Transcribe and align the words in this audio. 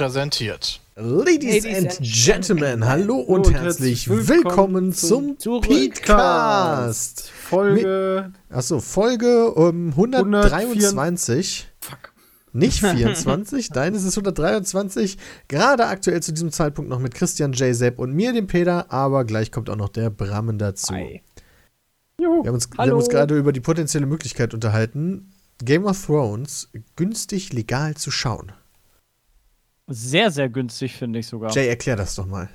Präsentiert. 0.00 0.80
Ladies, 0.96 1.62
Ladies 1.62 1.66
and, 1.66 1.98
Gentlemen, 2.00 2.86
hallo 2.86 3.16
und, 3.16 3.48
und 3.48 3.52
herzlich 3.52 4.08
willkommen, 4.08 4.28
willkommen 4.28 4.92
zum, 4.94 5.38
zum 5.38 5.60
Podcast. 5.60 7.28
Folge. 7.28 8.32
Achso, 8.48 8.80
Folge 8.80 9.52
um, 9.52 9.90
123. 9.90 11.68
Fuck. 11.80 12.14
Nicht 12.54 12.80
24, 12.80 13.72
nein, 13.72 13.94
es 13.94 14.04
ist 14.04 14.16
123. 14.16 15.18
Gerade 15.48 15.84
aktuell 15.88 16.22
zu 16.22 16.32
diesem 16.32 16.50
Zeitpunkt 16.50 16.88
noch 16.88 16.98
mit 16.98 17.12
Christian 17.14 17.52
J. 17.52 17.76
Sepp 17.76 17.98
und 17.98 18.14
mir, 18.14 18.32
dem 18.32 18.46
Peter, 18.46 18.90
aber 18.90 19.26
gleich 19.26 19.52
kommt 19.52 19.68
auch 19.68 19.76
noch 19.76 19.90
der 19.90 20.08
Brammen 20.08 20.56
dazu. 20.56 20.94
Hi. 20.94 21.20
Juhu. 22.18 22.42
Wir 22.42 22.48
haben 22.48 22.54
uns, 22.54 22.70
uns 22.74 23.08
gerade 23.10 23.36
über 23.36 23.52
die 23.52 23.60
potenzielle 23.60 24.06
Möglichkeit 24.06 24.54
unterhalten, 24.54 25.34
Game 25.62 25.84
of 25.84 26.06
Thrones 26.06 26.70
günstig 26.96 27.52
legal 27.52 27.96
zu 27.96 28.10
schauen. 28.10 28.52
Sehr, 29.92 30.30
sehr 30.30 30.48
günstig, 30.48 30.94
finde 30.94 31.18
ich 31.18 31.26
sogar. 31.26 31.50
Jay, 31.50 31.66
erklär 31.66 31.96
das 31.96 32.14
doch 32.14 32.26
mal. 32.26 32.48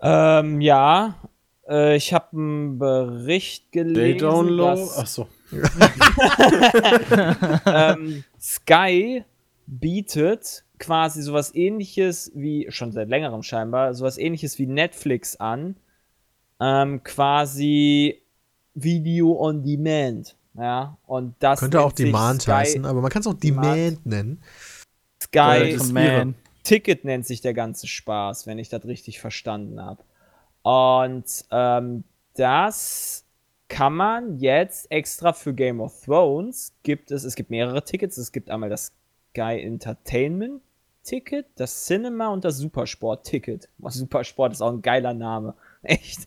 Ähm, 0.00 0.62
ja. 0.62 1.16
Äh, 1.68 1.96
ich 1.96 2.14
habe 2.14 2.34
einen 2.34 2.78
Bericht 2.78 3.70
gelesen. 3.70 3.94
Day 3.94 4.16
Download? 4.16 4.80
Achso. 4.96 5.28
ähm, 7.66 8.24
Sky 8.40 9.24
bietet 9.66 10.64
quasi 10.78 11.20
sowas 11.20 11.54
ähnliches 11.54 12.32
wie, 12.34 12.66
schon 12.70 12.92
seit 12.92 13.10
längerem 13.10 13.42
scheinbar, 13.42 13.92
sowas 13.92 14.16
ähnliches 14.16 14.58
wie 14.58 14.66
Netflix 14.66 15.36
an. 15.36 15.76
Ähm, 16.58 17.02
quasi 17.02 18.22
Video 18.72 19.38
on 19.38 19.62
Demand. 19.62 20.36
Ja, 20.56 20.96
und 21.06 21.34
das 21.40 21.60
könnte 21.60 21.82
auch 21.82 21.92
Demand 21.92 22.42
Sky 22.42 22.50
heißen, 22.50 22.86
aber 22.86 23.02
man 23.02 23.10
kann 23.10 23.20
es 23.20 23.26
auch 23.26 23.34
Demand, 23.34 23.76
Demand 23.76 24.06
nennen. 24.06 24.42
Sky 25.24 25.76
Man. 25.92 26.34
Ticket 26.62 27.04
nennt 27.04 27.26
sich 27.26 27.40
der 27.40 27.54
ganze 27.54 27.86
Spaß, 27.86 28.46
wenn 28.46 28.58
ich 28.58 28.68
das 28.68 28.84
richtig 28.86 29.20
verstanden 29.20 29.80
habe. 29.80 30.02
Und 30.62 31.44
ähm, 31.50 32.04
das 32.34 33.24
kann 33.68 33.94
man 33.94 34.38
jetzt 34.38 34.90
extra 34.90 35.32
für 35.32 35.52
Game 35.52 35.80
of 35.80 36.04
Thrones 36.04 36.72
gibt 36.82 37.10
es, 37.10 37.24
es 37.24 37.34
gibt 37.34 37.50
mehrere 37.50 37.84
Tickets. 37.84 38.16
Es 38.16 38.32
gibt 38.32 38.50
einmal 38.50 38.70
das 38.70 38.92
Sky 39.30 39.60
Entertainment 39.60 40.62
Ticket, 41.04 41.46
das 41.56 41.84
Cinema 41.84 42.28
und 42.28 42.44
das 42.44 42.56
Supersport 42.56 43.26
Ticket. 43.26 43.68
Supersport 43.78 44.52
ist 44.52 44.62
auch 44.62 44.72
ein 44.72 44.80
geiler 44.80 45.12
Name. 45.12 45.54
Echt. 45.82 46.26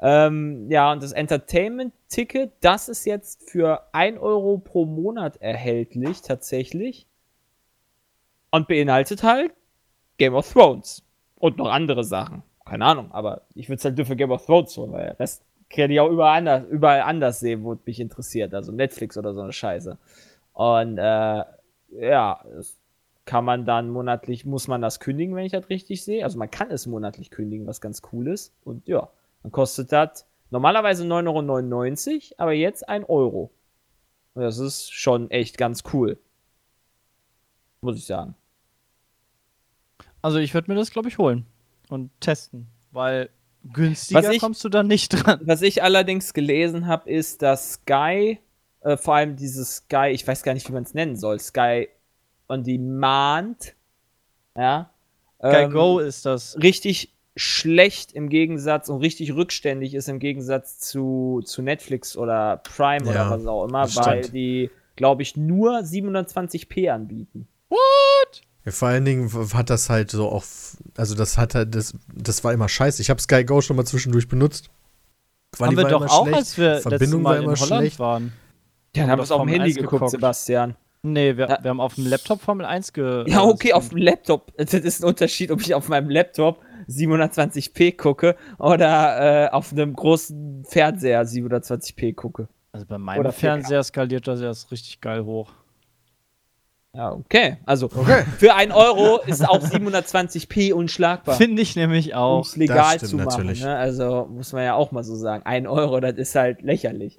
Ähm, 0.00 0.70
ja, 0.70 0.92
und 0.92 1.02
das 1.02 1.12
Entertainment-Ticket, 1.12 2.52
das 2.60 2.88
ist 2.88 3.04
jetzt 3.04 3.50
für 3.50 3.82
1 3.92 4.18
Euro 4.20 4.58
pro 4.58 4.84
Monat 4.84 5.38
erhältlich, 5.38 6.22
tatsächlich. 6.22 7.07
Und 8.50 8.68
beinhaltet 8.68 9.22
halt 9.22 9.52
Game 10.16 10.34
of 10.34 10.52
Thrones. 10.52 11.04
Und 11.36 11.58
noch 11.58 11.70
andere 11.70 12.04
Sachen. 12.04 12.42
Keine 12.64 12.84
Ahnung, 12.84 13.12
aber 13.12 13.42
ich 13.54 13.68
würde 13.68 13.78
es 13.78 13.84
halt 13.84 13.96
nur 13.96 14.06
für 14.06 14.16
Game 14.16 14.30
of 14.30 14.44
Thrones 14.44 14.76
holen, 14.76 14.92
weil 14.92 15.04
der 15.04 15.20
Rest 15.20 15.42
kann 15.70 15.90
ich 15.90 16.00
auch 16.00 16.10
überall 16.10 16.38
anders, 16.38 16.64
überall 16.70 17.02
anders 17.02 17.40
sehen, 17.40 17.62
wo 17.62 17.76
mich 17.84 18.00
interessiert. 18.00 18.54
Also 18.54 18.72
Netflix 18.72 19.16
oder 19.16 19.34
so 19.34 19.40
eine 19.40 19.52
Scheiße. 19.52 19.98
Und 20.52 20.98
äh, 20.98 21.44
ja, 21.90 22.44
das 22.54 22.76
kann 23.24 23.44
man 23.44 23.66
dann 23.66 23.90
monatlich, 23.90 24.44
muss 24.44 24.68
man 24.68 24.80
das 24.80 25.00
kündigen, 25.00 25.34
wenn 25.36 25.44
ich 25.44 25.52
das 25.52 25.68
richtig 25.68 26.02
sehe. 26.02 26.24
Also 26.24 26.38
man 26.38 26.50
kann 26.50 26.70
es 26.70 26.86
monatlich 26.86 27.30
kündigen, 27.30 27.66
was 27.66 27.80
ganz 27.80 28.02
cool 28.12 28.28
ist. 28.28 28.54
Und 28.64 28.88
ja, 28.88 29.10
dann 29.42 29.52
kostet 29.52 29.92
das 29.92 30.26
normalerweise 30.50 31.04
9,99 31.04 32.32
Euro, 32.32 32.34
aber 32.38 32.52
jetzt 32.52 32.88
1 32.88 33.08
Euro. 33.08 33.50
Und 34.34 34.42
das 34.42 34.58
ist 34.58 34.92
schon 34.92 35.30
echt 35.30 35.58
ganz 35.58 35.84
cool. 35.92 36.18
Muss 37.80 37.96
ich 37.96 38.06
sagen. 38.06 38.34
Also 40.22 40.38
ich 40.38 40.54
würde 40.54 40.70
mir 40.70 40.76
das, 40.76 40.90
glaube 40.90 41.08
ich, 41.08 41.18
holen 41.18 41.46
und 41.88 42.10
testen, 42.20 42.66
weil 42.90 43.30
günstiger 43.72 44.32
ich, 44.32 44.40
kommst 44.40 44.64
du 44.64 44.68
da 44.68 44.82
nicht 44.82 45.08
dran. 45.08 45.40
Was 45.44 45.62
ich 45.62 45.82
allerdings 45.82 46.34
gelesen 46.34 46.86
habe, 46.86 47.10
ist, 47.10 47.42
dass 47.42 47.74
Sky, 47.74 48.38
äh, 48.80 48.96
vor 48.96 49.14
allem 49.14 49.36
dieses 49.36 49.76
Sky, 49.76 50.08
ich 50.10 50.26
weiß 50.26 50.42
gar 50.42 50.54
nicht, 50.54 50.68
wie 50.68 50.72
man 50.72 50.82
es 50.82 50.94
nennen 50.94 51.16
soll, 51.16 51.38
Sky 51.38 51.88
on 52.48 52.64
Demand, 52.64 53.74
ja. 54.56 54.90
Sky 55.38 55.56
ähm, 55.56 55.70
Go 55.70 55.98
ist 56.00 56.26
das. 56.26 56.60
Richtig 56.60 57.14
schlecht 57.36 58.12
im 58.12 58.28
Gegensatz 58.28 58.88
und 58.88 59.00
richtig 59.00 59.32
rückständig 59.34 59.94
ist 59.94 60.08
im 60.08 60.18
Gegensatz 60.18 60.80
zu, 60.80 61.40
zu 61.44 61.62
Netflix 61.62 62.16
oder 62.16 62.56
Prime 62.64 63.04
ja, 63.04 63.10
oder 63.12 63.30
was 63.30 63.46
auch 63.46 63.64
immer, 63.66 63.84
weil 63.94 64.22
die, 64.22 64.70
glaube 64.96 65.22
ich, 65.22 65.36
nur 65.36 65.78
720p 65.78 66.90
anbieten. 66.90 67.46
What? 67.68 67.78
Ja, 68.68 68.72
vor 68.72 68.88
allen 68.88 69.06
Dingen 69.06 69.30
hat 69.54 69.70
das 69.70 69.88
halt 69.88 70.10
so 70.10 70.28
auch, 70.28 70.44
also 70.94 71.14
das 71.14 71.38
hat 71.38 71.54
halt, 71.54 71.74
das, 71.74 71.94
das 72.14 72.44
war 72.44 72.52
immer 72.52 72.68
scheiße. 72.68 73.00
Ich 73.00 73.08
habe 73.08 73.18
Sky 73.18 73.42
Go 73.42 73.62
schon 73.62 73.76
mal 73.76 73.86
zwischendurch 73.86 74.28
benutzt. 74.28 74.68
Quali 75.52 75.74
Haben 75.74 75.84
wir 75.84 75.88
doch 75.88 76.06
auch, 76.06 76.24
schlecht. 76.26 76.38
als 76.38 76.58
wir 76.58 76.80
Verbindung 76.82 77.22
Mal 77.22 77.38
war 77.38 77.44
immer 77.44 77.56
schlecht. 77.56 77.98
Waren. 77.98 78.34
Ja, 78.94 79.04
dann 79.04 79.12
haben 79.12 79.18
wir 79.20 79.22
es 79.22 79.30
auf 79.30 79.40
dem 79.40 79.48
Handy 79.48 79.72
geguckt, 79.72 79.92
geguckt, 79.92 80.10
Sebastian. 80.10 80.76
Nee, 81.00 81.38
wir, 81.38 81.48
ja. 81.48 81.58
wir 81.62 81.70
haben 81.70 81.80
auf 81.80 81.94
dem 81.94 82.06
Laptop 82.06 82.42
Formel 82.42 82.66
1 82.66 82.92
ge. 82.92 83.24
Ja, 83.26 83.42
okay, 83.42 83.72
auf 83.72 83.88
dem 83.88 83.98
Laptop. 83.98 84.52
Das 84.58 84.74
ist 84.74 85.02
ein 85.02 85.08
Unterschied, 85.08 85.50
ob 85.50 85.62
ich 85.62 85.74
auf 85.74 85.88
meinem 85.88 86.10
Laptop 86.10 86.60
720p 86.90 87.96
gucke 87.96 88.36
oder 88.58 89.46
äh, 89.46 89.48
auf 89.48 89.72
einem 89.72 89.94
großen 89.94 90.66
Fernseher 90.68 91.24
720p 91.24 92.14
gucke. 92.14 92.48
Also 92.72 92.84
bei 92.84 92.98
meinem 92.98 93.20
oder 93.20 93.32
Fernseher 93.32 93.82
skaliert 93.82 94.28
das 94.28 94.42
erst 94.42 94.70
richtig 94.70 95.00
geil 95.00 95.24
hoch. 95.24 95.52
Ja, 96.94 97.12
okay. 97.12 97.58
Also 97.66 97.86
okay. 97.86 98.24
für 98.38 98.54
einen 98.54 98.72
Euro 98.72 99.20
ist 99.26 99.46
auch 99.46 99.62
720p 99.62 100.72
unschlagbar. 100.72 101.36
Finde 101.36 101.62
ich 101.62 101.76
nämlich 101.76 102.14
auch. 102.14 102.36
Um 102.36 102.42
es 102.42 102.56
legal 102.56 102.98
zu 102.98 103.16
machen. 103.16 103.46
Ne? 103.46 103.76
Also 103.76 104.26
muss 104.30 104.52
man 104.52 104.64
ja 104.64 104.74
auch 104.74 104.90
mal 104.90 105.04
so 105.04 105.14
sagen. 105.14 105.44
Ein 105.44 105.66
Euro, 105.66 106.00
das 106.00 106.16
ist 106.16 106.34
halt 106.34 106.62
lächerlich. 106.62 107.18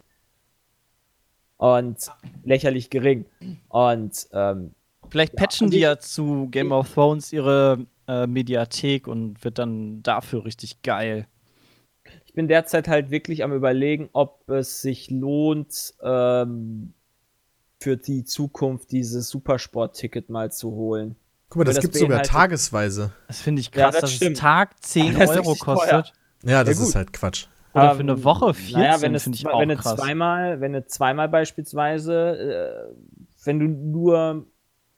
Und 1.58 1.98
lächerlich 2.44 2.90
gering. 2.90 3.26
Und 3.68 4.28
ähm, 4.34 4.72
vielleicht 5.10 5.36
patchen 5.36 5.68
ja, 5.68 5.72
die 5.72 5.80
ja 5.80 6.00
zu 6.00 6.48
Game 6.50 6.72
of 6.72 6.92
Thrones 6.94 7.32
ihre 7.32 7.86
äh, 8.08 8.26
Mediathek 8.26 9.08
und 9.08 9.44
wird 9.44 9.60
dann 9.60 10.02
dafür 10.02 10.46
richtig 10.46 10.82
geil. 10.82 11.28
Ich 12.26 12.34
bin 12.34 12.48
derzeit 12.48 12.88
halt 12.88 13.12
wirklich 13.12 13.44
am 13.44 13.54
überlegen, 13.54 14.10
ob 14.14 14.50
es 14.50 14.82
sich 14.82 15.12
lohnt, 15.12 15.94
ähm, 16.02 16.94
für 17.80 17.98
die 17.98 18.26
Zukunft 18.26 18.92
dieses 18.92 19.30
Supersport-Ticket 19.30 20.30
mal 20.30 20.52
zu 20.52 20.72
holen. 20.72 21.16
Guck 21.50 21.60
mal, 21.60 21.64
das, 21.64 21.76
das 21.76 21.84
gibt 21.84 21.96
es 21.96 22.02
sogar 22.02 22.22
tagesweise. 22.24 23.12
Das 23.28 23.42
finde 23.42 23.62
ich 23.62 23.72
krass, 23.72 23.82
ja, 23.82 23.92
das 23.92 24.02
dass 24.02 24.14
stimmt. 24.14 24.36
es 24.36 24.40
Tag 24.40 24.84
10 24.84 25.16
Euro 25.16 25.56
kostet. 25.56 25.90
Teuer. 25.90 26.04
Ja, 26.44 26.64
das 26.64 26.78
ja, 26.78 26.86
ist 26.86 26.96
halt 26.96 27.14
Quatsch. 27.14 27.48
Oder 27.74 27.96
für 27.96 28.02
eine 28.02 28.24
Woche 28.24 28.54
14 28.54 28.80
naja, 28.80 29.02
wenn 29.02 29.20
finde 29.20 29.38
ich 29.38 29.48
auch 29.48 29.60
wenn 29.60 29.70
krass. 29.78 29.96
Zweimal, 29.96 30.60
wenn 30.60 30.74
du 30.74 30.86
zweimal 30.86 31.30
beispielsweise, 31.30 32.92
äh, 32.92 33.46
wenn 33.46 33.60
du 33.60 33.68
nur 33.68 34.46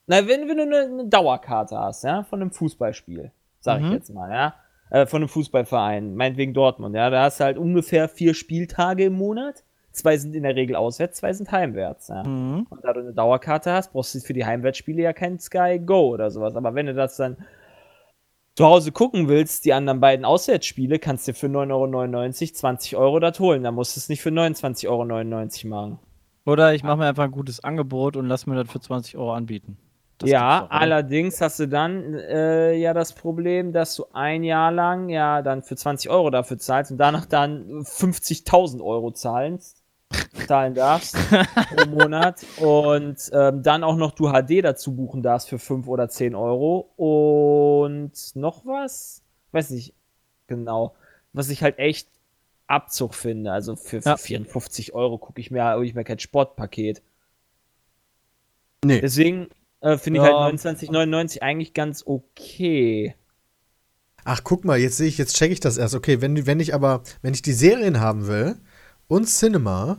na, 0.08 0.28
wenn, 0.28 0.50
wenn 0.50 0.58
du 0.58 0.64
eine, 0.64 0.80
eine, 0.80 1.08
Dauerkarte 1.08 1.78
hast, 1.78 2.04
ja, 2.04 2.24
von 2.24 2.42
einem 2.42 2.52
Fußballspiel, 2.52 3.32
sag 3.60 3.80
mhm. 3.80 3.88
ich 3.88 3.94
jetzt 3.94 4.14
mal, 4.14 4.30
ja, 4.30 4.56
äh, 4.90 5.06
von 5.06 5.22
einem 5.22 5.30
Fußballverein, 5.30 6.16
meinetwegen 6.16 6.54
Dortmund, 6.54 6.96
ja, 6.96 7.10
da 7.10 7.24
hast 7.24 7.40
du 7.40 7.46
halt 7.46 7.58
ungefähr 7.58 8.10
vier 8.10 8.34
Spieltage 8.34 9.06
im 9.06 9.14
Monat. 9.14 9.64
Zwei 9.92 10.18
sind 10.18 10.36
in 10.36 10.44
der 10.44 10.56
Regel 10.56 10.76
auswärts, 10.76 11.18
zwei 11.18 11.34
sind 11.34 11.52
heimwärts. 11.52 12.08
Ja. 12.08 12.24
Mhm. 12.24 12.68
Und 12.70 12.84
da 12.84 12.94
du 12.94 13.02
eine 13.02 13.14
Dauerkarte 13.14 13.72
hast, 13.72 13.92
brauchst 13.92 14.16
du 14.16 14.20
für 14.20 14.34
die 14.34 14.46
Heimwärtsspiele 14.46 15.02
ja 15.02 15.14
kein 15.14 15.40
Sky 15.40 15.80
Go 15.84 16.14
oder 16.14 16.32
sowas. 16.32 16.56
Aber 16.56 16.76
wenn 16.76 16.86
du 16.86 16.94
das 16.94 17.18
dann 17.18 17.38
zu 18.56 18.66
Hause 18.66 18.92
gucken 18.92 19.28
willst, 19.28 19.66
die 19.66 19.74
anderen 19.74 20.00
beiden 20.00 20.26
Auswärtsspiele, 20.26 21.00
kannst 21.00 21.28
du 21.28 21.34
für 21.34 21.48
9,99 21.48 22.42
Euro 22.42 22.54
20 22.54 22.98
Euro 22.98 23.20
das 23.20 23.40
holen. 23.40 23.64
Dann 23.64 23.76
musst 23.76 23.96
du 23.96 24.00
es 24.00 24.10
nicht 24.10 24.22
für 24.22 24.30
29,99 24.30 24.88
Euro 24.90 25.70
machen. 25.70 26.00
Oder 26.46 26.74
ich 26.74 26.84
mache 26.84 26.98
mir 26.98 27.06
einfach 27.06 27.24
ein 27.24 27.32
gutes 27.32 27.64
Angebot 27.64 28.18
und 28.18 28.28
lass 28.28 28.48
mir 28.48 28.56
das 28.56 28.72
für 28.72 28.80
20 28.80 29.18
Euro 29.18 29.34
anbieten. 29.34 29.78
Das 30.18 30.30
ja, 30.30 30.68
allerdings 30.70 31.42
hast 31.42 31.60
du 31.60 31.68
dann 31.68 32.14
äh, 32.14 32.76
ja 32.76 32.94
das 32.94 33.14
Problem, 33.14 33.74
dass 33.74 33.96
du 33.96 34.06
ein 34.14 34.44
Jahr 34.44 34.72
lang 34.72 35.10
ja 35.10 35.42
dann 35.42 35.64
für 35.64 35.76
20 35.76 36.12
Euro 36.12 36.30
dafür 36.30 36.60
zahlst 36.60 36.92
und 36.92 36.98
danach 37.00 37.26
dann 37.26 37.82
50.000 37.82 38.84
Euro 38.84 39.12
zahlst, 39.12 39.81
zahlen 40.48 40.74
darfst 40.74 41.16
pro 41.16 41.90
Monat 41.90 42.46
und 42.58 43.18
ähm, 43.34 43.64
dann 43.64 43.84
auch 43.84 43.96
noch 43.96 44.12
du 44.12 44.30
HD 44.32 44.64
dazu 44.64 44.96
buchen 44.96 45.24
darfst 45.24 45.50
für 45.50 45.60
5 45.60 45.88
oder 45.88 46.10
10 46.10 46.36
Euro 46.36 46.92
und 46.98 48.12
noch 48.36 48.66
was? 48.66 49.24
Weiß 49.52 49.70
nicht 49.70 49.94
genau. 50.48 50.96
Was 51.34 51.50
ich 51.50 51.64
halt 51.64 51.80
echt 51.80 52.08
Abzug 52.68 53.16
finde. 53.16 53.52
Also 53.52 53.76
für, 53.76 54.02
für 54.02 54.10
ja. 54.10 54.18
54 54.18 54.94
Euro 54.94 55.18
gucke 55.18 55.42
ich 55.42 55.52
mir, 55.52 55.80
ich 55.82 55.94
mir 55.94 56.04
kein 56.04 56.20
Sportpaket. 56.20 57.02
Nee. 58.84 59.02
Deswegen 59.02 59.48
äh, 59.82 59.98
Finde 59.98 60.20
ich 60.20 60.26
ja. 60.26 60.44
halt 60.44 60.56
29,99 60.56 61.42
eigentlich 61.42 61.74
ganz 61.74 62.04
okay. 62.06 63.16
Ach, 64.24 64.44
guck 64.44 64.64
mal, 64.64 64.78
jetzt 64.78 64.98
sehe 64.98 65.08
ich, 65.08 65.18
jetzt 65.18 65.36
checke 65.36 65.54
ich 65.54 65.60
das 65.60 65.78
erst. 65.78 65.96
Okay, 65.96 66.22
wenn, 66.22 66.46
wenn 66.46 66.60
ich 66.60 66.76
aber, 66.76 67.02
wenn 67.24 67.34
ich 67.34 67.42
die 67.42 67.54
Serien 67.54 68.00
haben 68.00 68.28
will 68.28 68.58
und 69.12 69.28
Cinema 69.28 69.98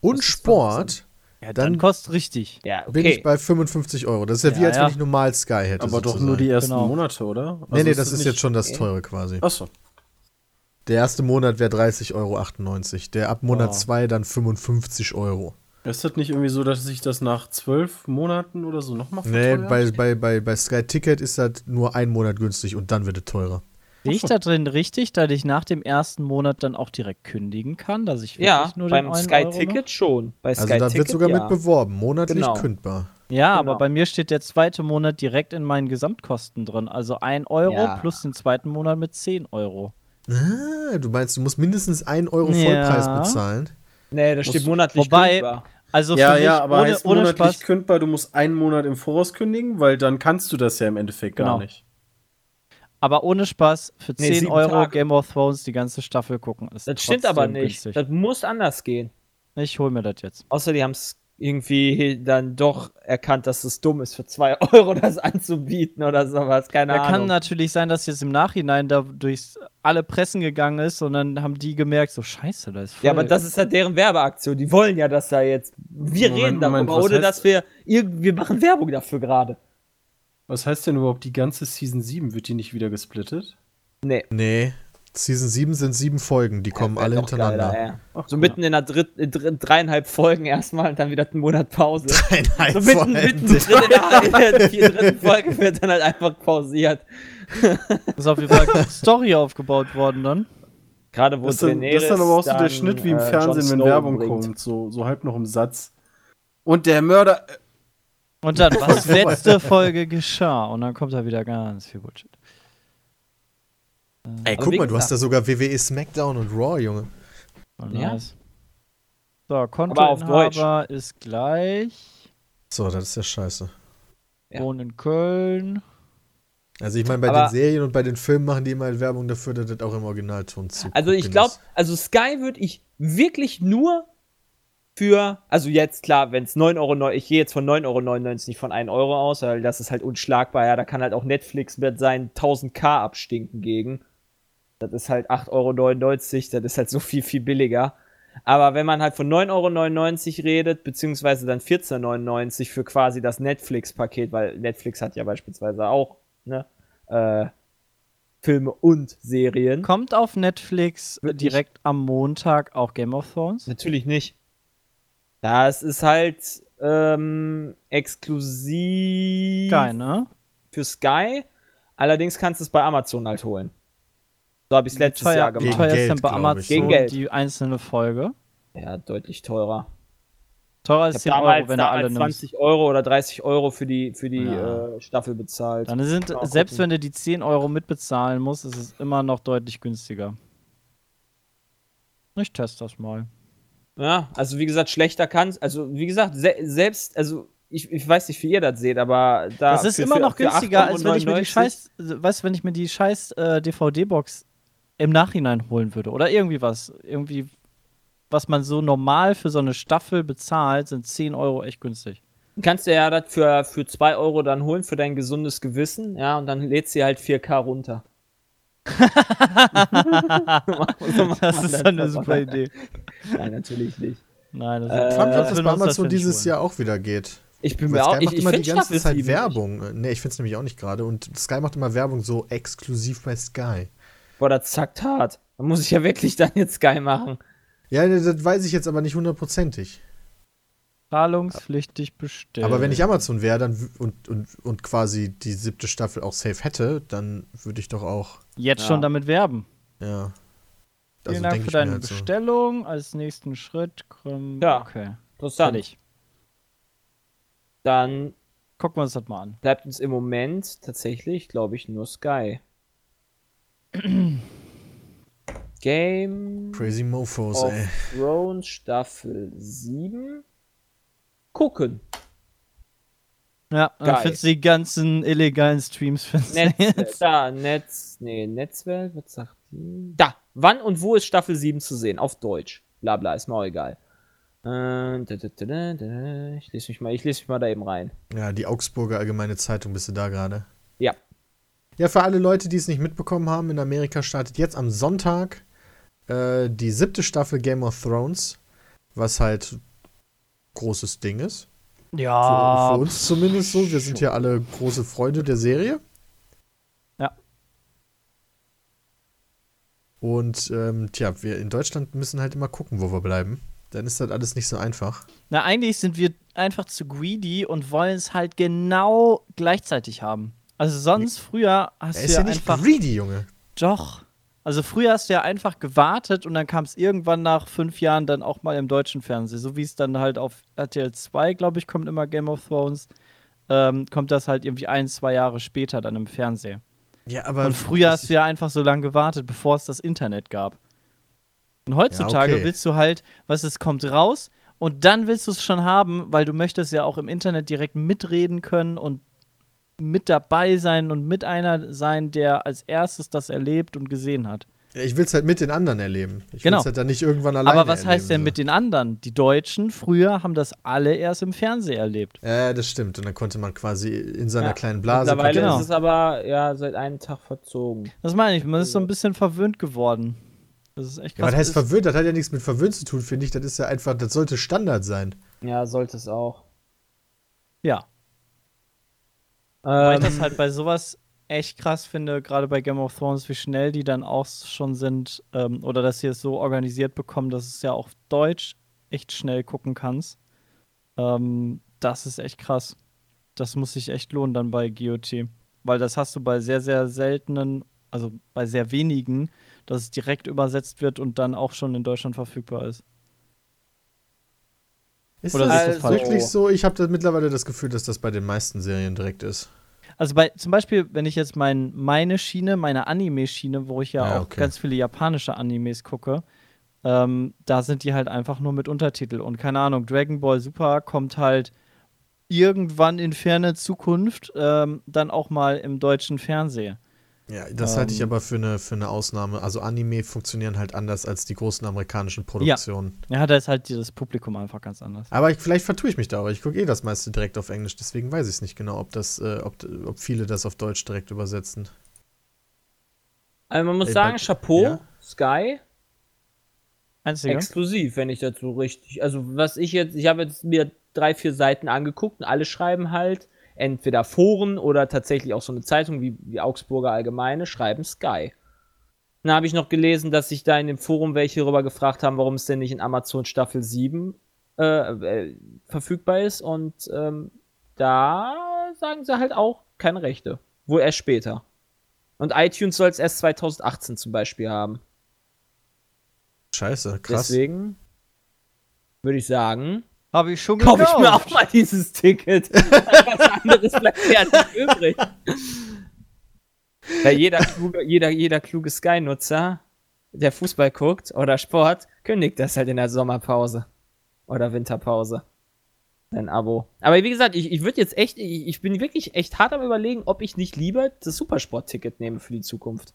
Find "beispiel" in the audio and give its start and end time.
410.70-411.06, 474.32-474.70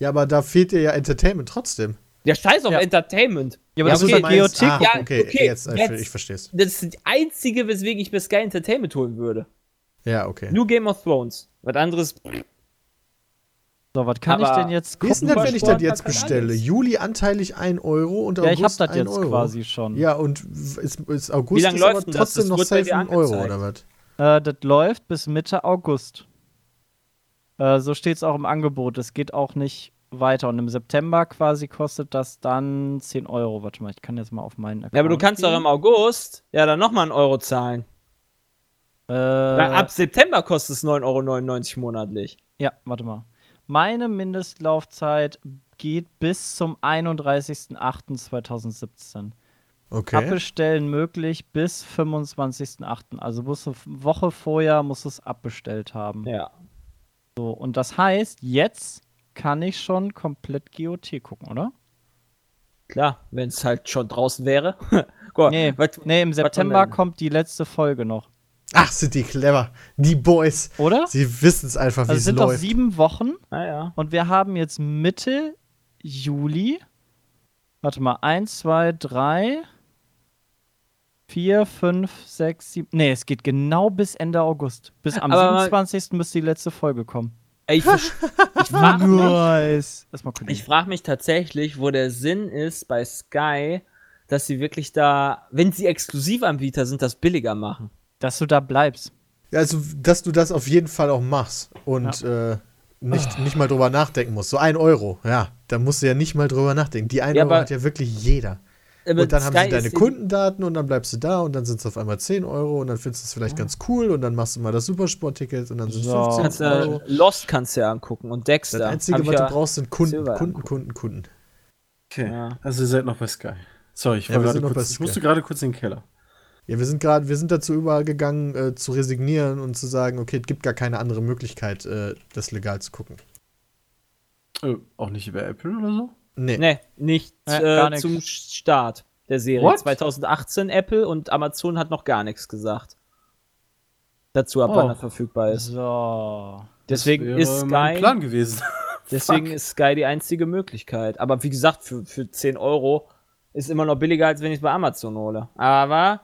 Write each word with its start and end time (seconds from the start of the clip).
Ja, 0.00 0.08
aber 0.08 0.26
da 0.26 0.42
fehlt 0.42 0.72
dir 0.72 0.80
ja 0.80 0.90
Entertainment 0.90 1.48
trotzdem. 1.48 1.96
Ja, 2.24 2.34
scheiß 2.34 2.64
auf 2.64 2.72
Ja. 2.72 2.80
Entertainment. 2.80 3.58
Ja, 3.76 3.84
aber 3.84 3.88
Ja, 3.90 3.94
das 3.94 4.04
okay. 4.04 4.40
ist 4.46 4.60
GOT. 4.60 4.68
Ah, 4.68 4.80
Ja, 4.82 5.00
okay, 5.00 5.24
okay, 5.26 5.44
jetzt, 5.46 5.66
äh, 5.66 5.74
jetzt- 5.76 6.00
ich 6.00 6.08
versteh's. 6.10 6.50
Das 6.52 6.66
ist 6.68 6.82
das 6.94 7.00
Einzige, 7.04 7.66
weswegen 7.66 8.00
ich 8.00 8.12
mir 8.12 8.20
Sky 8.20 8.36
Entertainment 8.36 8.94
holen 8.94 9.16
würde. 9.16 9.46
Ja, 10.04 10.26
okay. 10.28 10.50
Nur 10.52 10.66
Game 10.66 10.86
of 10.86 11.02
Thrones. 11.02 11.48
Was 11.62 11.76
anderes. 11.76 12.14
So, 13.94 14.06
was 14.06 14.20
kann 14.20 14.40
ich 14.40 14.46
Aber 14.46 14.62
denn 14.62 14.70
jetzt 14.70 15.02
Wie 15.02 15.08
ist 15.10 15.20
denn 15.20 15.28
gucken? 15.28 15.42
das, 15.42 15.48
wenn 15.50 15.56
ich 15.56 15.62
das 15.62 15.82
jetzt 15.82 16.04
halt 16.04 16.14
bestelle? 16.14 16.54
Juli 16.54 16.96
anteilig 16.96 17.56
1 17.56 17.78
Euro 17.84 18.26
und 18.26 18.38
Ja, 18.38 18.44
August 18.44 18.58
ich 18.58 18.64
hab 18.64 18.76
das 18.78 18.88
1 18.88 18.96
jetzt 18.96 19.08
Euro. 19.18 19.28
quasi 19.28 19.64
schon. 19.64 19.96
Ja, 19.96 20.14
und 20.14 20.42
ist, 20.44 21.00
ist 21.00 21.30
August 21.30 21.58
Wie 21.58 21.62
lange 21.62 21.74
ist 21.76 21.80
läuft 21.82 21.96
aber 22.08 22.12
trotzdem 22.12 22.48
Das 22.48 22.48
noch 22.48 22.58
safe 22.64 22.82
dir 22.84 22.96
ein 22.96 23.08
Euro, 23.10 23.34
angezeigt. 23.34 23.44
oder 23.44 23.60
was? 23.60 24.36
Äh, 24.38 24.40
das 24.42 24.56
läuft 24.62 25.08
bis 25.08 25.26
Mitte 25.26 25.64
August. 25.64 26.26
Äh, 27.58 27.80
so 27.80 27.92
steht 27.94 28.16
es 28.16 28.22
auch 28.22 28.34
im 28.34 28.46
Angebot. 28.46 28.96
Es 28.96 29.12
geht 29.12 29.34
auch 29.34 29.54
nicht 29.54 29.92
weiter. 30.12 30.48
Und 30.48 30.58
im 30.58 30.68
September 30.68 31.26
quasi 31.26 31.68
kostet 31.68 32.14
das 32.14 32.40
dann 32.40 33.00
10 33.00 33.26
Euro. 33.26 33.62
Warte 33.62 33.82
mal, 33.82 33.90
ich 33.90 34.02
kann 34.02 34.16
jetzt 34.16 34.32
mal 34.32 34.42
auf 34.42 34.58
meinen 34.58 34.80
Account 34.84 34.94
Ja, 34.94 35.00
aber 35.00 35.08
du 35.08 35.18
kannst 35.18 35.42
doch 35.42 35.48
gehen. 35.50 35.58
im 35.58 35.66
August 35.66 36.44
ja 36.52 36.66
dann 36.66 36.78
nochmal 36.78 37.02
einen 37.04 37.12
Euro 37.12 37.38
zahlen. 37.38 37.84
Äh, 39.08 39.14
Weil 39.14 39.72
ab 39.72 39.90
September 39.90 40.42
kostet 40.42 40.76
es 40.76 40.84
9,99 40.84 41.76
Euro 41.76 41.80
monatlich. 41.80 42.36
ja, 42.58 42.72
warte 42.84 43.04
mal. 43.04 43.24
Meine 43.66 44.08
Mindestlaufzeit 44.08 45.38
geht 45.78 46.18
bis 46.18 46.56
zum 46.56 46.76
31.08.2017. 46.78 49.30
Okay. 49.90 50.16
Abbestellen 50.16 50.88
möglich 50.88 51.46
bis 51.52 51.84
25.08. 51.84 53.18
Also 53.18 53.42
musst 53.42 53.66
du 53.66 53.74
Woche 53.84 54.30
vorher 54.30 54.82
musst 54.82 55.04
du 55.04 55.08
es 55.10 55.20
abbestellt 55.20 55.92
haben. 55.94 56.26
Ja. 56.26 56.50
So, 57.36 57.50
und 57.50 57.76
das 57.76 57.98
heißt, 57.98 58.38
jetzt 58.42 59.02
kann 59.34 59.62
ich 59.62 59.80
schon 59.80 60.14
komplett 60.14 60.72
GOT 60.76 61.20
gucken, 61.22 61.48
oder? 61.50 61.72
Klar, 62.88 63.26
wenn 63.30 63.48
es 63.48 63.64
halt 63.64 63.88
schon 63.88 64.08
draußen 64.08 64.44
wäre. 64.44 64.76
Guck 65.34 65.38
mal, 65.38 65.50
Nee, 65.50 65.72
was- 65.76 66.00
nee, 66.04 66.22
im 66.22 66.32
September 66.32 66.86
kommt 66.86 67.20
die 67.20 67.28
letzte 67.30 67.64
Folge 67.64 68.04
noch, 68.04 68.28
Ach, 68.74 68.90
sind 68.90 69.14
die 69.14 69.22
clever. 69.22 69.70
Die 69.96 70.14
Boys. 70.16 70.70
oder? 70.78 71.06
Sie 71.06 71.42
wissen 71.42 71.66
es 71.66 71.76
einfach, 71.76 72.06
wie 72.06 72.10
Also 72.10 72.12
es 72.14 72.18
es 72.18 72.24
sind 72.24 72.38
doch 72.38 72.46
läuft. 72.48 72.60
sieben 72.60 72.96
Wochen 72.96 73.32
Ah, 73.50 73.64
ja. 73.64 73.92
und 73.96 74.12
wir 74.12 74.28
haben 74.28 74.56
jetzt 74.56 74.78
Mitte 74.78 75.56
Juli. 76.02 76.80
Warte 77.82 78.00
mal, 78.00 78.18
eins, 78.22 78.58
zwei, 78.60 78.92
drei, 78.92 79.62
vier, 81.28 81.66
fünf, 81.66 82.10
sechs, 82.26 82.72
sieben. 82.72 82.88
Nee, 82.92 83.10
es 83.12 83.26
geht 83.26 83.42
genau 83.44 83.90
bis 83.90 84.14
Ende 84.14 84.40
August. 84.42 84.92
Bis 85.02 85.18
am 85.18 85.32
Aber 85.32 85.52
mal- 85.52 85.64
27. 85.64 86.12
müsste 86.12 86.40
die 86.40 86.46
letzte 86.46 86.70
Folge 86.70 87.04
kommen. 87.04 87.32
Ich, 87.72 87.84
ich 88.60 88.68
frage 88.68 89.06
mich, 89.06 89.20
Nice. 89.20 90.06
Erstmal 90.12 90.32
gucken. 90.32 90.50
ich 90.50 90.64
frag 90.64 90.86
mich 90.86 91.02
tatsächlich, 91.02 91.78
wo 91.78 91.90
der 91.90 92.10
Sinn 92.10 92.48
ist 92.48 92.88
bei 92.88 93.04
Sky, 93.04 93.82
dass 94.28 94.46
sie 94.46 94.60
wirklich 94.60 94.92
da, 94.92 95.46
wenn 95.50 95.72
sie 95.72 95.86
Exklusivanbieter 95.86 96.86
sind, 96.86 97.02
das 97.02 97.14
billiger 97.14 97.54
machen. 97.54 97.90
Dass 98.18 98.38
du 98.38 98.46
da 98.46 98.60
bleibst. 98.60 99.12
Ja, 99.50 99.58
also, 99.58 99.80
dass 99.96 100.22
du 100.22 100.32
das 100.32 100.52
auf 100.52 100.68
jeden 100.68 100.88
Fall 100.88 101.10
auch 101.10 101.20
machst 101.20 101.70
und 101.84 102.20
ja. 102.22 102.52
äh, 102.52 102.56
nicht, 103.00 103.28
oh. 103.38 103.42
nicht 103.42 103.56
mal 103.56 103.68
drüber 103.68 103.90
nachdenken 103.90 104.32
musst. 104.32 104.50
So 104.50 104.58
ein 104.58 104.76
Euro, 104.76 105.18
ja, 105.24 105.48
da 105.68 105.78
musst 105.78 106.02
du 106.02 106.06
ja 106.06 106.14
nicht 106.14 106.34
mal 106.34 106.48
drüber 106.48 106.74
nachdenken. 106.74 107.08
Die 107.08 107.20
ein 107.20 107.34
ja, 107.34 107.44
Euro 107.44 107.56
hat 107.56 107.70
ja 107.70 107.82
wirklich 107.82 108.22
jeder. 108.22 108.60
Und 109.04 109.32
dann 109.32 109.40
Sky 109.40 109.46
haben 109.46 109.64
sie 109.64 109.70
deine 109.70 109.90
Kundendaten 109.90 110.64
und 110.64 110.74
dann 110.74 110.86
bleibst 110.86 111.12
du 111.12 111.16
da 111.16 111.40
und 111.40 111.52
dann 111.54 111.64
sind 111.64 111.80
es 111.80 111.86
auf 111.86 111.96
einmal 111.96 112.20
10 112.20 112.44
Euro 112.44 112.80
und 112.80 112.86
dann 112.86 112.98
findest 112.98 113.24
du 113.24 113.26
es 113.26 113.34
vielleicht 113.34 113.54
oh. 113.54 113.58
ganz 113.58 113.78
cool 113.88 114.10
und 114.10 114.20
dann 114.20 114.34
machst 114.34 114.56
du 114.56 114.60
mal 114.60 114.72
das 114.72 114.86
Supersport-Ticket 114.86 115.70
und 115.70 115.78
dann 115.78 115.90
sind 115.90 116.02
es 116.02 116.06
so. 116.06 116.24
15 116.24 116.42
kannst, 116.42 116.60
Euro. 116.60 117.00
Äh, 117.00 117.12
Lost 117.12 117.48
kannst 117.48 117.76
du 117.76 117.80
ja 117.80 117.90
angucken 117.90 118.30
und 118.30 118.46
Dexter. 118.46 118.78
Das 118.78 118.88
Einzige, 118.88 119.26
was 119.26 119.34
ja 119.34 119.46
du 119.46 119.52
brauchst, 119.52 119.74
sind 119.74 119.90
Kunden, 119.90 120.24
Kunden, 120.24 120.62
Kunden, 120.62 120.94
Kunden. 120.94 121.22
Okay, 122.10 122.30
ja. 122.30 122.58
also 122.62 122.82
ihr 122.82 122.88
seid 122.88 123.04
noch 123.04 123.16
bei 123.16 123.26
Sky. 123.26 123.54
Sorry, 123.94 124.18
ich, 124.18 124.30
war 124.30 124.44
ja, 124.44 124.60
kurz, 124.60 124.90
ich 124.90 125.00
musste 125.00 125.20
gerade 125.20 125.42
kurz 125.42 125.62
in 125.62 125.72
den 125.72 125.78
Keller. 125.78 126.04
Ja, 126.66 126.78
wir 126.78 126.86
sind 126.86 127.00
gerade, 127.00 127.28
wir 127.28 127.36
sind 127.36 127.50
dazu 127.50 127.74
übergegangen, 127.74 128.54
äh, 128.54 128.74
zu 128.74 128.92
resignieren 128.92 129.58
und 129.58 129.76
zu 129.76 129.86
sagen, 129.86 130.18
okay, 130.18 130.38
es 130.38 130.46
gibt 130.46 130.62
gar 130.62 130.74
keine 130.74 130.98
andere 130.98 131.20
Möglichkeit, 131.20 131.84
äh, 131.86 132.14
das 132.34 132.52
legal 132.52 132.80
zu 132.80 132.92
gucken. 132.92 133.16
Äh, 134.62 134.76
auch 134.96 135.10
nicht 135.10 135.26
über 135.26 135.44
Apple 135.44 135.76
oder 135.76 135.92
so? 135.92 136.10
Nee. 136.34 136.58
Nee, 136.58 136.80
nicht 136.96 137.34
äh, 137.46 137.96
zum 137.98 138.20
Start 138.20 139.04
der 139.28 139.40
Serie. 139.40 139.62
What? 139.62 139.80
2018 139.80 140.70
Apple 140.70 141.06
und 141.06 141.30
Amazon 141.30 141.78
hat 141.78 141.90
noch 141.90 142.04
gar 142.04 142.24
nichts 142.24 142.48
gesagt. 142.48 142.96
Dazu, 144.32 144.62
ab 144.62 144.70
oh. 144.72 144.76
wann 144.76 144.88
er 144.88 144.96
verfügbar 144.96 145.52
ist. 145.52 145.66
So. 145.66 146.64
Deswegen 146.88 147.36
ist 147.36 147.60
Sky. 147.60 147.66
Mein 147.66 147.98
Plan 147.98 148.20
gewesen. 148.20 148.62
deswegen 149.10 149.46
ist 149.46 149.68
Sky 149.70 149.94
die 149.94 150.06
einzige 150.06 150.46
Möglichkeit. 150.46 151.20
Aber 151.20 151.42
wie 151.42 151.50
gesagt, 151.50 151.84
für, 151.84 152.04
für 152.04 152.30
10 152.30 152.56
Euro 152.56 153.08
ist 153.52 153.70
immer 153.70 153.84
noch 153.84 153.96
billiger, 153.96 154.26
als 154.28 154.40
wenn 154.40 154.52
ich 154.52 154.58
es 154.58 154.62
bei 154.62 154.70
Amazon 154.70 155.16
hole. 155.16 155.48
Aber 155.56 156.22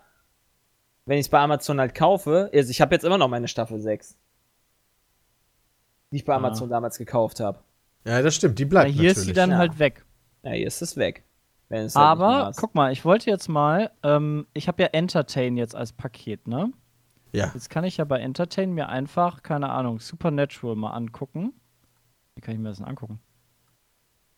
wenn 1.04 1.18
ich 1.18 1.26
es 1.26 1.30
bei 1.30 1.40
Amazon 1.40 1.80
halt 1.80 1.94
kaufe, 1.94 2.50
also 2.52 2.70
ich 2.70 2.80
habe 2.80 2.94
jetzt 2.94 3.04
immer 3.04 3.18
noch 3.18 3.28
meine 3.28 3.48
Staffel 3.48 3.80
6. 3.80 4.16
Die 6.10 6.16
ich 6.16 6.24
bei 6.24 6.32
ah. 6.32 6.36
Amazon 6.36 6.70
damals 6.70 6.96
gekauft 6.96 7.40
habe. 7.40 7.60
Ja, 8.08 8.22
das 8.22 8.34
stimmt, 8.34 8.58
die 8.58 8.64
bleibt 8.64 8.88
ja, 8.88 8.94
Hier 8.94 9.02
natürlich. 9.10 9.18
ist 9.18 9.26
sie 9.26 9.32
dann 9.34 9.50
ja. 9.50 9.58
halt 9.58 9.78
weg. 9.78 10.04
Ja, 10.42 10.52
hier 10.52 10.66
ist 10.66 10.80
es 10.80 10.96
weg. 10.96 11.24
Es 11.68 11.94
halt 11.94 12.06
Aber, 12.06 12.52
guck 12.56 12.74
mal, 12.74 12.90
ich 12.92 13.04
wollte 13.04 13.28
jetzt 13.28 13.48
mal, 13.48 13.90
ähm, 14.02 14.46
ich 14.54 14.68
habe 14.68 14.82
ja 14.82 14.88
Entertain 14.92 15.58
jetzt 15.58 15.74
als 15.74 15.92
Paket, 15.92 16.48
ne? 16.48 16.72
Ja. 17.32 17.50
Jetzt 17.52 17.68
kann 17.68 17.84
ich 17.84 17.98
ja 17.98 18.04
bei 18.04 18.18
Entertain 18.20 18.72
mir 18.72 18.88
einfach, 18.88 19.42
keine 19.42 19.68
Ahnung, 19.68 20.00
Supernatural 20.00 20.76
mal 20.76 20.92
angucken. 20.92 21.52
Wie 22.34 22.40
kann 22.40 22.54
ich 22.54 22.60
mir 22.60 22.70
das 22.70 22.78
denn 22.78 22.86
angucken? 22.86 23.20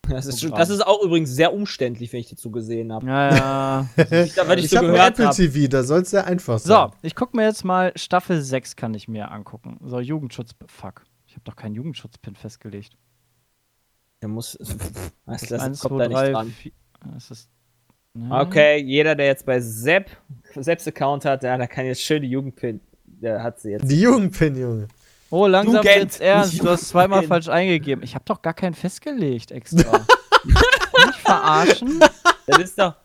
Das 0.09 0.27
ist, 0.27 0.41
schon, 0.41 0.51
das 0.51 0.71
ist 0.71 0.85
auch 0.85 1.05
übrigens 1.05 1.31
sehr 1.31 1.55
umständlich, 1.55 2.13
wenn 2.13 2.19
ich 2.19 2.31
dazu 2.31 2.51
gesehen 2.51 2.93
habe. 2.93 3.07
Ja, 3.07 3.37
ja. 3.37 3.89
ich, 3.97 4.35
da, 4.35 4.53
ich, 4.55 4.65
ich 4.65 4.71
so 4.71 4.79
habe 4.79 4.99
Apple 4.99 5.27
hab. 5.27 5.37
TV, 5.37 5.69
da 5.69 5.85
soll 5.85 6.01
es 6.01 6.11
sehr 6.11 6.27
einfach 6.27 6.59
sein. 6.59 6.89
So, 6.91 6.97
ich 7.03 7.15
gucke 7.15 7.37
mir 7.37 7.45
jetzt 7.45 7.65
mal 7.65 7.93
Staffel 7.95 8.43
6 8.43 8.75
kann 8.75 8.93
ich 8.95 9.07
mir 9.07 9.31
angucken. 9.31 9.79
So, 9.85 10.01
Jugendschutz. 10.01 10.51
Fuck. 10.67 11.05
Ich 11.27 11.35
habe 11.35 11.45
doch 11.45 11.55
keinen 11.55 11.77
Jugendschutzpin 11.77 12.35
festgelegt. 12.35 12.97
Der 14.23 14.29
muss. 14.29 14.59
Was, 15.25 15.43
das 15.43 15.61
1, 15.61 15.81
kommt 15.81 15.97
2, 15.97 16.09
da 16.09 16.15
3, 16.15 16.23
nicht 16.23 16.35
dran. 16.35 16.55
4, 16.63 16.73
ist, 17.17 17.49
ne? 18.15 18.41
Okay, 18.41 18.79
jeder, 18.79 19.15
der 19.15 19.27
jetzt 19.27 19.47
bei 19.47 19.61
Sepp, 19.61 20.11
Sepps 20.55 20.87
Account 20.87 21.25
hat, 21.25 21.43
ja, 21.43 21.57
der 21.57 21.69
kann 21.69 21.87
jetzt 21.87 22.03
schön 22.03 22.23
die 22.23 22.29
Jugendpin. 22.29 22.81
Der 23.05 23.43
hat 23.43 23.61
sie 23.61 23.71
jetzt. 23.71 23.91
Die 23.91 24.01
Jugendpin, 24.01 24.57
Junge. 24.57 24.89
Oh, 25.31 25.47
langsam 25.47 25.85
wird's 25.85 26.19
ernst. 26.19 26.61
Du 26.61 26.69
hast 26.69 26.89
zweimal 26.89 27.23
falsch 27.23 27.49
eingegeben. 27.49 28.03
Ich 28.03 28.15
habe 28.15 28.25
doch 28.27 28.43
gar 28.43 28.55
keinen 28.55 28.75
festgelegt 28.75 29.53
extra. 29.53 30.01
Nicht 30.45 31.21
verarschen? 31.21 32.01
Das 32.47 32.59
ist 32.59 32.79
doch. 32.79 32.97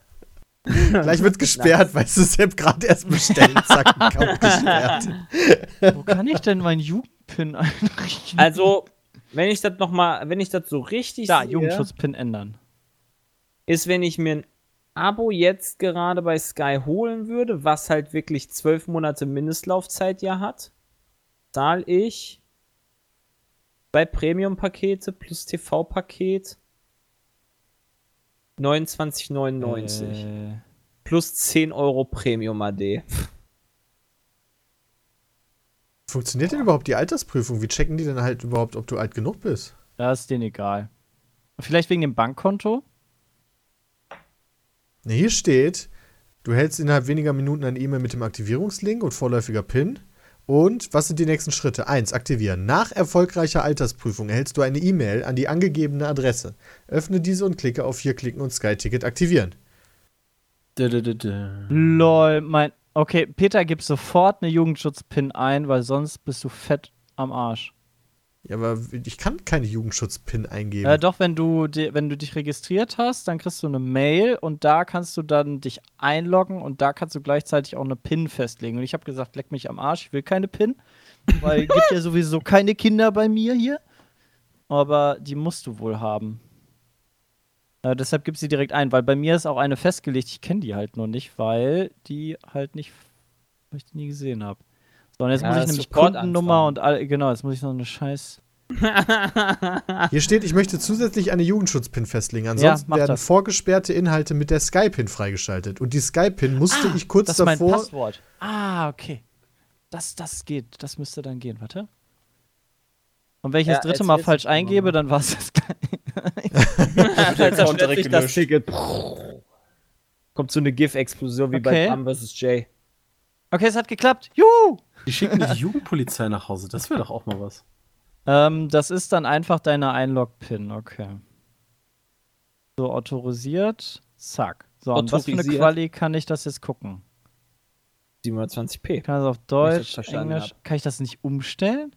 Gleich 0.63 1.21
wird 1.21 1.37
gesperrt, 1.37 1.93
weil 1.93 2.05
du 2.05 2.09
Sepp 2.09 2.57
gerade 2.57 2.87
erst 2.87 3.07
bestellt. 3.07 3.53
Zack, 3.67 3.85
gesperrt. 4.39 5.07
Wo 5.93 6.01
kann 6.01 6.27
ich 6.27 6.39
denn 6.39 6.57
meinen 6.57 6.79
Jugendpin 6.79 7.55
einrichten? 7.55 8.39
Also, 8.39 8.85
wenn 9.35 9.49
ich 9.49 9.61
das 9.61 9.77
nochmal, 9.79 10.29
wenn 10.29 10.39
ich 10.39 10.49
das 10.49 10.69
so 10.69 10.79
richtig 10.79 11.27
Da, 11.27 11.43
Jugendschutzpin 11.43 12.13
ändern. 12.13 12.57
Ist, 13.65 13.87
wenn 13.87 14.03
ich 14.03 14.17
mir 14.17 14.37
ein 14.37 14.45
Abo 14.93 15.31
jetzt 15.31 15.79
gerade 15.79 16.21
bei 16.21 16.37
Sky 16.37 16.79
holen 16.85 17.27
würde, 17.27 17.63
was 17.63 17.89
halt 17.89 18.13
wirklich 18.13 18.49
zwölf 18.49 18.87
Monate 18.87 19.25
Mindestlaufzeit 19.25 20.21
ja 20.21 20.39
hat 20.39 20.71
zahle 21.55 21.83
ich 21.85 22.41
bei 23.93 24.03
Premium-Pakete 24.03 25.13
plus 25.13 25.45
TV-Paket 25.45 26.57
29,99. 28.59 30.03
Äh. 30.03 30.57
Plus 31.05 31.33
10 31.33 31.71
Euro 31.71 32.03
Premium 32.03 32.61
AD. 32.61 33.03
Funktioniert 36.15 36.53
denn 36.53 36.61
überhaupt 36.61 36.87
die 36.87 36.95
Altersprüfung? 36.95 37.61
Wie 37.61 37.67
checken 37.67 37.97
die 37.97 38.05
denn 38.05 38.21
halt 38.21 38.41
überhaupt, 38.41 38.77
ob 38.77 38.87
du 38.87 38.97
alt 38.97 39.13
genug 39.13 39.41
bist? 39.41 39.75
Das 39.97 40.21
ist 40.21 40.29
denen 40.29 40.43
egal. 40.43 40.87
Vielleicht 41.59 41.89
wegen 41.89 41.99
dem 41.99 42.15
Bankkonto? 42.15 42.83
Ne, 45.03 45.13
hier 45.13 45.29
steht, 45.29 45.89
du 46.43 46.53
hältst 46.53 46.79
innerhalb 46.79 47.07
weniger 47.07 47.33
Minuten 47.33 47.65
eine 47.65 47.77
E-Mail 47.77 47.99
mit 47.99 48.13
dem 48.13 48.23
Aktivierungslink 48.23 49.03
und 49.03 49.13
vorläufiger 49.13 49.61
PIN. 49.61 49.99
Und 50.45 50.93
was 50.93 51.09
sind 51.09 51.19
die 51.19 51.25
nächsten 51.25 51.51
Schritte? 51.51 51.89
1. 51.89 52.13
Aktivieren. 52.13 52.65
Nach 52.65 52.93
erfolgreicher 52.93 53.65
Altersprüfung 53.65 54.29
erhältst 54.29 54.55
du 54.55 54.61
eine 54.61 54.79
E-Mail 54.79 55.25
an 55.25 55.35
die 55.35 55.49
angegebene 55.49 56.07
Adresse. 56.07 56.55
Öffne 56.87 57.19
diese 57.19 57.43
und 57.43 57.57
klicke 57.57 57.83
auf 57.83 57.99
hier 57.99 58.15
klicken 58.15 58.39
und 58.39 58.53
Sky 58.53 58.77
Ticket 58.77 59.03
aktivieren. 59.03 59.53
Lol, 61.67 62.39
mein. 62.39 62.71
Okay, 62.97 63.25
Peter, 63.25 63.65
gib 63.65 63.81
sofort 63.81 64.41
eine 64.41 64.49
Jugendschutz-Pin 64.49 65.33
ein, 65.33 65.67
weil 65.67 65.83
sonst 65.83 66.19
bist 66.19 66.41
du 66.45 66.49
fett 66.49 66.93
am 67.17 67.33
Arsch. 67.33 67.73
Ja, 68.43 68.55
aber 68.55 68.79
ich 68.91 69.17
kann 69.17 69.43
keine 69.43 69.65
Jugendschutz-Pin 69.65 70.45
eingeben. 70.45 70.89
Äh, 70.89 70.97
doch, 70.97 71.19
wenn 71.19 71.35
du, 71.35 71.67
wenn 71.67 72.07
du 72.07 72.15
dich 72.15 72.35
registriert 72.35 72.97
hast, 72.97 73.27
dann 73.27 73.37
kriegst 73.37 73.61
du 73.63 73.67
eine 73.67 73.79
Mail 73.79 74.37
und 74.39 74.63
da 74.63 74.85
kannst 74.85 75.17
du 75.17 75.23
dann 75.23 75.59
dich 75.59 75.81
einloggen 75.97 76.61
und 76.61 76.79
da 76.79 76.93
kannst 76.93 77.15
du 77.15 77.21
gleichzeitig 77.21 77.75
auch 77.75 77.83
eine 77.83 77.97
Pin 77.97 78.29
festlegen. 78.29 78.77
Und 78.77 78.83
ich 78.83 78.93
habe 78.93 79.03
gesagt, 79.03 79.35
leck 79.35 79.51
mich 79.51 79.69
am 79.69 79.77
Arsch, 79.77 80.05
ich 80.05 80.13
will 80.13 80.23
keine 80.23 80.47
Pin, 80.47 80.75
weil 81.41 81.63
es 81.63 81.67
gibt 81.75 81.91
ja 81.91 81.99
sowieso 81.99 82.39
keine 82.39 82.75
Kinder 82.75 83.11
bei 83.11 83.27
mir 83.27 83.55
hier. 83.55 83.81
Aber 84.69 85.17
die 85.19 85.35
musst 85.35 85.67
du 85.67 85.79
wohl 85.79 85.99
haben. 85.99 86.39
Äh, 87.85 87.95
deshalb 87.95 88.25
gib 88.25 88.35
sie 88.35 88.47
direkt 88.47 88.73
ein, 88.73 88.91
weil 88.91 89.03
bei 89.03 89.15
mir 89.15 89.35
ist 89.35 89.45
auch 89.45 89.57
eine 89.57 89.77
festgelegt. 89.77 90.27
Ich 90.29 90.41
kenne 90.41 90.61
die 90.61 90.73
halt 90.73 90.97
nur 90.97 91.05
nicht, 91.05 91.37
weil 91.37 91.91
die 92.07 92.35
halt 92.51 92.75
nicht, 92.75 92.91
weil 93.69 93.77
ich 93.77 93.85
die 93.85 93.97
nie 93.97 94.07
gesehen 94.07 94.43
habe. 94.43 94.59
So, 95.15 95.23
und 95.23 95.29
jetzt 95.29 95.43
ja, 95.43 95.49
muss 95.49 95.59
ich 95.59 95.67
nämlich 95.67 95.91
Kundennummer 95.91 96.65
und 96.65 96.79
all, 96.79 97.05
genau, 97.05 97.29
jetzt 97.29 97.43
muss 97.43 97.53
ich 97.53 97.61
noch 97.61 97.69
eine 97.69 97.85
Scheiß. 97.85 98.41
Hier 100.09 100.21
steht, 100.21 100.43
ich 100.43 100.55
möchte 100.55 100.79
zusätzlich 100.79 101.31
eine 101.31 101.43
Jugendschutzpin 101.43 102.07
festlegen. 102.07 102.47
Ansonsten 102.47 102.91
ja, 102.91 102.97
werden 102.97 103.09
das. 103.09 103.23
vorgesperrte 103.23 103.93
Inhalte 103.93 104.33
mit 104.33 104.49
der 104.49 104.59
Sky-Pin 104.59 105.07
freigeschaltet. 105.07 105.79
Und 105.79 105.93
die 105.93 105.99
Sky-Pin 105.99 106.57
musste 106.57 106.87
ah, 106.87 106.95
ich 106.95 107.07
kurz 107.07 107.27
das 107.27 107.37
davor. 107.37 107.53
Ist 107.53 107.59
mein 107.59 107.69
Passwort. 107.71 108.21
Ah, 108.39 108.89
okay. 108.89 109.21
Das, 109.91 110.15
das 110.15 110.43
geht. 110.45 110.65
Das 110.79 110.97
müsste 110.97 111.21
dann 111.21 111.37
gehen. 111.37 111.57
Warte. 111.59 111.87
Und 113.41 113.53
wenn 113.53 113.61
ich 113.61 113.67
ja, 113.67 113.75
das 113.75 113.83
dritte 113.83 114.03
Mal 114.03 114.17
falsch 114.17 114.47
eingebe, 114.47 114.91
dann 114.91 115.11
war 115.11 115.19
es 115.19 115.35
das 115.35 115.53
zerstört 117.35 117.95
sich 117.95 118.09
das 118.09 118.33
Ticket. 118.33 118.67
Kommt 120.33 120.51
so 120.51 120.59
eine 120.59 120.71
GIF-Explosion 120.71 121.51
wie 121.51 121.57
okay. 121.57 121.87
bei 121.87 121.87
Pam 121.87 122.05
vs. 122.05 122.39
Jay. 122.39 122.67
Okay, 123.51 123.67
es 123.67 123.75
hat 123.75 123.87
geklappt. 123.87 124.29
Juhu! 124.33 124.77
Die 125.05 125.13
schicken 125.13 125.39
die 125.39 125.45
Jugendpolizei 125.53 126.27
nach 126.29 126.49
Hause. 126.49 126.67
Das 126.67 126.89
wäre 126.89 126.99
doch 126.99 127.11
auch 127.11 127.25
mal 127.25 127.39
was. 127.39 127.63
Ähm, 128.25 128.69
das 128.69 128.91
ist 128.91 129.13
dann 129.13 129.25
einfach 129.25 129.59
deine 129.59 129.91
Einlog-Pin, 129.91 130.71
okay. 130.71 131.19
So, 132.77 132.91
autorisiert. 132.91 134.01
Zack. 134.17 134.65
So, 134.79 134.93
und 134.93 135.11
was 135.11 135.25
für 135.25 135.31
eine 135.31 135.43
Quali 135.43 135.89
kann 135.89 136.13
ich 136.13 136.25
das 136.25 136.45
jetzt 136.45 136.61
gucken? 136.61 137.01
720p. 138.25 139.01
Kann 139.01 139.19
das 139.19 139.25
auf 139.25 139.37
Deutsch, 139.47 139.97
Englisch. 139.97 140.51
Hab. 140.51 140.63
Kann 140.63 140.77
ich 140.77 140.83
das 140.83 140.99
nicht 140.99 141.23
umstellen? 141.23 141.95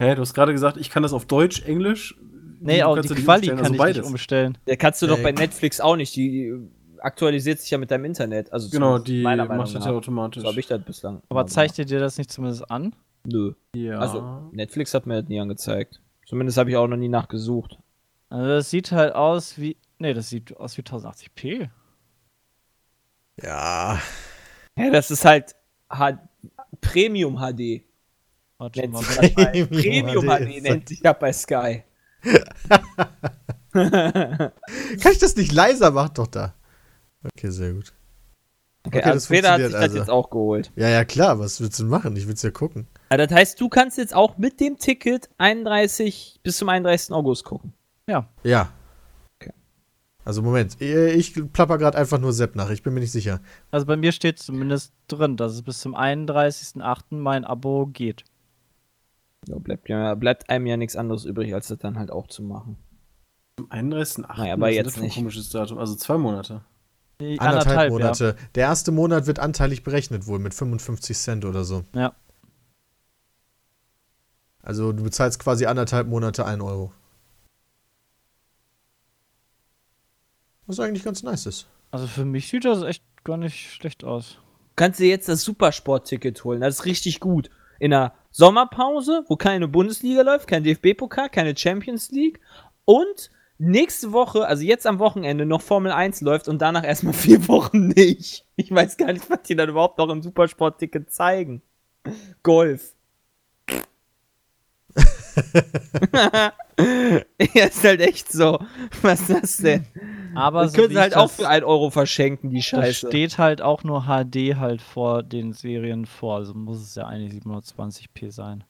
Hä, 0.00 0.14
du 0.14 0.20
hast 0.20 0.34
gerade 0.34 0.52
gesagt, 0.52 0.76
ich 0.76 0.90
kann 0.90 1.02
das 1.02 1.12
auf 1.12 1.26
Deutsch, 1.26 1.62
Englisch. 1.62 2.16
Nee, 2.60 2.82
auch 2.82 2.98
die 2.98 3.08
Quali 3.08 3.48
kann 3.48 3.58
also 3.58 3.72
ich 3.72 3.78
beides. 3.78 3.96
nicht 3.98 4.06
umstellen. 4.06 4.58
Der 4.66 4.76
kannst 4.76 5.02
du 5.02 5.06
äh, 5.06 5.08
doch 5.10 5.22
bei 5.22 5.32
Netflix 5.32 5.80
auch 5.80 5.96
nicht. 5.96 6.14
Die 6.16 6.52
aktualisiert 7.00 7.60
sich 7.60 7.70
ja 7.70 7.78
mit 7.78 7.90
deinem 7.90 8.04
Internet. 8.04 8.52
Also 8.52 8.70
genau, 8.70 8.98
die 8.98 9.22
macht 9.22 9.74
das 9.74 9.84
ja 9.84 9.92
automatisch. 9.92 10.42
So 10.42 10.48
habe 10.48 10.60
ich 10.60 10.66
das 10.66 10.82
bislang. 10.82 11.22
Aber 11.28 11.46
zeigt 11.46 11.78
dir 11.78 12.00
das 12.00 12.18
nicht 12.18 12.30
zumindest 12.30 12.70
an? 12.70 12.94
Nö. 13.24 13.52
Ja. 13.74 13.98
Also, 13.98 14.48
Netflix 14.52 14.94
hat 14.94 15.06
mir 15.06 15.20
das 15.20 15.28
nie 15.28 15.40
angezeigt. 15.40 16.00
Zumindest 16.26 16.58
habe 16.58 16.70
ich 16.70 16.76
auch 16.76 16.86
noch 16.86 16.96
nie 16.96 17.08
nachgesucht. 17.08 17.78
Also, 18.30 18.48
das 18.48 18.70
sieht 18.70 18.92
halt 18.92 19.14
aus 19.14 19.58
wie. 19.58 19.76
Nee, 19.98 20.14
das 20.14 20.28
sieht 20.28 20.56
aus 20.56 20.76
wie 20.76 20.82
1080p. 20.82 21.68
Ja. 23.42 24.00
Ja, 24.76 24.90
das 24.90 25.10
ist 25.10 25.24
halt 25.24 25.54
H 25.90 26.18
Premium 26.80 27.36
HD. 27.36 27.82
Warte 28.58 28.88
mal, 28.88 29.02
Premium, 29.02 29.68
Premium 29.68 30.26
HD, 30.26 30.58
HD 30.58 30.62
nennt 30.62 30.88
sich 30.88 31.00
ja 31.00 31.12
bei 31.12 31.32
Sky. 31.32 31.84
Kann 33.72 34.52
ich 35.12 35.18
das 35.18 35.36
nicht 35.36 35.52
leiser 35.52 35.90
machen, 35.90 36.12
doch 36.14 36.26
da? 36.26 36.54
Okay, 37.24 37.50
sehr 37.50 37.72
gut. 37.72 37.92
Okay, 38.84 38.98
okay 38.98 39.10
also 39.10 39.28
Peter 39.28 39.52
hat 39.52 39.60
sich 39.60 39.74
also. 39.74 39.86
das 39.86 39.94
jetzt 39.94 40.10
auch 40.10 40.30
geholt. 40.30 40.72
Ja, 40.76 40.88
ja, 40.88 41.04
klar. 41.04 41.38
Was 41.38 41.60
willst 41.60 41.78
du 41.78 41.84
machen? 41.84 42.16
Ich 42.16 42.26
will 42.26 42.34
es 42.34 42.42
ja 42.42 42.50
gucken. 42.50 42.86
Ja, 43.10 43.16
das 43.16 43.32
heißt, 43.32 43.60
du 43.60 43.68
kannst 43.68 43.98
jetzt 43.98 44.14
auch 44.14 44.38
mit 44.38 44.60
dem 44.60 44.78
Ticket 44.78 45.28
31 45.38 46.40
bis 46.42 46.58
zum 46.58 46.68
31. 46.68 47.12
August 47.12 47.44
gucken. 47.44 47.72
Ja. 48.08 48.28
Ja. 48.44 48.72
Okay. 49.40 49.52
Also 50.24 50.42
Moment, 50.42 50.80
ich 50.80 51.34
plapper 51.52 51.78
gerade 51.78 51.98
einfach 51.98 52.18
nur 52.18 52.32
Sepp 52.32 52.54
nach. 52.54 52.70
Ich 52.70 52.82
bin 52.82 52.94
mir 52.94 53.00
nicht 53.00 53.12
sicher. 53.12 53.40
Also 53.70 53.86
bei 53.86 53.96
mir 53.96 54.12
steht 54.12 54.38
zumindest 54.38 54.92
drin, 55.08 55.36
dass 55.36 55.52
es 55.52 55.62
bis 55.62 55.80
zum 55.80 55.94
31.08. 55.94 57.02
mein 57.10 57.44
Abo 57.44 57.86
geht. 57.86 58.24
Ja, 59.46 59.58
bleibt, 59.58 59.88
ja, 59.88 60.14
bleibt 60.14 60.50
einem 60.50 60.66
ja 60.66 60.76
nichts 60.76 60.96
anderes 60.96 61.24
übrig, 61.24 61.54
als 61.54 61.68
das 61.68 61.78
dann 61.78 61.98
halt 61.98 62.10
auch 62.10 62.26
zu 62.26 62.42
machen. 62.42 62.76
Am 63.58 63.66
31.08. 63.66 64.20
Naja, 64.38 64.52
aber 64.54 64.70
jetzt 64.70 65.00
nicht. 65.00 65.16
Ein 65.16 65.22
komisches 65.22 65.50
Datum, 65.50 65.78
also 65.78 65.94
zwei 65.94 66.18
Monate. 66.18 66.64
Die 67.20 67.38
anderthalb, 67.40 67.66
anderthalb 67.66 67.92
Monate. 67.92 68.24
Ja. 68.38 68.46
Der 68.54 68.62
erste 68.64 68.92
Monat 68.92 69.26
wird 69.26 69.38
anteilig 69.38 69.82
berechnet 69.82 70.26
wohl 70.26 70.38
mit 70.38 70.54
55 70.54 71.16
Cent 71.16 71.44
oder 71.44 71.64
so. 71.64 71.84
Ja. 71.94 72.14
Also 74.62 74.92
du 74.92 75.02
bezahlst 75.02 75.38
quasi 75.38 75.66
anderthalb 75.66 76.08
Monate 76.08 76.44
1 76.44 76.62
Euro. 76.62 76.92
Was 80.66 80.78
eigentlich 80.78 81.04
ganz 81.04 81.22
nice 81.22 81.46
ist. 81.46 81.66
Also 81.90 82.06
für 82.06 82.26
mich 82.26 82.48
sieht 82.48 82.66
das 82.66 82.82
echt 82.82 83.02
gar 83.24 83.38
nicht 83.38 83.72
schlecht 83.72 84.04
aus. 84.04 84.38
Kannst 84.76 85.00
du 85.00 85.04
jetzt 85.04 85.28
das 85.28 85.42
Supersport-Ticket 85.42 86.44
holen, 86.44 86.60
das 86.60 86.80
ist 86.80 86.84
richtig 86.84 87.18
gut. 87.18 87.50
In 87.80 87.90
der 87.90 88.12
Sommerpause, 88.30 89.24
wo 89.28 89.36
keine 89.36 89.68
Bundesliga 89.68 90.22
läuft, 90.22 90.46
kein 90.46 90.64
DFB-Pokal, 90.64 91.28
keine 91.30 91.56
Champions 91.56 92.10
League 92.10 92.40
und 92.84 93.30
nächste 93.58 94.12
Woche, 94.12 94.46
also 94.46 94.62
jetzt 94.62 94.86
am 94.86 94.98
Wochenende, 94.98 95.44
noch 95.44 95.62
Formel 95.62 95.92
1 95.92 96.20
läuft 96.20 96.48
und 96.48 96.62
danach 96.62 96.84
erstmal 96.84 97.12
vier 97.14 97.46
Wochen 97.48 97.88
nicht. 97.88 98.46
Ich 98.56 98.70
weiß 98.70 98.96
gar 98.96 99.12
nicht, 99.12 99.28
was 99.30 99.42
die 99.42 99.56
dann 99.56 99.68
überhaupt 99.68 99.98
noch 99.98 100.08
im 100.08 100.22
Supersport-Ticket 100.22 101.10
zeigen. 101.10 101.62
Golf. 102.42 102.94
ja, 107.54 107.64
ist 107.66 107.84
halt 107.84 108.00
echt 108.00 108.32
so. 108.32 108.58
Was 109.02 109.20
ist 109.20 109.42
das 109.42 109.56
denn? 109.58 109.86
Aber 110.34 110.62
das 110.62 110.72
so 110.72 110.78
können 110.78 110.94
sie 110.94 111.00
halt 111.00 111.16
auch 111.16 111.30
für 111.30 111.48
1 111.48 111.64
Euro 111.64 111.90
verschenken, 111.90 112.50
die 112.50 112.62
Scheiße. 112.62 113.06
Da 113.06 113.08
steht 113.08 113.38
halt 113.38 113.60
auch 113.60 113.84
nur 113.84 114.04
HD 114.04 114.56
halt 114.56 114.82
vor 114.82 115.22
den 115.22 115.52
Serien 115.52 116.06
vor. 116.06 116.36
Also 116.36 116.54
muss 116.54 116.80
es 116.80 116.94
ja 116.94 117.06
eigentlich 117.06 117.42
720p 117.42 118.30
sein. 118.30 118.64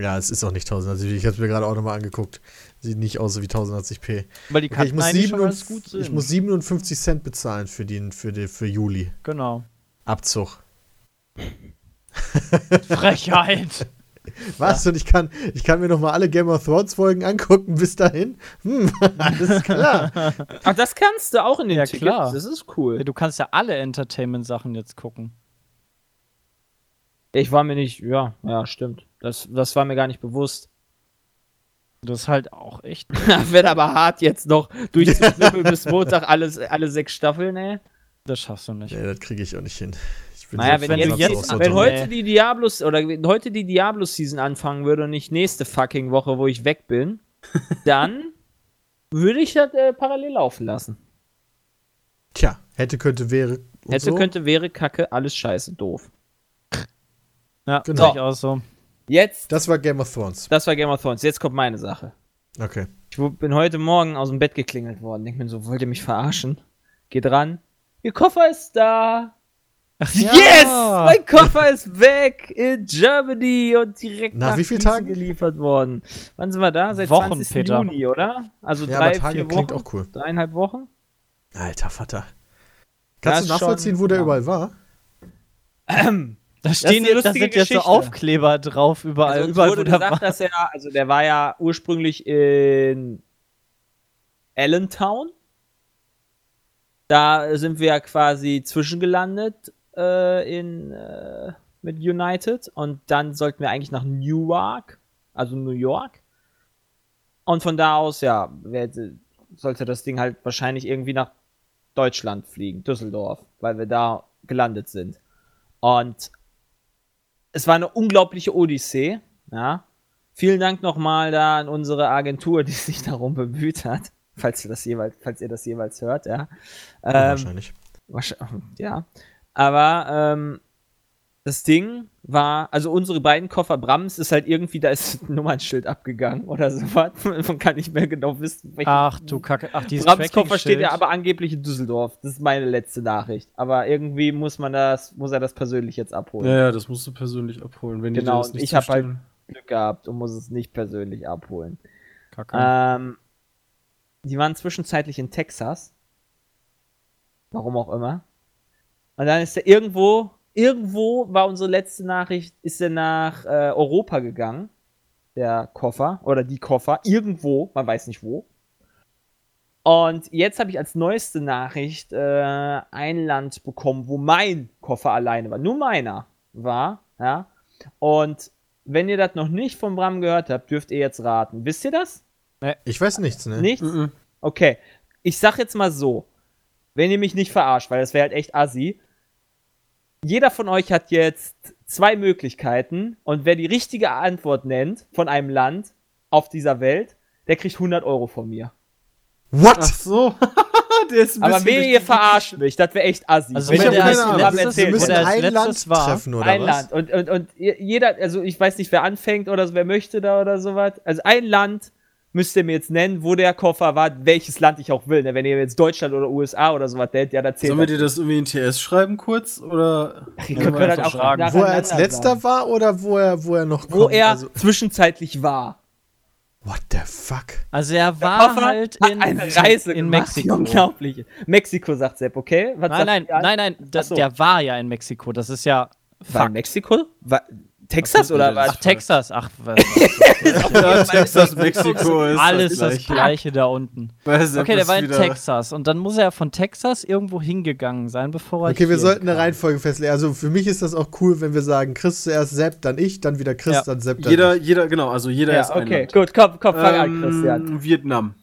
Ja, 0.00 0.16
es 0.16 0.30
ist 0.30 0.42
auch 0.44 0.52
nicht 0.52 0.70
1080p. 0.70 1.14
Ich 1.14 1.26
habe 1.26 1.34
es 1.34 1.38
mir 1.38 1.48
gerade 1.48 1.66
auch 1.66 1.74
nochmal 1.74 1.96
angeguckt. 1.96 2.40
Sieht 2.78 2.96
nicht 2.96 3.20
aus 3.20 3.40
wie 3.40 3.46
1080p. 3.46 4.24
Weil 4.48 4.62
die 4.62 4.70
okay, 4.70 4.86
ich, 4.86 4.94
muss 4.94 5.10
57, 5.10 5.68
gut 5.68 5.88
sind. 5.88 6.00
ich 6.00 6.10
muss 6.10 6.28
57 6.28 6.98
Cent 6.98 7.22
bezahlen 7.22 7.66
für, 7.66 7.84
den, 7.84 8.10
für, 8.10 8.32
die, 8.32 8.48
für 8.48 8.66
Juli. 8.66 9.12
Genau. 9.22 9.64
Abzug. 10.06 10.62
Frechheit. 12.88 13.86
Was? 14.58 14.84
Ja. 14.84 14.90
Und 14.90 14.96
ich 14.96 15.04
kann, 15.04 15.30
ich 15.54 15.64
kann 15.64 15.80
mir 15.80 15.88
noch 15.88 16.00
mal 16.00 16.12
alle 16.12 16.28
Game 16.28 16.48
of 16.48 16.64
Thrones 16.64 16.94
Folgen 16.94 17.24
angucken 17.24 17.74
bis 17.74 17.96
dahin? 17.96 18.38
Hm, 18.62 18.90
alles 19.18 19.62
klar. 19.62 20.12
Ach, 20.64 20.74
das 20.74 20.94
kannst 20.94 21.34
du 21.34 21.44
auch 21.44 21.60
in 21.60 21.68
den 21.68 21.78
ja, 21.78 21.84
Tickets. 21.84 22.02
klar. 22.02 22.32
Das 22.32 22.44
ist 22.44 22.66
cool. 22.76 22.98
Ja, 22.98 23.04
du 23.04 23.12
kannst 23.12 23.38
ja 23.38 23.48
alle 23.50 23.76
Entertainment-Sachen 23.76 24.74
jetzt 24.74 24.96
gucken. 24.96 25.32
Ich 27.32 27.52
war 27.52 27.62
mir 27.62 27.76
nicht, 27.76 28.00
ja, 28.00 28.34
ja, 28.42 28.66
stimmt. 28.66 29.06
Das, 29.20 29.48
das 29.50 29.76
war 29.76 29.84
mir 29.84 29.94
gar 29.94 30.08
nicht 30.08 30.20
bewusst. 30.20 30.68
Das 32.02 32.22
ist 32.22 32.28
halt 32.28 32.52
auch 32.52 32.82
echt. 32.82 33.08
Wird 33.52 33.66
aber 33.66 33.92
hart 33.92 34.22
jetzt 34.22 34.46
noch 34.46 34.68
durchzuklippen 34.92 35.62
bis 35.64 35.86
Montag 35.86 36.28
alles, 36.28 36.58
alle 36.58 36.90
sechs 36.90 37.14
Staffeln, 37.14 37.56
ey. 37.56 37.78
Das 38.24 38.40
schaffst 38.40 38.68
du 38.68 38.74
nicht. 38.74 38.94
Nee, 38.94 39.02
das 39.02 39.20
kriege 39.20 39.42
ich 39.42 39.56
auch 39.56 39.60
nicht 39.60 39.76
hin. 39.76 39.92
Naja, 40.52 40.80
wenn, 40.80 40.98
jetzt, 40.98 41.18
jetzt, 41.18 41.46
so 41.46 41.58
wenn 41.58 41.74
heute 41.74 42.08
die 42.08 42.22
Diablos 42.22 42.82
oder 42.82 43.00
heute 43.26 43.50
die 43.50 43.64
Diablos 43.64 44.14
Season 44.14 44.38
anfangen 44.38 44.84
würde 44.84 45.04
und 45.04 45.10
nicht 45.10 45.32
nächste 45.32 45.64
fucking 45.64 46.10
Woche, 46.10 46.38
wo 46.38 46.46
ich 46.46 46.64
weg 46.64 46.86
bin, 46.86 47.20
dann 47.84 48.32
würde 49.10 49.40
ich 49.40 49.54
das 49.54 49.72
äh, 49.74 49.92
parallel 49.92 50.32
laufen 50.32 50.66
lassen. 50.66 50.96
Tja, 52.34 52.58
hätte, 52.74 52.98
könnte, 52.98 53.30
wäre. 53.30 53.60
Hätte, 53.88 54.06
so. 54.06 54.14
könnte, 54.14 54.44
wäre, 54.44 54.70
kacke, 54.70 55.10
alles 55.10 55.34
scheiße, 55.34 55.74
doof. 55.74 56.10
Ja, 57.66 57.80
genau. 57.80 58.12
ich 58.12 58.20
auch 58.20 58.32
so. 58.32 58.60
Jetzt. 59.08 59.50
Das 59.52 59.68
war 59.68 59.78
Game 59.78 60.00
of 60.00 60.12
Thrones. 60.12 60.48
Das 60.48 60.66
war 60.66 60.76
Game 60.76 60.88
of 60.88 61.02
Thrones. 61.02 61.22
Jetzt 61.22 61.40
kommt 61.40 61.54
meine 61.54 61.78
Sache. 61.78 62.12
Okay. 62.58 62.86
Ich 63.10 63.16
bin 63.16 63.54
heute 63.54 63.78
Morgen 63.78 64.16
aus 64.16 64.28
dem 64.28 64.38
Bett 64.38 64.54
geklingelt 64.54 65.02
worden. 65.02 65.24
Denk 65.24 65.38
mir 65.38 65.48
so, 65.48 65.66
wollt 65.66 65.80
ihr 65.80 65.88
mich 65.88 66.02
verarschen? 66.02 66.60
Geht 67.08 67.26
ran. 67.26 67.58
Ihr 68.02 68.12
Koffer 68.12 68.48
ist 68.48 68.72
da. 68.72 69.34
Ach, 70.02 70.14
yes! 70.14 70.64
Ja. 70.64 71.02
Mein 71.04 71.26
Koffer 71.26 71.68
ist 71.68 72.00
weg 72.00 72.50
in 72.56 72.86
Germany 72.86 73.76
und 73.76 74.00
direkt 74.00 74.34
nach, 74.34 74.52
nach 74.52 74.56
wie 74.56 74.64
vielen 74.64 74.80
Tagen 74.80 75.06
geliefert 75.06 75.58
worden. 75.58 76.02
Wann 76.36 76.50
sind 76.50 76.62
wir 76.62 76.70
da? 76.70 76.94
Seit 76.94 77.10
Wochen, 77.10 77.34
20. 77.34 77.52
Peter. 77.52 77.76
Juni, 77.76 78.06
oder? 78.06 78.50
Also 78.62 78.86
ja, 78.86 78.96
drei, 78.96 79.12
Tage 79.12 79.34
vier 79.34 79.44
Wochen. 79.44 79.66
Klingt 79.66 79.72
auch 79.74 79.92
cool. 79.92 80.08
Dreieinhalb 80.10 80.54
Wochen. 80.54 80.88
Alter 81.52 81.90
Vater. 81.90 82.26
Kannst 83.20 83.40
das 83.40 83.46
du 83.46 83.52
nachvollziehen, 83.52 83.96
schon, 83.96 84.00
wo 84.00 84.06
der 84.06 84.16
ja. 84.18 84.22
überall 84.22 84.46
war? 84.46 84.72
Ähm, 85.86 86.38
da 86.62 86.72
stehen 86.72 87.04
jetzt, 87.04 87.26
da 87.26 87.32
sind 87.34 87.54
jetzt 87.54 87.70
so 87.70 87.80
Aufkleber 87.80 88.58
drauf 88.58 89.04
überall. 89.04 89.40
Also 89.40 89.50
überall 89.50 89.70
wurde 89.70 89.84
gesagt, 89.84 90.22
dass 90.22 90.40
er, 90.40 90.72
also 90.72 90.88
der 90.88 91.08
war 91.08 91.24
ja 91.24 91.56
ursprünglich 91.58 92.26
in 92.26 93.22
Allentown. 94.56 95.30
Da 97.06 97.54
sind 97.58 97.80
wir 97.80 97.88
ja 97.88 98.00
quasi 98.00 98.62
zwischengelandet 98.64 99.74
äh, 99.96 100.58
in, 100.58 100.92
äh, 100.92 101.52
mit 101.82 101.98
United 101.98 102.68
und 102.74 103.00
dann 103.06 103.34
sollten 103.34 103.60
wir 103.60 103.70
eigentlich 103.70 103.90
nach 103.90 104.04
Newark, 104.04 104.98
also 105.34 105.56
New 105.56 105.70
York. 105.70 106.20
Und 107.44 107.62
von 107.62 107.76
da 107.76 107.96
aus, 107.96 108.20
ja, 108.20 108.52
sollte 109.56 109.84
das 109.84 110.02
Ding 110.02 110.20
halt 110.20 110.36
wahrscheinlich 110.44 110.86
irgendwie 110.86 111.14
nach 111.14 111.32
Deutschland 111.94 112.46
fliegen, 112.46 112.84
Düsseldorf, 112.84 113.44
weil 113.60 113.78
wir 113.78 113.86
da 113.86 114.24
gelandet 114.44 114.88
sind. 114.88 115.20
Und 115.80 116.30
es 117.52 117.66
war 117.66 117.74
eine 117.74 117.88
unglaubliche 117.88 118.54
Odyssee. 118.54 119.20
Ja. 119.50 119.84
Vielen 120.32 120.60
Dank 120.60 120.82
nochmal 120.82 121.32
da 121.32 121.58
an 121.58 121.68
unsere 121.68 122.08
Agentur, 122.08 122.62
die 122.64 122.72
sich 122.72 123.02
darum 123.02 123.34
bemüht 123.34 123.84
hat, 123.84 124.12
falls 124.36 124.64
ihr 124.64 124.70
das 124.70 124.84
jeweils, 124.84 125.16
falls 125.20 125.40
ihr 125.40 125.48
das 125.48 125.64
jeweils 125.64 126.00
hört, 126.00 126.26
ja. 126.26 126.48
Ähm, 127.02 127.12
wahrscheinlich. 127.12 127.74
Wahrscheinlich. 128.06 128.78
Ja. 128.78 129.04
Aber 129.54 130.06
ähm, 130.08 130.60
das 131.44 131.62
Ding 131.62 132.08
war, 132.22 132.68
also 132.72 132.92
unsere 132.92 133.20
beiden 133.20 133.48
Koffer 133.48 133.78
Brams 133.78 134.18
ist 134.18 134.30
halt 134.30 134.46
irgendwie, 134.46 134.78
da 134.78 134.90
ist 134.90 135.22
ein 135.28 135.34
Nummernschild 135.34 135.86
abgegangen 135.86 136.44
oder 136.44 136.70
sowas. 136.70 137.12
Man 137.24 137.58
kann 137.58 137.76
nicht 137.76 137.92
mehr 137.92 138.06
genau 138.06 138.38
wissen. 138.40 138.74
Ach 138.84 139.18
du 139.20 139.40
Kacke, 139.40 139.70
ach 139.72 139.84
dieses 139.86 140.06
Brams 140.06 140.30
Koffer 140.32 140.58
steht 140.58 140.80
ja 140.80 140.92
aber 140.92 141.08
angeblich 141.08 141.52
in 141.54 141.62
Düsseldorf. 141.62 142.18
Das 142.22 142.32
ist 142.32 142.40
meine 142.40 142.66
letzte 142.66 143.02
Nachricht. 143.02 143.50
Aber 143.56 143.86
irgendwie 143.86 144.32
muss 144.32 144.58
man 144.58 144.72
das, 144.72 145.16
muss 145.16 145.32
er 145.32 145.40
das 145.40 145.54
persönlich 145.54 145.96
jetzt 145.96 146.12
abholen. 146.12 146.46
Ja, 146.46 146.56
ja 146.56 146.72
das 146.72 146.88
musst 146.88 147.06
du 147.06 147.12
persönlich 147.12 147.62
abholen. 147.62 148.02
Wenn 148.02 148.14
genau, 148.14 148.38
das 148.38 148.52
nicht 148.52 148.62
ich 148.62 148.74
habe 148.74 148.86
halt 148.86 149.06
Glück 149.48 149.66
gehabt 149.66 150.08
und 150.08 150.16
muss 150.16 150.32
es 150.32 150.50
nicht 150.50 150.72
persönlich 150.72 151.28
abholen. 151.28 151.78
Kacke. 152.30 152.56
Ähm, 152.58 153.16
die 154.22 154.36
waren 154.36 154.54
zwischenzeitlich 154.54 155.18
in 155.18 155.30
Texas. 155.30 155.94
Warum 157.50 157.76
auch 157.76 157.92
immer. 157.92 158.24
Und 159.20 159.26
dann 159.26 159.42
ist 159.42 159.54
er 159.58 159.66
irgendwo 159.66 160.30
irgendwo 160.54 161.26
war 161.28 161.46
unsere 161.46 161.68
letzte 161.68 162.06
Nachricht, 162.06 162.54
ist 162.62 162.80
er 162.80 162.88
nach 162.88 163.44
äh, 163.44 163.70
Europa 163.70 164.20
gegangen. 164.20 164.70
Der 165.36 165.68
Koffer 165.74 166.20
oder 166.24 166.42
die 166.42 166.56
Koffer. 166.56 167.00
Irgendwo, 167.04 167.70
man 167.74 167.86
weiß 167.86 168.06
nicht 168.06 168.22
wo. 168.22 168.46
Und 169.82 170.32
jetzt 170.32 170.58
habe 170.58 170.70
ich 170.70 170.78
als 170.78 170.94
neueste 170.94 171.42
Nachricht 171.42 172.14
äh, 172.14 172.80
ein 172.90 173.26
Land 173.26 173.62
bekommen, 173.62 174.08
wo 174.08 174.16
mein 174.16 174.70
Koffer 174.80 175.12
alleine 175.12 175.50
war. 175.50 175.58
Nur 175.58 175.76
meiner 175.76 176.26
war. 176.54 177.04
Ja. 177.18 177.46
Und 177.98 178.50
wenn 178.86 179.10
ihr 179.10 179.18
das 179.18 179.34
noch 179.34 179.48
nicht 179.48 179.78
von 179.78 179.96
Bram 179.96 180.22
gehört 180.22 180.48
habt, 180.48 180.70
dürft 180.70 180.90
ihr 180.92 180.98
jetzt 180.98 181.22
raten. 181.22 181.66
Wisst 181.66 181.84
ihr 181.84 181.90
das? 181.90 182.24
Ich 182.86 182.98
weiß 182.98 183.18
nichts, 183.18 183.44
ne? 183.44 183.60
Nichts? 183.60 183.86
Okay. 184.40 184.78
Ich 185.22 185.36
sag 185.36 185.58
jetzt 185.58 185.74
mal 185.74 185.92
so. 185.92 186.26
Wenn 186.94 187.10
ihr 187.10 187.18
mich 187.18 187.34
nicht 187.34 187.52
verarscht, 187.52 187.90
weil 187.90 188.00
das 188.00 188.14
wäre 188.14 188.22
halt 188.22 188.32
echt 188.32 188.54
assi 188.54 188.98
jeder 190.24 190.50
von 190.50 190.68
euch 190.68 190.92
hat 190.92 191.10
jetzt 191.10 191.56
zwei 191.86 192.16
Möglichkeiten 192.16 193.16
und 193.24 193.44
wer 193.44 193.56
die 193.56 193.66
richtige 193.66 194.10
Antwort 194.10 194.64
nennt 194.64 195.06
von 195.12 195.28
einem 195.28 195.48
Land 195.48 195.94
auf 196.30 196.48
dieser 196.48 196.80
Welt, 196.80 197.16
der 197.48 197.56
kriegt 197.56 197.76
100 197.76 198.04
Euro 198.04 198.26
von 198.26 198.48
mir. 198.48 198.72
What? 199.50 199.78
Ach 199.80 199.94
so. 199.94 200.34
Aber 201.40 201.64
wehe, 201.64 201.90
ihr 201.90 202.00
verarscht 202.00 202.56
mich, 202.58 202.76
das 202.76 202.94
wäre 202.94 203.04
echt 203.04 203.28
assi. 203.28 203.52
Also 203.54 203.72
wenn 203.72 203.80
der 203.80 204.04
als 204.04 204.56
erzählt, 204.56 204.92
müssen 204.92 205.10
ein 205.10 205.52
Land 205.52 205.88
war. 205.88 206.06
treffen, 206.06 206.34
oder 206.34 206.46
ein 206.46 206.60
was? 206.60 206.90
Land. 206.90 206.92
Und, 206.92 207.12
und, 207.12 207.30
und 207.30 207.48
jeder, 207.56 208.14
also 208.20 208.42
ich 208.42 208.60
weiß 208.60 208.78
nicht, 208.78 208.92
wer 208.92 209.02
anfängt 209.02 209.48
oder 209.48 209.66
so, 209.66 209.74
wer 209.74 209.84
möchte 209.84 210.20
da 210.20 210.40
oder 210.40 210.60
sowas. 210.60 211.00
Also 211.04 211.22
ein 211.24 211.44
Land, 211.44 211.90
müsst 212.32 212.56
ihr 212.56 212.64
mir 212.64 212.72
jetzt 212.72 212.90
nennen, 212.90 213.22
wo 213.22 213.34
der 213.34 213.54
Koffer 213.54 213.94
war, 213.94 214.10
welches 214.24 214.60
Land 214.60 214.78
ich 214.78 214.92
auch 214.92 215.08
will. 215.08 215.22
Ne? 215.22 215.34
Wenn 215.34 215.44
ihr 215.44 215.58
jetzt 215.58 215.78
Deutschland 215.78 216.14
oder 216.14 216.28
USA 216.28 216.72
oder 216.72 216.88
sowas 216.88 217.10
nennt, 217.12 217.32
ja, 217.32 217.42
da 217.42 217.54
zählt 217.54 217.68
Sollen 217.70 217.80
wir 217.80 217.86
dir 217.86 217.98
das 217.98 218.18
irgendwie 218.18 218.38
in 218.38 218.44
TS 218.44 218.80
schreiben 218.80 219.16
kurz? 219.16 219.60
Oder 219.60 220.26
Ach, 220.36 220.48
ihr 220.48 220.56
könnt 220.56 220.78
halt 220.78 221.00
auch 221.00 221.12
fragen. 221.12 221.52
Wo 221.52 221.62
er 221.62 221.72
als 221.72 221.96
letzter 221.96 222.30
sagen. 222.30 222.44
war 222.44 222.68
oder 222.68 223.02
wo 223.02 223.18
er, 223.18 223.44
wo 223.44 223.56
er 223.56 223.64
noch 223.64 223.86
Wo 223.90 224.02
kommt? 224.02 224.14
er 224.14 224.28
also 224.28 224.48
zwischenzeitlich 224.50 225.42
war. 225.42 225.80
What 226.62 226.80
the 226.92 226.98
fuck? 227.04 227.46
Also 227.70 227.94
er 227.94 228.20
war 228.20 228.54
halt 228.54 228.96
in, 228.96 229.22
eine 229.22 229.56
Reise 229.56 229.92
in 229.92 230.10
Mexiko. 230.10 230.56
Unglaublich. 230.56 231.24
Mexiko 231.46 231.94
sagt 231.94 232.18
Sepp, 232.18 232.36
okay? 232.36 232.74
Was 232.76 232.90
nein, 232.90 233.06
nein, 233.06 233.26
nein, 233.30 233.56
nein, 233.56 233.76
das, 233.80 234.08
so. 234.08 234.14
der 234.14 234.38
war 234.38 234.60
ja 234.60 234.76
in 234.78 234.86
Mexiko. 234.86 235.32
Das 235.32 235.48
ist 235.48 235.64
ja. 235.64 235.88
War 236.28 236.46
in 236.46 236.52
Mexiko? 236.52 237.06
War, 237.22 237.42
Texas 237.90 238.30
oder 238.30 238.54
was? 238.54 238.70
Ach, 238.70 238.76
Texas. 238.76 239.32
Ach, 239.32 239.50
was. 239.58 239.78
ja, 240.72 241.04
Texas, 241.04 241.56
Mexiko 241.56 242.24
ist 242.24 242.38
alles 242.38 242.78
das, 242.78 242.96
das 242.96 243.06
Gleiche 243.06 243.52
da 243.52 243.66
unten. 243.66 244.10
Okay, 244.24 244.76
der 244.76 244.88
war 244.88 244.98
in 244.98 245.10
Texas 245.10 245.72
und 245.72 245.86
dann 245.86 245.98
muss 245.98 246.16
er 246.16 246.30
von 246.30 246.52
Texas 246.52 247.04
irgendwo 247.04 247.42
hingegangen 247.42 248.08
sein, 248.08 248.30
bevor 248.30 248.68
er. 248.68 248.70
Okay, 248.70 248.88
wir 248.88 248.98
sollten 248.98 249.28
eine 249.28 249.36
Reihenfolge 249.36 249.78
festlegen. 249.80 250.12
Also 250.12 250.32
für 250.32 250.50
mich 250.50 250.66
ist 250.66 250.82
das 250.82 250.94
auch 250.94 251.08
cool, 251.20 251.40
wenn 251.40 251.52
wir 251.52 251.62
sagen, 251.62 251.94
Chris 251.94 252.22
zuerst 252.22 252.52
Sepp, 252.52 252.80
dann 252.80 252.96
ich, 252.96 253.20
dann 253.20 253.38
wieder 253.38 253.54
Chris, 253.54 253.74
ja. 253.74 253.82
dann 253.84 254.00
Sepp, 254.00 254.22
dann 254.22 254.30
Jeder, 254.30 254.56
ich. 254.56 254.62
jeder, 254.62 254.86
genau, 254.86 255.10
also 255.10 255.28
jeder 255.28 255.52
ja, 255.52 255.60
ist 255.60 255.70
okay, 255.70 256.06
gut, 256.12 256.32
komm, 256.32 256.58
komm, 256.60 256.74
fang 256.76 256.94
ähm, 256.94 257.00
an, 257.00 257.22
Christian. 257.22 257.82
Vietnam. 257.82 258.34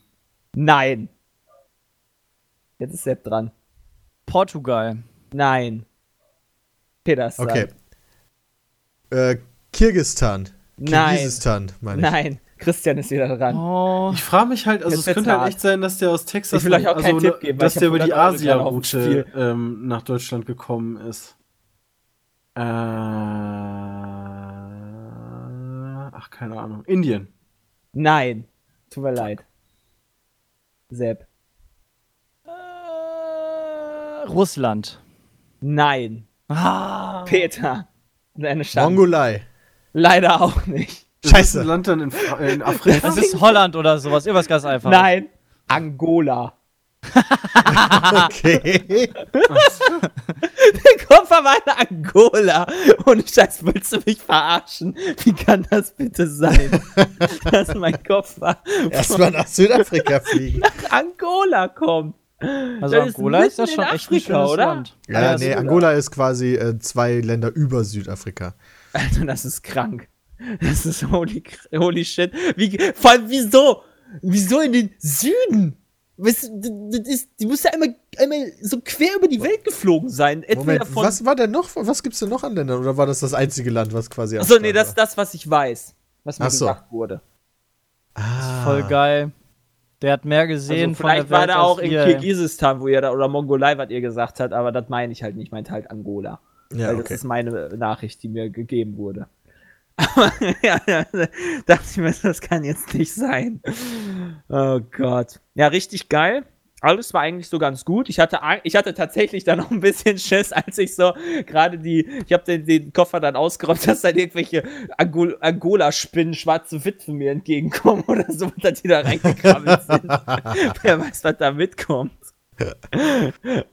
Nein. 0.56 1.10
Jetzt 2.80 2.94
ist 2.94 3.04
Sepp 3.04 3.24
dran. 3.24 3.52
Portugal. 4.26 4.98
Nein. 5.34 5.86
Peter 7.04 7.28
ist 7.28 7.40
Okay. 7.40 7.68
Äh, 9.10 9.38
Kirgistan. 9.72 10.50
Kirgisistan, 10.84 11.72
meine 11.82 12.02
ich. 12.02 12.12
Nein. 12.12 12.40
Christian 12.58 12.98
ist 12.98 13.12
wieder 13.12 13.38
dran. 13.38 13.56
Oh. 13.56 14.12
Ich 14.14 14.24
frage 14.24 14.50
mich 14.50 14.66
halt, 14.66 14.84
also 14.84 14.98
es 14.98 15.06
könnte 15.06 15.40
halt 15.40 15.50
echt 15.50 15.62
sein, 15.62 15.80
dass 15.82 16.00
der 16.00 16.10
aus 16.10 16.26
Texas, 16.26 16.60
ich 16.60 16.66
will 16.66 16.74
euch 16.74 16.88
auch 16.88 16.96
also, 16.96 17.08
keinen 17.08 17.20
Tipp 17.20 17.40
geben, 17.40 17.60
dass 17.60 17.76
der 17.76 17.90
über 17.90 18.00
die 18.00 18.14
Asia-Route 18.14 19.26
ähm, 19.36 19.88
nach 19.88 20.02
Deutschland 20.02 20.46
gekommen 20.48 20.98
ist. 20.98 21.36
Äh, 22.56 22.62
ach, 26.12 26.30
keine 26.32 26.60
Ahnung. 26.60 26.84
Indien. 26.86 27.28
Nein. 27.94 28.46
Tut 28.90 29.04
mir 29.04 29.12
leid. 29.12 29.46
Sepp. 30.90 31.28
Äh, 32.46 32.50
Russland. 34.28 35.00
Nein. 35.62 36.28
Ah. 36.48 37.24
Peter. 37.26 37.88
Deine 38.38 38.64
Chance. 38.64 38.90
Mongolei. 38.90 39.44
Leider 39.94 40.42
auch 40.42 40.66
nicht. 40.68 41.08
Scheiße. 41.26 41.60
Das 41.60 41.68
Land 41.68 41.88
dann 41.88 42.02
in, 42.02 42.12
in 42.48 42.62
Afrika. 42.62 43.08
Das 43.08 43.18
ist 43.18 43.40
Holland 43.40 43.76
oder 43.76 43.98
sowas. 43.98 44.26
Irgendwas 44.26 44.48
ganz 44.48 44.64
einfach. 44.66 44.92
Nein. 44.92 45.28
Angola. 45.68 46.54
okay. 48.26 49.10
Der 49.34 51.06
Koffer 51.08 51.44
war 51.44 51.56
in 51.58 51.72
Angola. 51.98 52.68
Und 53.06 53.30
Scheiß, 53.30 53.66
willst 53.66 53.94
du 53.94 54.00
mich 54.06 54.20
verarschen? 54.20 54.96
Wie 55.24 55.34
kann 55.34 55.66
das 55.70 55.92
bitte 55.92 56.28
sein? 56.28 56.82
dass 57.52 57.74
mein 57.76 58.02
Koffer 58.04 58.58
erstmal 58.90 59.32
nach 59.32 59.48
Südafrika 59.48 60.20
fliegen. 60.20 60.60
Nach 60.60 60.92
Angola 60.92 61.68
kommt. 61.70 62.16
Also 62.40 62.96
das 62.96 63.16
Angola 63.16 63.40
ist, 63.40 63.48
ist 63.48 63.60
das 63.60 63.74
schon 63.74 63.84
Afrika, 63.84 63.96
echt 63.96 64.12
ein 64.12 64.20
schönes 64.22 64.50
oder? 64.52 64.66
Land. 64.66 64.98
Ja, 65.08 65.22
ja 65.22 65.38
nee, 65.38 65.54
Angola 65.56 65.92
ist 65.94 66.12
quasi 66.12 66.56
äh, 66.56 66.78
zwei 66.80 67.20
Länder 67.20 67.52
über 67.54 67.84
Südafrika. 67.84 68.54
Alter, 68.94 69.26
das 69.26 69.46
ist 69.46 69.64
krank. 69.64 70.08
Das 70.62 70.86
ist 70.86 71.10
holy, 71.10 71.44
holy 71.76 72.06
shit. 72.06 72.32
Wie, 72.56 72.78
vor 72.94 73.12
allem, 73.12 73.28
wieso? 73.28 73.82
Wieso 74.22 74.62
in 74.62 74.72
den 74.72 74.90
Süden? 75.00 75.78
Was, 76.18 76.42
das 76.42 77.08
ist, 77.08 77.30
die 77.40 77.46
muss 77.46 77.64
ja 77.64 77.72
einmal, 77.74 77.96
einmal 78.18 78.52
so 78.62 78.80
quer 78.84 79.16
über 79.16 79.28
die 79.28 79.42
Welt 79.42 79.64
geflogen 79.64 80.10
sein. 80.10 80.44
Moment, 80.56 80.84
was 80.96 81.26
war 81.26 81.36
denn 81.36 81.52
noch? 81.52 81.70
Was 81.76 82.02
gibt's 82.02 82.20
denn 82.20 82.30
noch 82.30 82.44
an 82.44 82.56
Ländern? 82.56 82.80
Oder 82.80 82.98
war 82.98 83.06
das 83.06 83.20
das 83.20 83.34
einzige 83.34 83.70
Land, 83.70 83.94
was 83.94 84.10
quasi. 84.10 84.38
Achso, 84.38 84.58
nee, 84.60 84.74
das 84.74 84.90
ist 84.90 84.98
das, 84.98 85.18
was 85.18 85.34
ich 85.34 85.48
weiß. 85.50 85.94
Was 86.24 86.40
mir 86.40 86.46
Ach 86.46 86.50
gesagt 86.50 86.86
so. 86.90 86.98
wurde. 86.98 87.22
Ah. 88.16 88.64
Voll 88.64 88.84
geil. 88.84 89.32
Der 90.02 90.14
hat 90.14 90.26
mehr 90.26 90.46
gesehen 90.48 90.90
also 90.90 90.96
vielleicht 90.96 91.28
von 91.28 91.30
der 91.30 91.40
Welt 91.40 91.50
war 91.50 91.56
da 91.56 91.62
auch 91.62 91.80
in 91.80 91.90
Kirgisistan, 91.90 92.80
wo 92.80 92.88
ihr 92.88 93.02
da, 93.02 93.12
oder 93.12 93.28
Mongolei, 93.28 93.78
was 93.78 93.90
ihr 93.90 94.02
gesagt 94.02 94.40
habt, 94.40 94.54
aber 94.54 94.72
das 94.72 94.90
meine 94.90 95.12
ich 95.12 95.24
halt 95.24 95.36
nicht. 95.36 95.48
Ich 95.48 95.52
meinte 95.52 95.72
halt 95.72 95.90
Angola. 95.90 96.40
Ja, 96.72 96.90
weil 96.90 96.96
okay. 96.96 97.04
das 97.04 97.12
ist 97.20 97.24
meine 97.24 97.70
Nachricht, 97.78 98.22
die 98.24 98.30
mir 98.30 98.50
gegeben 98.50 98.98
wurde. 98.98 99.28
Aber 100.00 100.32
ja, 100.62 100.80
ja, 100.86 101.06
dachte 101.66 101.86
ich 101.90 101.98
mir, 101.98 102.14
das 102.22 102.42
kann 102.42 102.64
jetzt 102.64 102.94
nicht 102.94 103.14
sein. 103.14 103.62
Oh 104.48 104.80
Gott. 104.96 105.40
Ja, 105.56 105.68
richtig 105.68 106.08
geil. 106.08 106.44
Alles 106.82 107.14
war 107.14 107.22
eigentlich 107.22 107.50
so 107.50 107.58
ganz 107.58 107.86
gut. 107.86 108.08
Ich 108.08 108.20
hatte, 108.20 108.40
ich 108.64 108.76
hatte 108.76 108.94
tatsächlich 108.94 109.44
dann 109.44 109.58
noch 109.60 109.72
ein 109.72 109.80
bisschen 109.80 110.18
Schiss, 110.20 110.52
als 110.52 110.78
ich 110.78 110.96
so 110.96 111.14
gerade 111.46 111.80
die, 111.80 112.08
ich 112.26 112.34
habe 112.34 112.44
den, 112.44 112.66
den, 112.66 112.94
Koffer 112.94 113.20
dann 113.20 113.36
ausgeräumt, 113.36 113.88
dass 113.88 114.02
dann 114.02 114.16
irgendwelche 114.16 114.64
Angol 114.98 115.38
Angola-Spinnen, 115.42 116.36
schwarze 116.36 116.86
Witwen 116.86 117.16
mir 117.16 117.32
entgegenkommen 117.32 118.04
oder 118.08 118.26
so, 118.32 118.52
dass 118.58 118.82
die 118.82 118.90
da 118.90 119.02
reingekrabbelt 119.02 119.82
sind. 119.84 120.04
Wer 120.84 121.00
weiß, 121.00 121.24
was 121.24 121.38
da 121.38 121.52
mitkommt. 121.52 122.14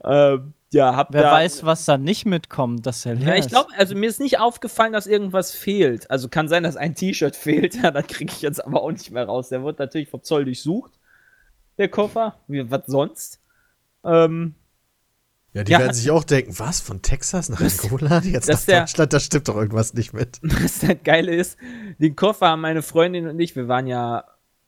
ähm, 0.03 0.53
ja, 0.75 0.95
hab 0.95 1.13
Wer 1.13 1.23
da, 1.23 1.31
weiß, 1.31 1.63
was 1.63 1.85
da 1.85 1.97
nicht 1.97 2.25
mitkommt, 2.25 2.85
das 2.85 2.97
ist 2.97 3.05
ja 3.05 3.35
ich 3.35 3.47
glaube, 3.47 3.69
also 3.77 3.95
mir 3.95 4.09
ist 4.09 4.19
nicht 4.19 4.39
aufgefallen, 4.39 4.93
dass 4.93 5.07
irgendwas 5.07 5.51
fehlt. 5.51 6.11
Also 6.11 6.27
kann 6.27 6.47
sein, 6.47 6.63
dass 6.63 6.75
ein 6.75 6.95
T-Shirt 6.95 7.35
fehlt, 7.35 7.75
ja, 7.81 7.91
das 7.91 8.07
kriege 8.07 8.33
ich 8.35 8.41
jetzt 8.41 8.65
aber 8.65 8.81
auch 8.81 8.91
nicht 8.91 9.11
mehr 9.11 9.25
raus. 9.25 9.49
Der 9.49 9.63
wird 9.63 9.79
natürlich 9.79 10.09
vom 10.09 10.23
Zoll 10.23 10.45
durchsucht, 10.45 10.91
der 11.77 11.89
Koffer. 11.89 12.35
Wie, 12.47 12.69
was 12.69 12.85
sonst? 12.87 13.39
Ähm, 14.03 14.55
ja, 15.53 15.63
die 15.63 15.71
ja, 15.71 15.79
werden 15.79 15.93
sich 15.93 16.11
auch 16.11 16.25
denken, 16.25 16.53
was, 16.59 16.81
von 16.81 17.01
Texas 17.01 17.47
nach 17.47 17.61
Angola, 17.61 18.19
jetzt 18.19 18.49
nach 18.49 18.61
der, 18.65 18.81
Deutschland, 18.81 19.13
da 19.13 19.19
stimmt 19.21 19.47
doch 19.47 19.55
irgendwas 19.55 19.93
nicht 19.93 20.13
mit. 20.13 20.39
Das 20.43 20.79
das 20.79 20.97
Geile 21.03 21.33
ist, 21.33 21.57
den 21.97 22.15
Koffer 22.15 22.47
haben 22.47 22.61
meine 22.61 22.81
Freundin 22.81 23.27
und 23.27 23.39
ich, 23.39 23.55
wir 23.55 23.69
waren 23.69 23.87
ja 23.87 24.25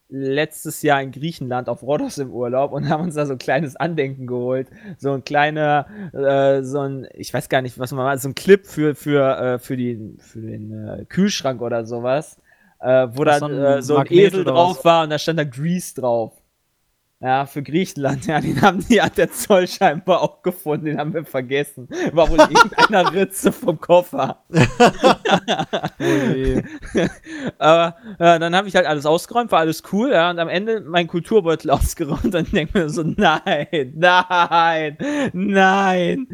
letztes 0.10 0.82
Jahr 0.84 1.02
in 1.02 1.12
Griechenland 1.12 1.68
auf 1.68 1.84
Rhodos 1.84 2.18
im 2.18 2.32
Urlaub 2.32 2.72
und 2.72 2.88
haben 2.88 3.04
uns 3.04 3.16
da 3.16 3.26
so 3.26 3.34
ein 3.34 3.38
kleines 3.38 3.76
Andenken 3.76 4.28
geholt. 4.28 4.70
So 4.98 5.12
ein 5.12 5.26
kleiner, 5.26 5.88
äh, 6.14 6.64
so 6.64 6.80
ein, 6.80 7.08
ich 7.14 7.34
weiß 7.34 7.50
gar 7.50 7.62
nicht, 7.62 7.78
was 7.78 7.92
man 7.92 8.06
mal, 8.06 8.18
so 8.18 8.30
ein 8.30 8.36
Clip 8.36 8.66
für, 8.66 8.96
für, 8.96 9.38
äh, 9.38 9.60
für, 9.60 9.76
die, 9.76 10.16
für 10.20 10.40
den 10.40 10.72
äh, 10.72 11.06
Kühlschrank 11.06 11.62
oder 11.62 11.86
sowas, 11.86 12.38
äh, 12.80 13.08
wo 13.12 13.26
dann 13.26 13.40
so 13.40 13.46
ein, 13.46 13.54
äh, 13.60 13.82
so 13.82 13.98
ein 13.98 14.08
Esel 14.10 14.46
drauf 14.46 14.86
war 14.86 15.04
und 15.04 15.10
da 15.10 15.20
stand 15.20 15.40
da 15.40 15.44
Grease 15.44 15.96
drauf. 15.96 16.32
Ja, 17.20 17.48
für 17.48 17.64
Griechenland, 17.64 18.28
ja, 18.28 18.40
den 18.40 18.62
haben 18.62 18.86
die 18.88 19.02
hat 19.02 19.18
der 19.18 19.32
Zoll 19.32 19.68
scheinbar 19.68 20.22
auch 20.22 20.44
gefunden, 20.44 20.86
den 20.86 21.00
haben 21.00 21.16
wir 21.16 21.26
vergessen. 21.26 21.90
War 22.12 22.30
wohl 22.30 22.38
irgendeiner 22.38 23.12
Ritze 23.14 23.52
vom 23.52 23.82
Koffer. 23.82 24.44
oh 24.50 24.60
Aber 27.58 27.98
ja, 28.20 28.38
dann 28.38 28.56
habe 28.56 28.68
ich 28.68 28.76
halt 28.76 28.86
alles 28.86 29.08
ausgeräumt, 29.08 29.52
war 29.52 29.62
alles 29.62 29.82
cool, 29.92 30.12
ja, 30.12 30.30
und 30.30 30.38
am 30.38 30.48
Ende 30.48 30.82
mein 30.82 31.08
Kulturbeutel 31.08 31.72
ausgeräumt 31.78 32.26
und 32.26 32.36
dann 32.36 32.46
denke 32.52 32.78
mir 32.78 32.90
so, 32.90 33.02
nein, 33.02 33.94
nein, 33.96 34.98
nein, 35.34 36.28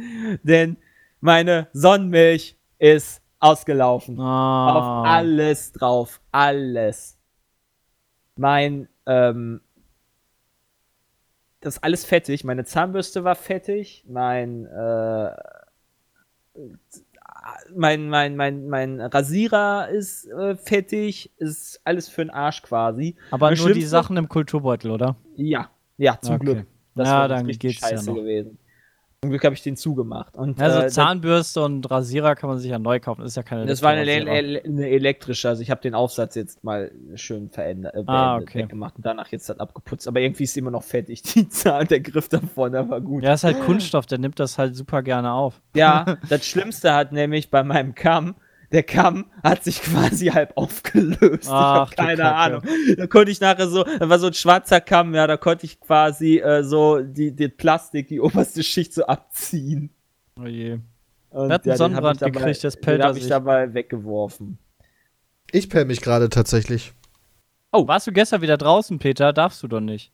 denn 0.43 0.75
meine 1.21 1.69
Sonnenmilch 1.71 2.57
ist 2.77 3.21
ausgelaufen. 3.39 4.19
Oh. 4.19 4.23
Auf 4.23 5.07
alles 5.07 5.71
drauf, 5.71 6.19
alles. 6.33 7.17
Mein, 8.35 8.89
ähm, 9.05 9.61
das 11.63 11.75
ist 11.75 11.83
alles 11.83 12.03
fettig. 12.03 12.43
Meine 12.43 12.65
Zahnbürste 12.65 13.23
war 13.23 13.35
fettig. 13.35 14.03
Mein, 14.07 14.65
äh, 14.65 15.31
mein, 17.73 18.09
mein, 18.09 18.35
mein, 18.35 18.67
mein 18.67 18.99
Rasierer 18.99 19.87
ist 19.89 20.27
äh, 20.27 20.55
fettig. 20.55 21.31
Ist 21.37 21.79
alles 21.85 22.09
für 22.09 22.25
den 22.25 22.31
Arsch 22.31 22.63
quasi. 22.63 23.15
Aber 23.31 23.55
nur 23.55 23.73
die 23.73 23.83
Sachen 23.83 24.17
im 24.17 24.27
Kulturbeutel, 24.27 24.91
oder? 24.91 25.15
Ja, 25.35 25.69
ja, 25.97 26.19
zum 26.21 26.35
okay. 26.35 26.43
Glück. 26.43 26.67
Das 26.95 27.07
ja, 27.07 27.27
dann 27.27 27.47
geht's 27.47 27.79
scheiße 27.79 27.95
ja 27.95 28.11
noch. 28.11 28.15
gewesen. 28.15 28.57
Zum 29.23 29.29
Glück 29.29 29.45
habe 29.45 29.55
ich 29.55 29.63
den 29.63 29.77
zugemacht. 29.77 30.35
Und, 30.35 30.59
also 30.59 30.81
äh, 30.81 30.89
Zahnbürste 30.89 31.61
und 31.61 31.89
Rasierer 31.89 32.35
kann 32.35 32.49
man 32.49 32.59
sich 32.59 32.69
ja 32.69 32.77
neu 32.77 32.99
kaufen. 32.99 33.21
Das 33.21 33.31
ist 33.31 33.35
ja 33.37 33.43
keine 33.43 33.65
Das 33.65 33.81
war 33.81 33.91
eine, 33.91 34.11
eine, 34.11 34.89
elektrische. 34.89 35.47
Also 35.47 35.61
ich 35.61 35.71
habe 35.71 35.79
den 35.79 35.95
Aufsatz 35.95 36.35
jetzt 36.35 36.61
mal 36.61 36.91
schön 37.15 37.49
verändert, 37.49 37.95
äh, 37.95 38.03
ah, 38.05 38.35
okay. 38.35 38.63
weggemacht 38.63 38.97
und 38.97 39.05
danach 39.05 39.29
jetzt 39.29 39.47
halt 39.47 39.61
abgeputzt. 39.61 40.09
Aber 40.09 40.19
irgendwie 40.19 40.43
ist 40.43 40.57
immer 40.57 40.71
noch 40.71 40.83
fettig. 40.83 41.21
Die 41.35 41.47
Zahl, 41.47 41.87
der 41.87 42.01
Griff 42.01 42.27
davon, 42.27 42.73
der 42.73 42.89
war 42.89 42.99
gut. 42.99 43.23
Ja, 43.23 43.33
ist 43.33 43.45
halt 43.45 43.61
Kunststoff. 43.61 44.05
Der 44.07 44.17
nimmt 44.17 44.41
das 44.41 44.57
halt 44.57 44.75
super 44.75 45.01
gerne 45.03 45.31
auf. 45.31 45.61
Ja, 45.73 46.17
das 46.29 46.45
Schlimmste 46.45 46.93
hat 46.93 47.13
nämlich 47.13 47.49
bei 47.49 47.63
meinem 47.63 47.95
Kamm 47.95 48.35
der 48.73 48.83
Kamm 48.83 49.25
hat 49.43 49.63
sich 49.63 49.81
quasi 49.81 50.27
halb 50.27 50.57
aufgelöst. 50.57 51.47
Ach, 51.49 51.91
ich 51.91 51.95
keine 51.95 52.35
Ahnung. 52.35 52.63
Da 52.97 53.07
konnte 53.07 53.31
ich 53.31 53.39
nachher 53.39 53.67
so, 53.67 53.83
da 53.83 54.09
war 54.09 54.19
so 54.19 54.27
ein 54.27 54.33
schwarzer 54.33 54.81
Kamm, 54.81 55.13
ja, 55.13 55.27
da 55.27 55.37
konnte 55.37 55.65
ich 55.65 55.79
quasi 55.79 56.39
äh, 56.39 56.63
so 56.63 56.99
die, 56.99 57.31
die 57.31 57.47
Plastik, 57.47 58.07
die 58.07 58.19
oberste 58.19 58.63
Schicht 58.63 58.93
so 58.93 59.05
abziehen. 59.05 59.91
Oh 60.39 60.45
je. 60.45 60.79
Und, 61.29 61.51
hat 61.51 61.63
einen 61.63 61.71
ja, 61.71 61.77
Sonnenbrand 61.77 62.21
dabei, 62.21 62.31
gekriegt, 62.31 62.63
das 62.63 62.77
pellt 62.77 62.99
Den 62.99 63.07
habe 63.07 63.19
ich 63.19 63.27
dabei 63.27 63.73
weggeworfen. 63.73 64.57
Ich 65.51 65.69
pell 65.69 65.85
mich 65.85 66.01
gerade 66.01 66.29
tatsächlich. 66.29 66.93
Oh, 67.71 67.87
warst 67.87 68.07
du 68.07 68.11
gestern 68.11 68.41
wieder 68.41 68.57
draußen, 68.57 68.99
Peter? 68.99 69.33
Darfst 69.33 69.61
du 69.61 69.67
doch 69.67 69.81
nicht. 69.81 70.11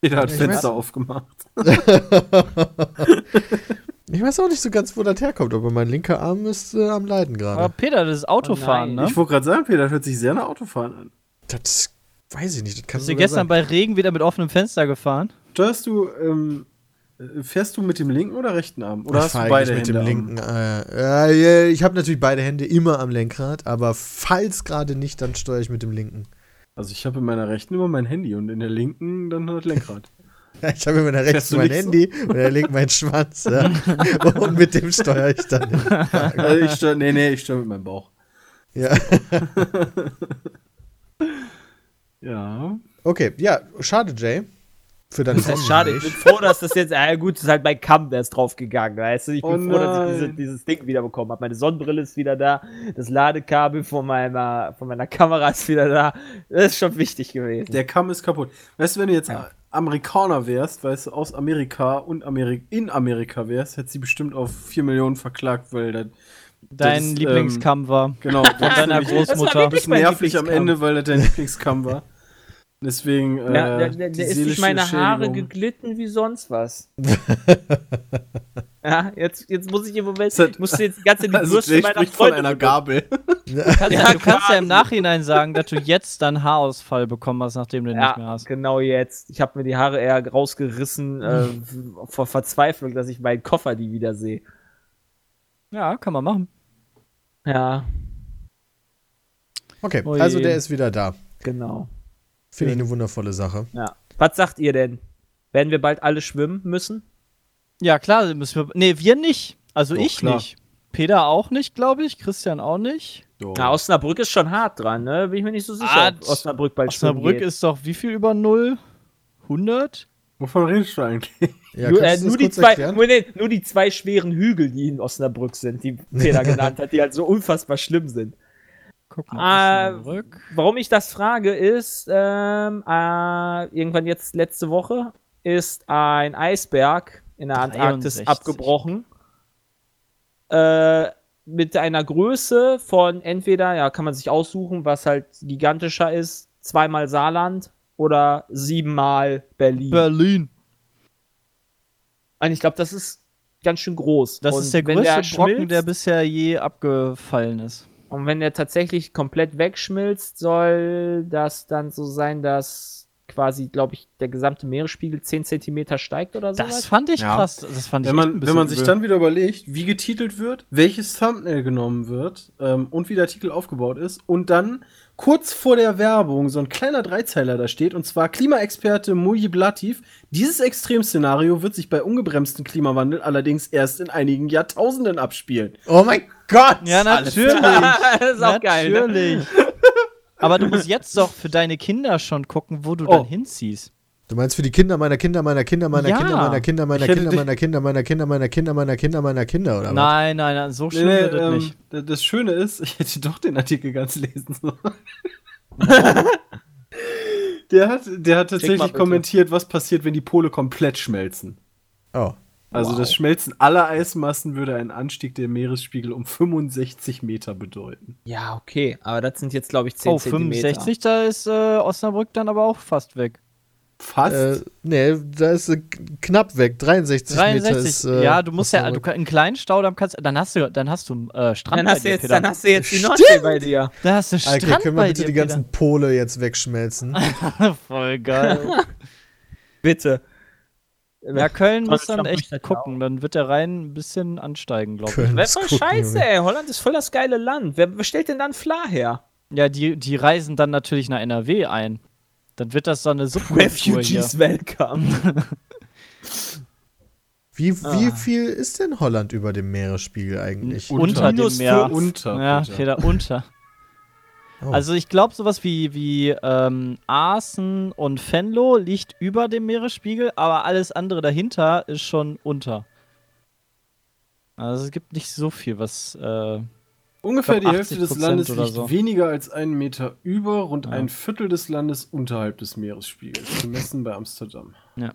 Peter 0.00 0.18
hat 0.18 0.30
ich 0.30 0.36
Fenster 0.36 0.68
weiß. 0.68 0.76
aufgemacht. 0.76 1.26
ich 4.10 4.22
weiß 4.22 4.40
auch 4.40 4.48
nicht 4.48 4.60
so 4.60 4.70
ganz, 4.70 4.96
wo 4.96 5.02
das 5.02 5.20
herkommt, 5.20 5.52
aber 5.54 5.70
mein 5.70 5.88
linker 5.88 6.20
Arm 6.20 6.46
ist 6.46 6.74
äh, 6.74 6.88
am 6.88 7.06
Leiden 7.06 7.36
gerade. 7.36 7.60
Aber 7.60 7.68
Peter, 7.68 8.04
das 8.04 8.18
ist 8.18 8.28
Autofahren, 8.28 8.92
oh 8.92 9.02
ne? 9.02 9.06
Ich 9.08 9.16
wollte 9.16 9.32
gerade 9.32 9.44
sagen, 9.44 9.64
Peter, 9.64 9.78
das 9.78 9.92
hört 9.92 10.04
sich 10.04 10.18
sehr 10.18 10.34
nach 10.34 10.46
Autofahren 10.48 10.94
an. 10.94 11.10
Das 11.48 11.94
weiß 12.30 12.56
ich 12.56 12.62
nicht. 12.62 12.78
Das 12.78 12.86
kann 12.86 12.98
Bist 13.00 13.08
du 13.08 13.16
gestern 13.16 13.36
sein. 13.40 13.48
bei 13.48 13.60
Regen 13.62 13.96
wieder 13.96 14.10
mit 14.10 14.22
offenem 14.22 14.48
Fenster 14.48 14.86
gefahren? 14.86 15.32
Steuerst 15.52 15.86
du, 15.86 16.08
ähm, 16.22 16.66
fährst 17.42 17.76
du 17.76 17.82
mit 17.82 17.98
dem 17.98 18.10
linken 18.10 18.36
oder 18.36 18.54
rechten 18.54 18.82
Arm? 18.82 19.06
Oder 19.06 19.18
ich 19.18 19.24
hast 19.24 19.34
du 19.34 19.48
beide 19.48 19.74
mit 19.74 19.88
Hände? 19.88 20.00
Dem 20.00 20.06
linken, 20.06 20.38
äh, 20.38 21.32
äh, 21.32 21.68
ich 21.68 21.82
habe 21.82 21.94
natürlich 21.94 22.20
beide 22.20 22.42
Hände 22.42 22.64
immer 22.64 23.00
am 23.00 23.10
Lenkrad, 23.10 23.66
aber 23.66 23.94
falls 23.94 24.64
gerade 24.64 24.94
nicht, 24.94 25.20
dann 25.20 25.34
steuere 25.34 25.60
ich 25.60 25.70
mit 25.70 25.82
dem 25.82 25.90
linken. 25.90 26.24
Also 26.76 26.92
ich 26.92 27.06
habe 27.06 27.18
in 27.18 27.24
meiner 27.24 27.48
rechten 27.48 27.74
immer 27.74 27.88
mein 27.88 28.06
Handy 28.06 28.36
und 28.36 28.48
in 28.48 28.60
der 28.60 28.70
linken 28.70 29.30
dann 29.30 29.46
das 29.48 29.64
Lenkrad. 29.64 30.10
Ich 30.76 30.86
habe 30.86 30.98
in 30.98 31.04
meiner 31.04 31.24
rechten 31.24 31.56
mein 31.56 31.70
Handy 31.70 32.12
so? 32.12 32.30
und 32.30 32.36
er 32.36 32.50
legt 32.50 32.70
meinen 32.70 32.88
Schwanz. 32.88 33.44
Ja. 33.44 33.64
und 34.40 34.58
mit 34.58 34.74
dem 34.74 34.92
steuere 34.92 35.30
ich 35.30 35.46
dann. 35.46 35.74
also 36.36 36.56
ich 36.56 36.72
steuere, 36.72 36.94
nee, 36.94 37.12
nee, 37.12 37.30
ich 37.30 37.40
steuere 37.40 37.60
mit 37.60 37.68
meinem 37.68 37.84
Bauch. 37.84 38.10
Ja. 38.74 38.96
ja. 42.20 42.78
Okay, 43.04 43.32
ja, 43.38 43.60
schade, 43.80 44.14
Jay. 44.16 44.44
Für 45.10 45.24
deine 45.24 45.40
das 45.40 45.48
ist 45.48 45.66
schade. 45.66 45.96
Ich 45.96 46.02
bin 46.02 46.12
froh, 46.12 46.38
dass 46.38 46.60
das 46.60 46.74
jetzt, 46.74 46.90
ja 46.90 47.14
gut, 47.14 47.36
das 47.36 47.44
ist 47.44 47.48
halt 47.48 47.62
bei 47.62 47.74
Kamm, 47.74 48.10
der 48.10 48.20
ist 48.20 48.28
draufgegangen, 48.28 48.98
weißt 48.98 49.28
du? 49.28 49.32
Ich 49.32 49.42
bin 49.42 49.70
oh 49.70 49.72
froh, 49.72 49.78
dass 49.78 50.06
ich 50.06 50.12
diese, 50.12 50.28
dieses 50.34 50.64
Ding 50.66 50.86
wiederbekommen 50.86 51.32
habe. 51.32 51.40
Meine 51.40 51.54
Sonnenbrille 51.54 52.02
ist 52.02 52.18
wieder 52.18 52.36
da, 52.36 52.60
das 52.94 53.08
Ladekabel 53.08 53.84
von 53.84 54.04
meiner, 54.04 54.74
von 54.78 54.86
meiner 54.86 55.06
Kamera 55.06 55.48
ist 55.48 55.66
wieder 55.66 55.88
da. 55.88 56.12
Das 56.50 56.72
ist 56.72 56.78
schon 56.78 56.94
wichtig 56.98 57.32
gewesen. 57.32 57.72
Der 57.72 57.86
Kamm 57.86 58.10
ist 58.10 58.22
kaputt. 58.22 58.50
Weißt 58.76 58.96
du, 58.96 59.00
wenn 59.00 59.08
du 59.08 59.14
jetzt 59.14 59.30
ja. 59.30 59.48
Amerikaner 59.70 60.46
wärst, 60.46 60.84
weißt 60.84 61.08
du, 61.08 61.10
aus 61.12 61.34
Amerika 61.34 61.98
und 61.98 62.24
Amerik 62.24 62.64
in 62.70 62.90
Amerika 62.90 63.48
wärst, 63.48 63.76
hätte 63.76 63.90
sie 63.90 63.98
bestimmt 63.98 64.34
auf 64.34 64.54
4 64.54 64.82
Millionen 64.82 65.16
verklagt, 65.16 65.72
weil 65.72 65.92
dann 65.92 66.12
Dein 66.70 67.10
das, 67.10 67.18
Lieblingskamm 67.18 67.82
ähm, 67.82 67.88
war. 67.88 68.16
Genau, 68.20 68.44
von 68.58 68.68
deiner 68.68 69.02
Großmutter. 69.02 69.68
Das 69.68 69.88
war 69.88 69.98
nervig 69.98 70.36
am 70.36 70.48
Ende, 70.48 70.80
weil 70.80 70.96
das 70.96 71.04
dein 71.04 71.20
Lieblingskamm 71.20 71.84
war. 71.84 72.02
Deswegen. 72.84 73.38
Äh, 73.38 73.54
ja, 73.54 73.78
der, 73.78 73.88
der, 73.90 74.10
der 74.10 74.26
ist 74.26 74.44
durch 74.44 74.58
meine 74.58 74.90
Haare 74.90 75.30
geglitten 75.30 75.96
wie 75.98 76.06
sonst 76.06 76.50
was. 76.50 76.90
ja, 78.84 79.12
jetzt, 79.16 79.50
jetzt 79.50 79.70
muss 79.70 79.88
ich 79.88 79.96
im 79.96 80.04
Moment. 80.04 80.58
Musst 80.58 80.78
du 80.78 80.82
jetzt 80.84 80.98
die 80.98 81.02
ganze 81.02 81.28
die 81.28 81.34
also 81.36 81.58
meiner 81.80 82.06
von 82.06 82.32
einer 82.32 82.54
Gabel. 82.54 83.04
Du 83.48 83.62
kannst 83.62 83.92
ja, 83.92 84.12
du 84.12 84.18
kannst 84.18 84.50
ja 84.50 84.58
im 84.58 84.66
Nachhinein 84.66 85.22
sagen, 85.22 85.54
dass 85.54 85.64
du 85.64 85.76
jetzt 85.76 86.20
dann 86.20 86.42
Haarausfall 86.42 87.06
bekommen 87.06 87.42
hast, 87.42 87.54
nachdem 87.54 87.84
du 87.84 87.92
den 87.92 87.98
ja, 87.98 88.08
nicht 88.08 88.18
mehr 88.18 88.26
hast. 88.26 88.44
Genau 88.44 88.78
jetzt. 88.78 89.30
Ich 89.30 89.40
habe 89.40 89.58
mir 89.58 89.64
die 89.64 89.74
Haare 89.74 89.98
eher 89.98 90.28
rausgerissen 90.28 91.22
äh, 91.22 91.46
vor 92.04 92.26
Verzweiflung, 92.26 92.92
dass 92.92 93.08
ich 93.08 93.20
meinen 93.20 93.42
Koffer 93.42 93.74
die 93.74 93.90
wieder 93.90 94.12
sehe. 94.12 94.42
Ja, 95.70 95.96
kann 95.96 96.12
man 96.12 96.24
machen. 96.24 96.48
Ja. 97.46 97.84
Okay, 99.80 100.02
Oje. 100.04 100.22
also 100.22 100.40
der 100.40 100.54
ist 100.54 100.68
wieder 100.68 100.90
da. 100.90 101.14
Genau. 101.42 101.88
Finde 102.50 102.74
ich 102.74 102.80
eine 102.80 102.90
wundervolle 102.90 103.32
Sache. 103.32 103.66
Ja. 103.72 103.96
Was 104.18 104.36
sagt 104.36 104.58
ihr 104.58 104.74
denn? 104.74 104.98
Werden 105.52 105.70
wir 105.70 105.80
bald 105.80 106.02
alle 106.02 106.20
schwimmen 106.20 106.60
müssen? 106.64 107.02
Ja, 107.80 107.98
klar, 107.98 108.34
müssen 108.34 108.68
wir. 108.68 108.72
Nee, 108.74 108.98
wir 108.98 109.16
nicht. 109.16 109.56
Also 109.74 109.94
Doch, 109.94 110.02
ich 110.02 110.18
klar. 110.18 110.36
nicht. 110.36 110.56
Peter 110.92 111.26
auch 111.26 111.50
nicht, 111.50 111.74
glaube 111.74 112.04
ich. 112.04 112.18
Christian 112.18 112.60
auch 112.60 112.78
nicht. 112.78 113.24
Na, 113.40 113.70
Osnabrück 113.70 114.18
ist 114.18 114.30
schon 114.30 114.50
hart 114.50 114.80
dran, 114.80 115.04
ne? 115.04 115.28
Bin 115.28 115.38
ich 115.38 115.44
mir 115.44 115.52
nicht 115.52 115.66
so 115.66 115.74
sicher. 115.74 115.88
Ah, 115.90 116.12
Osnabrück 116.26 116.74
bald 116.74 116.88
Osnabrück 116.88 117.40
ist 117.40 117.62
doch 117.62 117.78
wie 117.84 117.94
viel 117.94 118.10
über 118.10 118.34
null? 118.34 118.78
100? 119.44 120.08
Wovon 120.40 120.66
redest 120.66 120.96
du 120.96 121.02
eigentlich? 121.02 121.54
Ja, 121.74 121.90
nur, 121.90 122.02
äh, 122.02 122.16
nur, 122.18 122.36
die 122.36 122.50
zwei, 122.50 122.74
nur, 122.92 123.06
nee, 123.06 123.26
nur, 123.34 123.48
die 123.48 123.62
zwei 123.62 123.90
schweren 123.90 124.32
Hügel, 124.32 124.70
die 124.70 124.88
in 124.88 125.00
Osnabrück 125.00 125.54
sind, 125.54 125.84
die 125.84 125.92
Peter 125.92 126.42
genannt 126.44 126.78
hat, 126.80 126.92
die 126.92 127.00
halt 127.00 127.14
so 127.14 127.24
unfassbar 127.24 127.76
schlimm 127.76 128.08
sind. 128.08 128.36
Guck 129.08 129.32
mal, 129.32 130.00
äh, 130.04 130.22
warum 130.54 130.76
ich 130.76 130.88
das 130.88 131.12
frage, 131.12 131.54
ist, 131.54 132.08
ähm, 132.10 132.82
äh, 132.86 133.64
irgendwann 133.66 134.06
jetzt 134.06 134.34
letzte 134.34 134.70
Woche 134.70 135.12
ist 135.44 135.88
ein 135.88 136.34
Eisberg 136.34 137.22
in 137.38 137.48
der 137.48 137.56
63. 137.58 137.80
Antarktis 137.80 138.26
abgebrochen. 138.26 139.04
Äh, 140.50 141.10
mit 141.44 141.76
einer 141.76 142.04
Größe 142.04 142.78
von 142.78 143.22
entweder, 143.22 143.74
ja, 143.74 143.88
kann 143.90 144.04
man 144.04 144.12
sich 144.12 144.28
aussuchen, 144.28 144.84
was 144.84 145.06
halt 145.06 145.26
gigantischer 145.40 146.12
ist, 146.12 146.50
zweimal 146.60 147.08
Saarland 147.08 147.70
oder 147.96 148.44
siebenmal 148.48 149.44
Berlin. 149.56 149.90
Berlin. 149.90 150.48
Und 152.40 152.52
ich 152.52 152.60
glaube, 152.60 152.76
das 152.76 152.92
ist 152.92 153.22
ganz 153.64 153.80
schön 153.80 153.96
groß. 153.96 154.40
Das 154.40 154.54
Und 154.54 154.62
ist 154.62 154.74
der 154.74 154.82
größte 154.82 155.02
der 155.02 155.36
Brocken, 155.36 155.68
der 155.68 155.82
bisher 155.82 156.22
je 156.22 156.58
abgefallen 156.58 157.60
ist. 157.60 157.86
Und 158.08 158.26
wenn 158.26 158.40
der 158.40 158.52
tatsächlich 158.52 159.12
komplett 159.12 159.58
wegschmilzt, 159.58 160.38
soll 160.38 161.24
das 161.28 161.66
dann 161.66 161.90
so 161.90 162.04
sein, 162.04 162.42
dass 162.42 162.97
quasi, 163.28 163.68
glaube 163.68 163.94
ich, 163.94 164.08
der 164.20 164.28
gesamte 164.28 164.66
Meeresspiegel 164.66 165.20
10 165.20 165.44
Zentimeter 165.44 165.98
steigt 165.98 166.34
oder 166.34 166.54
so. 166.54 166.62
Das 166.62 166.86
fand 166.86 167.10
ich 167.10 167.20
ja. 167.20 167.36
krass. 167.36 167.56
Das 167.56 167.86
fand 167.86 168.06
wenn 168.06 168.16
man, 168.16 168.44
wenn 168.44 168.54
man 168.54 168.68
sich 168.68 168.82
dann 168.82 169.02
wieder 169.02 169.16
überlegt, 169.16 169.64
wie 169.66 169.84
getitelt 169.84 170.38
wird, 170.38 170.66
welches 170.70 171.18
Thumbnail 171.18 171.62
genommen 171.62 172.08
wird 172.08 172.52
ähm, 172.58 172.88
und 172.90 173.08
wie 173.08 173.14
der 173.14 173.24
Artikel 173.24 173.52
aufgebaut 173.52 173.98
ist 173.98 174.20
und 174.26 174.50
dann 174.50 174.84
kurz 175.16 175.52
vor 175.52 175.76
der 175.76 175.98
Werbung 175.98 176.48
so 176.48 176.58
ein 176.60 176.68
kleiner 176.68 177.02
Dreizeiler 177.02 177.56
da 177.56 177.68
steht 177.68 177.92
und 177.92 178.06
zwar 178.06 178.28
Klimaexperte 178.28 179.14
Mujib 179.14 179.54
Latif. 179.54 180.00
Dieses 180.30 180.60
Extremszenario 180.60 181.60
wird 181.62 181.74
sich 181.74 181.90
bei 181.90 182.02
ungebremstem 182.02 182.64
Klimawandel 182.64 183.20
allerdings 183.20 183.66
erst 183.66 184.00
in 184.00 184.10
einigen 184.10 184.48
Jahrtausenden 184.48 185.18
abspielen. 185.18 185.74
Oh 185.86 186.02
mein 186.04 186.22
Gott! 186.48 186.78
Ja, 186.84 187.04
natürlich. 187.04 187.60
das 188.20 188.36
ist 188.36 188.42
auch 188.42 188.60
geil. 188.60 188.90
Ne? 188.90 189.46
Aber 190.38 190.58
du 190.58 190.66
musst 190.66 190.86
jetzt 190.86 191.16
doch 191.16 191.30
für 191.30 191.48
deine 191.48 191.76
Kinder 191.76 192.18
schon 192.18 192.46
gucken, 192.48 192.84
wo 192.84 192.94
du 192.94 193.06
oh. 193.06 193.10
dann 193.10 193.24
hinziehst. 193.24 193.92
Du 194.28 194.36
meinst 194.36 194.56
für 194.56 194.62
die 194.62 194.70
Kinder 194.70 194.98
meiner 194.98 195.16
Kinder, 195.16 195.42
meiner 195.42 195.64
Kinder, 195.64 195.88
meiner 195.88 196.10
ja. 196.10 196.18
Kinder, 196.18 196.36
meiner 196.36 196.60
Kinder, 196.60 196.84
meiner 196.86 197.06
Kinder, 197.06 197.40
meiner 197.40 197.56
Kinder, 197.56 197.80
meiner 197.80 198.02
Kinder, 198.02 198.26
meiner 198.26 198.48
Kinder, 198.48 198.74
meiner 198.74 198.96
Kinder, 198.96 199.22
meiner 199.22 199.46
Kinder, 199.46 199.80
oder 199.80 199.92
Nein, 199.92 200.36
nein, 200.36 200.54
nein, 200.54 200.70
so 200.70 200.90
schön 200.90 201.06
nee, 201.06 201.20
wird 201.20 201.34
ähm, 201.34 201.54
nicht. 201.54 201.76
Das 201.90 202.22
Schöne 202.22 202.52
ist, 202.52 202.80
ich 202.82 202.98
hätte 202.98 203.20
doch 203.20 203.38
den 203.38 203.56
Artikel 203.56 203.92
ganz 203.92 204.16
lesen 204.16 204.54
sollen. 204.60 204.76
der, 207.70 207.88
hat, 207.88 208.02
der 208.06 208.36
hat 208.36 208.50
tatsächlich 208.50 208.92
kommentiert, 208.92 209.50
was 209.50 209.66
passiert, 209.66 210.04
wenn 210.04 210.12
die 210.12 210.20
Pole 210.20 210.50
komplett 210.50 210.98
schmelzen. 210.98 211.56
Oh. 212.12 212.32
Also 212.70 212.90
wow. 212.90 212.98
das 212.98 213.14
Schmelzen 213.14 213.54
aller 213.58 213.88
Eismassen 213.88 214.54
würde 214.54 214.76
einen 214.76 214.90
Anstieg 214.90 215.34
der 215.34 215.48
Meeresspiegel 215.48 216.12
um 216.12 216.26
65 216.26 217.22
Meter 217.22 217.54
bedeuten. 217.54 218.18
Ja, 218.24 218.56
okay, 218.56 218.98
aber 219.00 219.22
das 219.22 219.40
sind 219.40 219.54
jetzt, 219.54 219.70
glaube 219.70 219.88
ich, 219.88 219.96
10 219.96 220.12
oh, 220.12 220.18
Zentimeter. 220.18 220.68
65, 220.68 220.98
da 220.98 221.22
ist 221.24 221.46
äh, 221.46 221.50
Osnabrück 221.50 222.28
dann 222.34 222.48
aber 222.48 222.64
auch 222.64 222.76
fast 222.76 223.16
weg. 223.16 223.40
Fast? 224.00 224.34
Äh, 224.34 224.60
nee, 224.84 225.16
da 225.36 225.52
ist 225.52 225.68
äh, 225.70 225.80
knapp 226.20 226.56
weg. 226.56 226.78
63, 226.78 227.36
63 227.36 227.62
Meter 227.62 227.78
ist, 227.78 228.04
äh, 228.04 228.22
Ja, 228.22 228.42
du 228.42 228.52
musst 228.52 228.72
ja, 228.72 228.88
du, 228.90 229.02
einen 229.10 229.24
kleinen 229.24 229.56
Staudamm 229.56 229.96
kannst, 229.96 230.16
dann 230.22 230.38
hast 230.38 230.54
du, 230.54 230.70
dann 230.70 230.88
hast 230.88 231.10
du 231.10 231.28
äh, 231.34 231.54
Strand 231.56 231.80
dann 231.80 231.88
hast 231.88 232.04
dir, 232.04 232.10
jetzt, 232.10 232.30
Dann 232.30 232.46
hast 232.46 232.62
du 232.62 232.70
jetzt 232.70 232.92
die 232.92 233.00
Nordsee 233.00 233.40
bei 233.42 233.58
dir. 233.58 233.90
Da 234.04 234.16
hast 234.16 234.32
du 234.32 234.38
Strand 234.38 234.62
okay, 234.62 234.82
können 234.82 234.96
wir 234.96 235.04
bitte 235.04 235.22
dir, 235.22 235.26
die 235.26 235.32
ganzen 235.32 235.64
Peter? 235.64 235.78
Pole 235.78 236.14
jetzt 236.14 236.40
wegschmelzen? 236.40 237.16
Voll 237.88 238.20
geil. 238.20 238.84
bitte. 239.82 240.20
Ja, 241.20 241.48
Köln 241.48 241.84
muss 241.84 242.06
dann 242.06 242.26
echt 242.26 242.50
gucken. 242.62 243.00
Dann 243.00 243.22
wird 243.22 243.34
der 243.34 243.48
Rhein 243.48 243.86
ein 243.86 243.94
bisschen 243.94 244.38
ansteigen, 244.38 244.98
glaube 244.98 245.12
ich. 245.12 245.36
Wäre 245.36 245.48
voll 245.48 245.62
gucken, 245.62 245.78
scheiße, 245.78 246.24
ey. 246.24 246.38
Holland 246.38 246.70
ist 246.70 246.78
voll 246.78 246.92
das 246.92 247.10
geile 247.10 247.38
Land. 247.38 247.76
Wer, 247.76 247.96
wer 247.96 248.04
stellt 248.04 248.28
denn 248.28 248.38
dann 248.38 248.52
Fla 248.52 248.86
her? 248.86 249.24
Ja, 249.50 249.68
die, 249.68 249.96
die 249.96 250.16
reisen 250.16 250.56
dann 250.56 250.70
natürlich 250.70 251.08
nach 251.08 251.20
NRW 251.20 251.66
ein. 251.66 252.00
Dann 252.56 252.72
wird 252.72 252.86
das 252.86 253.02
so 253.02 253.10
eine 253.10 253.26
Subkultur 253.26 253.64
Refugees 253.64 254.32
hier. 254.32 254.40
welcome. 254.40 255.04
Wie, 257.54 257.72
ah. 257.82 258.14
viel 258.14 258.44
ist 258.46 258.78
denn 258.78 259.00
Holland 259.00 259.32
über 259.32 259.52
dem 259.52 259.72
Meeresspiegel 259.72 260.38
eigentlich? 260.38 260.90
Unter, 260.90 261.28
unter 261.28 261.32
dem 261.32 261.56
Meer. 261.56 261.90
Unter. 261.90 262.40
Ja, 262.40 262.62
Peter, 262.76 263.04
unter. 263.04 263.44
Oh. 264.60 264.70
Also 264.70 264.92
ich 264.94 265.08
glaube, 265.08 265.34
sowas 265.34 265.62
wie, 265.62 265.94
wie 265.94 266.30
ähm, 266.30 266.98
Aachen 267.06 267.92
und 267.92 268.32
Venlo 268.32 268.76
liegt 268.76 269.14
über 269.20 269.48
dem 269.48 269.66
Meeresspiegel, 269.66 270.32
aber 270.36 270.64
alles 270.64 270.90
andere 270.92 271.20
dahinter 271.20 271.86
ist 271.88 272.02
schon 272.02 272.38
unter. 272.42 272.84
Also 274.56 274.84
es 274.84 274.90
gibt 274.90 275.12
nicht 275.12 275.30
so 275.30 275.50
viel, 275.50 275.78
was. 275.78 276.16
Äh, 276.16 276.60
Ungefähr 277.20 277.60
die 277.60 277.68
Hälfte 277.68 277.96
des 277.96 278.16
Landes 278.16 278.48
liegt 278.48 278.74
so. 278.74 278.90
weniger 278.90 279.26
als 279.28 279.50
einen 279.50 279.74
Meter 279.74 280.16
über, 280.22 280.60
rund 280.60 280.86
ja. 280.86 280.92
ein 280.92 281.08
Viertel 281.08 281.48
des 281.48 281.68
Landes 281.68 282.04
unterhalb 282.04 282.58
des 282.58 282.76
Meeresspiegels, 282.76 283.62
gemessen 283.62 284.04
bei 284.04 284.14
Amsterdam. 284.14 284.74
Ja. 284.96 285.12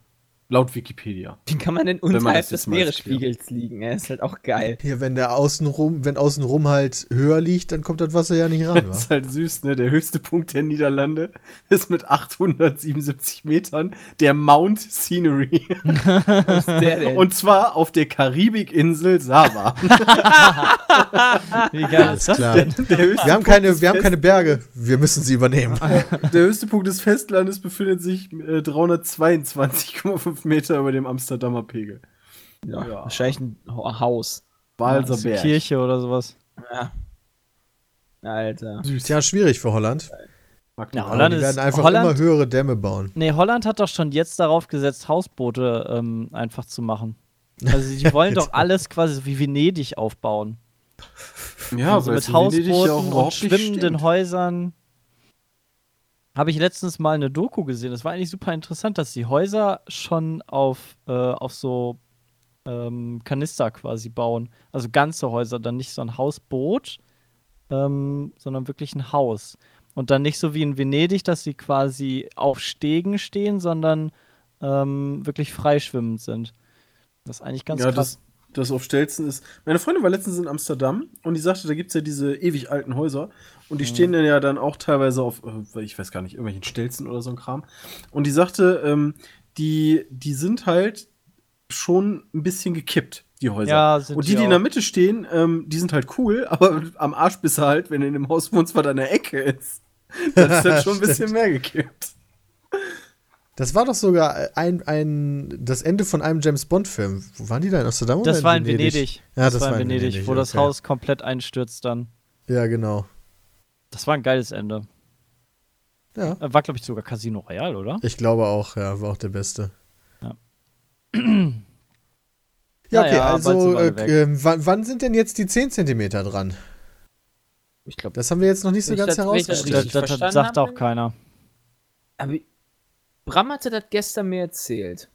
Laut 0.53 0.75
Wikipedia. 0.75 1.39
Wie 1.47 1.57
kann 1.57 1.73
man 1.73 1.87
denn 1.87 1.97
unterhalb 1.97 2.47
des 2.47 2.67
Meeresspiegels 2.67 3.49
liegen? 3.49 3.81
Er 3.81 3.95
ist 3.95 4.11
halt 4.11 4.21
auch 4.21 4.43
geil. 4.43 4.77
Hier, 4.79 4.99
wenn 4.99 5.15
der 5.15 5.35
außenrum, 5.35 6.05
wenn 6.05 6.15
außenrum 6.15 6.67
halt 6.67 7.07
höher 7.11 7.41
liegt, 7.41 7.71
dann 7.71 7.81
kommt 7.81 8.01
das 8.01 8.13
Wasser 8.13 8.35
ja 8.35 8.47
nicht 8.47 8.67
ran. 8.67 8.83
das 8.87 8.99
ist 8.99 9.09
halt 9.09 9.31
süß, 9.31 9.63
ne? 9.63 9.75
Der 9.75 9.89
höchste 9.89 10.19
Punkt 10.19 10.53
der 10.53 10.61
Niederlande 10.61 11.31
ist 11.69 11.89
mit 11.89 12.07
877 12.07 13.45
Metern 13.45 13.95
der 14.19 14.35
Mount 14.35 14.79
Scenery. 14.79 15.65
Was 15.83 16.57
ist 16.59 16.67
der 16.67 16.99
denn? 16.99 17.17
Und 17.17 17.33
zwar 17.33 17.75
auf 17.75 17.91
der 17.91 18.05
Karibikinsel 18.05 19.21
Sava. 19.21 19.73
Wie 21.71 21.81
geil 21.81 22.13
ist 22.15 22.27
das 22.27 22.37
klar. 22.37 22.55
denn? 22.55 22.75
Der, 22.77 22.97
der 22.97 23.13
wir, 23.13 23.33
haben 23.33 23.43
keine, 23.43 23.81
wir 23.81 23.89
haben 23.89 24.01
keine 24.01 24.17
Berge. 24.17 24.59
Wir 24.75 24.99
müssen 24.99 25.23
sie 25.23 25.33
übernehmen. 25.33 25.79
Der 26.33 26.41
höchste 26.43 26.67
Punkt 26.67 26.87
des 26.87 27.01
Festlandes 27.01 27.59
befindet 27.59 28.01
sich 28.01 28.31
äh, 28.33 28.59
322,5 28.59 30.42
Meter 30.45 30.79
über 30.79 30.91
dem 30.91 31.05
Amsterdamer 31.05 31.63
Pegel. 31.63 32.01
Ja, 32.65 32.85
ja. 32.87 32.95
wahrscheinlich 33.03 33.39
ein 33.39 33.57
Haus. 33.67 34.45
Walser 34.77 35.17
Berg. 35.17 35.41
Kirche 35.41 35.79
oder 35.79 35.99
sowas. 35.99 36.35
Ja. 36.71 36.91
Alter. 38.21 38.81
Süß. 38.83 39.07
Ja, 39.07 39.21
schwierig 39.21 39.59
für 39.59 39.73
Holland. 39.73 40.09
Ja, 40.93 41.07
Holland 41.07 41.35
die 41.35 41.41
werden 41.41 41.59
einfach 41.59 41.83
Holland, 41.83 42.09
immer 42.09 42.17
höhere 42.17 42.47
Dämme 42.47 42.75
bauen. 42.75 43.11
Nee, 43.13 43.31
Holland 43.33 43.65
hat 43.65 43.79
doch 43.79 43.87
schon 43.87 44.11
jetzt 44.11 44.39
darauf 44.39 44.67
gesetzt, 44.67 45.07
Hausboote 45.07 45.87
ähm, 45.89 46.29
einfach 46.31 46.65
zu 46.65 46.81
machen. 46.81 47.15
Also 47.65 47.95
die 47.95 48.11
wollen 48.11 48.33
doch 48.35 48.51
alles 48.53 48.89
quasi 48.89 49.23
wie 49.25 49.37
Venedig 49.37 49.97
aufbauen. 49.97 50.57
Ja, 51.77 51.95
also 51.95 52.11
mit 52.11 52.31
Hausbooten 52.31 52.85
ja 52.87 52.93
und 52.93 53.33
schwimmenden 53.33 54.01
Häusern 54.01 54.73
habe 56.35 56.51
ich 56.51 56.57
letztens 56.57 56.99
mal 56.99 57.11
eine 57.11 57.29
Doku 57.29 57.63
gesehen. 57.63 57.91
Das 57.91 58.03
war 58.03 58.13
eigentlich 58.13 58.29
super 58.29 58.53
interessant, 58.53 58.97
dass 58.97 59.13
die 59.13 59.25
Häuser 59.25 59.81
schon 59.87 60.41
auf, 60.43 60.97
äh, 61.07 61.11
auf 61.11 61.53
so 61.53 61.99
ähm, 62.65 63.21
Kanister 63.23 63.71
quasi 63.71 64.09
bauen. 64.09 64.49
Also 64.71 64.89
ganze 64.91 65.31
Häuser, 65.31 65.59
dann 65.59 65.77
nicht 65.77 65.91
so 65.91 66.01
ein 66.01 66.17
Hausboot, 66.17 66.97
ähm, 67.69 68.33
sondern 68.37 68.67
wirklich 68.67 68.95
ein 68.95 69.11
Haus. 69.11 69.57
Und 69.93 70.09
dann 70.09 70.23
nicht 70.23 70.39
so 70.39 70.53
wie 70.55 70.63
in 70.63 70.77
Venedig, 70.77 71.23
dass 71.23 71.43
sie 71.43 71.53
quasi 71.53 72.27
auf 72.35 72.59
Stegen 72.59 73.19
stehen, 73.19 73.59
sondern 73.59 74.11
ähm, 74.59 75.25
wirklich 75.25 75.53
freischwimmend 75.53 76.21
sind. 76.21 76.53
Das 77.25 77.37
ist 77.37 77.41
eigentlich 77.41 77.65
ganz 77.65 77.81
ja, 77.81 77.91
krass. 77.91 78.17
Das, 78.17 78.19
das 78.57 78.71
auf 78.71 78.83
Stelzen 78.83 79.27
ist. 79.27 79.43
Meine 79.65 79.79
Freundin 79.79 80.03
war 80.03 80.09
letztens 80.09 80.37
in 80.37 80.47
Amsterdam 80.47 81.09
und 81.23 81.33
die 81.35 81.41
sagte, 81.41 81.67
da 81.67 81.73
gibt 81.73 81.89
es 81.89 81.93
ja 81.93 82.01
diese 82.01 82.35
ewig 82.35 82.71
alten 82.71 82.95
Häuser 82.95 83.29
und 83.69 83.79
die 83.79 83.85
mhm. 83.85 83.89
stehen 83.89 84.11
dann 84.11 84.25
ja 84.25 84.39
dann 84.39 84.57
auch 84.57 84.77
teilweise 84.77 85.21
auf, 85.21 85.41
äh, 85.75 85.81
ich 85.81 85.97
weiß 85.97 86.11
gar 86.11 86.21
nicht, 86.21 86.33
irgendwelchen 86.33 86.63
Stelzen 86.63 87.07
oder 87.07 87.21
so 87.21 87.29
ein 87.29 87.35
Kram. 87.35 87.63
Und 88.11 88.27
die 88.27 88.31
sagte, 88.31 88.81
ähm, 88.85 89.15
die, 89.57 90.05
die 90.09 90.33
sind 90.33 90.65
halt 90.65 91.07
schon 91.69 92.23
ein 92.33 92.43
bisschen 92.43 92.73
gekippt, 92.73 93.25
die 93.41 93.49
Häuser. 93.49 93.69
Ja, 93.69 93.95
und 93.95 94.25
die, 94.25 94.31
die, 94.31 94.35
die 94.37 94.43
in 94.43 94.49
der 94.49 94.59
Mitte 94.59 94.81
stehen, 94.81 95.27
ähm, 95.31 95.65
die 95.67 95.79
sind 95.79 95.93
halt 95.93 96.17
cool, 96.17 96.45
aber 96.49 96.83
am 96.95 97.13
Arsch 97.13 97.37
bist 97.37 97.57
du 97.57 97.63
halt, 97.63 97.89
wenn 97.89 98.01
du 98.01 98.07
in 98.07 98.13
dem 98.13 98.29
Haus 98.29 98.51
wohnst, 98.51 98.75
was 98.75 98.85
an 98.85 98.97
der 98.97 99.11
Ecke 99.11 99.39
ist. 99.39 99.81
Das 100.35 100.59
ist 100.59 100.71
halt 100.71 100.83
schon 100.83 100.93
ein 100.95 100.99
bisschen 100.99 101.31
mehr 101.31 101.49
gekippt. 101.49 102.13
Das 103.55 103.75
war 103.75 103.85
doch 103.85 103.93
sogar 103.93 104.49
ein, 104.55 104.81
ein, 104.87 105.59
das 105.59 105.83
Ende 105.83 106.05
von 106.05 106.23
einem 106.23 106.39
James 106.41 106.65
Bond-Film. 106.65 107.23
Wo 107.35 107.49
waren 107.49 107.61
die 107.61 107.69
da 107.69 107.79
in 107.81 107.85
Amsterdam? 107.85 108.23
Das 108.23 108.43
war 108.43 108.57
in 108.57 108.65
Venedig. 108.65 108.93
Venedig. 108.93 109.23
Ja, 109.35 109.43
das, 109.43 109.53
das 109.53 109.61
war 109.61 109.73
in 109.73 109.79
Venedig, 109.79 110.01
Venedig 110.01 110.27
wo 110.27 110.31
okay. 110.31 110.39
das 110.39 110.55
Haus 110.55 110.81
komplett 110.81 111.21
einstürzt 111.21 111.85
dann. 111.85 112.07
Ja, 112.47 112.65
genau. 112.65 113.05
Das 113.91 114.07
war 114.07 114.15
ein 114.15 114.23
geiles 114.23 114.51
Ende. 114.51 114.87
Ja. 116.17 116.33
Äh, 116.39 116.53
war, 116.53 116.63
glaube 116.63 116.79
ich, 116.79 116.85
sogar 116.85 117.03
Casino 117.03 117.39
Royale, 117.39 117.77
oder? 117.77 117.99
Ich 118.01 118.17
glaube 118.17 118.45
auch, 118.45 118.75
ja, 118.75 118.99
war 119.01 119.11
auch 119.11 119.17
der 119.17 119.29
beste. 119.29 119.69
Ja. 120.21 120.35
ja, 121.13 121.21
okay, 123.01 123.11
naja, 123.11 123.33
also 123.33 123.77
äh, 123.77 123.87
äh, 123.87 124.27
wann, 124.43 124.65
wann, 124.65 124.83
sind 124.83 125.03
denn 125.03 125.13
jetzt 125.13 125.37
die 125.37 125.45
10 125.45 125.69
cm 125.69 126.09
dran? 126.09 126.55
Ich 127.85 127.97
glaube, 127.97 128.15
das 128.15 128.31
haben 128.31 128.41
wir 128.41 128.47
jetzt 128.47 128.63
noch 128.63 128.71
nicht 128.71 128.85
so 128.85 128.95
ganz 128.95 129.17
herausgestellt. 129.17 129.93
Das, 129.93 130.09
das, 130.09 130.19
das 130.19 130.33
sagt 130.33 130.57
auch 130.57 130.73
keiner. 130.73 131.13
Aber 132.17 132.33
Bram 133.25 133.49
hatte 133.49 133.69
das 133.69 133.83
gestern 133.89 134.27
mir 134.29 134.41
erzählt. 134.41 135.09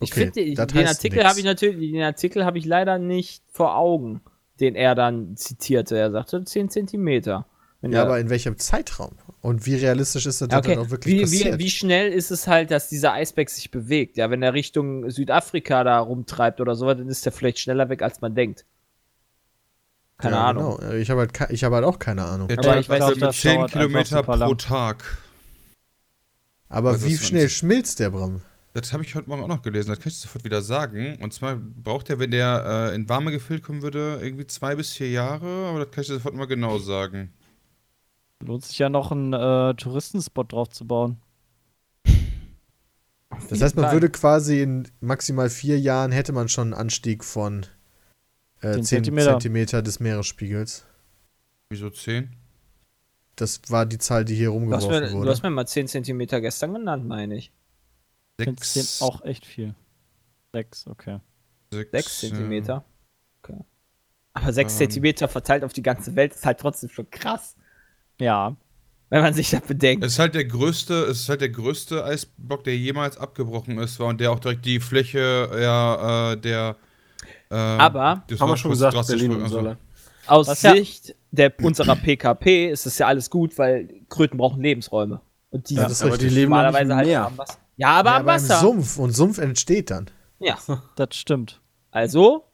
Ich 0.00 0.12
okay, 0.12 0.30
finde, 0.32 0.66
den 0.66 0.86
Artikel 0.86 1.24
habe 1.24 1.38
ich 1.38 1.44
natürlich, 1.44 1.92
den 1.92 2.02
Artikel 2.02 2.44
habe 2.44 2.58
ich 2.58 2.64
leider 2.64 2.98
nicht 2.98 3.42
vor 3.50 3.76
Augen, 3.76 4.20
den 4.60 4.74
er 4.74 4.94
dann 4.94 5.36
zitierte. 5.36 5.96
Er 5.96 6.10
sagte 6.10 6.44
10 6.44 6.68
Zentimeter. 6.68 7.46
ja, 7.82 8.02
aber 8.02 8.18
in 8.18 8.28
welchem 8.28 8.58
Zeitraum? 8.58 9.12
Und 9.40 9.66
wie 9.66 9.76
realistisch 9.76 10.26
ist 10.26 10.40
das 10.40 10.48
okay. 10.48 10.74
dann 10.74 10.84
auch 10.84 10.90
wirklich 10.90 11.14
wie, 11.14 11.20
passiert? 11.20 11.58
Wie, 11.58 11.64
wie 11.64 11.70
schnell 11.70 12.12
ist 12.12 12.30
es 12.30 12.46
halt, 12.46 12.70
dass 12.70 12.88
dieser 12.88 13.12
Eisberg 13.12 13.50
sich 13.50 13.70
bewegt? 13.70 14.16
Ja, 14.16 14.30
wenn 14.30 14.42
er 14.42 14.54
Richtung 14.54 15.10
Südafrika 15.10 15.84
da 15.84 15.98
rumtreibt 15.98 16.60
oder 16.60 16.74
so, 16.74 16.86
dann 16.86 17.08
ist 17.08 17.24
er 17.26 17.32
vielleicht 17.32 17.58
schneller 17.58 17.88
weg, 17.88 18.02
als 18.02 18.20
man 18.20 18.34
denkt. 18.34 18.64
Keine 20.18 20.36
ja, 20.36 20.46
Ahnung. 20.46 20.78
Genau. 20.78 20.92
Ich 20.94 21.10
habe 21.10 21.20
halt, 21.20 21.38
hab 21.38 21.72
halt 21.72 21.84
auch 21.84 21.98
keine 21.98 22.24
Ahnung. 22.24 22.48
aber 22.50 22.78
ich 22.78 22.88
weiß 22.88 23.16
nicht, 23.16 23.32
10 23.32 23.66
Kilometer 23.66 24.22
pro 24.22 24.54
Tag. 24.54 25.04
Aber 26.68 26.90
also 26.90 27.06
wie 27.06 27.16
schnell 27.16 27.48
schmilzt 27.48 28.00
der 28.00 28.10
Bram? 28.10 28.42
Das 28.74 28.92
habe 28.92 29.04
ich 29.04 29.14
heute 29.14 29.28
Morgen 29.28 29.42
auch 29.42 29.48
noch 29.48 29.62
gelesen, 29.62 29.90
das 29.90 30.00
kann 30.00 30.08
ich 30.08 30.16
sofort 30.16 30.44
wieder 30.44 30.60
sagen. 30.60 31.16
Und 31.22 31.32
zwar 31.32 31.56
braucht 31.56 32.10
er, 32.10 32.18
wenn 32.18 32.32
der 32.32 32.90
äh, 32.90 32.94
in 32.96 33.08
warme 33.08 33.30
Gefilde 33.30 33.62
kommen 33.62 33.82
würde, 33.82 34.18
irgendwie 34.20 34.48
zwei 34.48 34.74
bis 34.74 34.92
vier 34.92 35.10
Jahre, 35.10 35.68
aber 35.68 35.84
das 35.84 35.92
kann 35.92 36.02
ich 36.02 36.08
sofort 36.08 36.34
mal 36.34 36.46
genau 36.46 36.78
sagen. 36.78 37.32
Lohnt 38.40 38.64
sich 38.64 38.78
ja 38.78 38.88
noch 38.88 39.12
einen 39.12 39.32
äh, 39.32 39.74
Touristenspot 39.74 40.52
drauf 40.52 40.70
zu 40.70 40.86
bauen. 40.86 41.18
Das 43.48 43.60
heißt, 43.60 43.76
man 43.76 43.92
würde 43.92 44.10
quasi 44.10 44.60
in 44.60 44.88
maximal 45.00 45.50
vier 45.50 45.78
Jahren 45.78 46.12
hätte 46.12 46.32
man 46.32 46.48
schon 46.48 46.72
einen 46.72 46.74
Anstieg 46.74 47.24
von 47.24 47.66
äh, 48.60 48.72
10 48.72 48.84
Zentimeter. 48.84 49.30
Zentimeter 49.32 49.82
des 49.82 50.00
Meeresspiegels. 50.00 50.84
Wieso 51.70 51.90
10? 51.90 52.30
Das 53.36 53.60
war 53.68 53.86
die 53.86 53.98
Zahl, 53.98 54.24
die 54.24 54.34
hier 54.34 54.50
rumgeworfen 54.50 54.88
du 54.88 55.00
mir, 55.00 55.12
wurde. 55.12 55.26
Du 55.26 55.30
hast 55.30 55.42
mir 55.42 55.50
mal 55.50 55.66
10 55.66 55.88
cm 55.88 56.26
gestern 56.26 56.74
genannt, 56.74 57.06
meine 57.06 57.36
ich. 57.36 57.52
6. 58.38 59.02
auch 59.02 59.24
echt 59.24 59.46
viel. 59.46 59.74
6, 60.52 60.86
okay. 60.88 61.20
6 61.70 62.20
cm? 62.20 62.82
Okay. 63.42 63.60
Aber 64.34 64.52
6 64.52 64.80
ähm. 64.80 64.90
cm 64.90 65.28
verteilt 65.28 65.64
auf 65.64 65.72
die 65.72 65.82
ganze 65.82 66.14
Welt 66.16 66.34
ist 66.34 66.46
halt 66.46 66.58
trotzdem 66.60 66.90
schon 66.90 67.10
krass. 67.10 67.56
Ja. 68.20 68.56
Wenn 69.10 69.22
man 69.22 69.34
sich 69.34 69.50
das 69.50 69.62
bedenkt. 69.62 70.04
Es 70.04 70.14
ist 70.14 70.18
halt 70.18 70.34
der 70.34 70.44
größte, 70.44 71.04
es 71.04 71.20
ist 71.20 71.28
halt 71.28 71.40
der 71.40 71.50
größte 71.50 72.04
Eisblock, 72.04 72.64
der 72.64 72.76
jemals 72.76 73.16
abgebrochen 73.16 73.78
ist, 73.78 74.00
war 74.00 74.08
und 74.08 74.20
der 74.20 74.32
auch 74.32 74.40
direkt 74.40 74.64
die 74.64 74.80
Fläche 74.80 75.50
ja, 75.60 76.32
äh, 76.32 76.36
der 76.36 76.76
äh, 77.50 77.54
Aber, 77.54 78.24
haben 78.40 78.48
wir 78.48 78.56
schon 78.56 78.70
gesagt, 78.70 79.06
Berlin 79.06 79.32
und 79.32 79.48
so. 79.48 79.76
Aus 80.26 80.48
Was 80.48 80.60
Sicht 80.60 81.08
ja. 81.08 81.14
der, 81.32 81.54
unserer 81.62 81.96
PKP 81.96 82.70
ist 82.70 82.86
es 82.86 82.98
ja 82.98 83.06
alles 83.06 83.30
gut, 83.30 83.58
weil 83.58 83.88
Kröten 84.08 84.38
brauchen 84.38 84.62
Lebensräume. 84.62 85.20
Und 85.50 85.70
die, 85.70 85.74
ja, 85.74 85.88
das 85.88 86.02
aber 86.02 86.18
die 86.18 86.28
leben 86.28 86.50
normalerweise 86.50 86.96
halt 86.96 87.14
am 87.14 87.38
Wasser. 87.38 87.58
Ja, 87.76 87.88
aber 87.90 88.10
ja, 88.10 88.16
am 88.18 88.26
Wasser. 88.26 88.60
Sumpf 88.60 88.98
und 88.98 89.12
Sumpf 89.12 89.38
entsteht 89.38 89.90
dann. 89.90 90.10
Ja. 90.38 90.58
Das 90.96 91.08
stimmt. 91.12 91.60
Also, 91.90 92.44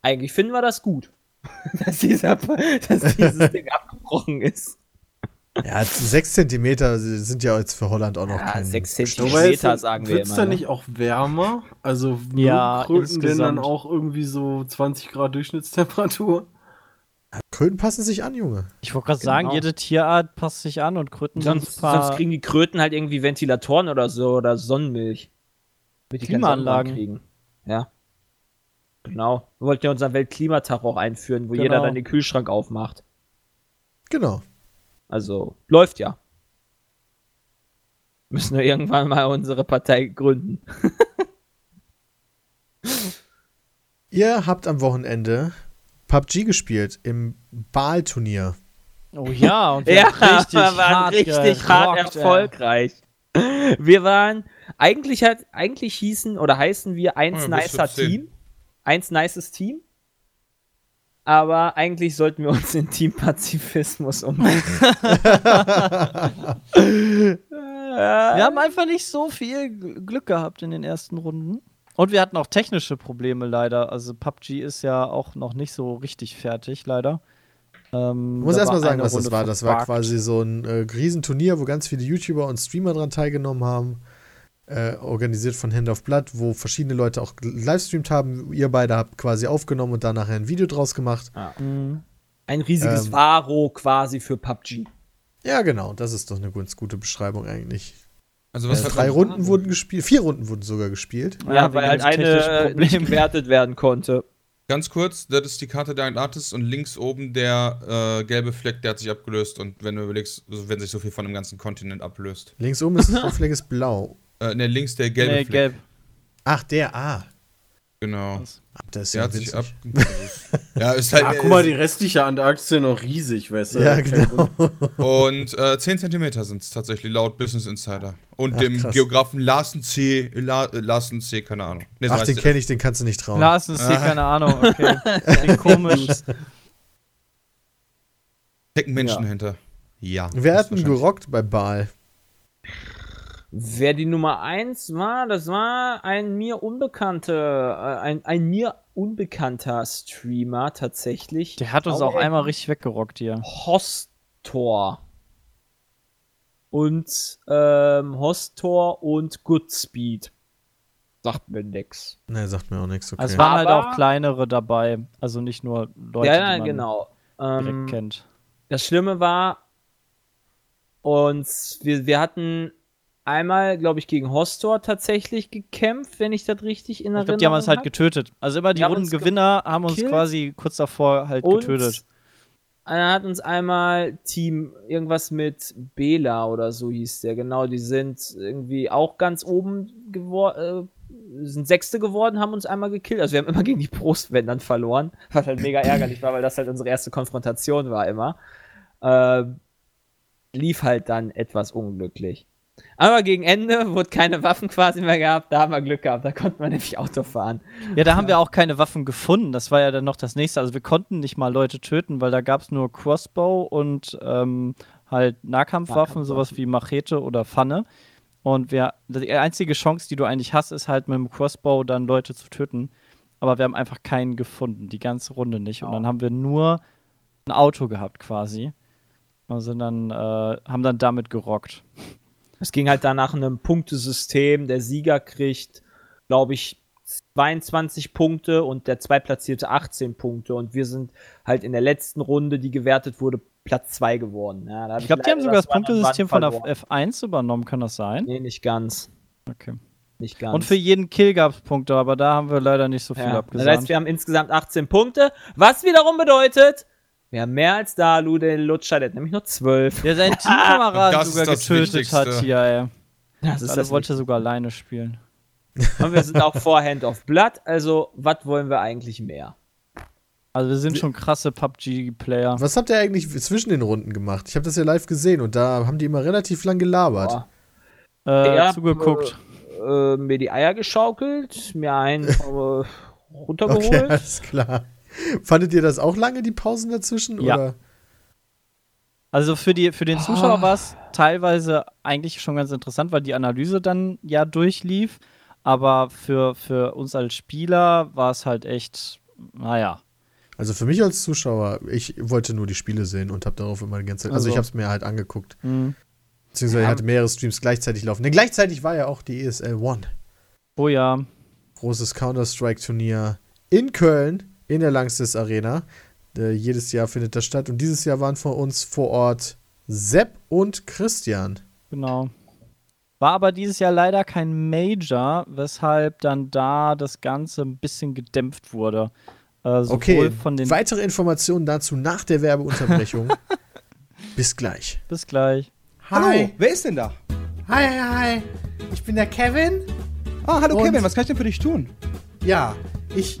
eigentlich 0.00 0.32
finden 0.32 0.52
wir 0.52 0.62
das 0.62 0.82
gut, 0.82 1.12
dass, 1.84 1.98
dieser, 1.98 2.36
dass 2.88 3.16
dieses 3.16 3.50
Ding 3.50 3.68
abgebrochen 3.68 4.42
ist. 4.42 4.78
Ja, 5.62 5.84
6 5.84 6.32
cm 6.32 6.98
sind 6.98 7.42
ja 7.42 7.58
jetzt 7.58 7.74
für 7.74 7.90
Holland 7.90 8.16
auch 8.16 8.26
noch 8.26 8.38
ja, 8.38 8.52
kein 8.52 8.64
6 8.64 8.94
cm 8.94 9.76
sagen 9.76 10.06
wir 10.06 10.12
immer. 10.12 10.18
Wird 10.18 10.26
es 10.26 10.34
dann 10.34 10.48
ne? 10.48 10.54
nicht 10.54 10.66
auch 10.66 10.82
wärmer? 10.86 11.62
Also 11.82 12.18
ja, 12.34 12.84
Kröten 12.86 13.20
denn 13.20 13.36
dann 13.36 13.58
auch 13.58 13.84
irgendwie 13.84 14.24
so 14.24 14.64
20 14.64 15.10
Grad 15.10 15.34
Durchschnittstemperatur? 15.34 16.46
Kröten 17.50 17.78
passen 17.78 18.02
sich 18.02 18.22
an, 18.24 18.34
Junge. 18.34 18.66
Ich 18.82 18.94
wollte 18.94 19.06
gerade 19.06 19.20
genau. 19.20 19.32
sagen, 19.32 19.50
jede 19.52 19.74
Tierart 19.74 20.34
passt 20.34 20.62
sich 20.62 20.82
an 20.82 20.98
und 20.98 21.10
Kröten 21.10 21.40
sonst, 21.40 21.76
sonst 21.76 22.16
kriegen 22.16 22.30
die 22.30 22.40
Kröten 22.40 22.80
halt 22.80 22.92
irgendwie 22.92 23.22
Ventilatoren 23.22 23.88
oder 23.88 24.08
so 24.08 24.36
oder 24.36 24.58
Sonnenmilch. 24.58 25.30
Damit 26.08 26.22
die 26.22 26.26
Klimaanlagen 26.26 26.92
kriegen. 26.92 27.20
Ja. 27.64 27.90
Genau. 29.02 29.48
Wir 29.58 29.66
wollten 29.66 29.86
ja 29.86 29.90
unseren 29.92 30.12
Weltklimatag 30.12 30.84
auch 30.84 30.96
einführen, 30.96 31.48
wo 31.48 31.52
genau. 31.52 31.62
jeder 31.62 31.80
dann 31.80 31.94
den 31.94 32.04
Kühlschrank 32.04 32.50
aufmacht. 32.50 33.02
Genau. 34.10 34.42
Also, 35.08 35.56
läuft 35.68 35.98
ja. 35.98 36.18
Müssen 38.28 38.56
wir 38.56 38.64
irgendwann 38.64 39.08
mal 39.08 39.24
unsere 39.24 39.64
Partei 39.64 40.04
gründen. 40.06 40.60
Ihr 44.10 44.46
habt 44.46 44.66
am 44.66 44.80
Wochenende 44.80 45.52
PUBG 46.12 46.44
gespielt 46.44 47.00
im 47.04 47.36
Baal-Turnier. 47.50 48.54
Oh 49.16 49.30
ja, 49.30 49.72
und 49.72 49.86
wir 49.86 49.94
ja, 49.94 50.08
richtig 50.08 50.60
waren 50.60 50.76
hart 50.76 51.14
richtig 51.14 51.66
hart 51.66 51.98
erfolgreich. 51.98 52.92
Ey. 53.32 53.76
Wir 53.78 54.02
waren, 54.02 54.44
eigentlich 54.76 55.24
hat, 55.24 55.46
eigentlich 55.52 55.94
hießen 55.94 56.36
oder 56.36 56.58
heißen 56.58 56.96
wir 56.96 57.16
eins 57.16 57.46
oh, 57.46 57.48
nicer 57.48 57.88
Team. 57.88 58.28
Eins 58.84 59.10
nices 59.10 59.52
Team. 59.52 59.80
Aber 61.24 61.78
eigentlich 61.78 62.14
sollten 62.14 62.42
wir 62.42 62.50
uns 62.50 62.74
in 62.74 62.90
Team 62.90 63.14
Pazifismus 63.14 64.22
umbringen. 64.22 64.62
Wir 66.74 68.44
haben 68.44 68.58
einfach 68.58 68.86
nicht 68.86 69.06
so 69.06 69.30
viel 69.30 69.70
Glück 70.04 70.26
gehabt 70.26 70.62
in 70.62 70.72
den 70.72 70.84
ersten 70.84 71.16
Runden. 71.16 71.62
Und 71.94 72.10
wir 72.10 72.20
hatten 72.20 72.36
auch 72.36 72.46
technische 72.46 72.96
Probleme 72.96 73.46
leider. 73.46 73.92
Also 73.92 74.14
PUBG 74.14 74.60
ist 74.62 74.82
ja 74.82 75.04
auch 75.04 75.34
noch 75.34 75.54
nicht 75.54 75.72
so 75.72 75.94
richtig 75.94 76.36
fertig, 76.36 76.86
leider. 76.86 77.20
Ähm, 77.92 78.38
ich 78.38 78.44
muss 78.44 78.56
erstmal 78.56 78.80
sagen, 78.80 79.02
was 79.02 79.12
Runde 79.12 79.24
das 79.24 79.32
war. 79.32 79.44
Das 79.44 79.62
war 79.62 79.84
quasi 79.84 80.18
so 80.18 80.40
ein 80.42 80.64
äh, 80.64 80.86
Riesenturnier, 80.92 81.58
wo 81.58 81.64
ganz 81.64 81.88
viele 81.88 82.02
YouTuber 82.02 82.46
und 82.46 82.58
Streamer 82.58 82.94
dran 82.94 83.10
teilgenommen 83.10 83.64
haben. 83.64 84.00
Äh, 84.66 84.96
organisiert 84.96 85.54
von 85.54 85.74
Hand 85.74 85.88
of 85.88 86.02
Blood, 86.04 86.30
wo 86.34 86.54
verschiedene 86.54 86.94
Leute 86.94 87.20
auch 87.20 87.34
livestreamt 87.42 88.10
haben. 88.10 88.52
Ihr 88.52 88.70
beide 88.70 88.96
habt 88.96 89.18
quasi 89.18 89.46
aufgenommen 89.46 89.92
und 89.92 90.04
dann 90.04 90.14
nachher 90.14 90.36
ein 90.36 90.48
Video 90.48 90.66
draus 90.66 90.94
gemacht. 90.94 91.30
Ah. 91.34 91.52
Mhm. 91.58 92.02
Ein 92.46 92.62
riesiges 92.62 93.06
ähm, 93.06 93.12
Varo 93.12 93.70
quasi 93.70 94.20
für 94.20 94.36
PUBG. 94.36 94.84
Ja, 95.44 95.62
genau. 95.62 95.92
Das 95.92 96.12
ist 96.12 96.30
doch 96.30 96.36
eine 96.36 96.50
ganz 96.52 96.76
gute 96.76 96.96
Beschreibung 96.96 97.46
eigentlich. 97.46 97.94
Also 98.52 98.68
was 98.68 98.84
äh, 98.84 98.88
drei 98.88 99.08
Runden 99.08 99.46
wurden 99.46 99.68
gespielt, 99.68 100.04
vier 100.04 100.20
Runden 100.20 100.48
wurden 100.48 100.62
sogar 100.62 100.90
gespielt. 100.90 101.38
Ja, 101.46 101.54
ja 101.54 101.74
weil 101.74 101.88
halt 101.88 102.02
eine 102.02 102.74
nicht 102.76 102.98
gewertet 102.98 103.48
werden 103.48 103.76
konnte. 103.76 104.24
Ganz 104.68 104.90
kurz, 104.90 105.26
das 105.26 105.44
ist 105.46 105.60
die 105.60 105.66
Karte 105.66 105.94
der 105.94 106.16
Artist 106.16 106.54
und 106.54 106.62
links 106.62 106.96
oben 106.96 107.32
der 107.32 108.20
äh, 108.20 108.24
gelbe 108.24 108.52
Fleck, 108.52 108.80
der 108.82 108.90
hat 108.90 108.98
sich 108.98 109.10
abgelöst 109.10 109.58
und 109.58 109.82
wenn 109.82 109.96
du 109.96 110.04
überlegst, 110.04 110.44
wenn 110.46 110.80
sich 110.80 110.90
so 110.90 110.98
viel 110.98 111.10
von 111.10 111.24
dem 111.24 111.34
ganzen 111.34 111.58
Kontinent 111.58 112.00
ablöst. 112.00 112.54
Links 112.58 112.82
oben 112.82 112.98
ist 112.98 113.08
der 113.12 113.30
Fleck 113.30 113.50
ist 113.50 113.68
blau. 113.68 114.16
Äh, 114.40 114.54
ne, 114.54 114.66
links 114.66 114.94
der 114.94 115.10
gelbe 115.10 115.32
nee, 115.32 115.44
Fleck. 115.44 115.52
Gelb. 115.52 115.74
Ach, 116.44 116.62
der, 116.62 116.94
ah. 116.94 117.26
Genau. 118.00 118.42
Das 118.90 119.02
ist 119.02 119.14
der 119.14 119.20
ja 119.20 119.24
hat 119.24 119.32
sich 119.32 119.54
ab. 119.54 119.66
ja, 120.76 120.92
ist 120.92 121.12
halt. 121.12 121.24
Ah, 121.24 121.34
guck 121.38 121.50
mal, 121.50 121.62
die 121.62 121.72
restliche 121.72 122.24
Antarktis 122.24 122.70
noch 122.80 123.02
riesig, 123.02 123.52
weißt 123.52 123.74
du? 123.74 123.78
Ja, 123.80 124.00
genau. 124.00 124.48
Und 124.96 125.58
äh, 125.58 125.78
10 125.78 125.98
cm 125.98 126.32
sind 126.44 126.62
es 126.62 126.70
tatsächlich 126.70 127.12
laut 127.12 127.36
Business 127.36 127.66
Insider. 127.66 128.14
Und 128.36 128.54
Ach, 128.54 128.60
dem 128.60 128.80
krass. 128.80 128.94
Geografen 128.94 129.40
Larsen 129.40 129.82
C. 129.82 130.30
La, 130.34 130.68
Larsen 130.72 131.20
C, 131.20 131.42
keine 131.42 131.64
Ahnung. 131.64 131.84
Nee, 132.00 132.08
Ach, 132.10 132.24
den 132.24 132.36
kenne 132.36 132.58
ich, 132.58 132.66
den 132.66 132.78
kannst 132.78 133.02
du 133.02 133.04
nicht 133.04 133.20
trauen. 133.20 133.40
Larsen 133.40 133.76
C, 133.76 133.94
keine 133.94 134.22
Ahnung, 134.22 134.54
okay. 134.62 134.96
Klingt 135.26 135.58
komisch. 135.58 136.06
Stecken 138.70 138.94
Menschen 138.94 139.22
ja. 139.22 139.28
hinter. 139.28 139.54
Ja. 140.00 140.30
Wer 140.34 140.56
hat 140.56 140.70
denn 140.70 140.82
gerockt 140.82 141.30
bei 141.30 141.42
Baal? 141.42 141.88
Wer 143.54 143.92
die 143.92 144.06
Nummer 144.06 144.40
1 144.40 144.94
war, 144.94 145.26
das 145.26 145.46
war 145.46 146.02
ein 146.04 146.38
mir 146.38 146.62
unbekannter, 146.62 147.34
äh, 147.34 148.00
ein, 148.00 148.24
ein 148.24 148.44
mir 148.44 148.76
unbekannter 148.94 149.84
Streamer 149.84 150.72
tatsächlich. 150.72 151.56
Der 151.56 151.70
hat 151.70 151.86
uns 151.86 152.00
auch, 152.00 152.14
auch 152.14 152.18
einmal 152.18 152.42
richtig 152.42 152.68
weggerockt 152.68 153.18
hier. 153.18 153.42
Hostor. 153.42 155.02
Und 156.70 157.38
ähm, 157.46 158.18
Hostor 158.18 159.02
und 159.02 159.44
Goodspeed. 159.44 160.32
Sagt 161.22 161.50
mir 161.50 161.62
nix. 161.62 162.18
Ne, 162.28 162.48
sagt 162.48 162.70
mir 162.70 162.80
auch 162.80 162.86
nix. 162.86 163.12
Okay. 163.12 163.20
Also 163.20 163.34
es 163.34 163.38
waren 163.38 163.58
halt 163.58 163.68
auch 163.68 163.94
kleinere 163.94 164.48
dabei. 164.48 164.98
Also 165.20 165.42
nicht 165.42 165.62
nur 165.62 165.90
Leute, 165.94 166.28
ja, 166.28 166.54
die 166.54 166.58
man 166.60 166.64
genau. 166.64 167.08
direkt 167.38 167.68
ähm, 167.68 167.86
kennt. 167.86 168.26
Das 168.70 168.86
Schlimme 168.86 169.20
war, 169.20 169.58
und 171.02 171.46
wir, 171.82 172.06
wir 172.06 172.20
hatten 172.20 172.72
einmal, 173.24 173.78
glaube 173.78 173.98
ich, 173.98 174.06
gegen 174.06 174.30
Hostor 174.30 174.82
tatsächlich 174.82 175.50
gekämpft, 175.50 176.18
wenn 176.18 176.32
ich 176.32 176.44
das 176.44 176.62
richtig 176.62 177.04
in 177.04 177.12
Erinnerung 177.12 177.28
habe. 177.28 177.36
Die 177.38 177.46
haben 177.46 177.54
uns 177.54 177.68
halt 177.68 177.82
getötet. 177.82 178.32
Also 178.40 178.58
immer 178.58 178.74
die, 178.74 178.82
Rundengewinner 178.82 179.62
haben 179.64 179.84
uns 179.84 180.04
quasi 180.04 180.52
kurz 180.56 180.76
davor 180.76 181.28
halt 181.28 181.44
und 181.44 181.60
getötet. 181.60 182.04
Er 182.84 183.12
hat 183.12 183.24
uns 183.24 183.38
einmal 183.38 184.18
Team 184.24 184.72
irgendwas 184.88 185.30
mit 185.30 185.72
Bela 185.94 186.46
oder 186.46 186.72
so 186.72 186.90
hieß 186.90 187.20
der, 187.20 187.36
genau, 187.36 187.68
die 187.68 187.78
sind 187.78 188.20
irgendwie 188.36 188.90
auch 188.90 189.18
ganz 189.18 189.44
oben 189.44 189.92
geworden, 190.10 190.88
äh, 191.38 191.46
sind 191.46 191.68
Sechste 191.68 192.00
geworden, 192.00 192.40
haben 192.40 192.52
uns 192.52 192.66
einmal 192.66 192.90
gekillt. 192.90 193.20
Also 193.20 193.34
wir 193.34 193.38
haben 193.38 193.48
immer 193.48 193.62
gegen 193.62 193.78
die 193.78 193.86
Prostwändern 193.86 194.58
verloren, 194.58 195.12
was 195.30 195.46
halt 195.46 195.60
mega 195.60 195.78
ärgerlich 195.80 196.22
war, 196.22 196.32
weil 196.32 196.42
das 196.42 196.58
halt 196.58 196.68
unsere 196.68 196.88
erste 196.88 197.12
Konfrontation 197.12 197.88
war 197.90 198.08
immer. 198.08 198.36
Äh, 199.00 199.44
lief 200.54 200.82
halt 200.82 201.08
dann 201.08 201.30
etwas 201.30 201.70
unglücklich. 201.70 202.46
Aber 202.96 203.22
gegen 203.22 203.42
Ende 203.42 203.94
wurde 203.94 204.08
keine 204.08 204.42
Waffen 204.42 204.68
quasi 204.68 205.00
mehr 205.00 205.18
gehabt. 205.18 205.52
Da 205.52 205.60
haben 205.60 205.72
wir 205.72 205.80
Glück 205.80 206.02
gehabt. 206.02 206.24
Da 206.24 206.32
konnten 206.32 206.60
wir 206.60 206.68
nämlich 206.68 206.98
Auto 206.98 207.22
fahren. 207.22 207.60
Ja, 207.96 208.04
da 208.04 208.16
haben 208.16 208.28
wir 208.28 208.38
auch 208.38 208.50
keine 208.50 208.78
Waffen 208.78 209.04
gefunden. 209.04 209.52
Das 209.52 209.70
war 209.70 209.80
ja 209.80 209.90
dann 209.90 210.04
noch 210.04 210.16
das 210.16 210.36
nächste. 210.36 210.60
Also 210.60 210.72
wir 210.72 210.80
konnten 210.80 211.20
nicht 211.20 211.36
mal 211.36 211.52
Leute 211.52 211.80
töten, 211.80 212.20
weil 212.20 212.30
da 212.30 212.40
gab 212.40 212.62
es 212.62 212.70
nur 212.70 212.90
Crossbow 212.90 213.62
und 213.62 214.18
ähm, 214.22 214.74
halt 215.10 215.42
Nahkampfwaffen, 215.44 216.24
sowas 216.24 216.56
wie 216.56 216.66
Machete 216.66 217.22
oder 217.22 217.44
Pfanne. 217.44 217.84
Und 218.42 218.72
wir, 218.72 218.94
die 219.08 219.32
einzige 219.32 219.74
Chance, 219.74 220.08
die 220.08 220.16
du 220.16 220.24
eigentlich 220.24 220.54
hast, 220.54 220.72
ist 220.72 220.88
halt 220.88 221.08
mit 221.08 221.16
dem 221.16 221.30
Crossbow 221.30 221.84
dann 221.84 222.06
Leute 222.06 222.34
zu 222.34 222.48
töten. 222.48 222.90
Aber 223.40 223.58
wir 223.58 223.64
haben 223.64 223.74
einfach 223.74 224.02
keinen 224.02 224.36
gefunden, 224.36 224.88
die 224.88 224.98
ganze 224.98 225.34
Runde 225.34 225.60
nicht. 225.60 225.82
Und 225.82 225.92
dann 225.92 226.06
haben 226.06 226.20
wir 226.20 226.30
nur 226.30 226.80
ein 227.46 227.52
Auto 227.52 227.88
gehabt 227.88 228.18
quasi. 228.18 228.72
Und 229.48 229.60
sind 229.60 229.80
dann, 229.80 230.10
äh, 230.10 230.14
haben 230.14 230.82
dann 230.82 230.98
damit 230.98 231.28
gerockt. 231.28 231.84
Es 232.62 232.70
ging 232.70 232.88
halt 232.88 233.02
dann 233.02 233.16
nach 233.16 233.34
einem 233.34 233.58
Punktesystem. 233.58 234.68
Der 234.68 234.80
Sieger 234.80 235.18
kriegt, 235.18 235.82
glaube 236.28 236.54
ich, 236.54 236.80
22 237.34 238.14
Punkte 238.14 238.62
und 238.62 238.86
der 238.86 239.00
Zweitplatzierte 239.00 239.68
18 239.68 240.14
Punkte. 240.14 240.54
Und 240.54 240.72
wir 240.72 240.86
sind 240.86 241.12
halt 241.44 241.64
in 241.64 241.72
der 241.72 241.80
letzten 241.80 242.20
Runde, 242.20 242.60
die 242.60 242.70
gewertet 242.70 243.20
wurde, 243.20 243.40
Platz 243.64 243.90
2 243.94 244.18
geworden. 244.18 244.68
Ja, 244.68 244.96
ich 244.96 245.06
glaube, 245.06 245.22
die 245.22 245.30
haben 245.32 245.40
sogar 245.40 245.56
das, 245.56 245.66
das 245.66 245.72
Punktesystem 245.72 246.28
von 246.28 246.40
der 246.40 246.50
F1 246.52 247.24
übernommen, 247.24 247.64
kann 247.64 247.80
das 247.80 247.96
sein? 247.96 248.26
Nee, 248.26 248.38
nicht 248.38 248.62
ganz. 248.62 249.10
Okay. 249.48 249.74
Nicht 250.18 250.38
ganz. 250.38 250.54
Und 250.54 250.64
für 250.64 250.76
jeden 250.76 251.10
Kill 251.10 251.34
gab 251.34 251.52
es 251.52 251.60
Punkte, 251.62 251.96
aber 251.96 252.14
da 252.14 252.34
haben 252.34 252.48
wir 252.48 252.60
leider 252.60 252.88
nicht 252.88 253.02
so 253.02 253.14
viel 253.14 253.24
ja. 253.24 253.38
abgesagt. 253.38 253.68
Das 253.68 253.76
heißt, 253.76 253.88
wir 253.88 253.96
haben 253.96 254.06
insgesamt 254.06 254.52
18 254.52 254.86
Punkte, 254.86 255.32
was 255.56 255.82
wiederum 255.82 256.16
bedeutet, 256.16 256.86
wir 257.32 257.40
haben 257.40 257.52
mehr 257.52 257.76
als 257.76 257.94
Dalu, 257.94 258.36
der 258.36 258.58
Lutscher, 258.58 259.00
der 259.00 259.08
hat 259.08 259.14
nämlich 259.14 259.32
nur 259.32 259.42
zwölf. 259.42 260.02
Der 260.02 260.14
seinen 260.14 260.32
Teamkameraden 260.38 261.24
sogar 261.24 261.46
getötet 261.46 262.12
hat 262.12 262.28
hier, 262.40 262.58
ey. 262.58 262.86
Das 263.40 263.62
ist 263.62 263.74
das 263.74 263.90
wollte 263.90 264.14
sogar 264.14 264.36
alleine 264.36 264.70
spielen. 264.70 265.16
Und 265.98 266.12
wir 266.12 266.22
sind 266.22 266.40
auch 266.42 266.54
vor 266.54 266.82
Hand 266.82 267.04
of 267.04 267.24
Blood, 267.24 267.52
also 267.64 268.10
was 268.14 268.44
wollen 268.44 268.68
wir 268.68 268.80
eigentlich 268.80 269.20
mehr? 269.20 269.56
Also 270.52 270.68
wir 270.68 270.76
sind 270.76 270.98
schon 270.98 271.14
krasse 271.14 271.50
PUBG-Player. 271.50 272.60
Was 272.60 272.76
habt 272.76 272.90
ihr 272.90 272.98
eigentlich 272.98 273.26
zwischen 273.40 273.70
den 273.70 273.80
Runden 273.80 274.12
gemacht? 274.12 274.50
Ich 274.50 274.54
habe 274.54 274.64
das 274.64 274.76
ja 274.76 274.84
live 274.84 275.06
gesehen 275.06 275.40
und 275.40 275.56
da 275.56 275.86
haben 275.86 275.96
die 275.96 276.04
immer 276.04 276.22
relativ 276.22 276.64
lang 276.64 276.78
gelabert. 276.78 277.46
Äh, 278.26 278.56
ja, 278.56 278.74
zugeguckt. 278.74 279.38
Äh, 279.80 280.12
äh, 280.12 280.16
mir 280.18 280.36
die 280.36 280.50
Eier 280.50 280.74
geschaukelt, 280.74 281.74
mir 281.74 281.94
einen 281.94 282.28
äh, 282.28 282.84
runtergeholt. 283.34 283.86
Okay, 283.86 284.06
alles 284.10 284.42
klar. 284.42 284.84
Fandet 285.42 285.72
ihr 285.74 285.82
das 285.82 285.98
auch 285.98 286.16
lange, 286.16 286.42
die 286.42 286.52
Pausen 286.52 286.90
dazwischen? 286.90 287.40
Ja. 287.40 287.54
Oder? 287.54 287.74
Also 289.30 289.56
für, 289.56 289.72
die, 289.72 289.92
für 289.92 290.04
den 290.04 290.18
Zuschauer 290.18 290.58
oh. 290.58 290.62
war 290.62 290.74
es 290.74 290.94
teilweise 291.12 291.86
eigentlich 292.02 292.42
schon 292.42 292.54
ganz 292.54 292.70
interessant, 292.70 293.12
weil 293.12 293.22
die 293.22 293.34
Analyse 293.34 293.80
dann 293.80 294.18
ja 294.22 294.44
durchlief. 294.44 295.18
Aber 295.62 296.10
für, 296.10 296.54
für 296.54 296.94
uns 296.94 297.14
als 297.14 297.34
Spieler 297.34 298.10
war 298.14 298.30
es 298.30 298.46
halt 298.46 298.64
echt, 298.64 299.20
naja. 299.52 300.00
Also 300.58 300.74
für 300.74 300.84
mich 300.84 301.02
als 301.02 301.22
Zuschauer, 301.22 301.80
ich 301.88 302.14
wollte 302.18 302.52
nur 302.52 302.66
die 302.66 302.74
Spiele 302.74 303.06
sehen 303.06 303.30
und 303.30 303.46
habe 303.46 303.56
darauf 303.56 303.80
immer 303.80 303.98
die 303.98 304.04
ganze 304.04 304.24
Zeit, 304.24 304.32
also, 304.32 304.48
also 304.48 304.50
ich 304.50 304.56
habe 304.56 304.66
es 304.66 304.74
mir 304.74 304.88
halt 304.88 305.02
angeguckt. 305.02 305.56
Mhm. 305.62 305.94
Beziehungsweise 306.50 306.82
ja. 306.82 306.88
hatte 306.90 307.02
mehrere 307.02 307.28
Streams 307.28 307.60
gleichzeitig 307.62 308.04
laufen. 308.04 308.22
Denn 308.22 308.32
gleichzeitig 308.32 308.82
war 308.82 308.94
ja 308.94 309.06
auch 309.06 309.22
die 309.22 309.40
ESL 309.40 309.76
One. 309.76 310.02
Oh 310.76 310.88
ja. 310.88 311.24
Großes 311.76 312.14
Counter-Strike-Turnier 312.14 313.38
in 313.70 313.92
Köln 313.92 314.51
in 314.74 314.80
der 314.80 314.90
Langsys 314.90 315.36
Arena. 315.36 315.82
Äh, 316.36 316.52
jedes 316.52 316.92
Jahr 316.92 317.06
findet 317.08 317.36
das 317.36 317.44
statt. 317.44 317.68
Und 317.68 317.78
dieses 317.78 318.04
Jahr 318.04 318.20
waren 318.20 318.36
vor 318.36 318.56
uns 318.56 318.84
vor 318.84 319.10
Ort 319.10 319.56
Sepp 319.86 320.38
und 320.48 320.86
Christian. 320.86 321.60
Genau. 321.90 322.30
War 323.18 323.32
aber 323.32 323.52
dieses 323.52 323.78
Jahr 323.78 323.92
leider 323.92 324.24
kein 324.24 324.70
Major, 324.70 325.44
weshalb 325.48 326.20
dann 326.22 326.50
da 326.50 326.94
das 326.94 327.20
Ganze 327.20 327.62
ein 327.62 327.76
bisschen 327.76 328.14
gedämpft 328.14 328.72
wurde. 328.72 329.10
Äh, 329.64 329.68
okay, 329.68 330.32
weitere 330.42 331.02
Informationen 331.02 331.66
dazu 331.66 331.94
nach 331.94 332.24
der 332.24 332.42
Werbeunterbrechung. 332.42 333.28
Bis 334.36 334.56
gleich. 334.56 335.00
Bis 335.08 335.26
gleich. 335.26 335.70
Hi. 336.10 336.22
Hallo, 336.22 336.50
wer 336.58 336.72
ist 336.72 336.84
denn 336.84 336.96
da? 336.96 337.12
Hi, 337.68 337.86
hi, 337.86 338.00
hi. 338.00 338.42
Ich 338.92 339.04
bin 339.04 339.14
der 339.14 339.26
Kevin. 339.26 339.82
Ah, 340.46 340.60
hallo 340.60 340.76
Kevin, 340.78 341.04
was 341.04 341.14
kann 341.14 341.22
ich 341.22 341.28
denn 341.28 341.36
für 341.36 341.44
dich 341.44 341.58
tun? 341.58 341.90
Ja, 342.44 342.74
ich 343.14 343.40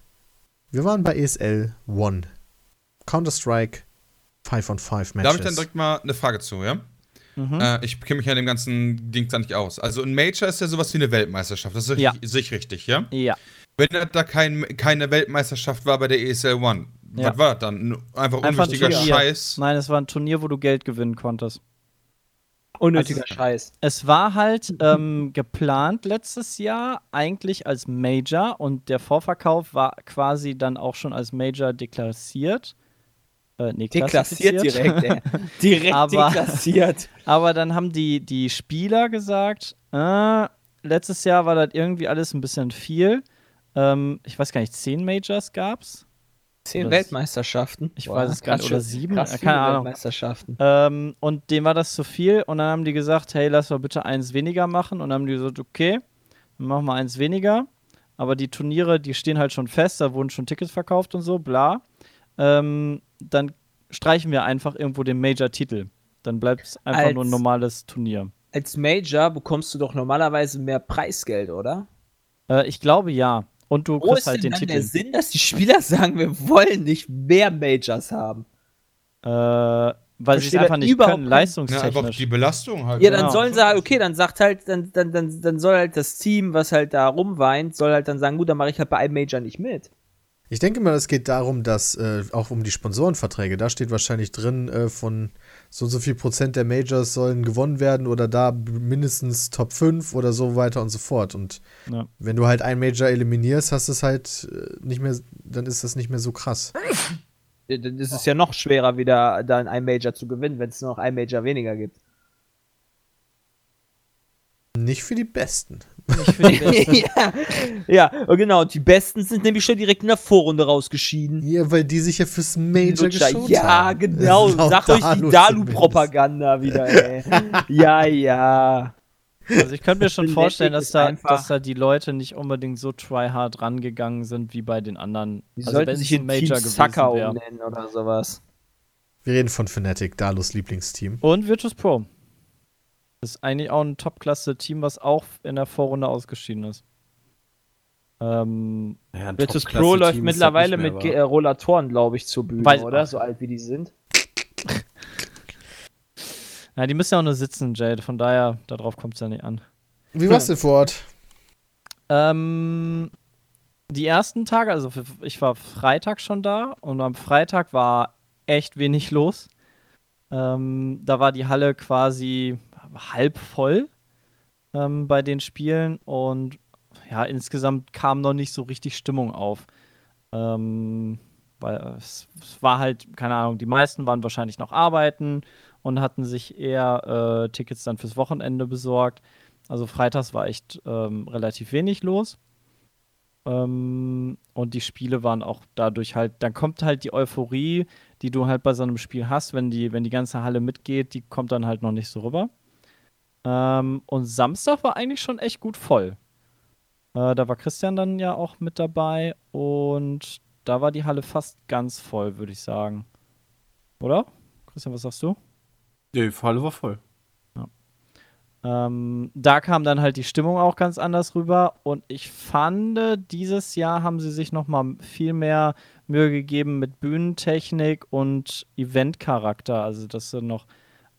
Wir 0.71 0.85
waren 0.85 1.03
bei 1.03 1.15
ESL 1.15 1.75
One. 1.85 2.21
Counter-Strike 3.05 3.81
5 4.47 4.69
on 4.69 4.79
5 4.79 5.15
Matches. 5.15 5.23
Da 5.23 5.29
habe 5.29 5.37
ich 5.37 5.43
dann 5.43 5.55
direkt 5.55 5.75
mal 5.75 5.97
eine 5.97 6.13
Frage 6.13 6.39
zu, 6.39 6.63
ja? 6.63 6.79
Mhm. 7.35 7.59
Äh, 7.59 7.83
ich 7.83 7.99
kenne 7.99 8.19
mich 8.19 8.25
ja 8.25 8.35
dem 8.35 8.45
ganzen 8.45 9.11
Ding 9.11 9.27
da 9.27 9.39
nicht 9.39 9.53
aus. 9.53 9.79
Also 9.79 10.01
ein 10.01 10.13
Major 10.13 10.47
ist 10.47 10.61
ja 10.61 10.67
sowas 10.67 10.93
wie 10.93 10.97
eine 10.97 11.11
Weltmeisterschaft. 11.11 11.75
Das 11.75 11.89
ist 11.89 11.99
ja. 11.99 12.13
sich 12.21 12.51
richtig, 12.51 12.87
ja? 12.87 13.05
Ja. 13.11 13.35
Wenn 13.77 13.87
da 14.11 14.23
kein, 14.23 14.65
keine 14.77 15.11
Weltmeisterschaft 15.11 15.85
war 15.85 15.99
bei 15.99 16.07
der 16.07 16.21
ESL 16.21 16.55
One, 16.55 16.87
ja. 17.15 17.31
was 17.31 17.37
war 17.37 17.55
das 17.55 17.59
dann? 17.59 17.93
Einfach, 18.13 18.41
Einfach 18.43 18.67
unwichtiger 18.67 18.87
ein 18.87 19.07
Scheiß? 19.07 19.57
Nein, 19.57 19.75
es 19.75 19.89
war 19.89 19.99
ein 19.99 20.07
Turnier, 20.07 20.41
wo 20.41 20.47
du 20.47 20.57
Geld 20.57 20.85
gewinnen 20.85 21.15
konntest. 21.15 21.61
Unnötiger 22.81 23.21
also, 23.21 23.35
Scheiß. 23.35 23.73
Es 23.81 24.07
war 24.07 24.33
halt 24.33 24.73
ähm, 24.81 25.33
geplant 25.33 26.03
letztes 26.03 26.57
Jahr 26.57 27.03
eigentlich 27.11 27.67
als 27.67 27.87
Major 27.87 28.59
und 28.59 28.89
der 28.89 28.97
Vorverkauf 28.97 29.75
war 29.75 29.95
quasi 30.05 30.57
dann 30.57 30.77
auch 30.77 30.95
schon 30.95 31.13
als 31.13 31.31
Major 31.31 31.73
deklassiert. 31.73 32.75
Äh, 33.59 33.73
nee, 33.73 33.87
deklassiert 33.87 34.63
direkt, 34.63 35.03
ey. 35.03 35.21
direkt 35.61 35.93
aber, 35.93 36.29
deklassiert. 36.29 37.07
Aber 37.25 37.53
dann 37.53 37.75
haben 37.75 37.91
die, 37.91 38.19
die 38.19 38.49
Spieler 38.49 39.09
gesagt, 39.09 39.75
äh, 39.91 40.47
letztes 40.81 41.23
Jahr 41.23 41.45
war 41.45 41.53
das 41.53 41.69
irgendwie 41.73 42.07
alles 42.07 42.33
ein 42.33 42.41
bisschen 42.41 42.71
viel. 42.71 43.21
Ähm, 43.75 44.19
ich 44.25 44.39
weiß 44.39 44.51
gar 44.51 44.61
nicht, 44.61 44.73
zehn 44.73 45.05
Majors 45.05 45.53
gab's? 45.53 46.07
Zehn 46.63 46.85
oder 46.85 46.97
Weltmeisterschaften. 46.97 47.91
Ich 47.95 48.05
Boah, 48.05 48.17
weiß 48.17 48.31
es 48.31 48.41
gar 48.41 48.57
nicht. 48.57 48.67
Oder 48.67 48.81
sieben. 48.81 49.15
Krass, 49.15 49.39
keine 49.39 49.59
Ahnung. 49.59 49.85
Weltmeisterschaften. 49.85 50.57
Ähm, 50.59 51.15
und 51.19 51.49
dem 51.49 51.63
war 51.63 51.73
das 51.73 51.93
zu 51.93 52.03
viel. 52.03 52.43
Und 52.43 52.59
dann 52.59 52.67
haben 52.67 52.85
die 52.85 52.93
gesagt, 52.93 53.33
hey, 53.33 53.47
lass 53.47 53.69
mal 53.71 53.79
bitte 53.79 54.05
eins 54.05 54.33
weniger 54.33 54.67
machen. 54.67 55.01
Und 55.01 55.09
dann 55.09 55.21
haben 55.21 55.25
die 55.25 55.33
gesagt, 55.33 55.59
okay, 55.59 55.99
dann 56.57 56.67
machen 56.67 56.85
wir 56.85 56.93
eins 56.93 57.17
weniger. 57.17 57.65
Aber 58.17 58.35
die 58.35 58.49
Turniere, 58.49 58.99
die 58.99 59.15
stehen 59.15 59.39
halt 59.39 59.51
schon 59.51 59.67
fest. 59.67 60.01
Da 60.01 60.13
wurden 60.13 60.29
schon 60.29 60.45
Tickets 60.45 60.71
verkauft 60.71 61.15
und 61.15 61.21
so, 61.21 61.39
bla. 61.39 61.81
Ähm, 62.37 63.01
dann 63.19 63.51
streichen 63.89 64.31
wir 64.31 64.43
einfach 64.43 64.75
irgendwo 64.75 65.03
den 65.03 65.19
Major-Titel. 65.19 65.87
Dann 66.21 66.39
bleibt 66.39 66.61
es 66.61 66.85
einfach 66.85 67.05
als, 67.05 67.13
nur 67.15 67.25
ein 67.25 67.29
normales 67.29 67.85
Turnier. 67.87 68.31
Als 68.51 68.77
Major 68.77 69.31
bekommst 69.31 69.73
du 69.73 69.79
doch 69.79 69.95
normalerweise 69.95 70.59
mehr 70.59 70.79
Preisgeld, 70.79 71.49
oder? 71.49 71.87
Äh, 72.49 72.67
ich 72.67 72.79
glaube 72.79 73.11
ja. 73.11 73.45
Und 73.71 73.87
du 73.87 74.01
Wo 74.01 74.11
kriegst 74.11 74.27
halt 74.27 74.43
den 74.43 74.51
Titel. 74.51 74.65
der 74.73 74.81
Sinn, 74.81 75.13
dass 75.13 75.29
die 75.29 75.39
Spieler 75.39 75.81
sagen, 75.81 76.19
wir 76.19 76.37
wollen 76.49 76.83
nicht 76.83 77.07
mehr 77.07 77.49
Majors 77.49 78.11
haben? 78.11 78.45
Äh, 79.23 79.29
weil 79.29 80.39
sie 80.39 80.47
es 80.47 80.55
einfach 80.55 80.75
nicht 80.75 80.99
können, 80.99 81.23
leistungstechnisch. 81.23 81.95
Ja, 81.95 82.01
einfach 82.01 82.13
die 82.13 82.25
Belastung 82.25 82.85
halt. 82.85 83.01
Ja, 83.01 83.11
dann 83.11 83.21
genau. 83.21 83.31
sollen 83.31 83.53
sie 83.53 83.65
halt, 83.65 83.77
okay, 83.77 83.97
dann 83.97 84.13
sagt 84.13 84.41
halt, 84.41 84.67
dann, 84.67 84.91
dann, 84.91 85.13
dann, 85.13 85.39
dann 85.39 85.57
soll 85.57 85.77
halt 85.77 85.95
das 85.95 86.17
Team, 86.17 86.53
was 86.53 86.73
halt 86.73 86.93
da 86.93 87.07
rumweint, 87.07 87.73
soll 87.73 87.93
halt 87.93 88.09
dann 88.09 88.19
sagen, 88.19 88.37
gut, 88.37 88.49
dann 88.49 88.57
mache 88.57 88.71
ich 88.71 88.77
halt 88.77 88.89
bei 88.89 88.97
einem 88.97 89.13
Major 89.13 89.39
nicht 89.39 89.57
mit. 89.57 89.89
Ich 90.49 90.59
denke 90.59 90.81
mal, 90.81 90.93
es 90.95 91.07
geht 91.07 91.29
darum, 91.29 91.63
dass 91.63 91.95
äh, 91.95 92.25
auch 92.33 92.51
um 92.51 92.63
die 92.63 92.71
Sponsorenverträge, 92.71 93.55
da 93.55 93.69
steht 93.69 93.89
wahrscheinlich 93.89 94.33
drin, 94.33 94.67
äh, 94.67 94.89
von 94.89 95.31
so 95.73 95.85
und 95.85 95.91
so 95.91 95.99
viel 95.99 96.15
Prozent 96.15 96.57
der 96.57 96.65
Majors 96.65 97.13
sollen 97.13 97.43
gewonnen 97.43 97.79
werden 97.79 98.05
oder 98.05 98.27
da 98.27 98.51
mindestens 98.51 99.51
Top 99.51 99.71
5 99.71 100.13
oder 100.13 100.33
so 100.33 100.57
weiter 100.57 100.81
und 100.81 100.89
so 100.89 100.99
fort. 100.99 101.33
Und 101.33 101.61
ja. 101.89 102.07
wenn 102.19 102.35
du 102.35 102.45
halt 102.45 102.61
ein 102.61 102.77
Major 102.77 103.07
eliminierst, 103.07 103.71
hast 103.71 103.87
es 103.87 104.03
halt 104.03 104.49
äh, 104.51 104.85
nicht 104.85 105.01
mehr, 105.01 105.15
dann 105.31 105.65
ist 105.65 105.85
das 105.85 105.95
nicht 105.95 106.09
mehr 106.09 106.19
so 106.19 106.33
krass. 106.33 106.73
Dann 107.69 107.99
ist 107.99 108.11
es 108.11 108.25
ja 108.25 108.33
noch 108.33 108.53
schwerer, 108.53 108.97
wieder 108.97 109.43
dann 109.43 109.69
ein 109.69 109.85
Major 109.85 110.13
zu 110.13 110.27
gewinnen, 110.27 110.59
wenn 110.59 110.71
es 110.71 110.81
nur 110.81 110.91
noch 110.91 110.97
ein 110.97 111.15
Major 111.15 111.45
weniger 111.45 111.77
gibt. 111.77 112.01
Nicht 114.77 115.03
für 115.03 115.15
die 115.15 115.23
Besten. 115.23 115.79
Nicht 116.07 116.31
für 116.35 116.43
die 116.43 116.57
Besten. 116.59 116.95
ja, 116.95 117.33
ja, 117.87 118.35
genau. 118.35 118.65
Die 118.65 118.79
Besten 118.79 119.23
sind 119.23 119.43
nämlich 119.43 119.63
schon 119.63 119.77
direkt 119.77 120.01
in 120.03 120.07
der 120.07 120.17
Vorrunde 120.17 120.65
rausgeschieden. 120.65 121.45
Ja, 121.47 121.69
weil 121.69 121.83
die 121.83 121.99
sich 121.99 122.17
ja 122.17 122.25
fürs 122.25 122.57
Major 122.57 123.09
geschont 123.09 123.49
Ja, 123.49 123.63
haben. 123.85 123.99
genau. 123.99 124.49
Sag 124.49 124.89
euch 124.89 125.03
die 125.15 125.29
Dalu-Propaganda 125.29 126.61
wieder, 126.61 126.87
ey. 126.89 127.23
ja, 127.69 128.05
ja. 128.05 128.93
Also 129.49 129.73
ich 129.73 129.81
könnte 129.81 130.05
mir 130.05 130.09
schon 130.09 130.27
vorstellen, 130.29 130.71
dass 130.71 130.91
da, 130.91 131.11
dass 131.11 131.47
da 131.47 131.59
die 131.59 131.73
Leute 131.73 132.13
nicht 132.13 132.35
unbedingt 132.35 132.79
so 132.79 132.91
tryhard 132.91 133.61
rangegangen 133.61 134.23
sind 134.23 134.53
wie 134.53 134.61
bei 134.61 134.79
den 134.81 134.95
anderen. 134.97 135.43
Die 135.57 135.61
also 135.63 135.71
sollten 135.73 135.95
sich 135.97 136.11
in 136.13 136.25
Major 136.25 136.57
Team 136.57 136.67
Sucker 136.69 137.11
umnennen 137.11 137.59
oder 137.65 137.89
sowas. 137.89 138.41
Wir 139.23 139.33
reden 139.33 139.49
von 139.49 139.67
Fnatic, 139.67 140.15
Dalus 140.17 140.53
Lieblingsteam. 140.53 141.17
Und 141.21 141.47
Virtus 141.47 141.75
Pro. 141.75 142.05
Das 143.21 143.35
ist 143.35 143.43
eigentlich 143.43 143.69
auch 143.69 143.83
ein 143.83 143.97
Top-Klasse-Team, 143.97 144.81
was 144.81 144.97
auch 144.97 145.25
in 145.43 145.55
der 145.55 145.67
Vorrunde 145.67 146.07
ausgeschieden 146.07 146.63
ist. 146.63 146.83
Ähm, 148.19 148.97
ja, 149.15 149.37
Virtus 149.37 149.63
Pro 149.63 149.95
läuft 149.95 150.15
halt 150.15 150.23
mittlerweile 150.23 150.75
mit 150.77 151.05
äh, 151.05 151.19
Rollatoren, 151.19 151.87
glaube 151.87 152.17
ich, 152.17 152.25
zur 152.25 152.47
Bühne, 152.47 152.65
Weil, 152.65 152.81
oder? 152.81 153.05
So 153.05 153.19
alt 153.19 153.39
wie 153.39 153.45
die 153.45 153.59
sind. 153.59 153.93
ja, 156.75 156.87
die 156.87 156.95
müssen 156.95 157.13
ja 157.13 157.19
auch 157.19 157.23
nur 157.23 157.35
sitzen, 157.35 157.75
Jade. 157.75 158.01
Von 158.01 158.17
daher, 158.17 158.57
darauf 158.65 158.97
kommt 158.97 159.13
es 159.13 159.19
ja 159.19 159.29
nicht 159.29 159.43
an. 159.43 159.61
Wie 160.13 160.27
war's 160.27 160.47
denn 160.47 160.57
vor 160.57 160.79
Ort? 160.79 161.05
Ähm, 162.09 163.11
die 163.91 164.07
ersten 164.07 164.45
Tage, 164.45 164.71
also 164.71 164.91
ich 165.21 165.39
war 165.43 165.53
Freitag 165.53 166.21
schon 166.21 166.41
da 166.41 166.75
und 166.81 166.99
am 167.01 167.13
Freitag 167.13 167.71
war 167.71 168.15
echt 168.47 168.77
wenig 168.77 169.11
los. 169.11 169.47
Ähm, 170.31 171.01
da 171.03 171.19
war 171.19 171.31
die 171.31 171.45
Halle 171.45 171.75
quasi 171.75 172.57
halb 172.95 173.37
voll 173.37 173.89
ähm, 174.73 175.07
bei 175.07 175.21
den 175.21 175.39
Spielen 175.39 175.99
und 176.05 176.59
ja, 177.09 177.23
insgesamt 177.23 177.93
kam 177.93 178.21
noch 178.21 178.33
nicht 178.33 178.53
so 178.53 178.63
richtig 178.63 178.97
Stimmung 178.97 179.33
auf. 179.33 179.67
Ähm, 180.33 181.19
weil 181.59 181.75
es, 181.97 182.27
es, 182.41 182.61
war 182.61 182.79
halt, 182.79 183.15
keine 183.15 183.35
Ahnung, 183.35 183.57
die 183.57 183.65
meisten 183.65 184.07
waren 184.07 184.23
wahrscheinlich 184.23 184.57
noch 184.59 184.71
arbeiten 184.71 185.41
und 185.83 185.99
hatten 185.99 186.25
sich 186.25 186.57
eher 186.57 187.45
äh, 187.45 187.49
Tickets 187.49 187.83
dann 187.83 187.97
fürs 187.97 188.17
Wochenende 188.17 188.67
besorgt. 188.67 189.21
Also 189.67 189.85
freitags 189.85 190.33
war 190.33 190.47
echt 190.47 190.81
ähm, 190.85 191.27
relativ 191.27 191.71
wenig 191.71 192.03
los. 192.03 192.39
Ähm, 193.45 194.37
und 194.53 194.73
die 194.73 194.81
Spiele 194.81 195.23
waren 195.23 195.43
auch 195.43 195.61
dadurch 195.75 196.15
halt, 196.15 196.33
dann 196.39 196.53
kommt 196.53 196.83
halt 196.83 197.03
die 197.03 197.13
Euphorie, 197.13 197.87
die 198.21 198.31
du 198.31 198.45
halt 198.45 198.63
bei 198.63 198.73
so 198.73 198.83
einem 198.83 198.97
Spiel 198.97 199.29
hast, 199.29 199.53
wenn 199.53 199.71
die, 199.71 199.91
wenn 199.93 200.03
die 200.03 200.09
ganze 200.09 200.43
Halle 200.43 200.59
mitgeht, 200.59 201.13
die 201.13 201.21
kommt 201.21 201.51
dann 201.51 201.65
halt 201.65 201.81
noch 201.81 201.91
nicht 201.91 202.09
so 202.09 202.21
rüber. 202.21 202.49
Ähm, 203.43 204.01
und 204.05 204.25
Samstag 204.25 204.83
war 204.83 204.97
eigentlich 204.97 205.21
schon 205.21 205.39
echt 205.39 205.59
gut 205.59 205.77
voll. 205.77 206.17
Äh, 207.13 207.35
da 207.35 207.47
war 207.47 207.55
Christian 207.55 207.95
dann 207.95 208.19
ja 208.19 208.33
auch 208.33 208.59
mit 208.59 208.79
dabei 208.79 209.35
und 209.51 210.41
da 210.63 210.81
war 210.81 210.91
die 210.91 211.03
Halle 211.03 211.23
fast 211.23 211.57
ganz 211.67 211.99
voll, 211.99 212.37
würde 212.37 212.51
ich 212.51 212.61
sagen. 212.61 213.05
Oder? 213.99 214.25
Christian, 214.67 214.93
was 214.93 215.01
sagst 215.01 215.23
du? 215.23 215.35
Die 216.13 216.29
Halle 216.29 216.63
war 216.63 216.71
voll. 216.71 216.99
Ja. 217.55 217.67
Ähm, 218.63 219.31
da 219.33 219.59
kam 219.59 219.83
dann 219.83 220.01
halt 220.01 220.17
die 220.17 220.23
Stimmung 220.23 220.57
auch 220.57 220.75
ganz 220.75 220.97
anders 220.97 221.35
rüber 221.35 221.79
und 221.83 222.03
ich 222.07 222.31
fand, 222.31 222.99
dieses 223.31 223.75
Jahr 223.75 224.03
haben 224.03 224.19
sie 224.19 224.31
sich 224.31 224.51
noch 224.51 224.67
mal 224.67 224.95
viel 224.99 225.33
mehr 225.33 225.73
Mühe 226.07 226.29
gegeben 226.29 226.79
mit 226.79 226.99
Bühnentechnik 226.99 228.05
und 228.11 228.67
Eventcharakter. 228.77 229.83
Also, 229.83 230.07
dass 230.07 230.31
sie 230.31 230.41
noch 230.41 230.67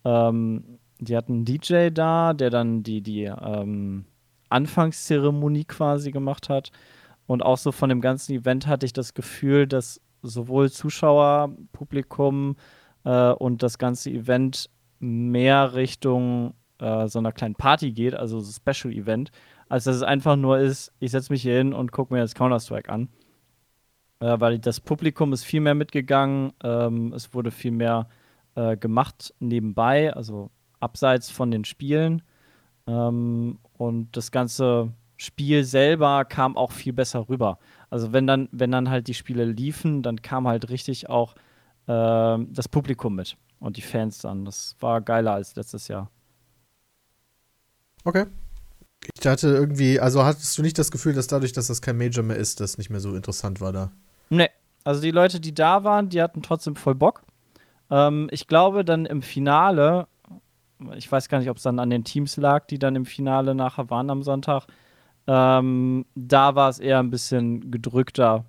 ähm, 0.05 0.79
die 1.05 1.16
hatten 1.16 1.32
einen 1.32 1.44
DJ 1.44 1.90
da, 1.90 2.32
der 2.32 2.50
dann 2.50 2.82
die, 2.82 3.00
die 3.00 3.24
ähm, 3.24 4.05
Anfangszeremonie 4.48 5.64
quasi 5.64 6.12
gemacht 6.12 6.48
hat. 6.48 6.70
Und 7.26 7.42
auch 7.42 7.59
so 7.59 7.72
von 7.72 7.88
dem 7.88 8.00
ganzen 8.00 8.32
Event 8.34 8.66
hatte 8.66 8.86
ich 8.86 8.92
das 8.92 9.14
Gefühl, 9.14 9.66
dass 9.66 10.00
sowohl 10.22 10.70
Zuschauer, 10.70 11.57
Publikum 11.72 12.57
äh, 13.05 13.30
und 13.30 13.62
das 13.62 13.78
ganze 13.78 14.11
Event 14.11 14.70
mehr 14.98 15.74
Richtung 15.74 16.55
äh, 16.78 17.09
so 17.09 17.18
einer 17.18 17.32
kleinen 17.32 17.55
Party 17.55 17.92
geht, 17.92 18.14
also 18.14 18.40
so 18.40 18.53
Special 18.53 18.94
Event, 18.94 19.30
als 19.68 19.84
dass 19.84 19.96
es 19.96 20.03
einfach 20.03 20.36
nur 20.36 20.59
ist, 20.59 20.92
ich 21.00 21.11
setze 21.11 21.32
mich 21.32 21.42
hier 21.42 21.57
hin 21.57 21.72
und 21.72 21.92
gucke 21.92 22.12
mir 22.14 22.20
jetzt 22.20 22.34
Counter-Strike 22.34 22.90
an. 22.90 23.09
Äh, 24.20 24.38
weil 24.38 24.59
das 24.59 24.80
Publikum 24.80 25.32
ist 25.32 25.44
viel 25.44 25.61
mehr 25.61 25.74
mitgegangen, 25.74 26.53
ähm, 26.62 27.12
es 27.12 27.34
wurde 27.34 27.50
viel 27.50 27.72
mehr 27.72 28.09
äh, 28.55 28.76
gemacht 28.76 29.34
nebenbei, 29.40 30.12
also 30.12 30.50
abseits 30.83 31.30
von 31.30 31.51
den 31.51 31.64
Spielen. 31.64 32.22
Ähm, 32.87 33.59
und 33.76 34.16
das 34.16 34.30
ganze 34.30 34.93
Spiel 35.16 35.64
selber 35.64 36.24
kam 36.24 36.57
auch 36.57 36.72
viel 36.72 36.93
besser 36.93 37.28
rüber. 37.28 37.59
Also 37.91 38.12
wenn 38.12 38.26
dann, 38.26 38.49
wenn 38.53 38.72
dann 38.72 38.91
halt 38.91 39.09
die 39.09 39.14
Spiele 39.14 39.45
liefen, 39.45 40.03
dann 40.03 40.20
kam 40.20 40.49
halt 40.49 40.68
richtig 40.68 41.09
auch 41.09 41.35
äh, 41.87 42.39
das 42.49 42.68
Publikum 42.68 43.14
mit 43.14 43.37
und 43.61 43.76
die 43.76 43.83
Fans 43.83 44.18
dann. 44.18 44.45
Das 44.45 44.76
war 44.80 45.01
geiler 45.01 45.33
als 45.35 45.55
letztes 45.55 45.89
Jahr. 45.89 46.11
Okay. 48.05 48.26
Ich 49.18 49.26
hatte 49.26 49.49
irgendwie, 49.49 50.01
also 50.01 50.24
hattest 50.24 50.57
du 50.59 50.62
nicht 50.62 50.78
das 50.78 50.91
Gefühl, 50.91 51.14
dass 51.14 51.26
dadurch, 51.26 51.53
dass 51.53 51.66
das 51.68 51.83
kein 51.83 51.99
Major 51.99 52.24
mehr 52.24 52.37
ist, 52.37 52.61
das 52.61 52.78
nicht 52.78 52.91
mehr 52.91 53.01
so 53.01 53.14
interessant 53.14 53.61
war 53.61 53.72
da? 53.72 53.93
Nee. 54.30 54.49
Also 54.85 55.01
die 55.01 55.11
Leute, 55.12 55.39
die 55.39 55.55
da 55.55 55.85
waren, 55.85 56.09
die 56.09 56.20
hatten 56.20 56.43
trotzdem 56.43 56.74
voll 56.74 56.97
Bock. 56.97 57.22
Ähm, 57.91 58.28
ich 58.33 58.49
glaube, 58.49 58.85
dann 58.85 59.07
im 59.07 59.22
Finale, 59.22 60.09
ich 60.97 61.11
weiß 61.11 61.28
gar 61.28 61.39
nicht, 61.39 61.51
ob 61.51 61.57
es 61.57 61.62
dann 61.62 61.78
an 61.78 61.91
den 61.91 62.05
Teams 62.05 62.37
lag, 62.37 62.66
die 62.66 62.78
dann 62.78 62.97
im 62.97 63.07
Finale 63.07 63.55
nachher 63.55 63.91
waren 63.91 64.11
am 64.11 64.22
Sonntag. 64.22 64.66
Ähm, 65.26 66.07
da 66.14 66.55
war 66.55 66.68
es 66.68 66.78
eher 66.78 66.99
ein 66.99 67.11
bisschen 67.11 67.70
gedrückter. 67.70 68.45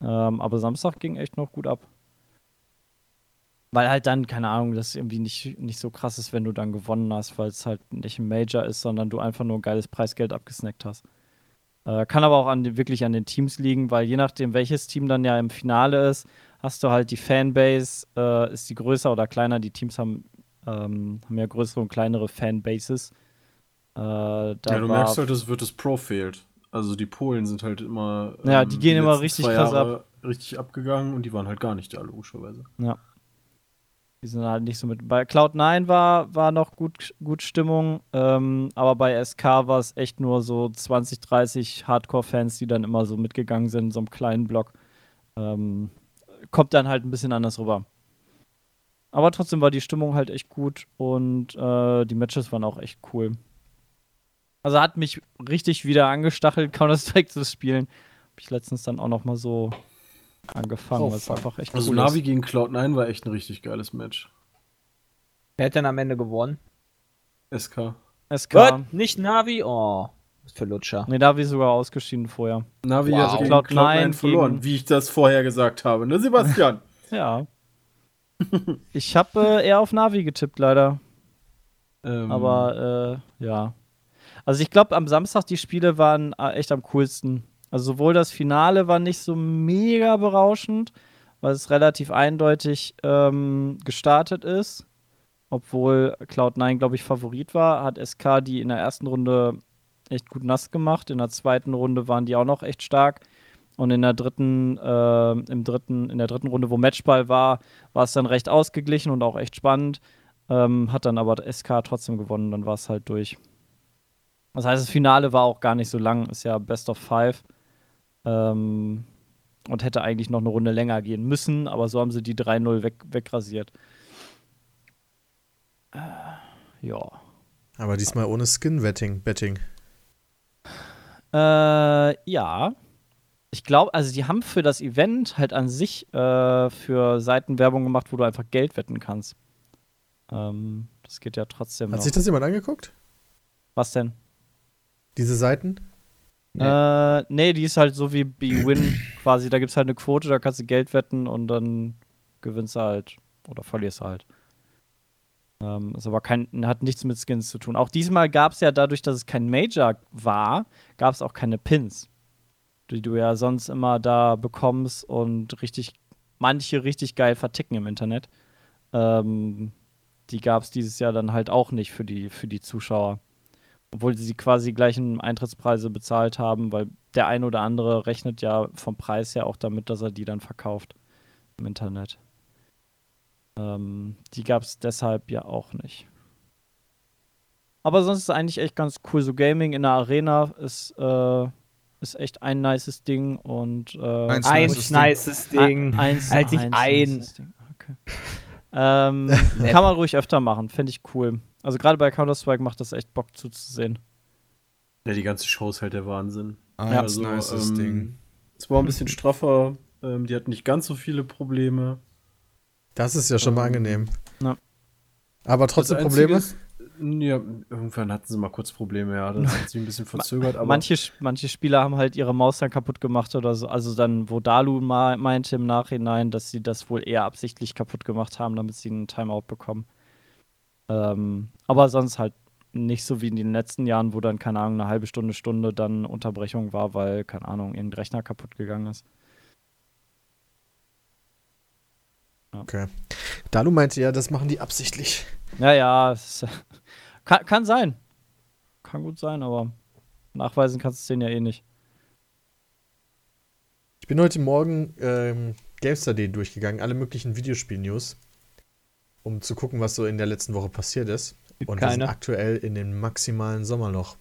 Ähm, 0.00 0.40
aber 0.40 0.58
Samstag 0.58 1.00
ging 1.00 1.16
echt 1.16 1.36
noch 1.36 1.52
gut 1.52 1.66
ab. 1.66 1.86
Weil 3.70 3.88
halt 3.88 4.06
dann, 4.06 4.26
keine 4.26 4.48
Ahnung, 4.48 4.74
das 4.74 4.94
irgendwie 4.94 5.18
nicht, 5.18 5.58
nicht 5.58 5.78
so 5.78 5.90
krass 5.90 6.18
ist, 6.18 6.32
wenn 6.34 6.44
du 6.44 6.52
dann 6.52 6.72
gewonnen 6.72 7.12
hast, 7.14 7.38
weil 7.38 7.48
es 7.48 7.64
halt 7.64 7.80
nicht 7.92 8.18
ein 8.18 8.28
Major 8.28 8.64
ist, 8.64 8.82
sondern 8.82 9.08
du 9.08 9.18
einfach 9.18 9.44
nur 9.44 9.58
ein 9.58 9.62
geiles 9.62 9.88
Preisgeld 9.88 10.32
abgesnackt 10.32 10.84
hast. 10.84 11.04
Äh, 11.84 12.06
kann 12.06 12.22
aber 12.22 12.36
auch 12.36 12.46
an, 12.48 12.76
wirklich 12.76 13.04
an 13.04 13.12
den 13.12 13.24
Teams 13.24 13.58
liegen, 13.58 13.90
weil 13.90 14.04
je 14.04 14.16
nachdem, 14.16 14.54
welches 14.54 14.86
Team 14.86 15.08
dann 15.08 15.24
ja 15.24 15.38
im 15.38 15.50
Finale 15.50 16.08
ist, 16.10 16.26
hast 16.60 16.82
du 16.84 16.90
halt 16.90 17.10
die 17.10 17.16
Fanbase, 17.16 18.06
äh, 18.16 18.52
ist 18.52 18.70
die 18.70 18.74
größer 18.74 19.10
oder 19.10 19.26
kleiner. 19.26 19.58
Die 19.58 19.70
Teams 19.70 19.98
haben, 19.98 20.24
ähm, 20.66 21.20
haben 21.24 21.38
ja 21.38 21.46
größere 21.46 21.80
und 21.80 21.88
kleinere 21.88 22.28
Fanbases. 22.28 23.12
Äh, 23.96 24.00
ja, 24.00 24.56
du 24.56 24.88
merkst 24.88 25.18
halt, 25.18 25.30
es 25.30 25.46
wird 25.48 25.62
das 25.62 25.72
Pro 25.72 25.96
fehlt. 25.96 26.44
Also 26.70 26.96
die 26.96 27.06
Polen 27.06 27.44
sind 27.46 27.62
halt 27.62 27.82
immer. 27.82 28.34
Ja, 28.44 28.64
die 28.64 28.76
ähm, 28.76 28.80
gehen 28.80 28.96
immer 28.96 29.20
richtig 29.20 29.46
krass 29.46 29.74
ab. 29.74 30.06
Richtig 30.24 30.58
abgegangen 30.58 31.14
und 31.14 31.26
die 31.26 31.32
waren 31.32 31.48
halt 31.48 31.60
gar 31.60 31.74
nicht 31.74 31.92
da, 31.94 32.00
logischerweise. 32.00 32.64
Ja. 32.78 32.98
Die 34.22 34.28
sind 34.28 34.44
halt 34.44 34.62
nicht 34.62 34.78
so 34.78 34.86
mit. 34.86 35.06
Bei 35.08 35.22
Cloud9 35.22 35.88
war, 35.88 36.32
war 36.32 36.52
noch 36.52 36.76
gut, 36.76 37.12
gut 37.22 37.42
Stimmung, 37.42 38.00
ähm, 38.12 38.68
aber 38.76 38.94
bei 38.94 39.22
SK 39.22 39.44
war 39.44 39.80
es 39.80 39.96
echt 39.96 40.20
nur 40.20 40.42
so 40.42 40.68
20, 40.68 41.18
30 41.20 41.88
Hardcore-Fans, 41.88 42.56
die 42.58 42.68
dann 42.68 42.84
immer 42.84 43.04
so 43.04 43.16
mitgegangen 43.16 43.68
sind 43.68 43.86
in 43.86 43.90
so 43.90 43.98
einem 43.98 44.10
kleinen 44.10 44.46
Block. 44.46 44.72
Ähm, 45.36 45.90
kommt 46.52 46.72
dann 46.72 46.86
halt 46.86 47.04
ein 47.04 47.10
bisschen 47.10 47.32
anders 47.32 47.58
rüber. 47.58 47.84
Aber 49.12 49.30
trotzdem 49.30 49.60
war 49.60 49.70
die 49.70 49.82
Stimmung 49.82 50.14
halt 50.14 50.30
echt 50.30 50.48
gut 50.48 50.86
und 50.96 51.54
äh, 51.54 52.04
die 52.06 52.14
Matches 52.14 52.50
waren 52.50 52.64
auch 52.64 52.78
echt 52.78 52.98
cool. 53.12 53.32
Also 54.62 54.80
hat 54.80 54.96
mich 54.96 55.20
richtig 55.48 55.84
wieder 55.84 56.06
angestachelt, 56.06 56.72
Counter-Strike 56.72 57.28
zu 57.28 57.44
spielen. 57.44 57.88
Hab 58.32 58.40
ich 58.40 58.50
letztens 58.50 58.82
dann 58.82 58.98
auch 58.98 59.08
noch 59.08 59.24
mal 59.24 59.36
so 59.36 59.70
angefangen, 60.54 61.04
oh, 61.04 61.12
was 61.12 61.30
einfach 61.30 61.58
echt 61.58 61.74
Also 61.74 61.90
cool 61.90 61.96
Navi 61.96 62.18
ist. 62.18 62.24
gegen 62.24 62.42
Cloud9 62.42 62.96
war 62.96 63.08
echt 63.08 63.26
ein 63.26 63.30
richtig 63.30 63.62
geiles 63.62 63.92
Match. 63.92 64.30
Wer 65.58 65.66
hat 65.66 65.74
denn 65.74 65.86
am 65.86 65.98
Ende 65.98 66.16
gewonnen? 66.16 66.58
SK. 67.54 67.94
SK. 68.34 68.54
What? 68.54 68.92
Nicht 68.94 69.18
Navi? 69.18 69.62
Oh, 69.62 70.08
für 70.54 70.64
Lutscher. 70.64 71.04
Nee, 71.08 71.18
Navi 71.18 71.42
ist 71.42 71.50
sogar 71.50 71.70
ausgeschieden 71.70 72.28
vorher. 72.28 72.64
Navi 72.84 73.12
wow. 73.12 73.32
hat 73.32 73.38
gegen 73.38 73.52
Cloud9, 73.52 73.66
Cloud9 73.66 74.12
verloren, 74.14 74.52
gegen... 74.52 74.64
wie 74.64 74.74
ich 74.76 74.84
das 74.86 75.10
vorher 75.10 75.42
gesagt 75.42 75.84
habe, 75.84 76.06
ne 76.06 76.18
Sebastian? 76.18 76.80
ja. 77.10 77.46
ich 78.92 79.16
habe 79.16 79.40
äh, 79.40 79.66
eher 79.68 79.80
auf 79.80 79.92
Navi 79.92 80.24
getippt, 80.24 80.58
leider. 80.58 81.00
Ähm. 82.04 82.30
Aber, 82.30 83.22
äh, 83.40 83.44
ja. 83.44 83.74
Also 84.44 84.62
ich 84.62 84.70
glaube, 84.70 84.96
am 84.96 85.08
Samstag 85.08 85.46
die 85.46 85.56
Spiele 85.56 85.98
waren 85.98 86.34
äh, 86.38 86.52
echt 86.52 86.72
am 86.72 86.82
coolsten. 86.82 87.44
Also 87.70 87.92
sowohl 87.92 88.12
das 88.12 88.30
Finale 88.30 88.88
war 88.88 88.98
nicht 88.98 89.18
so 89.18 89.34
mega 89.34 90.16
berauschend, 90.16 90.92
weil 91.40 91.52
es 91.52 91.70
relativ 91.70 92.10
eindeutig 92.10 92.94
ähm, 93.02 93.78
gestartet 93.84 94.44
ist. 94.44 94.86
Obwohl 95.48 96.16
Cloud9, 96.20 96.78
glaube 96.78 96.94
ich, 96.94 97.02
Favorit 97.02 97.54
war, 97.54 97.84
hat 97.84 97.98
SK 97.98 98.42
die 98.42 98.60
in 98.60 98.68
der 98.68 98.78
ersten 98.78 99.06
Runde 99.06 99.58
echt 100.08 100.28
gut 100.30 100.44
nass 100.44 100.70
gemacht. 100.70 101.10
In 101.10 101.18
der 101.18 101.28
zweiten 101.28 101.74
Runde 101.74 102.08
waren 102.08 102.26
die 102.26 102.36
auch 102.36 102.44
noch 102.44 102.62
echt 102.62 102.82
stark. 102.82 103.20
Und 103.76 103.90
in 103.90 104.02
der 104.02 104.12
dritten, 104.12 104.78
äh, 104.78 105.32
im 105.32 105.64
dritten, 105.64 106.10
in 106.10 106.18
der 106.18 106.26
dritten 106.26 106.48
Runde, 106.48 106.70
wo 106.70 106.76
Matchball 106.76 107.28
war, 107.28 107.60
war 107.92 108.04
es 108.04 108.12
dann 108.12 108.26
recht 108.26 108.48
ausgeglichen 108.48 109.10
und 109.10 109.22
auch 109.22 109.36
echt 109.36 109.56
spannend. 109.56 110.00
Ähm, 110.48 110.92
hat 110.92 111.06
dann 111.06 111.18
aber 111.18 111.36
SK 111.50 111.82
trotzdem 111.84 112.18
gewonnen, 112.18 112.50
dann 112.50 112.66
war 112.66 112.74
es 112.74 112.88
halt 112.88 113.08
durch. 113.08 113.38
Das 114.54 114.66
heißt, 114.66 114.82
das 114.82 114.90
Finale 114.90 115.32
war 115.32 115.44
auch 115.44 115.60
gar 115.60 115.74
nicht 115.74 115.88
so 115.88 115.98
lang, 115.98 116.26
ist 116.26 116.42
ja 116.42 116.58
Best 116.58 116.90
of 116.90 116.98
Five. 116.98 117.42
Ähm, 118.24 119.04
und 119.68 119.84
hätte 119.84 120.02
eigentlich 120.02 120.28
noch 120.28 120.40
eine 120.40 120.48
Runde 120.48 120.72
länger 120.72 121.00
gehen 121.02 121.24
müssen, 121.24 121.68
aber 121.68 121.88
so 121.88 122.00
haben 122.00 122.10
sie 122.10 122.22
die 122.22 122.34
3-0 122.34 122.82
weg, 122.82 122.94
wegrasiert. 123.06 123.72
Äh, 125.94 125.98
ja. 126.80 127.10
Aber 127.78 127.96
diesmal 127.96 128.24
ohne 128.24 128.46
Skin-Betting. 128.46 129.22
Betting. 129.22 129.58
Äh, 131.32 132.30
ja. 132.30 132.74
Ich 133.52 133.64
glaube, 133.64 133.92
also 133.92 134.12
die 134.12 134.24
haben 134.24 134.42
für 134.42 134.62
das 134.62 134.80
Event 134.80 135.36
halt 135.36 135.52
an 135.52 135.68
sich 135.68 136.12
äh, 136.14 136.70
für 136.70 137.20
Seiten 137.20 137.58
Werbung 137.58 137.84
gemacht, 137.84 138.10
wo 138.10 138.16
du 138.16 138.24
einfach 138.24 138.44
Geld 138.50 138.76
wetten 138.76 138.98
kannst. 138.98 139.36
Ähm, 140.30 140.88
das 141.02 141.20
geht 141.20 141.36
ja 141.36 141.44
trotzdem. 141.44 141.92
Hat 141.92 141.98
noch. 141.98 142.02
sich 142.02 142.12
das 142.12 142.24
jemand 142.24 142.44
angeguckt? 142.44 142.94
Was 143.74 143.92
denn? 143.92 144.12
Diese 145.18 145.36
Seiten? 145.36 145.76
Nee. 146.54 146.64
Äh, 146.64 147.24
nee, 147.28 147.52
die 147.52 147.64
ist 147.64 147.76
halt 147.76 147.94
so 147.94 148.12
wie 148.12 148.24
B-Win 148.24 148.98
quasi. 149.22 149.50
Da 149.50 149.58
gibt 149.58 149.70
es 149.70 149.76
halt 149.76 149.86
eine 149.86 149.94
Quote, 149.94 150.28
da 150.28 150.38
kannst 150.38 150.60
du 150.60 150.64
Geld 150.64 150.92
wetten 150.94 151.26
und 151.26 151.46
dann 151.48 151.94
gewinnst 152.40 152.76
du 152.76 152.80
halt 152.80 153.16
oder 153.48 153.62
verlierst 153.62 154.00
du 154.00 154.04
halt. 154.04 154.26
Ähm, 155.60 155.94
ist 155.96 156.06
aber 156.06 156.20
kein, 156.20 156.48
hat 156.64 156.82
nichts 156.82 157.04
mit 157.04 157.18
Skins 157.18 157.48
zu 157.48 157.58
tun. 157.58 157.76
Auch 157.76 157.88
diesmal 157.88 158.28
gab 158.28 158.52
es 158.52 158.60
ja 158.60 158.72
dadurch, 158.72 159.00
dass 159.00 159.14
es 159.14 159.26
kein 159.26 159.48
Major 159.48 159.96
war, 160.10 160.66
gab 160.96 161.14
es 161.14 161.22
auch 161.22 161.32
keine 161.32 161.56
Pins, 161.56 162.08
die 162.90 163.02
du 163.02 163.16
ja 163.16 163.36
sonst 163.36 163.68
immer 163.68 163.98
da 163.98 164.36
bekommst 164.36 165.04
und 165.04 165.62
richtig, 165.62 165.92
manche 166.38 166.84
richtig 166.84 167.14
geil 167.14 167.34
verticken 167.34 167.74
im 167.76 167.86
Internet. 167.86 168.28
Ähm, 168.92 169.72
die 170.30 170.40
gab 170.40 170.62
es 170.62 170.70
dieses 170.70 170.98
Jahr 170.98 171.12
dann 171.12 171.32
halt 171.32 171.50
auch 171.50 171.72
nicht 171.72 171.92
für 171.92 172.04
die, 172.04 172.30
für 172.30 172.46
die 172.46 172.60
Zuschauer 172.60 173.20
obwohl 173.92 174.16
sie 174.16 174.34
quasi 174.34 174.72
gleichen 174.72 175.20
Eintrittspreise 175.20 175.90
bezahlt 175.90 176.38
haben, 176.38 176.72
weil 176.72 176.88
der 177.14 177.26
ein 177.26 177.44
oder 177.44 177.60
andere 177.60 178.06
rechnet 178.06 178.40
ja 178.40 178.68
vom 178.74 178.96
Preis 178.96 179.34
her 179.34 179.46
auch 179.46 179.56
damit, 179.56 179.90
dass 179.90 180.00
er 180.00 180.10
die 180.10 180.24
dann 180.24 180.40
verkauft 180.40 180.94
im 181.58 181.66
Internet. 181.66 182.18
Ähm, 183.58 184.16
die 184.32 184.44
gab 184.44 184.62
es 184.62 184.78
deshalb 184.78 185.30
ja 185.30 185.44
auch 185.44 185.74
nicht. 185.74 186.08
Aber 187.82 188.02
sonst 188.02 188.18
ist 188.18 188.24
es 188.24 188.30
eigentlich 188.30 188.58
echt 188.58 188.76
ganz 188.76 189.00
cool. 189.12 189.20
So 189.20 189.34
Gaming 189.34 189.74
in 189.74 189.82
der 189.82 189.90
Arena 189.90 190.44
ist, 190.58 190.92
äh, 190.92 191.48
ist 192.02 192.18
echt 192.18 192.42
ein 192.42 192.60
nices 192.60 193.04
Ding 193.04 193.36
und 193.36 193.94
äh, 193.94 194.28
eins 194.28 194.46
ein 194.46 194.66
nices 194.66 195.48
Ding. 195.48 195.92
Ding. 195.92 195.98
Eins, 195.98 196.30
halt 196.30 196.50
dich 196.50 196.60
ein. 196.60 197.26
Okay. 197.74 197.94
ähm, 198.72 199.30
kann 199.70 199.82
man 199.82 199.94
ruhig 199.94 200.16
öfter 200.16 200.40
machen, 200.40 200.68
finde 200.68 200.90
ich 200.90 201.00
cool. 201.14 201.40
Also 201.62 201.78
gerade 201.78 201.96
bei 201.96 202.10
Counter-Strike 202.10 202.62
macht 202.62 202.80
das 202.80 202.92
echt 202.92 203.14
Bock 203.14 203.36
zuzusehen. 203.36 203.98
Ja, 205.06 205.14
die 205.14 205.22
ganze 205.22 205.46
Show 205.46 205.70
ist 205.70 205.82
halt 205.82 205.94
der 205.94 206.06
Wahnsinn. 206.06 206.56
Ah, 206.76 206.92
ja, 206.92 207.00
also, 207.00 207.22
nice 207.22 207.52
ähm, 207.52 207.74
Ding. 207.76 208.18
Es 208.58 208.70
war 208.70 208.80
ein 208.80 208.86
bisschen 208.86 209.08
straffer, 209.08 209.76
ähm, 210.02 210.26
die 210.26 210.34
hatten 210.34 210.50
nicht 210.50 210.64
ganz 210.64 210.86
so 210.86 210.94
viele 210.94 211.24
Probleme. 211.24 211.98
Das 212.94 213.14
ist 213.16 213.30
ja 213.30 213.38
schon 213.38 213.50
ähm, 213.50 213.54
mal 213.56 213.66
angenehm. 213.66 214.06
Ja. 214.42 214.56
Aber 215.44 215.66
trotzdem 215.66 215.98
Probleme? 215.98 216.36
Ist, 216.36 216.56
ja, 217.02 217.40
irgendwann 217.70 218.12
hatten 218.12 218.26
sie 218.26 218.38
mal 218.38 218.50
kurz 218.50 218.72
Probleme, 218.72 219.16
ja. 219.16 219.32
Das 219.32 219.60
hat 219.60 219.70
sich 219.70 219.80
ein 219.80 219.84
bisschen 219.86 220.06
verzögert. 220.06 220.56
aber 220.56 220.66
manche, 220.66 220.96
manche 221.20 221.48
Spieler 221.48 221.82
haben 221.82 221.96
halt 221.96 222.16
ihre 222.16 222.34
Maus 222.34 222.58
dann 222.58 222.70
kaputt 222.70 223.00
gemacht 223.00 223.34
oder 223.34 223.54
so. 223.54 223.66
Also 223.66 223.94
dann, 223.94 224.30
wo 224.30 224.40
Dalu 224.40 224.80
meinte 224.80 225.56
im 225.56 225.66
Nachhinein, 225.66 226.30
dass 226.30 226.50
sie 226.50 226.62
das 226.62 226.88
wohl 226.88 227.06
eher 227.06 227.24
absichtlich 227.24 227.74
kaputt 227.74 228.04
gemacht 228.04 228.38
haben, 228.38 228.56
damit 228.56 228.74
sie 228.74 228.90
einen 228.90 229.06
Timeout 229.06 229.44
bekommen. 229.46 229.86
Ähm, 230.88 231.48
aber 231.66 231.88
sonst 231.88 232.18
halt 232.18 232.34
nicht 232.72 233.04
so 233.04 233.20
wie 233.20 233.28
in 233.28 233.36
den 233.36 233.52
letzten 233.52 233.86
Jahren, 233.86 234.14
wo 234.14 234.20
dann, 234.20 234.38
keine 234.38 234.60
Ahnung, 234.60 234.80
eine 234.80 234.88
halbe 234.88 235.06
Stunde, 235.06 235.34
Stunde 235.34 235.72
dann 235.72 236.06
Unterbrechung 236.06 236.72
war, 236.72 236.94
weil, 236.94 237.24
keine 237.24 237.46
Ahnung, 237.48 237.74
irgendein 237.74 237.98
Rechner 237.98 238.22
kaputt 238.22 238.56
gegangen 238.56 238.86
ist. 238.86 239.04
Ja. 242.54 242.60
Okay. 242.60 242.86
Dalu 243.50 243.70
meinte 243.70 244.00
ja, 244.00 244.12
das 244.12 244.30
machen 244.30 244.48
die 244.48 244.60
absichtlich. 244.60 245.26
Ja, 245.58 245.72
ja, 245.72 246.12
es, 246.12 246.46
kann, 247.24 247.44
kann 247.44 247.64
sein. 247.64 247.96
Kann 248.82 249.02
gut 249.02 249.18
sein, 249.18 249.42
aber 249.42 249.72
nachweisen 250.34 250.80
kannst 250.80 251.00
du 251.00 251.02
es 251.02 251.06
denen 251.06 251.22
ja 251.22 251.28
eh 251.28 251.40
nicht. 251.40 251.64
Ich 254.00 254.08
bin 254.08 254.20
heute 254.20 254.40
Morgen 254.40 254.94
ähm, 255.00 255.54
GameStar.de 255.80 256.28
durchgegangen, 256.28 256.80
alle 256.80 256.94
möglichen 256.94 257.36
Videospiel-News, 257.36 258.16
um 259.22 259.40
zu 259.40 259.54
gucken, 259.54 259.80
was 259.80 259.94
so 259.94 260.06
in 260.06 260.18
der 260.18 260.26
letzten 260.26 260.54
Woche 260.54 260.68
passiert 260.68 261.08
ist. 261.08 261.38
Und 261.66 261.78
Keine. 261.78 261.80
wir 261.80 261.92
sind 261.92 262.02
aktuell 262.02 262.56
in 262.56 262.74
dem 262.74 262.98
maximalen 262.98 263.64
Sommerloch. 263.64 264.16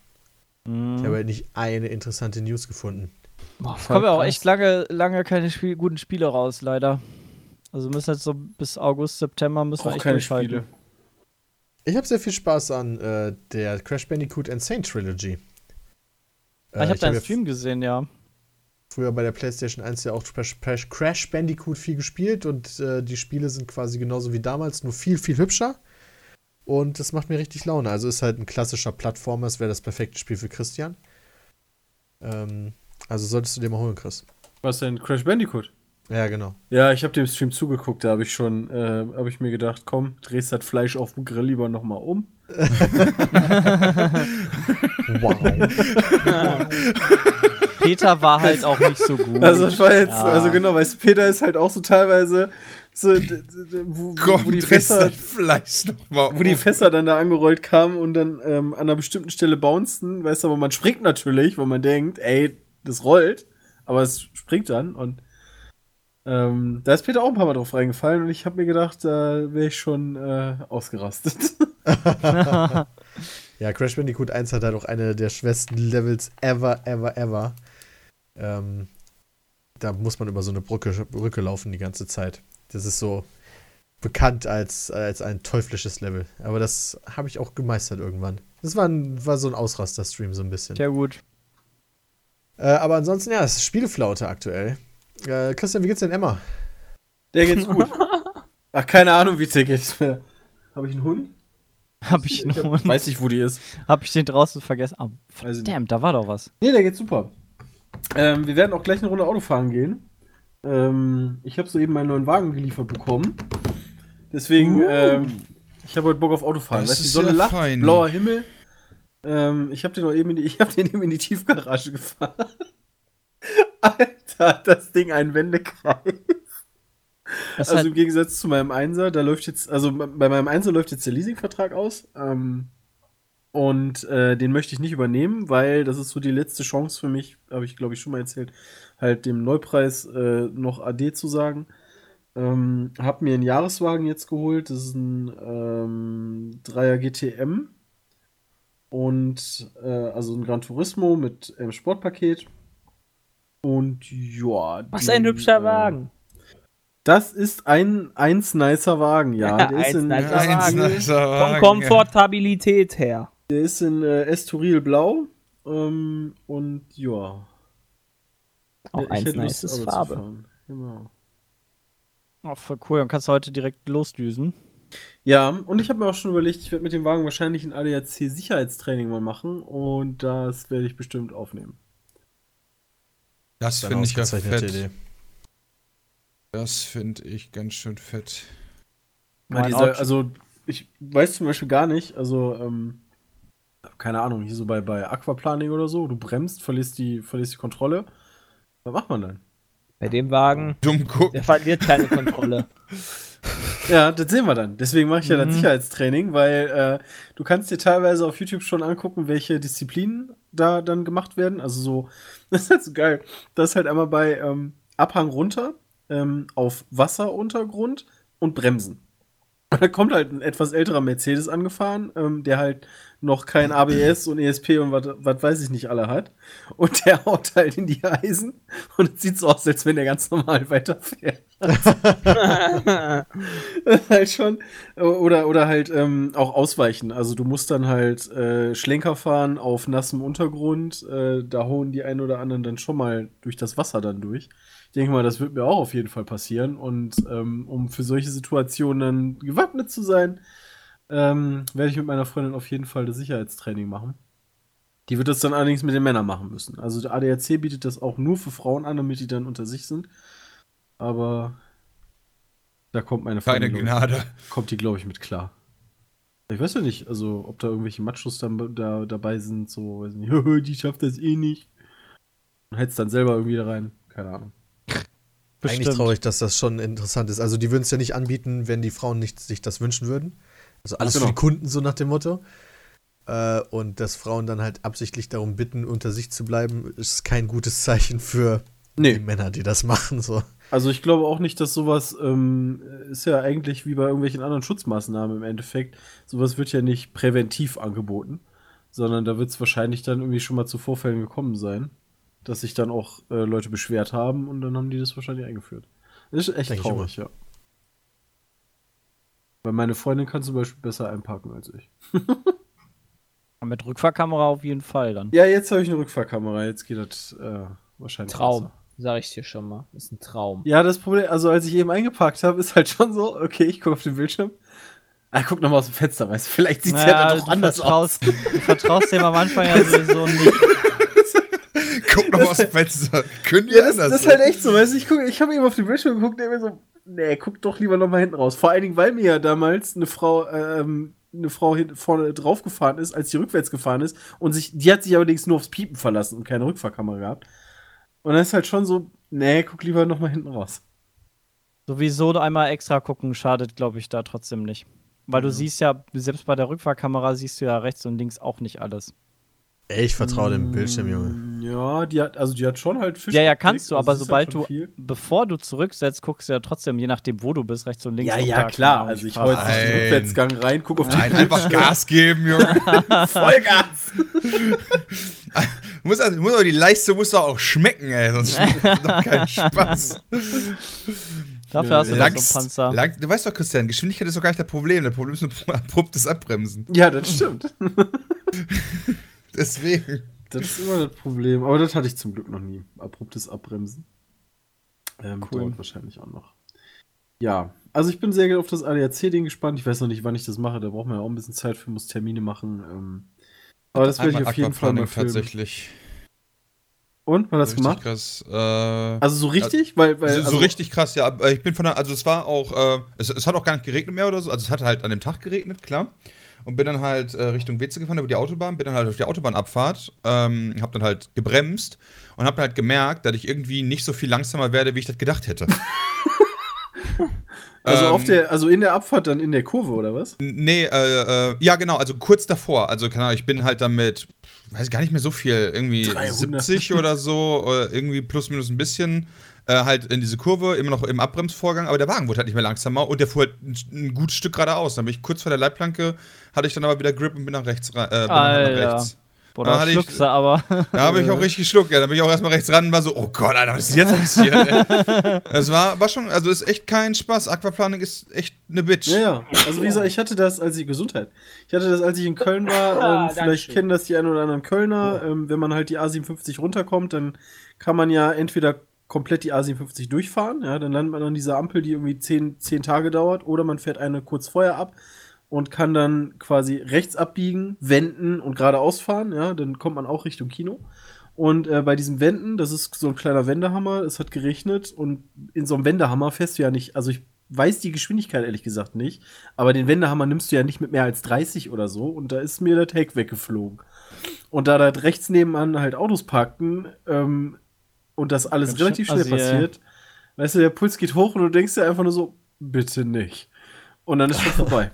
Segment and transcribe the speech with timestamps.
[0.65, 0.97] Mm.
[0.97, 3.11] Ich habe halt nicht eine interessante News gefunden.
[3.57, 7.01] Boah, kommen ja auch echt lange, lange keine Spiel guten Spiele raus, leider.
[7.71, 10.63] Also müssen jetzt so bis August, September müssen wir echt keine Spiele.
[11.83, 15.37] Ich habe sehr viel Spaß an äh, der Crash Bandicoot Insane Trilogy.
[16.71, 18.07] Ah, äh, ich habe deinen Stream gesehen, ja.
[18.89, 23.17] Früher bei der PlayStation 1 ja auch Crash, Crash Bandicoot viel gespielt und äh, die
[23.17, 25.79] Spiele sind quasi genauso wie damals, nur viel, viel hübscher.
[26.65, 27.89] Und das macht mir richtig Laune.
[27.89, 30.95] Also ist halt ein klassischer Plattformer, es wäre das perfekte Spiel für Christian.
[32.21, 32.73] Ähm,
[33.07, 34.25] also solltest du dir mal holen, Chris.
[34.61, 34.99] Was denn?
[34.99, 35.71] Crash Bandicoot?
[36.11, 36.53] Ja, genau.
[36.69, 39.83] Ja, ich habe dem Stream zugeguckt, da habe ich schon, äh, habe ich mir gedacht,
[39.85, 42.27] komm, drehst das Fleisch auf dem Grill lieber nochmal um.
[45.21, 45.37] wow.
[47.79, 49.41] Peter war halt auch nicht so gut.
[49.41, 50.25] Also ich war jetzt, ja.
[50.25, 52.49] also genau, weißt du, Peter ist halt auch so teilweise
[52.93, 53.15] so,
[53.85, 58.13] wo, Komm, wo die Fässer, Fleisch noch wo die Fässer dann da angerollt kamen und
[58.13, 61.81] dann ähm, an einer bestimmten Stelle bouncen, weißt du, aber man springt natürlich, weil man
[61.81, 63.45] denkt, ey, das rollt,
[63.85, 65.21] aber es springt dann und
[66.25, 69.03] ähm, da ist Peter auch ein paar Mal drauf reingefallen und ich habe mir gedacht,
[69.03, 71.35] da wäre ich schon äh, ausgerastet.
[73.59, 77.55] ja, Crash Bandicoot 1 hat halt auch eine der schwersten Levels ever, ever, ever.
[78.35, 78.87] Ähm,
[79.79, 82.43] da muss man über so eine Brücke, Brücke laufen die ganze Zeit.
[82.67, 83.25] Das ist so
[83.99, 86.25] bekannt als, als ein teuflisches Level.
[86.39, 88.41] Aber das habe ich auch gemeistert irgendwann.
[88.61, 90.75] Das war, ein, war so ein Ausraster-Stream so ein bisschen.
[90.75, 91.23] Sehr gut.
[92.57, 94.77] Äh, aber ansonsten, ja, es ist Spieleflaute aktuell.
[95.27, 96.37] Äh, Christian, wie geht's denn Emma?
[97.33, 97.87] Der geht's gut.
[98.71, 99.95] Ach, keine Ahnung, wie es dir geht.
[100.75, 101.29] Habe ich einen Hund?
[102.03, 102.87] Hab ich einen Hund?
[102.87, 103.59] Weiß nicht, wo die ist.
[103.87, 104.95] Hab ich den draußen vergessen?
[104.99, 106.51] Oh, verdammt, da war doch was.
[106.61, 107.31] Nee, der geht super.
[108.15, 110.09] Ähm, wir werden auch gleich eine Runde Auto fahren gehen.
[110.63, 113.35] Ähm, ich habe soeben meinen neuen Wagen geliefert bekommen.
[114.31, 114.87] Deswegen, uh.
[114.87, 115.41] ähm,
[115.85, 116.85] ich habe heute Bock auf Autofahren.
[116.85, 117.81] Das weißt, die Sonne lacht, fein.
[117.81, 118.45] blauer Himmel.
[119.23, 122.33] Ähm, ich habe den, eben in die, ich hab den eben in die Tiefgarage gefahren.
[123.81, 124.07] Alter,
[124.63, 126.13] das Ding ein Wendekreis.
[127.57, 130.91] Das also im Gegensatz zu meinem Einser, da läuft jetzt, also bei meinem Einser läuft
[130.91, 132.07] jetzt der Leasingvertrag aus.
[132.15, 132.67] Ähm,
[133.51, 137.09] und äh, den möchte ich nicht übernehmen, weil das ist so die letzte Chance für
[137.09, 138.53] mich, habe ich glaube ich schon mal erzählt,
[138.97, 141.67] halt dem Neupreis äh, noch AD zu sagen.
[142.35, 147.67] Ähm, hab mir einen Jahreswagen jetzt geholt, das ist ein ähm, 3er GTM
[148.89, 152.45] und äh, also ein Gran Turismo mit ähm, Sportpaket.
[153.61, 154.85] Und ja.
[154.89, 156.11] Was ein hübscher äh, Wagen.
[157.03, 159.67] Das ist ein eins nicer Wagen, ja.
[159.67, 160.77] Der ist in, nicer Wagen.
[160.77, 161.59] Nicer Wagen.
[161.59, 163.31] Von Komfortabilität her.
[163.49, 165.27] Der ist in äh, Estoril Blau.
[165.65, 167.47] Ähm, und ja.
[168.91, 170.43] Auch ich eins nices Farbe.
[170.67, 171.09] Genau.
[172.43, 172.99] Oh, voll cool.
[172.99, 174.53] Dann kannst du heute direkt losdüsen.
[175.23, 177.73] Ja, und ich habe mir auch schon überlegt, ich werde mit dem Wagen wahrscheinlich ein
[177.73, 181.77] ADAC-Sicherheitstraining mal machen und das werde ich bestimmt aufnehmen.
[183.61, 184.63] Das finde ich ja fett.
[184.63, 184.89] Idee.
[186.51, 188.45] Das finde ich ganz schön fett.
[189.49, 190.31] Dieser, also,
[190.65, 193.01] ich weiß zum Beispiel gar nicht, also, ähm,
[193.99, 197.57] keine Ahnung, hier so bei, bei Aquaplaning oder so, du bremst, verlierst die, verlierst die
[197.57, 198.05] Kontrolle.
[198.83, 199.39] Was macht man dann?
[199.99, 201.33] Bei dem Wagen, Dumm gucken.
[201.33, 202.65] der verliert keine Kontrolle.
[203.89, 204.75] ja, das sehen wir dann.
[204.75, 205.49] Deswegen mache ich ja mhm.
[205.49, 207.05] das Sicherheitstraining, weil äh,
[207.35, 211.61] du kannst dir teilweise auf YouTube schon angucken, welche Disziplinen da dann gemacht werden.
[211.61, 212.09] Also so,
[212.49, 213.21] das ist halt so geil.
[213.55, 215.73] Das ist halt einmal bei ähm, Abhang runter,
[216.09, 218.05] ähm, auf Wasseruntergrund
[218.39, 219.07] und Bremsen.
[219.71, 222.87] Und da kommt halt ein etwas älterer Mercedes angefahren, ähm, der halt
[223.23, 226.31] noch kein ABS und ESP und was weiß ich nicht alle hat.
[226.75, 228.61] Und der haut halt in die Eisen
[228.97, 231.43] und es sieht so aus, als wenn der ganz normal weiterfährt.
[234.09, 234.57] halt schon.
[234.95, 237.11] Oder, oder halt ähm, auch ausweichen.
[237.11, 241.03] Also du musst dann halt äh, Schlenker fahren auf nassem Untergrund.
[241.03, 244.49] Äh, da hauen die einen oder anderen dann schon mal durch das Wasser dann durch.
[244.91, 246.75] Ich denke mal, das wird mir auch auf jeden Fall passieren.
[246.75, 250.41] Und ähm, um für solche Situationen dann gewappnet zu sein,
[251.09, 254.15] ähm, werde ich mit meiner Freundin auf jeden Fall das Sicherheitstraining machen.
[255.07, 256.77] Die wird das dann allerdings mit den Männern machen müssen.
[256.77, 259.87] Also der ADAC bietet das auch nur für Frauen an, damit die dann unter sich
[259.87, 260.09] sind.
[260.97, 261.57] Aber
[262.91, 263.71] da kommt meine Freundin.
[263.71, 264.23] Keine Gnade.
[264.49, 265.53] kommt die, glaube ich, mit klar.
[266.51, 270.15] Ich weiß ja nicht, also ob da irgendwelche Machos dann da, dabei sind, so, weiß
[270.15, 270.33] nicht,
[270.67, 271.69] die schafft das eh nicht.
[272.71, 273.93] Und hältst dann selber irgendwie da rein.
[274.09, 274.51] Keine Ahnung.
[275.61, 275.85] Bestimmt.
[275.85, 277.39] Eigentlich traurig, dass das schon interessant ist.
[277.39, 280.39] Also, die würden es ja nicht anbieten, wenn die Frauen nicht sich das wünschen würden.
[280.83, 281.27] Also, alles genau.
[281.27, 282.43] für die Kunden, so nach dem Motto.
[283.27, 287.47] Äh, und dass Frauen dann halt absichtlich darum bitten, unter sich zu bleiben, ist kein
[287.47, 288.63] gutes Zeichen für
[288.97, 289.13] nee.
[289.13, 290.21] die Männer, die das machen.
[290.21, 290.43] So.
[290.71, 294.63] Also ich glaube auch nicht, dass sowas ähm, ist ja eigentlich wie bei irgendwelchen anderen
[294.63, 295.97] Schutzmaßnahmen im Endeffekt.
[296.25, 298.39] Sowas wird ja nicht präventiv angeboten,
[298.89, 301.91] sondern da wird es wahrscheinlich dann irgendwie schon mal zu Vorfällen gekommen sein,
[302.43, 305.87] dass sich dann auch äh, Leute beschwert haben und dann haben die das wahrscheinlich eingeführt.
[306.31, 307.29] Das ist echt Denk traurig, ja.
[309.63, 311.89] Weil meine Freundin kann zum Beispiel besser einparken als ich.
[313.63, 315.29] Mit Rückfahrkamera auf jeden Fall dann.
[315.33, 316.65] Ja, jetzt habe ich eine Rückfahrkamera.
[316.65, 317.65] Jetzt geht das äh,
[317.99, 318.35] wahrscheinlich.
[318.35, 318.73] Traum, besser.
[318.97, 319.85] sag ich dir schon mal.
[319.93, 320.63] Ist ein Traum.
[320.65, 323.79] Ja, das Problem, also als ich eben eingeparkt habe, ist halt schon so, okay, ich
[323.79, 324.49] gucke auf den Bildschirm.
[325.29, 327.47] Ah, guck nochmal aus dem Fenster, weißt du, vielleicht sieht es naja, ja dann doch
[327.47, 328.19] anders aus.
[328.19, 330.53] Du vertraust dem am Anfang ja sowieso nicht.
[332.41, 333.23] nochmal aus dem Fenster.
[333.43, 335.53] Können wir ja, das, das ist halt echt so, weißt du, ich, guck, ich habe
[335.53, 338.55] eben auf den Bildschirm geguckt und mir so, nee, guck doch lieber nochmal hinten raus.
[338.55, 342.97] Vor allen Dingen, weil mir ja damals eine Frau, ähm, eine Frau vorne drauf gefahren
[342.97, 344.17] ist, als die rückwärts gefahren ist.
[344.39, 347.47] Und sich, die hat sich allerdings nur aufs Piepen verlassen und keine Rückfahrkamera gehabt.
[348.21, 350.81] Und dann ist halt schon so, nee, guck lieber noch mal hinten raus.
[351.87, 354.85] Sowieso einmal extra gucken schadet, glaube ich, da trotzdem nicht.
[355.27, 355.53] Weil du ja.
[355.53, 359.13] siehst ja, selbst bei der Rückfahrkamera siehst du ja rechts und links auch nicht alles.
[359.97, 361.29] Ich vertraue dem Bildschirm, Junge.
[361.29, 363.33] Mm, ja, die hat, also die hat schon halt Fisch.
[363.33, 366.59] Ja, ja, kannst du, aber also sobald halt du, bevor du zurücksetzt, guckst du ja
[366.59, 368.33] trotzdem, je nachdem, wo du bist, rechts und links.
[368.33, 369.07] Ja, ja, klar.
[369.07, 372.47] Also ich hau jetzt nicht den Rückwärtsgang rein, guck auf die Nein, einfach Gas geben,
[372.47, 372.65] Junge.
[373.27, 374.11] Vollgas.
[376.03, 379.23] muss, also, muss aber die Leiste muss doch auch schmecken, ey, sonst schmeckt das doch
[379.23, 380.21] keinen Spaß.
[381.71, 382.93] Dafür hast du Langs, so einen Panzer.
[382.93, 385.03] Lang, du weißt doch, Christian, Geschwindigkeit ist doch gar nicht das Problem.
[385.03, 386.85] Das Problem ist nur abruptes Abbremsen.
[386.93, 387.73] Ja, das stimmt.
[389.55, 390.23] Deswegen.
[390.49, 391.63] Das ist immer das Problem.
[391.63, 392.83] Aber das hatte ich zum Glück noch nie.
[392.97, 394.05] Abruptes Abbremsen.
[395.23, 395.61] Ähm, cool.
[395.61, 396.53] Dauert wahrscheinlich auch noch.
[397.41, 399.79] Ja, also ich bin sehr auf das ADAC-Ding gespannt.
[399.79, 400.79] Ich weiß noch nicht, wann ich das mache.
[400.79, 402.83] Da braucht man ja auch ein bisschen Zeit für, muss Termine machen.
[402.89, 403.25] Ähm,
[403.93, 405.33] aber das werde ich auf jeden Fall mal filmen.
[405.33, 405.89] tatsächlich.
[407.23, 408.01] Und, war das richtig gemacht?
[408.03, 408.43] Krass.
[408.47, 409.95] Äh, also so richtig?
[409.95, 411.35] Weil, weil, so, also, richtig krass, ja.
[411.49, 413.85] Ich bin von der, also es war auch, äh, es, es, hat auch gar nicht
[413.85, 414.51] geregnet mehr oder so.
[414.51, 416.11] Also es hat halt an dem Tag geregnet, klar
[416.65, 419.17] und bin dann halt äh, Richtung Weze gefahren über die Autobahn, bin dann halt auf
[419.17, 421.97] die Autobahnabfahrt, ähm, hab dann halt gebremst
[422.35, 425.05] und hab dann halt gemerkt, dass ich irgendwie nicht so viel langsamer werde, wie ich
[425.05, 425.67] das gedacht hätte.
[427.83, 430.35] also ähm, auf der, also in der Abfahrt dann in der Kurve oder was?
[430.39, 432.89] Nee, äh, äh, ja genau, also kurz davor.
[432.89, 434.27] Also keine Ahnung, ich bin halt dann mit,
[434.71, 436.63] weiß gar nicht mehr so viel, irgendwie 300.
[436.63, 439.27] 70 oder so, oder irgendwie plus minus ein bisschen
[439.67, 442.55] äh, halt in diese Kurve, immer noch im Abbremsvorgang, aber der Wagen wurde halt nicht
[442.55, 444.95] mehr langsamer und der fuhr halt ein, ein gutes Stück geradeaus.
[444.95, 446.15] Dann bin ich kurz vor der Leitplanke,
[446.55, 447.89] hatte ich dann aber wieder Grip und bin nach rechts.
[447.89, 449.17] Äh, bin nach rechts.
[449.53, 450.63] Boah, da schluckst du aber.
[450.91, 451.99] Da habe ich auch richtig geschluckt, ja.
[451.99, 453.95] Da bin ich auch erstmal rechts ran und war so, oh Gott, Alter, was ist
[453.95, 454.55] jetzt passiert?
[455.51, 457.47] Es war, war schon, also ist echt kein Spaß.
[457.47, 459.07] Aquaplaning ist echt eine Bitch.
[459.07, 459.45] Ja, ja.
[459.67, 461.29] Also wie gesagt, ich hatte das, als ich Gesundheit.
[461.67, 462.91] Ich hatte das, als ich in Köln war.
[463.01, 465.21] Ähm, vielleicht kennen das die ein oder anderen Kölner.
[465.25, 467.37] Ähm, wenn man halt die A57 runterkommt, dann
[467.79, 468.81] kann man ja entweder
[469.11, 470.61] komplett die A57 durchfahren.
[470.63, 473.77] Ja, dann landet man an dieser Ampel, die irgendwie zehn, zehn Tage dauert, oder man
[473.77, 474.95] fährt eine kurz vorher ab
[475.49, 479.33] und kann dann quasi rechts abbiegen, wenden und geradeaus fahren.
[479.33, 480.79] Ja, dann kommt man auch Richtung Kino.
[481.35, 485.25] Und äh, bei diesem Wenden, das ist so ein kleiner Wendehammer, es hat geregnet und
[485.53, 488.95] in so einem Wendehammer fährst du ja nicht, also ich weiß die Geschwindigkeit ehrlich gesagt
[488.95, 489.23] nicht,
[489.57, 492.39] aber den Wendehammer nimmst du ja nicht mit mehr als 30 oder so und da
[492.39, 493.79] ist mir der Take weggeflogen.
[494.49, 497.57] Und da da rechts nebenan halt Autos parkten, ähm,
[498.21, 499.79] und das alles Ganz relativ schnell also, passiert,
[500.35, 503.49] weißt du, der Puls geht hoch und du denkst dir einfach nur so, bitte nicht.
[504.05, 504.91] Und dann ist schon vorbei.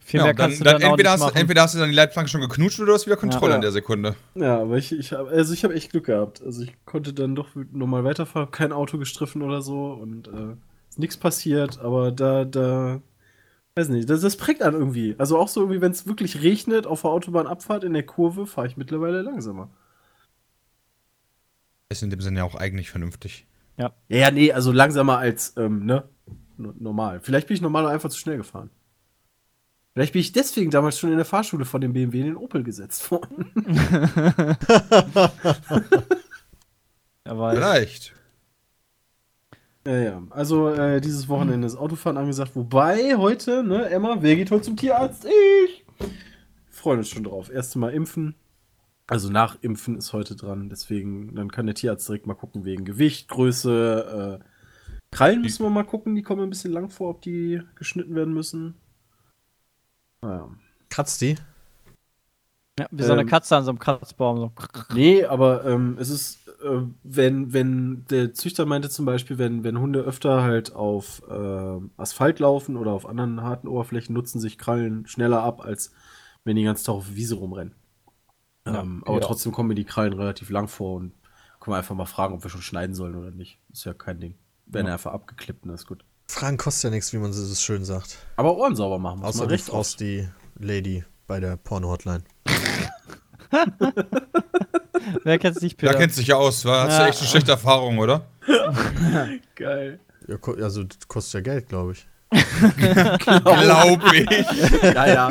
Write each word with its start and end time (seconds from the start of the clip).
Viel 0.00 0.20
ja, 0.20 0.32
dann, 0.32 0.50
dann, 0.50 0.58
dann 0.58 0.80
entweder, 0.80 1.10
hast, 1.12 1.36
entweder, 1.36 1.62
hast, 1.62 1.74
du 1.74 1.78
dann 1.78 1.90
die 1.90 1.94
Leitplanke 1.94 2.30
schon 2.30 2.40
geknutscht 2.40 2.80
oder 2.80 2.86
du 2.86 2.94
hast 2.94 3.06
wieder 3.06 3.18
Kontrolle 3.18 3.50
ja. 3.50 3.56
in 3.56 3.60
der 3.60 3.72
Sekunde. 3.72 4.16
Ja, 4.34 4.58
aber 4.58 4.78
ich, 4.78 4.90
ich 4.90 5.12
habe 5.12 5.28
also 5.28 5.54
hab 5.54 5.70
echt 5.70 5.92
Glück 5.92 6.06
gehabt. 6.06 6.42
Also 6.42 6.62
ich 6.62 6.72
konnte 6.86 7.12
dann 7.12 7.34
doch 7.34 7.48
nochmal 7.72 8.04
weiterfahren, 8.04 8.50
kein 8.50 8.72
Auto 8.72 8.96
gestriffen 8.96 9.42
oder 9.42 9.60
so 9.60 9.92
und 9.92 10.28
äh, 10.28 10.56
ist 10.88 10.98
nichts 10.98 11.18
passiert, 11.18 11.78
aber 11.78 12.10
da, 12.10 12.46
da, 12.46 13.02
weiß 13.76 13.90
nicht, 13.90 14.08
das, 14.08 14.22
das 14.22 14.36
prägt 14.36 14.62
an 14.62 14.72
irgendwie. 14.72 15.14
Also 15.18 15.38
auch 15.38 15.48
so 15.48 15.60
irgendwie, 15.60 15.82
wenn 15.82 15.92
es 15.92 16.06
wirklich 16.06 16.42
regnet 16.42 16.86
auf 16.86 17.02
der 17.02 17.10
Autobahnabfahrt 17.10 17.84
in 17.84 17.92
der 17.92 18.02
Kurve, 18.02 18.46
fahre 18.46 18.66
ich 18.66 18.78
mittlerweile 18.78 19.20
langsamer. 19.20 19.68
Ist 21.90 22.02
in 22.04 22.10
dem 22.10 22.20
Sinne 22.20 22.38
ja 22.38 22.44
auch 22.44 22.54
eigentlich 22.54 22.88
vernünftig. 22.90 23.46
Ja. 23.76 23.92
Ja, 24.08 24.30
nee, 24.30 24.52
also 24.52 24.70
langsamer 24.70 25.18
als, 25.18 25.54
ähm, 25.56 25.84
ne? 25.84 26.04
Normal. 26.56 27.20
Vielleicht 27.20 27.48
bin 27.48 27.56
ich 27.56 27.62
normal 27.62 27.86
einfach 27.86 28.10
zu 28.10 28.18
schnell 28.18 28.36
gefahren. 28.36 28.70
Vielleicht 29.92 30.12
bin 30.12 30.20
ich 30.20 30.30
deswegen 30.32 30.70
damals 30.70 30.98
schon 30.98 31.10
in 31.10 31.16
der 31.16 31.24
Fahrschule 31.24 31.64
von 31.64 31.80
dem 31.80 31.92
BMW 31.92 32.20
in 32.20 32.26
den 32.26 32.36
Opel 32.36 32.62
gesetzt 32.62 33.10
worden. 33.10 33.50
Vielleicht. 37.26 38.14
Ja, 39.86 39.96
ja. 39.98 40.22
Also 40.30 40.68
äh, 40.68 41.00
dieses 41.00 41.28
Wochenende 41.28 41.66
ist 41.66 41.76
Autofahren 41.76 42.18
angesagt. 42.18 42.54
Wobei 42.54 43.16
heute, 43.16 43.64
ne, 43.64 43.88
Emma, 43.90 44.18
wer 44.20 44.36
geht 44.36 44.50
heute 44.52 44.62
zum 44.64 44.76
Tierarzt? 44.76 45.24
Ich. 45.24 45.84
Freuen 46.68 46.98
uns 46.98 47.08
schon 47.08 47.24
drauf. 47.24 47.50
Erste 47.50 47.80
Mal 47.80 47.92
impfen. 47.92 48.36
Also 49.10 49.28
nach 49.28 49.56
Impfen 49.60 49.96
ist 49.96 50.12
heute 50.12 50.36
dran. 50.36 50.68
Deswegen, 50.68 51.34
dann 51.34 51.50
kann 51.50 51.66
der 51.66 51.74
Tierarzt 51.74 52.08
direkt 52.08 52.28
mal 52.28 52.34
gucken 52.34 52.64
wegen 52.64 52.84
Gewicht, 52.84 53.28
Größe. 53.28 54.38
Äh, 54.40 54.44
Krallen 55.10 55.42
müssen 55.42 55.64
wir 55.64 55.70
mal 55.70 55.82
gucken. 55.82 56.14
Die 56.14 56.22
kommen 56.22 56.44
ein 56.44 56.50
bisschen 56.50 56.72
lang 56.72 56.90
vor, 56.90 57.10
ob 57.10 57.22
die 57.22 57.60
geschnitten 57.74 58.14
werden 58.14 58.32
müssen. 58.32 58.76
Naja. 60.22 60.48
Kratzt 60.90 61.20
die? 61.22 61.34
Ja, 62.78 62.86
wie 62.92 63.02
so 63.02 63.12
eine 63.12 63.22
ähm, 63.22 63.26
Katze 63.26 63.56
an 63.56 63.64
so 63.64 63.70
einem 63.72 63.80
Kratzbaum. 63.80 64.36
So. 64.36 64.52
Nee, 64.94 65.24
aber 65.24 65.64
ähm, 65.64 65.96
es 65.98 66.08
ist, 66.08 66.46
äh, 66.62 66.82
wenn, 67.02 67.52
wenn 67.52 68.04
der 68.10 68.32
Züchter 68.32 68.64
meinte 68.64 68.90
zum 68.90 69.06
Beispiel, 69.06 69.38
wenn, 69.38 69.64
wenn 69.64 69.80
Hunde 69.80 70.02
öfter 70.02 70.44
halt 70.44 70.72
auf 70.72 71.20
äh, 71.28 71.80
Asphalt 71.96 72.38
laufen 72.38 72.76
oder 72.76 72.92
auf 72.92 73.06
anderen 73.06 73.42
harten 73.42 73.66
Oberflächen, 73.66 74.14
nutzen 74.14 74.38
sich 74.38 74.56
Krallen 74.56 75.04
schneller 75.08 75.42
ab, 75.42 75.62
als 75.64 75.90
wenn 76.44 76.54
die 76.54 76.62
ganz 76.62 76.84
Tag 76.84 76.94
auf 76.94 77.16
Wiese 77.16 77.34
rumrennen. 77.34 77.74
Ja, 78.66 78.80
ähm, 78.80 79.02
aber 79.06 79.20
ja. 79.20 79.26
trotzdem 79.26 79.52
kommen 79.52 79.68
mir 79.68 79.74
die 79.74 79.84
Krallen 79.84 80.12
relativ 80.12 80.50
lang 80.50 80.68
vor 80.68 80.96
und 80.96 81.12
können 81.60 81.74
wir 81.74 81.78
einfach 81.78 81.94
mal 81.94 82.06
fragen, 82.06 82.34
ob 82.34 82.42
wir 82.42 82.50
schon 82.50 82.62
schneiden 82.62 82.94
sollen 82.94 83.14
oder 83.14 83.30
nicht. 83.30 83.58
Ist 83.72 83.84
ja 83.84 83.94
kein 83.94 84.20
Ding. 84.20 84.34
Wenn 84.66 84.86
ja. 84.86 84.92
er 84.92 84.94
einfach 84.94 85.12
abgeklippt 85.12 85.66
ist, 85.66 85.86
gut. 85.86 86.04
Fragen 86.28 86.56
kostet 86.56 86.84
ja 86.84 86.90
nichts, 86.90 87.12
wie 87.12 87.18
man 87.18 87.30
es 87.30 87.62
schön 87.62 87.84
sagt. 87.84 88.18
Aber 88.36 88.56
Ohren 88.56 88.76
sauber 88.76 88.98
machen. 88.98 89.24
Außer 89.24 89.46
du 89.46 89.58
fragst 89.58 90.00
die 90.00 90.28
Lady 90.58 91.04
bei 91.26 91.40
der 91.40 91.56
Porno-Hotline. 91.56 92.22
Wer 95.24 95.38
kennt 95.38 95.58
sich 95.58 95.76
Peter? 95.76 95.92
Da 95.92 95.98
kennst 95.98 96.16
du 96.16 96.20
dich 96.20 96.28
ja 96.28 96.36
aus. 96.36 96.64
War, 96.64 96.84
hast 96.84 96.98
ja. 96.98 97.04
du 97.04 97.10
echt 97.10 97.18
eine 97.18 97.28
schlechte 97.28 97.50
Erfahrung, 97.52 97.98
oder? 97.98 98.26
Geil. 99.56 100.00
Ja, 100.28 100.36
also 100.62 100.84
das 100.84 101.08
kostet 101.08 101.34
ja 101.34 101.52
Geld, 101.52 101.68
glaube 101.68 101.92
ich. 101.92 102.06
glaube 102.30 104.16
ich. 104.16 104.82
ja, 104.82 105.06
ja. 105.06 105.30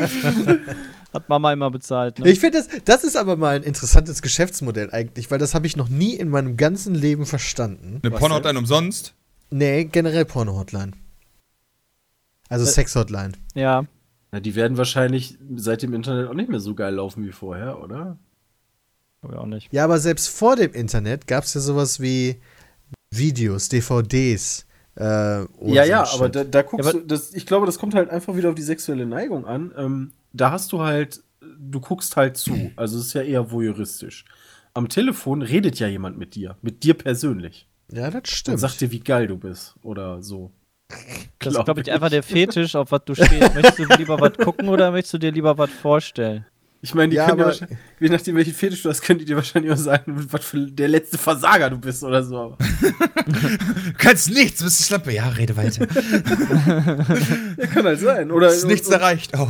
Hat 1.13 1.27
Mama 1.27 1.51
immer 1.51 1.71
bezahlt. 1.71 2.19
Ne? 2.19 2.29
Ich 2.29 2.39
finde, 2.39 2.59
das, 2.59 2.83
das 2.85 3.03
ist 3.03 3.15
aber 3.15 3.35
mal 3.35 3.55
ein 3.55 3.63
interessantes 3.63 4.21
Geschäftsmodell 4.21 4.91
eigentlich, 4.91 5.31
weil 5.31 5.39
das 5.39 5.55
habe 5.55 5.65
ich 5.65 5.75
noch 5.75 5.89
nie 5.89 6.13
in 6.15 6.29
meinem 6.29 6.55
ganzen 6.55 6.93
Leben 6.93 7.25
verstanden. 7.25 7.99
Eine 8.03 8.15
Porno-Hotline 8.15 8.59
umsonst? 8.59 9.15
Nee, 9.49 9.85
generell 9.85 10.25
Porno-Hotline. 10.25 10.91
Also 12.47 12.65
äh, 12.65 12.67
Sex-Hotline. 12.67 13.31
Ja. 13.55 13.85
Na, 14.31 14.39
die 14.39 14.55
werden 14.55 14.77
wahrscheinlich 14.77 15.37
seit 15.55 15.81
dem 15.81 15.93
Internet 15.93 16.27
auch 16.27 16.35
nicht 16.35 16.49
mehr 16.49 16.59
so 16.59 16.75
geil 16.75 16.93
laufen 16.93 17.25
wie 17.25 17.31
vorher, 17.31 17.81
oder? 17.81 18.17
Aber 19.21 19.41
auch 19.41 19.45
nicht. 19.45 19.73
Ja, 19.73 19.85
aber 19.85 19.99
selbst 19.99 20.29
vor 20.29 20.55
dem 20.55 20.73
Internet 20.73 21.25
gab 21.27 21.43
es 21.43 21.53
ja 21.55 21.61
sowas 21.61 21.99
wie 21.99 22.39
Videos, 23.11 23.69
DVDs. 23.69 24.65
Äh, 24.95 25.03
ja, 25.03 25.83
ja, 25.85 26.05
so 26.05 26.17
aber 26.17 26.29
da, 26.29 26.43
da 26.43 26.61
guckst 26.61 26.85
ja, 26.85 26.93
du, 26.93 27.05
das, 27.05 27.33
ich 27.33 27.45
glaube, 27.45 27.65
das 27.65 27.79
kommt 27.79 27.95
halt 27.95 28.09
einfach 28.09 28.35
wieder 28.35 28.49
auf 28.49 28.55
die 28.55 28.61
sexuelle 28.61 29.05
Neigung 29.05 29.45
an. 29.45 29.73
Ähm, 29.77 30.11
da 30.33 30.51
hast 30.51 30.71
du 30.71 30.81
halt, 30.81 31.23
du 31.41 31.79
guckst 31.79 32.15
halt 32.17 32.37
zu. 32.37 32.71
Also 32.75 32.97
es 32.97 33.07
ist 33.07 33.13
ja 33.13 33.21
eher 33.21 33.51
voyeuristisch. 33.51 34.25
Am 34.73 34.89
Telefon 34.89 35.41
redet 35.41 35.79
ja 35.79 35.87
jemand 35.87 36.17
mit 36.17 36.35
dir, 36.35 36.57
mit 36.61 36.83
dir 36.83 36.93
persönlich. 36.93 37.67
Ja, 37.91 38.11
das 38.11 38.29
stimmt. 38.29 38.53
Und 38.53 38.59
sagt 38.59 38.81
dir, 38.81 38.91
wie 38.91 38.99
geil 38.99 39.27
du 39.27 39.37
bist 39.37 39.75
oder 39.81 40.21
so. 40.21 40.51
Das 41.39 41.53
ist, 41.55 41.65
glaube 41.65 41.81
ich, 41.81 41.91
einfach 41.91 42.09
der 42.09 42.23
Fetisch, 42.23 42.75
auf 42.75 42.91
was 42.91 43.01
du 43.05 43.15
stehst. 43.15 43.53
Möchtest 43.53 43.79
du 43.79 43.85
lieber 43.97 44.19
was 44.19 44.33
gucken 44.33 44.69
oder 44.69 44.91
möchtest 44.91 45.13
du 45.13 45.17
dir 45.19 45.31
lieber 45.31 45.57
was 45.57 45.69
vorstellen? 45.69 46.45
Ich 46.81 46.95
meine, 46.95 47.09
die 47.09 47.17
ja, 47.17 47.27
können 47.27 47.39
ja 47.39 47.45
wahrscheinlich, 47.47 47.77
je 47.99 48.07
nachdem, 48.07 48.35
welchen 48.37 48.53
Fetisch 48.53 48.83
du 48.83 48.89
hast, 48.89 49.01
können 49.01 49.19
die 49.19 49.25
dir 49.25 49.35
wahrscheinlich 49.35 49.69
auch 49.69 49.77
sagen, 49.77 50.27
was 50.31 50.45
für 50.45 50.59
der 50.59 50.87
letzte 50.87 51.17
Versager 51.17 51.69
du 51.69 51.77
bist 51.77 52.05
oder 52.05 52.23
so. 52.23 52.55
du 52.57 52.93
kannst 53.97 54.31
nichts, 54.31 54.63
bist 54.63 54.79
du 54.79 54.83
Schlampe. 54.85 55.11
Ja, 55.11 55.27
rede 55.27 55.57
weiter. 55.57 55.85
ja, 57.57 57.65
kann 57.67 57.83
halt 57.83 57.99
sein. 57.99 58.31
Oder, 58.31 58.47
ist 58.47 58.65
nichts 58.65 58.87
erreicht. 58.89 59.33
Oh. 59.37 59.47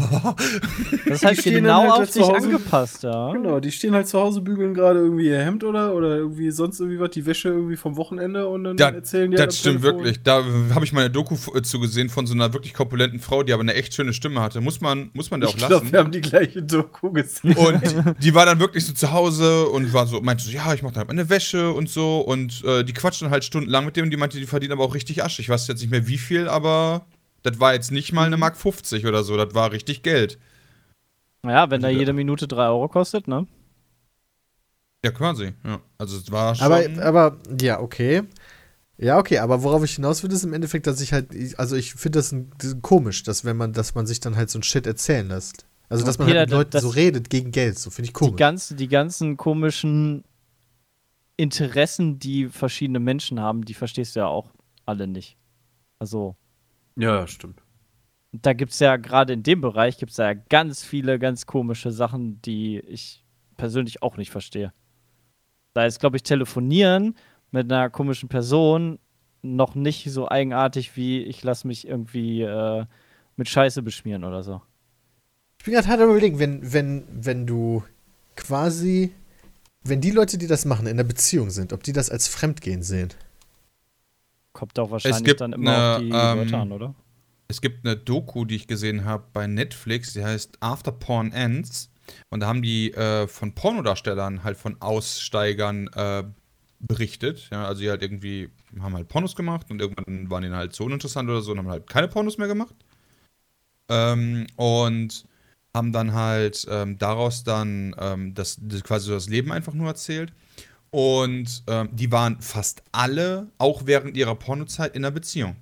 Das 1.08 1.24
heißt 1.24 1.44
genau 1.44 1.92
halt 1.92 2.02
auf 2.02 2.10
sich 2.10 2.24
angepasst, 2.24 3.04
ja. 3.04 3.32
Genau, 3.32 3.60
die 3.60 3.72
stehen 3.72 3.94
halt 3.94 4.08
zu 4.08 4.20
Hause, 4.20 4.42
bügeln 4.42 4.74
gerade 4.74 5.00
irgendwie 5.00 5.28
ihr 5.28 5.40
Hemd 5.40 5.64
oder, 5.64 5.94
oder 5.94 6.18
irgendwie 6.18 6.50
sonst 6.50 6.80
irgendwie 6.80 7.00
was, 7.00 7.12
die 7.12 7.28
Wäsche 7.28 7.50
irgendwie 7.50 7.76
vom 7.76 7.96
Wochenende 7.96 8.48
und 8.48 8.64
dann 8.64 8.78
da, 8.78 8.90
erzählen 8.90 9.30
die 9.30 9.38
Das 9.38 9.44
halt 9.44 9.54
stimmt 9.54 9.82
Telefon. 9.82 10.00
wirklich. 10.00 10.24
Da 10.24 10.44
habe 10.74 10.84
ich 10.84 10.94
mal 10.94 11.02
eine 11.02 11.12
Doku 11.12 11.36
zugesehen 11.62 12.10
von 12.10 12.26
so 12.26 12.34
einer 12.34 12.54
wirklich 12.54 12.74
korpulenten 12.74 13.20
Frau, 13.20 13.44
die 13.44 13.54
aber 13.54 13.62
eine 13.62 13.76
echt 13.76 13.94
schöne 13.94 14.14
Stimme 14.14 14.42
hatte. 14.42 14.62
Muss 14.62 14.82
man, 14.82 15.12
muss 15.14 15.30
man 15.30 15.42
da 15.42 15.48
auch 15.48 15.56
ich 15.56 15.62
lassen. 15.62 15.74
Ich 15.74 15.80
glaube, 15.80 15.92
wir 15.92 16.00
haben 16.00 16.12
die 16.12 16.22
gleiche 16.22 16.64
Doku 16.64 17.19
gesehen. 17.24 17.56
Und 17.56 18.16
die 18.24 18.34
war 18.34 18.46
dann 18.46 18.60
wirklich 18.60 18.86
so 18.86 18.94
zu 18.94 19.12
Hause 19.12 19.68
und 19.68 19.94
war 19.94 20.08
so, 20.08 20.22
meinte 20.22 20.44
so, 20.44 20.52
ja, 20.52 20.74
ich 20.74 20.82
mache 20.82 20.94
da 20.94 21.00
halt 21.00 21.08
meine 21.08 21.30
Wäsche 21.30 21.72
und 21.72 21.90
so. 21.90 22.20
Und 22.22 22.64
äh, 22.64 22.84
die 22.84 22.94
quatschen 22.94 23.30
halt 23.30 23.44
stundenlang 23.44 23.86
mit 23.86 23.96
dem 23.96 24.06
und 24.06 24.12
die 24.12 24.18
meinte, 24.18 24.38
die 24.38 24.46
verdienen 24.46 24.74
aber 24.74 24.84
auch 24.84 24.96
richtig 24.96 25.24
Asche. 25.24 25.42
Ich 25.42 25.50
weiß 25.50 25.68
jetzt 25.68 25.82
nicht 25.82 25.92
mehr 25.92 26.08
wie 26.08 26.18
viel, 26.18 26.48
aber 26.48 27.06
das 27.44 27.60
war 27.60 27.74
jetzt 27.74 27.92
nicht 27.92 28.14
mal 28.14 28.26
eine 28.26 28.38
Mark 28.38 28.58
50 28.58 29.06
oder 29.06 29.24
so, 29.24 29.38
das 29.38 29.54
war 29.54 29.72
richtig 29.72 30.04
Geld. 30.04 30.38
Naja, 31.44 31.70
wenn 31.70 31.82
da 31.82 31.90
jede 31.90 32.14
Minute 32.14 32.48
3 32.48 32.68
Euro 32.68 32.90
kostet, 32.90 33.28
ne? 33.28 33.48
Ja, 35.04 35.12
quasi, 35.12 35.54
ja. 35.64 35.80
Also 35.98 36.18
es 36.18 36.30
war 36.32 36.56
schon. 36.56 36.66
Aber, 36.66 37.04
aber, 37.04 37.38
ja, 37.62 37.80
okay. 37.80 38.24
Ja, 38.98 39.18
okay, 39.18 39.38
aber 39.38 39.64
worauf 39.64 39.84
ich 39.86 39.96
hinaus 39.96 40.24
will, 40.24 40.32
ist 40.34 40.44
im 40.44 40.52
Endeffekt, 40.52 40.86
dass 40.86 41.00
ich 41.00 41.14
halt, 41.14 41.30
also 41.58 41.78
ich 41.78 41.94
finde 41.94 42.20
das 42.20 42.36
komisch, 42.82 43.24
dass 43.24 43.46
wenn 43.46 43.56
man, 43.56 43.72
dass 43.72 43.96
man 43.96 44.06
sich 44.06 44.20
dann 44.20 44.36
halt 44.36 44.50
so 44.50 44.60
ein 44.60 44.64
Shit 44.64 44.86
erzählen 44.86 45.30
lässt. 45.30 45.66
Also, 45.90 46.06
dass 46.06 46.20
man 46.20 46.28
Peter, 46.28 46.40
halt 46.40 46.50
mit 46.50 46.58
Leuten 46.58 46.80
so 46.80 46.90
redet 46.90 47.30
gegen 47.30 47.52
Geld, 47.52 47.78
so 47.78 47.90
finde 47.90 48.10
ich 48.10 48.14
komisch. 48.14 48.32
Die 48.32 48.38
ganzen, 48.38 48.78
die 48.78 48.88
ganzen 48.88 49.38
komischen 49.38 50.24
Interessen, 51.36 52.20
die 52.20 52.48
verschiedene 52.48 53.00
Menschen 53.00 53.40
haben, 53.40 53.66
die 53.66 53.74
verstehst 53.74 54.16
du 54.16 54.22
ja 54.22 54.28
auch 54.28 54.52
alle 54.86 55.08
nicht. 55.08 55.38
Also. 55.98 56.36
Ja, 56.96 57.26
stimmt. 57.28 57.62
Da 58.32 58.54
gibt 58.54 58.72
es 58.74 58.80
ja 58.80 58.98
gerade 58.98 59.34
in 59.34 59.42
dem 59.42 59.62
Bereich 59.62 59.98
gibt 59.98 60.12
es 60.12 60.18
ja 60.18 60.34
ganz 60.34 60.84
viele 60.84 61.18
ganz 61.18 61.48
komische 61.48 61.92
Sachen, 61.92 62.40
die 62.44 62.80
ich 62.80 63.26
persönlich 63.58 64.04
auch 64.04 64.18
nicht 64.18 64.30
verstehe. 64.30 64.72
Da 65.74 65.86
ist, 65.86 66.00
glaube 66.00 66.18
ich, 66.18 66.24
telefonieren 66.24 67.16
mit 67.52 67.72
einer 67.72 67.90
komischen 67.90 68.30
Person 68.30 69.00
noch 69.42 69.74
nicht 69.74 70.12
so 70.12 70.30
eigenartig 70.30 70.96
wie 70.96 71.24
ich 71.24 71.42
lasse 71.44 71.68
mich 71.68 71.88
irgendwie 71.88 72.42
äh, 72.42 72.86
mit 73.36 73.50
Scheiße 73.50 73.82
beschmieren 73.82 74.24
oder 74.24 74.44
so. 74.44 74.62
Ich 75.60 75.66
bin 75.66 75.74
gerade 75.74 75.88
hart 75.90 76.00
am 76.00 76.10
überlegen, 76.10 76.40
wenn, 76.40 76.74
wenn, 76.74 77.04
wenn 77.12 77.46
du 77.46 77.84
quasi, 78.38 79.12
wenn 79.84 80.00
die 80.00 80.12
Leute, 80.12 80.38
die 80.38 80.48
das 80.48 80.64
machen, 80.64 80.88
in 80.88 80.96
der 80.96 81.04
Beziehung 81.04 81.50
sind, 81.50 81.74
ob 81.74 81.84
die 81.84 81.92
das 81.92 82.10
als 82.10 82.30
Fremdgehen 82.30 82.82
sehen. 82.82 83.10
Kommt 84.54 84.80
auch 84.80 84.90
wahrscheinlich 84.90 85.36
dann 85.36 85.54
immer 85.54 85.72
eine, 85.72 85.96
auf 85.96 86.00
die 86.00 86.10
ähm, 86.10 86.38
Leute 86.46 86.58
an, 86.58 86.72
oder? 86.72 86.96
Es 87.50 87.60
gibt 87.60 87.86
eine 87.86 87.98
Doku, 87.98 88.46
die 88.46 88.56
ich 88.56 88.68
gesehen 88.68 89.04
habe 89.04 89.26
bei 89.34 89.48
Netflix, 89.48 90.14
die 90.14 90.24
heißt 90.24 90.58
After 90.62 90.94
Porn 90.94 91.34
Ends. 91.34 91.90
Und 92.30 92.40
da 92.40 92.48
haben 92.48 92.62
die 92.62 92.94
äh, 92.94 93.28
von 93.28 93.54
Pornodarstellern 93.54 94.44
halt 94.44 94.58
von 94.58 94.82
Aussteigern 94.82 95.90
äh, 95.94 96.24
berichtet. 96.80 97.50
Ja, 97.52 97.66
also 97.68 97.82
die 97.82 97.90
halt 97.90 98.02
irgendwie 98.02 98.50
haben 98.80 98.96
halt 98.96 99.10
Pornos 99.10 99.36
gemacht 99.36 99.70
und 99.70 99.82
irgendwann 99.82 100.30
waren 100.30 100.44
die 100.44 100.50
halt 100.50 100.74
so 100.74 100.86
uninteressant 100.86 101.30
oder 101.30 101.42
so 101.42 101.52
und 101.52 101.58
haben 101.58 101.70
halt 101.70 101.90
keine 101.90 102.08
Pornos 102.08 102.38
mehr 102.38 102.48
gemacht. 102.48 102.76
Ähm, 103.90 104.48
und 104.56 105.26
haben 105.76 105.92
dann 105.92 106.14
halt 106.14 106.66
ähm, 106.70 106.98
daraus 106.98 107.44
dann 107.44 107.96
ähm, 108.00 108.34
das, 108.34 108.58
das, 108.62 108.84
quasi 108.84 109.12
das 109.12 109.30
Leben 109.30 109.52
einfach 109.52 109.74
nur 109.74 109.88
erzählt. 109.88 110.34
Und 110.92 111.64
ähm, 111.68 111.90
die 111.92 112.12
waren 112.12 112.42
fast 112.42 112.82
alle, 112.92 113.48
auch 113.60 113.84
während 113.86 114.18
ihrer 114.18 114.36
Pornozeit, 114.36 114.96
in 114.96 115.06
einer 115.06 115.12
Beziehung. 115.12 115.56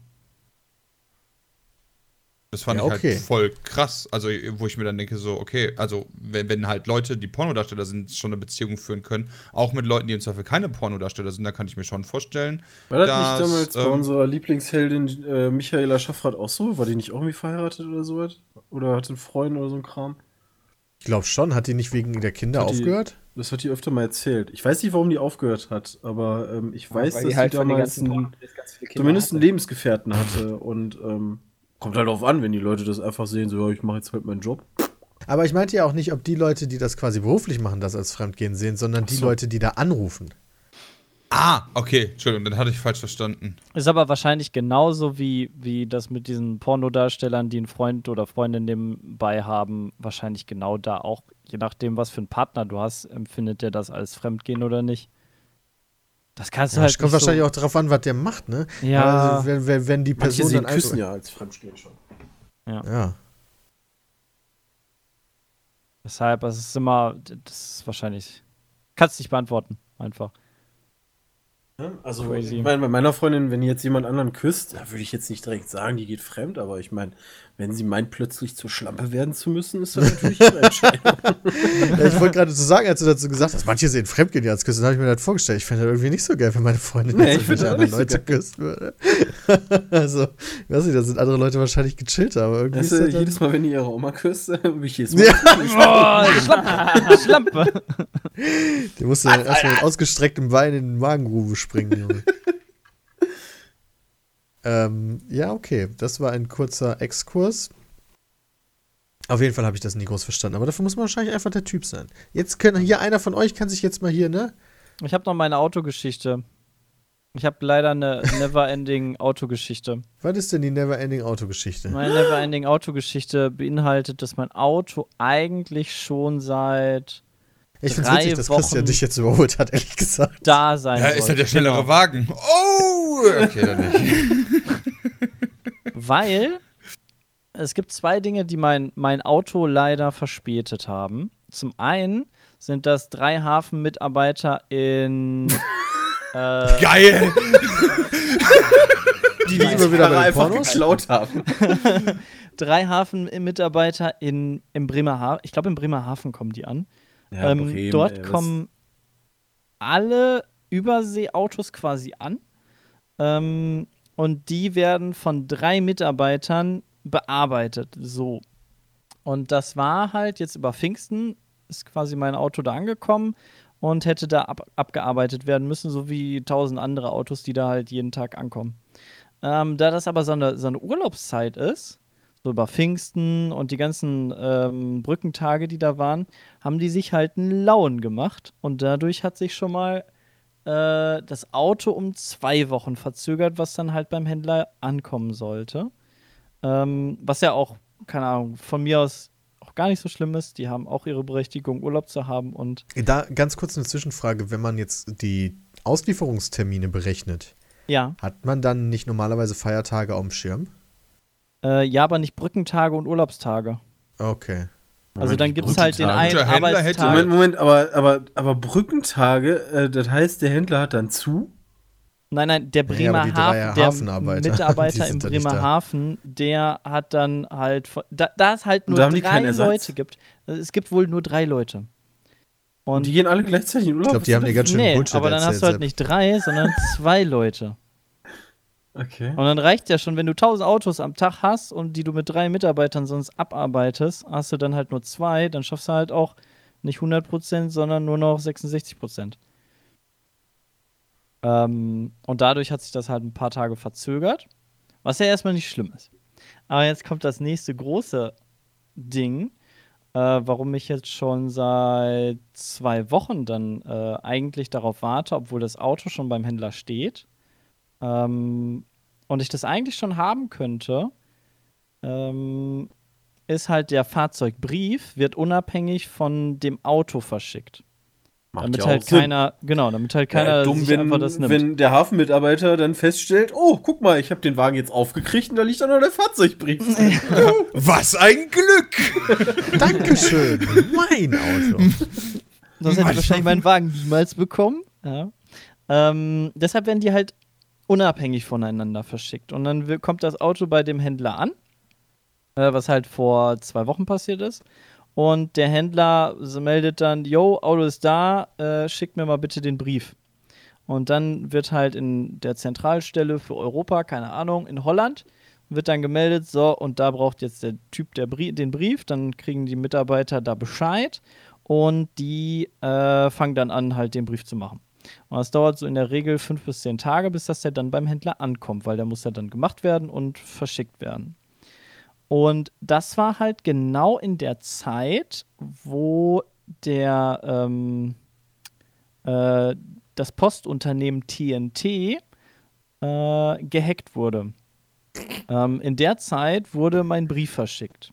Das 2.51 2.63
fand 2.63 2.79
ja, 2.79 2.85
ich 2.85 3.03
halt 3.03 3.19
voll 3.19 3.53
krass. 3.63 4.07
Also, 4.11 4.29
wo 4.53 4.67
ich 4.67 4.77
mir 4.77 4.85
dann 4.85 4.97
denke, 4.97 5.17
so, 5.17 5.37
okay, 5.37 5.73
also, 5.75 6.05
wenn, 6.13 6.47
wenn 6.47 6.65
halt 6.65 6.87
Leute, 6.87 7.17
die 7.17 7.27
Pornodarsteller 7.27 7.85
sind, 7.85 8.11
schon 8.11 8.31
eine 8.31 8.37
Beziehung 8.37 8.77
führen 8.77 9.01
können, 9.01 9.29
auch 9.51 9.73
mit 9.73 9.85
Leuten, 9.85 10.07
die 10.07 10.13
im 10.13 10.21
Zweifel 10.21 10.45
keine 10.45 10.69
Pornodarsteller 10.69 11.31
sind, 11.31 11.43
da 11.43 11.51
kann 11.51 11.67
ich 11.67 11.75
mir 11.75 11.83
schon 11.83 12.05
vorstellen. 12.05 12.63
War 12.87 12.99
das 12.99 13.07
dass, 13.09 13.39
nicht 13.39 13.51
damals 13.51 13.75
ähm, 13.75 13.83
bei 13.83 13.89
unserer 13.89 14.27
Lieblingsheldin 14.27 15.23
äh, 15.25 15.49
Michaela 15.49 15.99
Schaffrath 15.99 16.35
auch 16.35 16.47
so? 16.47 16.77
War 16.77 16.85
die 16.85 16.95
nicht 16.95 17.11
auch 17.11 17.15
irgendwie 17.15 17.33
verheiratet 17.33 17.85
oder 17.85 18.05
so? 18.05 18.25
Oder 18.69 18.95
hatte 18.95 19.09
einen 19.09 19.17
Freund 19.17 19.57
oder 19.57 19.69
so 19.69 19.75
ein 19.75 19.83
Kram? 19.83 20.15
Ich 20.99 21.05
glaube 21.05 21.25
schon. 21.25 21.53
Hat 21.53 21.67
die 21.67 21.73
nicht 21.73 21.91
wegen 21.91 22.21
der 22.21 22.31
Kinder 22.31 22.61
hat 22.61 22.69
aufgehört? 22.69 23.17
Die, 23.35 23.39
das 23.39 23.51
hat 23.51 23.61
die 23.63 23.69
öfter 23.69 23.91
mal 23.91 24.03
erzählt. 24.03 24.51
Ich 24.51 24.63
weiß 24.63 24.83
nicht, 24.83 24.93
warum 24.93 25.09
die 25.09 25.17
aufgehört 25.17 25.69
hat, 25.69 25.99
aber 26.01 26.49
ähm, 26.53 26.71
ich 26.73 26.89
weiß, 26.89 27.13
ja, 27.13 27.21
dass 27.21 27.29
die, 27.29 27.35
halt 27.35 27.53
die 27.53 27.57
damals 27.57 27.99
einen, 27.99 28.33
zumindest 28.95 29.33
einen 29.33 29.41
Lebensgefährten 29.41 30.17
hatte 30.17 30.55
und 30.55 30.97
ähm, 31.03 31.39
Kommt 31.79 31.95
halt 31.95 32.07
darauf 32.07 32.23
an, 32.23 32.41
wenn 32.41 32.51
die 32.51 32.59
Leute 32.59 32.83
das 32.83 32.99
einfach 32.99 33.27
sehen, 33.27 33.49
so, 33.49 33.67
ja, 33.67 33.73
ich 33.73 33.83
mache 33.83 33.97
jetzt 33.97 34.13
halt 34.13 34.25
meinen 34.25 34.41
Job. 34.41 34.63
Aber 35.27 35.45
ich 35.45 35.53
meinte 35.53 35.75
ja 35.75 35.85
auch 35.85 35.93
nicht, 35.93 36.13
ob 36.13 36.23
die 36.23 36.35
Leute, 36.35 36.67
die 36.67 36.77
das 36.77 36.97
quasi 36.97 37.19
beruflich 37.19 37.59
machen, 37.59 37.81
das 37.81 37.95
als 37.95 38.13
Fremdgehen 38.13 38.55
sehen, 38.55 38.77
sondern 38.77 39.05
die 39.05 39.15
so. 39.15 39.25
Leute, 39.25 39.47
die 39.47 39.59
da 39.59 39.69
anrufen. 39.69 40.33
Ah, 41.29 41.63
okay, 41.73 42.11
Entschuldigung, 42.13 42.45
dann 42.45 42.57
hatte 42.57 42.69
ich 42.69 42.79
falsch 42.79 42.99
verstanden. 42.99 43.57
Ist 43.73 43.89
aber 43.89 44.07
wahrscheinlich 44.07 44.53
genauso 44.53 45.17
wie, 45.17 45.51
wie 45.55 45.85
das 45.85 46.09
mit 46.09 46.27
diesen 46.27 46.59
Pornodarstellern, 46.59 47.49
die 47.49 47.57
einen 47.57 47.67
Freund 47.67 48.07
oder 48.07 48.25
Freundin 48.25 48.63
nebenbei 48.63 49.43
haben, 49.43 49.91
wahrscheinlich 49.97 50.45
genau 50.45 50.77
da 50.77 50.97
auch, 50.99 51.23
je 51.49 51.57
nachdem, 51.57 51.97
was 51.97 52.09
für 52.09 52.19
einen 52.19 52.27
Partner 52.27 52.63
du 52.63 52.79
hast, 52.79 53.05
empfindet 53.05 53.61
der 53.61 53.71
das 53.71 53.91
als 53.91 54.15
Fremdgehen 54.15 54.63
oder 54.63 54.81
nicht. 54.81 55.09
Das 56.37 56.51
kannst 56.51 56.75
du 56.75 56.77
ja, 56.77 56.81
halt. 56.83 56.91
Das 56.91 56.99
kommt 56.99 57.13
wahrscheinlich 57.13 57.41
so 57.41 57.47
auch 57.47 57.51
darauf 57.51 57.75
an, 57.75 57.89
was 57.89 58.01
der 58.01 58.13
macht, 58.13 58.47
ne? 58.47 58.67
Ja. 58.83 59.37
Also, 59.37 59.47
wenn, 59.47 59.65
wenn, 59.65 59.87
wenn 59.87 60.03
die 60.03 60.13
Person 60.13 60.45
Manche 60.45 60.61
dann 60.61 60.73
küssen 60.73 60.97
ja 60.99 61.11
als 61.11 61.31
Fremdgehen 61.31 61.75
schon. 61.75 61.91
Ja. 62.67 62.83
ja. 62.85 63.15
Deshalb, 66.03 66.43
es 66.43 66.59
ist 66.59 66.75
immer, 66.77 67.15
das 67.43 67.79
ist 67.79 67.87
wahrscheinlich. 67.87 68.43
Kannst 68.95 69.19
nicht 69.19 69.29
beantworten, 69.29 69.77
einfach. 69.97 70.31
Also, 72.03 72.29
Crazy. 72.29 72.57
ich 72.57 72.63
meine, 72.63 72.81
bei 72.81 72.87
meiner 72.87 73.13
Freundin, 73.13 73.49
wenn 73.49 73.63
jetzt 73.63 73.83
jemand 73.83 74.05
anderen 74.05 74.31
küsst, 74.31 74.75
da 74.75 74.89
würde 74.91 75.01
ich 75.01 75.11
jetzt 75.11 75.29
nicht 75.29 75.45
direkt 75.45 75.69
sagen, 75.69 75.97
die 75.97 76.05
geht 76.05 76.21
fremd, 76.21 76.59
aber 76.59 76.79
ich 76.79 76.91
meine, 76.91 77.11
wenn 77.59 77.71
sie 77.71 77.83
meint, 77.83 78.11
plötzlich 78.11 78.55
zur 78.55 78.69
Schlampe 78.69 79.11
werden 79.11 79.33
zu 79.33 79.49
müssen, 79.49 79.81
ist 79.81 79.97
das 79.97 80.11
natürlich 80.11 80.39
ihre 80.39 80.61
Entscheidung. 80.61 81.01
ja, 81.97 82.05
ich 82.05 82.19
wollte 82.19 82.37
gerade 82.37 82.51
so 82.51 82.63
sagen, 82.63 82.87
als 82.87 82.99
du 82.99 83.07
dazu 83.07 83.27
gesagt 83.27 83.55
hast, 83.55 83.65
manche 83.65 83.89
sehen 83.89 84.05
Fremdgehen 84.05 84.45
ja 84.45 84.51
als 84.51 84.63
Küssen, 84.63 84.83
habe 84.83 84.93
ich 84.93 84.99
mir 84.99 85.07
das 85.07 85.23
vorgestellt. 85.23 85.57
Ich 85.57 85.65
fände 85.65 85.83
das 85.83 85.89
irgendwie 85.89 86.11
nicht 86.11 86.23
so 86.23 86.37
geil, 86.37 86.53
wenn 86.53 86.61
meine 86.61 86.77
Freundin 86.77 87.17
nee, 87.17 87.33
jetzt 87.33 87.49
mit 87.49 87.63
anderen 87.63 87.89
Leute 87.89 88.13
so 88.13 88.19
küssen 88.19 88.57
würde. 88.59 88.93
also, 89.89 90.23
ich 90.23 90.75
weiß 90.75 90.85
nicht, 90.85 90.95
da 90.95 91.01
sind 91.01 91.17
andere 91.17 91.37
Leute 91.37 91.57
wahrscheinlich 91.57 91.97
gechillter, 91.97 92.43
aber 92.43 92.59
irgendwie. 92.59 92.79
Weißt 92.81 92.91
du, 92.91 93.07
jedes 93.07 93.39
Mal, 93.39 93.51
wenn 93.51 93.63
die 93.63 93.71
ihre 93.71 93.91
Oma 93.91 94.11
küsst, 94.11 94.49
wie 94.63 94.85
ich 94.85 94.99
jedes 94.99 95.15
Mal. 95.15 95.25
Ja. 95.25 96.27
oh, 96.27 96.39
Schlampe! 96.39 97.17
Schlampe! 97.23 97.83
Die 98.99 99.03
musste 99.03 99.29
dann 99.29 99.45
erstmal 99.47 99.73
mit 99.73 99.83
ausgestrecktem 99.83 100.49
Bein 100.49 100.75
in 100.75 100.87
den 100.89 100.97
Magengrube 100.99 101.55
springen, 101.55 101.99
Junge. 102.01 102.23
Ähm, 104.67 105.21
ja, 105.29 105.53
okay. 105.53 105.87
Das 105.97 106.19
war 106.19 106.33
ein 106.33 106.49
kurzer 106.49 107.01
Exkurs. 107.01 107.69
Auf 109.29 109.41
jeden 109.41 109.53
Fall 109.53 109.65
habe 109.65 109.77
ich 109.77 109.81
das 109.81 109.95
nie 109.95 110.03
groß 110.03 110.25
verstanden. 110.25 110.57
Aber 110.57 110.65
dafür 110.65 110.83
muss 110.83 110.97
man 110.97 111.03
wahrscheinlich 111.03 111.33
einfach 111.33 111.51
der 111.51 111.63
Typ 111.63 111.85
sein. 111.85 112.07
Jetzt 112.33 112.59
können 112.59 112.81
hier 112.81 112.99
einer 112.99 113.19
von 113.19 113.33
euch 113.33 113.55
kann 113.55 113.69
sich 113.69 113.81
jetzt 113.81 114.01
mal 114.01 114.11
hier, 114.11 114.27
ne? 114.27 114.53
Ich 115.01 115.13
habe 115.13 115.23
noch 115.25 115.33
meine 115.33 115.57
Autogeschichte. 115.57 116.43
Ich 117.33 117.45
habe 117.45 117.57
leider 117.61 117.91
eine 117.91 118.23
Never-Ending 118.39 119.17
Autogeschichte. 119.17 120.01
Was 120.21 120.37
ist 120.37 120.51
denn 120.51 120.61
die 120.61 120.71
Never-Ending 120.71 121.21
Autogeschichte? 121.21 121.89
Meine 121.89 122.13
Never-Ending 122.13 122.65
Autogeschichte 122.65 123.51
beinhaltet, 123.51 124.21
dass 124.21 124.35
mein 124.35 124.51
Auto 124.51 125.07
eigentlich 125.17 125.95
schon 125.95 126.41
seit 126.41 127.23
ich 127.81 127.93
finde 127.93 128.09
es 128.09 128.17
witzig, 128.17 128.33
dass 128.35 128.49
Wochen 128.49 128.61
Christian 128.61 128.85
dich 128.85 129.01
jetzt 129.01 129.17
überholt 129.17 129.59
hat, 129.59 129.73
ehrlich 129.73 129.95
gesagt. 129.95 130.39
Da 130.43 130.77
sein 130.77 131.01
Ja, 131.01 131.09
ist 131.09 131.29
halt 131.29 131.39
der 131.39 131.45
schnellere 131.45 131.77
genau. 131.77 131.87
Wagen. 131.87 132.27
Oh! 132.29 133.19
Okay, 133.43 133.65
dann 133.65 133.91
nicht. 133.91 134.15
Weil 135.93 136.59
es 137.53 137.73
gibt 137.73 137.91
zwei 137.91 138.19
Dinge, 138.19 138.45
die 138.45 138.57
mein, 138.57 138.91
mein 138.95 139.21
Auto 139.21 139.65
leider 139.65 140.11
verspätet 140.11 140.87
haben. 140.87 141.31
Zum 141.51 141.73
einen 141.77 142.25
sind 142.59 142.85
das 142.85 143.09
drei 143.09 143.39
Hafenmitarbeiter 143.41 144.61
in. 144.69 145.47
äh, 146.33 146.81
Geil! 146.81 147.33
die 149.49 149.57
die 149.57 149.65
immer 149.65 149.91
wieder 149.91 150.09
bei 150.09 150.17
einfach 150.17 150.51
geklaut 150.51 151.07
haben. 151.09 151.43
drei 152.57 152.85
Hafenmitarbeiter 152.85 154.21
in, 154.21 154.61
in 154.73 154.87
Bremerhaven. 154.87 155.39
Ich 155.43 155.51
glaube, 155.51 155.69
in 155.69 155.75
Bremerhaven 155.75 156.31
kommen 156.31 156.51
die 156.51 156.65
an. 156.65 156.85
Ja, 157.31 157.51
ähm, 157.51 157.65
Bremen, 157.71 157.91
dort 157.91 158.17
ey, 158.17 158.23
kommen 158.23 158.69
alle 159.79 160.43
Überseeautos 160.69 161.73
quasi 161.73 162.13
an. 162.19 162.39
Ähm, 163.19 163.87
und 164.15 164.49
die 164.49 164.75
werden 164.75 165.13
von 165.13 165.47
drei 165.47 165.79
Mitarbeitern 165.81 166.83
bearbeitet. 167.03 167.95
So. 167.99 168.41
Und 169.23 169.51
das 169.51 169.75
war 169.75 170.13
halt 170.13 170.39
jetzt 170.39 170.55
über 170.55 170.73
Pfingsten, 170.73 171.35
ist 171.67 171.85
quasi 171.85 172.15
mein 172.15 172.35
Auto 172.35 172.61
da 172.61 172.73
angekommen 172.73 173.35
und 173.79 174.05
hätte 174.05 174.27
da 174.27 174.43
ab, 174.43 174.61
abgearbeitet 174.75 175.45
werden 175.45 175.67
müssen, 175.67 175.91
so 175.91 176.09
wie 176.09 176.41
tausend 176.41 176.79
andere 176.79 177.11
Autos, 177.11 177.43
die 177.43 177.53
da 177.53 177.67
halt 177.67 177.91
jeden 177.91 178.11
Tag 178.11 178.37
ankommen. 178.37 178.75
Ähm, 179.41 179.77
da 179.77 179.91
das 179.91 180.07
aber 180.07 180.23
so 180.23 180.31
eine, 180.31 180.57
so 180.57 180.67
eine 180.67 180.79
Urlaubszeit 180.79 181.57
ist, 181.57 181.99
so 182.47 182.51
über 182.51 182.67
Pfingsten 182.67 183.51
und 183.51 183.71
die 183.71 183.77
ganzen 183.77 184.33
ähm, 184.39 185.03
Brückentage, 185.03 185.67
die 185.67 185.77
da 185.77 185.97
waren, 185.97 186.27
haben 186.61 186.79
die 186.79 186.87
sich 186.87 187.11
halt 187.11 187.37
einen 187.37 187.65
Lauen 187.65 187.99
gemacht 187.99 188.53
und 188.61 188.81
dadurch 188.81 189.25
hat 189.25 189.37
sich 189.37 189.53
schon 189.53 189.73
mal 189.73 190.05
äh, 190.63 191.21
das 191.23 191.53
Auto 191.53 191.91
um 191.91 192.15
zwei 192.15 192.69
Wochen 192.69 192.95
verzögert, 192.95 193.57
was 193.57 193.73
dann 193.73 193.91
halt 193.91 194.07
beim 194.07 194.25
Händler 194.25 194.69
ankommen 194.79 195.33
sollte. 195.33 195.91
Ähm, 196.63 197.17
was 197.21 197.41
ja 197.41 197.51
auch, 197.51 197.75
keine 198.05 198.25
Ahnung, 198.27 198.55
von 198.55 198.81
mir 198.81 199.01
aus 199.01 199.29
auch 199.59 199.75
gar 199.75 199.89
nicht 199.89 199.99
so 199.99 200.07
schlimm 200.07 200.33
ist. 200.33 200.57
Die 200.57 200.69
haben 200.69 200.87
auch 200.87 201.05
ihre 201.05 201.25
Berechtigung, 201.25 201.83
Urlaub 201.83 202.07
zu 202.07 202.27
haben 202.27 202.53
und. 202.53 202.85
Da 202.95 203.25
ganz 203.25 203.57
kurz 203.57 203.77
eine 203.77 203.85
Zwischenfrage, 203.85 204.51
wenn 204.51 204.61
man 204.61 204.77
jetzt 204.77 205.21
die 205.21 205.57
Auslieferungstermine 205.83 206.87
berechnet, 206.87 207.57
ja. 207.87 208.15
hat 208.21 208.45
man 208.45 208.61
dann 208.61 208.87
nicht 208.87 209.05
normalerweise 209.05 209.53
Feiertage 209.53 210.15
auf 210.15 210.21
dem 210.21 210.31
Schirm? 210.31 210.67
Äh, 211.63 211.83
ja, 211.83 212.03
aber 212.03 212.19
nicht 212.19 212.35
Brückentage 212.35 212.95
und 212.95 213.07
Urlaubstage. 213.07 213.79
Okay. 214.19 214.67
Also 215.19 215.35
dann 215.35 215.53
gibt 215.53 215.67
es 215.67 215.77
halt 215.77 215.97
den 215.97 216.09
einen 216.09 216.37
Arbeitstag. 216.37 217.09
Moment, 217.09 217.29
Moment, 217.29 217.57
aber, 217.57 217.89
aber, 217.93 218.21
aber 218.35 218.55
Brückentage, 218.55 219.65
äh, 219.71 219.89
das 219.89 220.09
heißt, 220.09 220.41
der 220.41 220.49
Händler 220.51 220.79
hat 220.81 220.93
dann 220.93 221.09
zu? 221.09 221.51
Nein, 222.29 222.49
nein, 222.49 222.71
der 222.71 222.83
Bremerhaven, 222.83 223.73
der 223.73 223.91
Mitarbeiter 224.51 225.07
im 225.07 225.19
Bremerhaven, 225.19 226.17
der 226.23 226.81
hat 226.83 227.13
dann 227.13 227.47
halt, 227.49 227.89
da, 228.11 228.29
da 228.37 228.53
es 228.53 228.65
halt 228.65 228.89
nur 228.89 228.99
drei 228.99 229.39
Leute 229.51 229.93
gibt, 229.93 230.17
also 230.45 230.61
es 230.61 230.71
gibt 230.71 230.91
wohl 230.91 231.07
nur 231.07 231.21
drei 231.21 231.45
Leute. 231.45 231.85
Und 232.83 233.05
die 233.05 233.13
gehen 233.13 233.27
alle 233.27 233.43
gleichzeitig 233.43 233.89
in 233.89 233.95
Urlaub? 233.95 234.07
Ich 234.07 234.11
glaube, 234.11 234.25
die 234.25 234.35
haben 234.35 234.45
dir 234.45 234.53
ganz 234.53 234.69
schön 234.69 234.77
nee, 234.77 234.95
Bullshit 234.95 235.15
aber 235.15 235.29
dann 235.29 235.43
hast 235.43 235.61
du 235.61 235.65
halt 235.67 235.79
nicht 235.79 235.95
drei, 235.95 236.39
sondern 236.39 236.69
zwei 236.95 237.23
Leute. 237.23 237.75
Okay. 238.99 239.29
Und 239.29 239.37
dann 239.37 239.59
reicht 239.59 239.89
ja 239.89 239.99
schon, 239.99 240.15
wenn 240.17 240.25
du 240.25 240.31
1000 240.31 240.67
Autos 240.67 240.99
am 240.99 241.13
Tag 241.13 241.43
hast 241.43 241.71
und 241.71 241.93
die 241.93 242.03
du 242.03 242.13
mit 242.13 242.29
drei 242.29 242.49
Mitarbeitern 242.49 243.05
sonst 243.05 243.37
abarbeitest, 243.39 244.25
hast 244.27 244.51
du 244.51 244.57
dann 244.57 244.73
halt 244.73 244.89
nur 244.89 245.03
zwei, 245.03 245.49
dann 245.49 245.61
schaffst 245.61 245.87
du 245.87 245.93
halt 245.93 246.11
auch 246.11 246.35
nicht 246.81 246.99
100%, 246.99 247.69
sondern 247.69 248.05
nur 248.05 248.17
noch 248.17 248.39
66%. 248.39 249.33
Ähm, 251.43 252.11
und 252.25 252.41
dadurch 252.41 252.71
hat 252.71 252.81
sich 252.81 252.91
das 252.91 253.07
halt 253.07 253.23
ein 253.23 253.33
paar 253.33 253.51
Tage 253.51 253.75
verzögert, 253.75 254.47
was 255.03 255.19
ja 255.19 255.27
erstmal 255.27 255.53
nicht 255.53 255.69
schlimm 255.69 255.93
ist. 255.95 256.09
Aber 256.67 256.85
jetzt 256.85 257.03
kommt 257.03 257.23
das 257.23 257.39
nächste 257.39 257.75
große 257.75 258.33
Ding, 258.95 259.51
äh, 260.13 260.19
warum 260.19 260.73
ich 260.73 260.87
jetzt 260.87 261.07
schon 261.07 261.49
seit 261.49 262.39
zwei 262.53 263.11
Wochen 263.11 263.45
dann 263.45 263.83
äh, 263.83 264.17
eigentlich 264.23 264.71
darauf 264.71 265.03
warte, 265.03 265.35
obwohl 265.35 265.59
das 265.59 265.75
Auto 265.75 266.09
schon 266.09 266.29
beim 266.29 266.43
Händler 266.43 266.71
steht 266.71 267.27
ähm, 268.01 268.85
und 269.27 269.41
ich 269.41 269.49
das 269.49 269.63
eigentlich 269.63 269.95
schon 269.95 270.17
haben 270.17 270.49
könnte, 270.49 271.09
ähm, 272.03 272.89
ist 273.47 273.69
halt 273.69 273.91
der 273.91 274.03
Fahrzeugbrief, 274.03 275.15
wird 275.15 275.35
unabhängig 275.35 276.07
von 276.07 276.59
dem 276.59 276.79
Auto 276.83 277.21
verschickt. 277.21 277.83
Macht 278.53 278.65
damit 278.65 278.79
ja 278.79 278.85
halt 278.87 279.07
keiner, 279.07 279.53
Sinn. 279.59 279.67
genau, 279.67 279.91
damit 279.91 280.15
halt 280.15 280.29
keiner 280.29 280.57
ja, 280.57 280.63
dumm, 280.63 280.79
sich 280.79 280.89
wenn, 280.89 281.01
einfach 281.01 281.19
das 281.19 281.37
nimmt. 281.37 281.51
Wenn 281.51 281.75
der 281.75 281.91
Hafenmitarbeiter 281.91 282.77
dann 282.77 282.95
feststellt, 282.95 283.51
oh, 283.53 283.77
guck 283.77 284.01
mal, 284.01 284.19
ich 284.19 284.31
habe 284.31 284.41
den 284.41 284.57
Wagen 284.57 284.75
jetzt 284.75 284.91
aufgekriegt 284.91 285.49
und 285.49 285.57
da 285.57 285.63
liegt 285.63 285.81
dann 285.81 285.89
noch 285.89 285.99
der 285.99 286.11
Fahrzeugbrief. 286.11 286.79
Was 287.73 288.15
ein 288.15 288.49
Glück! 288.49 289.69
Dankeschön, 289.79 290.59
mein 290.95 291.35
Auto. 291.35 291.83
Sonst 292.79 292.97
hätte 292.97 293.11
ich 293.11 293.15
wahrscheinlich 293.17 293.45
meinen 293.45 293.63
Wagen 293.63 293.93
niemals 293.93 294.35
bekommen. 294.35 294.81
Ja. 295.03 295.31
Ähm, 295.89 296.51
deshalb 296.55 296.85
werden 296.85 296.99
die 296.99 297.11
halt 297.11 297.33
unabhängig 297.87 298.45
voneinander 298.45 299.03
verschickt. 299.03 299.53
Und 299.53 299.63
dann 299.63 300.01
kommt 300.01 300.23
das 300.23 300.39
Auto 300.39 300.67
bei 300.67 300.83
dem 300.83 300.99
Händler 300.99 301.39
an, 301.39 301.51
äh, 302.55 302.71
was 302.73 302.89
halt 302.89 303.07
vor 303.07 303.57
zwei 303.59 303.87
Wochen 303.87 304.05
passiert 304.05 304.41
ist. 304.41 304.63
Und 305.15 305.57
der 305.57 305.67
Händler 305.69 306.35
meldet 306.59 307.01
dann, 307.01 307.25
yo, 307.25 307.57
Auto 307.61 307.81
ist 307.81 308.05
da, 308.05 308.49
äh, 308.57 308.87
schickt 308.87 309.17
mir 309.17 309.25
mal 309.25 309.37
bitte 309.37 309.61
den 309.61 309.77
Brief. 309.77 310.15
Und 310.85 311.09
dann 311.09 311.51
wird 311.51 311.71
halt 311.71 311.95
in 311.95 312.39
der 312.39 312.55
Zentralstelle 312.55 313.39
für 313.39 313.55
Europa, 313.55 314.03
keine 314.03 314.31
Ahnung, 314.31 314.67
in 314.67 314.83
Holland, 314.83 315.25
wird 315.69 315.87
dann 315.87 316.01
gemeldet, 316.01 316.47
so, 316.47 316.77
und 316.77 316.99
da 316.99 317.11
braucht 317.11 317.41
jetzt 317.41 317.63
der 317.63 317.73
Typ 317.91 318.13
der 318.15 318.27
Brie 318.27 318.53
den 318.53 318.71
Brief, 318.71 319.03
dann 319.03 319.35
kriegen 319.35 319.65
die 319.65 319.75
Mitarbeiter 319.75 320.39
da 320.39 320.55
Bescheid 320.55 321.21
und 321.63 322.09
die 322.17 322.69
äh, 322.81 323.29
fangen 323.29 323.55
dann 323.55 323.71
an, 323.71 323.95
halt 323.95 324.15
den 324.15 324.25
Brief 324.25 324.45
zu 324.45 324.55
machen. 324.55 324.79
Und 325.29 325.37
das 325.37 325.51
dauert 325.51 325.77
so 325.77 325.85
in 325.85 325.95
der 325.95 326.11
Regel 326.11 326.39
fünf 326.39 326.63
bis 326.63 326.81
zehn 326.81 326.97
Tage, 326.97 327.31
bis 327.31 327.45
das 327.45 327.61
der 327.61 327.71
dann 327.71 327.91
beim 327.91 328.07
Händler 328.07 328.41
ankommt, 328.41 328.85
weil 328.85 328.97
der 328.97 329.05
muss 329.05 329.23
ja 329.23 329.31
dann 329.31 329.49
gemacht 329.49 329.83
werden 329.83 330.09
und 330.09 330.37
verschickt 330.39 331.01
werden. 331.01 331.35
Und 332.27 332.71
das 332.81 333.17
war 333.17 333.39
halt 333.39 333.63
genau 333.63 334.17
in 334.17 334.37
der 334.37 334.59
Zeit, 334.59 335.45
wo 335.59 336.43
der 336.83 337.39
ähm, 337.43 338.15
äh, 339.23 339.75
das 340.15 340.31
Postunternehmen 340.31 341.25
TNT 341.27 341.85
äh, 341.85 342.17
gehackt 343.01 344.15
wurde. 344.15 344.53
Ähm, 345.49 345.81
in 345.81 345.95
der 345.95 346.17
Zeit 346.17 346.73
wurde 346.73 347.03
mein 347.03 347.27
Brief 347.27 347.51
verschickt. 347.51 348.11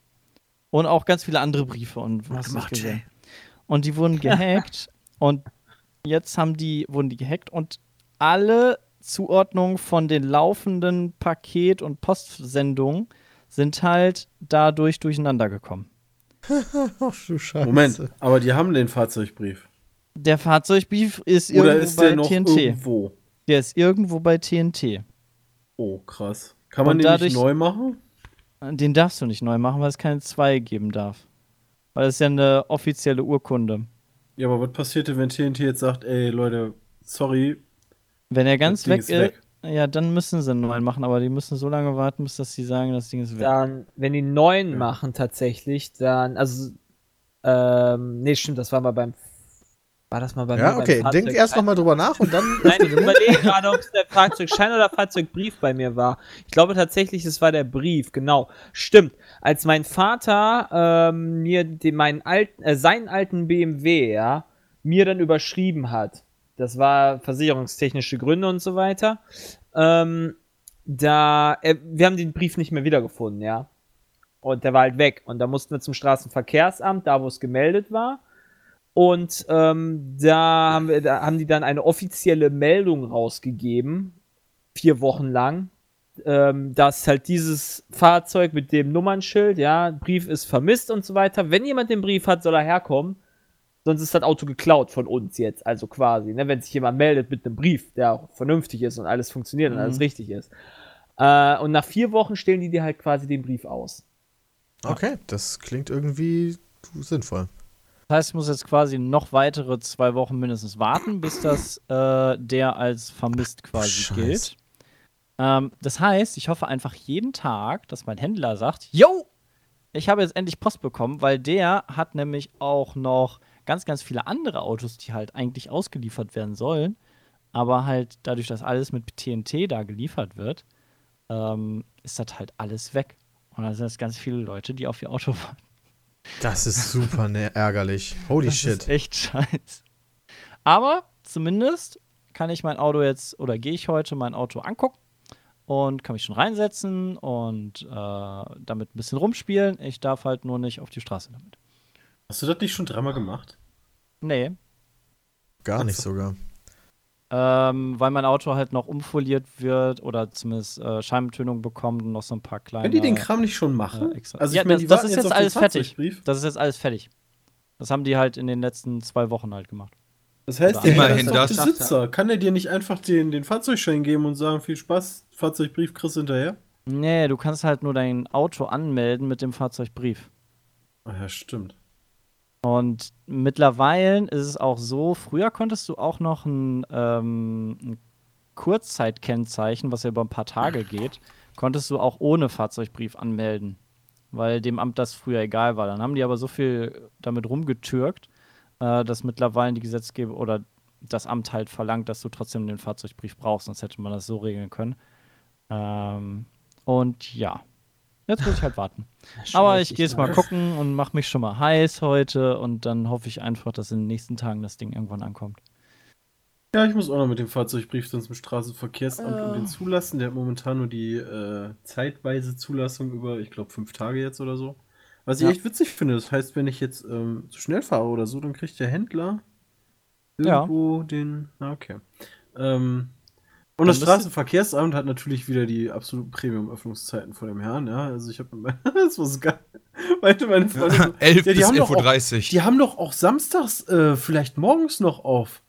Und 0.71 0.87
auch 0.87 1.05
ganz 1.05 1.25
viele 1.25 1.41
andere 1.41 1.66
Briefe 1.66 2.01
und 2.01 2.29
was 2.31 2.49
gemacht. 2.49 2.85
Und 3.66 3.85
die 3.85 3.97
wurden 3.97 4.21
gehackt 4.21 4.89
und 5.19 5.43
Jetzt 6.06 6.36
haben 6.36 6.56
die, 6.56 6.85
wurden 6.89 7.09
die 7.09 7.16
gehackt 7.16 7.51
und 7.51 7.81
alle 8.18 8.78
Zuordnungen 9.01 9.78
von 9.78 10.06
den 10.06 10.22
laufenden 10.22 11.14
Paket- 11.18 11.82
und 11.82 12.01
Postsendungen 12.01 13.09
sind 13.48 13.82
halt 13.82 14.28
dadurch 14.40 15.01
durcheinander 15.01 15.48
gekommen. 15.48 15.90
Ach 17.01 17.14
du 17.26 17.39
Scheiße. 17.39 17.66
Moment, 17.66 18.01
aber 18.20 18.40
die 18.40 18.52
haben 18.52 18.74
den 18.74 18.89
Fahrzeugbrief. 18.89 19.68
Der 20.14 20.36
Fahrzeugbrief 20.36 21.22
ist 21.24 21.51
Oder 21.51 21.76
irgendwo 21.76 21.85
ist 21.85 22.01
der 22.01 22.10
bei 22.10 22.14
noch 22.16 22.28
TNT. 22.28 22.56
Irgendwo? 22.56 23.12
Der 23.48 23.59
ist 23.60 23.76
irgendwo 23.76 24.20
bei 24.20 24.39
TNT. 24.39 25.02
Oh, 25.76 25.98
krass. 26.01 26.55
Kann 26.68 26.86
man 26.86 26.97
Und 26.97 26.98
den 26.98 27.05
dadurch, 27.05 27.32
nicht 27.32 27.43
neu 27.43 27.55
machen? 27.55 27.97
Den 28.62 28.94
darfst 28.94 29.20
du 29.20 29.26
nicht 29.26 29.43
neu 29.43 29.59
machen, 29.59 29.81
weil 29.81 29.89
es 29.89 29.98
keine 29.98 30.20
2 30.20 30.59
geben 30.59 30.93
darf. 30.93 31.26
Weil 31.94 32.09
es 32.09 32.18
ja 32.18 32.26
eine 32.26 32.64
offizielle 32.68 33.22
Urkunde. 33.22 33.86
Ja, 34.36 34.48
aber 34.48 34.61
was 34.61 34.73
passiert 34.73 35.16
wenn 35.16 35.28
TNT 35.28 35.61
jetzt 35.61 35.81
sagt, 35.81 36.05
ey 36.05 36.31
Leute, 36.31 36.74
sorry. 37.02 37.62
Wenn 38.31 38.47
er 38.47 38.59
ganz 38.59 38.89
weg 38.89 39.01
ist, 39.01 39.11
weg. 39.11 39.40
ja, 39.62 39.86
dann 39.86 40.12
müssen 40.12 40.43
sie 40.43 40.51
einen 40.51 40.61
neuen 40.61 40.82
machen, 40.82 41.05
aber 41.05 41.20
die 41.20 41.28
müssen 41.28 41.56
so 41.56 41.69
lange 41.69 41.97
warten, 41.97 42.24
bis 42.24 42.36
dass 42.36 42.52
sie 42.52 42.65
sagen, 42.65 42.93
das 42.93 43.09
Ding 43.09 43.23
ist 43.23 43.35
weg. 43.35 43.43
Dann, 43.43 43.86
wenn 43.97 44.12
die 44.12 44.23
neuen 44.23 44.70
ja. 44.70 44.77
machen 44.77 45.12
tatsächlich, 45.12 45.93
dann, 45.93 46.36
also, 46.36 46.73
ähm, 47.44 48.23
nee, 48.23 48.35
stimmt, 48.35 48.59
das 48.59 48.73
war 48.73 48.81
mal 48.81 48.93
beim 48.93 49.15
war 50.15 50.20
das 50.20 50.36
mal 50.36 50.45
bei 50.45 50.57
ja, 50.57 50.62
mir? 50.62 50.70
Ja, 50.70 50.78
okay. 50.78 51.03
Denk 51.12 51.35
erst 51.35 51.57
nochmal 51.57 51.74
drüber 51.74 51.97
nach 51.97 52.20
und 52.20 52.32
dann. 52.32 52.45
Nein, 52.62 52.78
ich 52.82 52.93
überlege 52.93 53.32
gerade, 53.43 53.69
ob 53.69 53.81
es 53.81 53.91
der 53.91 54.07
Fahrzeugschein 54.07 54.70
oder 54.70 54.89
Fahrzeugbrief 54.89 55.57
bei 55.57 55.74
mir 55.74 55.97
war. 55.97 56.19
Ich 56.47 56.53
glaube 56.53 56.74
tatsächlich, 56.74 57.24
es 57.24 57.41
war 57.41 57.51
der 57.51 57.65
Brief, 57.65 58.12
genau. 58.12 58.49
Stimmt. 58.73 59.12
Als 59.41 59.65
mein 59.65 59.82
Vater 59.82 60.69
ähm, 61.11 61.43
mir 61.43 61.65
den, 61.65 61.97
meinen 61.97 62.23
alten, 62.23 62.62
äh, 62.62 62.77
seinen 62.77 63.09
alten 63.09 63.49
BMW, 63.49 64.12
ja, 64.12 64.45
mir 64.85 65.05
dann 65.05 65.19
überschrieben 65.19 65.91
hat, 65.91 66.23
das 66.59 66.78
war 66.78 67.19
versicherungstechnische 67.19 68.16
Gründe 68.16 68.49
und 68.49 68.61
so 68.61 68.77
weiter, 68.77 69.19
ähm, 69.74 70.36
da, 70.85 71.59
äh, 71.62 71.74
wir 71.82 72.07
haben 72.07 72.16
den 72.16 72.32
Brief 72.32 72.57
nicht 72.57 72.70
mehr 72.70 72.85
wiedergefunden, 72.85 73.43
ja. 73.43 73.69
Und 74.41 74.62
der 74.62 74.73
war 74.74 74.82
halt 74.82 74.97
weg. 74.97 75.23
Und 75.24 75.41
da 75.41 75.49
mussten 75.49 75.74
wir 75.74 75.81
zum 75.81 75.95
Straßenverkehrsamt, 75.95 77.09
da 77.09 77.20
wo 77.20 77.27
es 77.27 77.41
gemeldet 77.41 77.91
war. 77.91 78.20
Und 78.95 79.45
ähm, 79.49 80.16
da, 80.21 80.73
haben 80.73 80.89
wir, 80.89 81.01
da 81.01 81.21
haben 81.21 81.39
die 81.39 81.47
dann 81.47 81.65
eine 81.65 81.85
offizielle 81.85 82.49
Meldung 82.49 83.05
rausgegeben, 83.05 84.15
vier 84.73 85.01
Wochen 85.01 85.27
lang, 85.27 85.69
ähm, 86.25 86.75
dass 86.75 87.09
halt 87.09 87.27
dieses 87.27 87.85
Fahrzeug 87.91 88.53
mit 88.53 88.71
dem 88.71 88.93
Nummernschild, 88.93 89.59
ja, 89.59 89.91
Brief 89.91 90.29
ist 90.29 90.45
vermisst 90.45 90.93
und 90.93 91.05
so 91.05 91.15
weiter. 91.15 91.51
Wenn 91.51 91.65
jemand 91.65 91.91
den 91.91 92.03
Brief 92.03 92.29
hat, 92.29 92.45
soll 92.45 92.55
er 92.55 92.62
herkommen. 92.62 93.16
Sonst 93.85 94.01
ist 94.01 94.15
das 94.15 94.23
Auto 94.23 94.47
geklaut 94.47 94.91
von 94.91 95.07
uns 95.07 95.37
jetzt, 95.37 95.66
also 95.66 95.87
quasi, 95.87 96.33
ne, 96.33 96.49
wenn 96.49 96.62
sich 96.62 96.73
jemand 96.73 96.97
meldet 96.97 97.29
mit 97.31 97.45
einem 97.45 97.55
Brief, 97.55 97.93
der 97.93 98.12
auch 98.12 98.31
vernünftig 98.31 98.83
ist 98.83 98.99
und 98.99 99.07
alles 99.07 99.31
funktioniert 99.31 99.73
mhm. 99.73 99.77
und 99.77 99.83
alles 99.83 100.01
richtig 100.01 100.31
ist. 100.31 100.51
Äh, 101.19 101.59
und 101.59 101.73
nach 101.73 101.85
vier 101.85 102.12
Wochen 102.12 102.37
stellen 102.37 102.61
die 102.61 102.71
dir 102.71 102.83
halt 102.83 102.99
quasi 102.99 103.27
den 103.27 103.43
Brief 103.43 103.66
aus. 103.66 104.05
Okay, 104.87 105.16
das 105.27 105.59
klingt 105.59 105.91
irgendwie 105.91 106.57
sinnvoll. 107.01 107.49
Das 108.15 108.27
heißt, 108.27 108.31
ich 108.31 108.35
muss 108.35 108.47
jetzt 108.47 108.65
quasi 108.65 108.97
noch 108.97 109.32
weitere 109.32 109.77
zwei 109.81 110.15
Wochen 110.15 110.39
mindestens 110.39 110.78
warten, 110.78 111.20
bis 111.20 111.41
das 111.41 111.78
äh, 111.89 112.39
der 112.39 112.77
als 112.77 113.11
vermisst 113.11 113.65
quasi 113.65 113.91
Scheiß. 113.91 114.15
gilt. 114.15 114.57
Ähm, 115.39 115.73
das 115.82 115.99
heißt, 115.99 116.36
ich 116.36 116.49
hoffe 116.49 116.69
einfach 116.69 116.95
jeden 116.95 117.32
Tag, 117.32 117.89
dass 117.89 118.07
mein 118.07 118.19
Händler 118.19 118.57
sagt, 118.57 118.89
yo, 118.93 119.27
ich 119.93 120.09
habe 120.09 120.23
jetzt 120.23 120.36
endlich 120.36 120.61
Post 120.61 120.81
bekommen, 120.81 121.23
weil 121.23 121.41
der 121.41 121.86
hat 121.89 122.15
nämlich 122.15 122.53
auch 122.61 122.95
noch 122.95 123.41
ganz, 123.65 123.85
ganz 123.85 124.01
viele 124.01 124.28
andere 124.28 124.62
Autos, 124.62 124.97
die 124.97 125.12
halt 125.12 125.35
eigentlich 125.35 125.70
ausgeliefert 125.70 126.36
werden 126.36 126.55
sollen. 126.55 126.97
Aber 127.51 127.85
halt 127.85 128.20
dadurch, 128.23 128.47
dass 128.47 128.62
alles 128.62 128.93
mit 128.93 129.16
TNT 129.16 129.69
da 129.69 129.82
geliefert 129.82 130.36
wird, 130.36 130.65
ähm, 131.31 131.82
ist 132.05 132.20
das 132.20 132.39
halt 132.39 132.55
alles 132.59 132.95
weg. 132.95 133.16
Und 133.57 133.65
da 133.65 133.74
sind 133.74 133.86
jetzt 133.86 133.99
ganz 133.99 134.16
viele 134.16 134.36
Leute, 134.36 134.73
die 134.73 134.86
auf 134.86 135.03
ihr 135.03 135.11
Auto 135.11 135.32
warten. 135.32 135.74
Das 136.41 136.67
ist 136.67 136.93
super 136.93 137.29
ne 137.29 137.55
ärgerlich. 137.55 138.17
Holy 138.29 138.47
das 138.47 138.57
shit. 138.57 138.73
Ist 138.73 138.89
echt 138.89 139.15
scheiße. 139.15 139.83
Aber 140.65 141.05
zumindest 141.23 142.01
kann 142.33 142.51
ich 142.51 142.65
mein 142.65 142.77
Auto 142.77 143.03
jetzt 143.03 143.39
oder 143.39 143.59
gehe 143.59 143.73
ich 143.73 143.89
heute 143.89 144.17
mein 144.17 144.35
Auto 144.35 144.61
angucken 144.61 144.99
und 145.67 146.03
kann 146.03 146.15
mich 146.15 146.25
schon 146.25 146.35
reinsetzen 146.35 147.17
und 147.17 147.83
äh, 147.83 147.87
damit 147.89 148.95
ein 148.95 148.97
bisschen 148.97 149.19
rumspielen. 149.19 149.81
Ich 149.81 150.01
darf 150.01 150.25
halt 150.25 150.45
nur 150.45 150.59
nicht 150.59 150.81
auf 150.81 150.91
die 150.91 151.01
Straße 151.01 151.31
damit. 151.33 151.59
Hast 152.29 152.43
du 152.43 152.47
das 152.47 152.61
nicht 152.61 152.73
schon 152.73 152.87
dreimal 152.87 153.15
gemacht? 153.15 153.59
Nee. 154.21 154.53
Gar 155.63 155.85
nicht 155.85 155.97
sogar 155.97 156.35
ähm, 157.36 157.98
weil 157.98 158.12
mein 158.12 158.24
Auto 158.24 158.55
halt 158.55 158.73
noch 158.73 158.86
umfoliert 158.86 159.44
wird 159.59 160.01
oder 160.01 160.31
zumindest 160.31 160.78
äh, 160.78 161.02
Scheibentönung 161.02 161.62
bekommt 161.62 162.02
und 162.02 162.12
noch 162.12 162.23
so 162.23 162.36
ein 162.36 162.43
paar 162.43 162.61
kleine. 162.61 162.85
Können 162.85 162.94
die 162.94 163.01
den 163.01 163.16
Kram 163.16 163.40
nicht 163.40 163.56
schon 163.56 163.74
machen? 163.74 164.12
Äh, 164.12 164.20
also, 164.39 164.55
ja, 164.55 164.62
ich 164.62 164.69
mein, 164.69 164.78
das, 164.78 164.86
das 164.86 165.05
ist 165.05 165.16
jetzt, 165.16 165.24
jetzt 165.24 165.32
alles 165.32 165.55
fertig. 165.55 165.97
Das 166.24 166.39
ist 166.39 166.44
jetzt 166.44 166.59
alles 166.59 166.77
fertig. 166.77 167.11
Das 167.78 167.90
haben 167.90 168.05
die 168.05 168.16
halt 168.16 168.36
in 168.36 168.47
den 168.47 168.62
letzten 168.62 169.02
zwei 169.02 169.31
Wochen 169.31 169.52
halt 169.52 169.69
gemacht. 169.69 169.94
Das 170.47 170.61
heißt, 170.61 170.85
der 170.85 170.93
immerhin 170.93 171.27
das 171.27 171.56
Besitzer. 171.56 172.06
Kann 172.06 172.31
er 172.31 172.36
dir 172.36 172.52
nicht 172.52 172.70
einfach 172.70 173.01
den, 173.01 173.32
den 173.32 173.43
Fahrzeugschein 173.43 174.05
geben 174.05 174.27
und 174.27 174.36
sagen, 174.36 174.61
viel 174.61 174.77
Spaß, 174.77 175.27
Fahrzeugbrief 175.35 175.93
kriegst 175.93 176.15
du 176.15 176.20
hinterher? 176.20 176.56
Nee, 176.86 177.27
du 177.27 177.36
kannst 177.36 177.65
halt 177.65 177.82
nur 177.82 177.94
dein 177.94 178.28
Auto 178.28 178.66
anmelden 178.66 179.27
mit 179.27 179.43
dem 179.43 179.52
Fahrzeugbrief. 179.52 180.31
Ach 181.05 181.19
ja, 181.19 181.28
stimmt. 181.28 181.74
Und 182.65 183.11
mittlerweile 183.27 184.27
ist 184.28 184.47
es 184.47 184.57
auch 184.57 184.78
so, 184.78 185.12
früher 185.12 185.51
konntest 185.51 185.86
du 185.91 185.97
auch 185.97 186.19
noch 186.19 186.47
ein, 186.47 186.86
ähm, 186.91 187.73
ein 187.82 187.99
Kurzzeitkennzeichen, 188.55 189.93
was 189.93 190.05
ja 190.05 190.09
über 190.09 190.24
ein 190.24 190.31
paar 190.31 190.47
Tage 190.47 190.82
geht, 190.82 191.20
konntest 191.57 191.91
du 191.91 191.99
auch 191.99 192.16
ohne 192.20 192.49
Fahrzeugbrief 192.49 193.16
anmelden, 193.16 193.77
weil 194.31 194.62
dem 194.62 194.78
Amt 194.78 194.99
das 194.99 195.12
früher 195.12 195.41
egal 195.41 195.77
war. 195.77 195.86
Dann 195.86 196.01
haben 196.01 196.15
die 196.15 196.23
aber 196.24 196.39
so 196.39 196.47
viel 196.47 197.11
damit 197.20 197.47
rumgetürkt, 197.47 198.31
äh, 198.81 199.05
dass 199.05 199.24
mittlerweile 199.24 199.74
die 199.74 199.82
Gesetzgeber 199.82 200.35
oder 200.35 200.65
das 201.03 201.27
Amt 201.27 201.53
halt 201.53 201.69
verlangt, 201.69 202.09
dass 202.09 202.23
du 202.23 202.31
trotzdem 202.31 202.66
den 202.66 202.78
Fahrzeugbrief 202.78 203.36
brauchst, 203.36 203.66
sonst 203.66 203.82
hätte 203.82 204.01
man 204.01 204.12
das 204.12 204.24
so 204.24 204.39
regeln 204.39 204.70
können. 204.70 204.97
Ähm, 205.69 206.47
und 206.86 207.35
ja, 207.35 207.61
Jetzt 208.27 208.47
muss 208.47 208.57
ich 208.57 208.63
halt 208.63 208.77
warten. 208.77 209.07
Aber 209.53 209.81
ich 209.81 209.95
gehe 209.95 210.07
jetzt 210.07 210.17
mal 210.17 210.33
gucken 210.33 210.79
und 210.79 210.95
mache 210.95 211.17
mich 211.17 211.29
schon 211.29 211.41
mal 211.41 211.59
heiß 211.59 212.03
heute 212.03 212.59
und 212.59 212.87
dann 212.87 213.09
hoffe 213.11 213.29
ich 213.29 213.43
einfach, 213.43 213.73
dass 213.73 213.91
in 213.91 214.01
den 214.01 214.07
nächsten 214.07 214.37
Tagen 214.37 214.63
das 214.63 214.77
Ding 214.77 214.93
irgendwann 214.93 215.23
ankommt. 215.23 215.61
Ja, 216.75 216.85
ich 216.87 216.95
muss 216.95 217.09
auch 217.09 217.19
noch 217.19 217.29
mit 217.29 217.39
dem 217.39 217.47
Fahrzeugbrief 217.47 218.11
dann 218.11 218.21
zum 218.21 218.35
Straßenverkehrsamt 218.35 219.39
äh. 219.39 219.43
und 219.43 219.55
den 219.55 219.67
zulassen. 219.67 220.19
Der 220.19 220.29
hat 220.29 220.35
momentan 220.35 220.79
nur 220.79 220.89
die 220.89 221.15
äh, 221.15 221.71
zeitweise 221.85 222.57
Zulassung 222.57 223.13
über, 223.13 223.39
ich 223.39 223.51
glaube, 223.51 223.71
fünf 223.71 223.93
Tage 223.93 224.21
jetzt 224.21 224.41
oder 224.41 224.57
so. 224.57 224.77
Was 225.25 225.39
ich 225.39 225.45
ja. 225.45 225.51
echt 225.51 225.65
witzig 225.65 225.91
finde, 225.91 226.15
das 226.15 226.33
heißt, 226.33 226.57
wenn 226.57 226.67
ich 226.67 226.81
jetzt 226.81 227.05
ähm, 227.05 227.45
zu 227.49 227.61
schnell 227.61 227.83
fahre 227.83 228.07
oder 228.07 228.27
so, 228.27 228.41
dann 228.41 228.53
kriegt 228.53 228.79
der 228.81 228.89
Händler 228.89 229.41
irgendwo 230.37 230.99
ja. 230.99 231.05
den. 231.05 231.49
Ah, 231.61 231.73
okay. 231.73 232.01
Ähm, 232.57 233.11
und 233.77 233.89
das 233.89 233.97
Straßenverkehrsamt 233.97 234.95
hat 234.95 235.05
natürlich 235.05 235.49
wieder 235.49 235.67
die 235.67 235.91
absoluten 235.91 236.31
Premium-Öffnungszeiten 236.31 237.35
vor 237.35 237.49
dem 237.49 237.61
Herrn, 237.61 237.89
ja. 237.89 238.07
Also 238.07 238.31
ich 238.31 238.39
habe 238.39 238.79
das 238.95 239.19
war 239.19 239.27
so 239.27 239.41
geil. 239.41 239.59
Meinte 240.23 240.47
meine 240.47 240.69
Freundin 240.69 241.03
so, 241.03 241.15
11 241.19 241.47
ja, 241.47 241.53
bis 241.53 241.81
11.30 241.81 242.35
Uhr. 242.35 242.41
Die 242.51 242.63
haben 242.63 242.79
doch 242.79 242.99
auch 242.99 243.13
samstags, 243.13 243.87
äh, 243.89 244.17
vielleicht 244.17 244.59
morgens 244.59 245.01
noch 245.01 245.25
auf. 245.25 245.63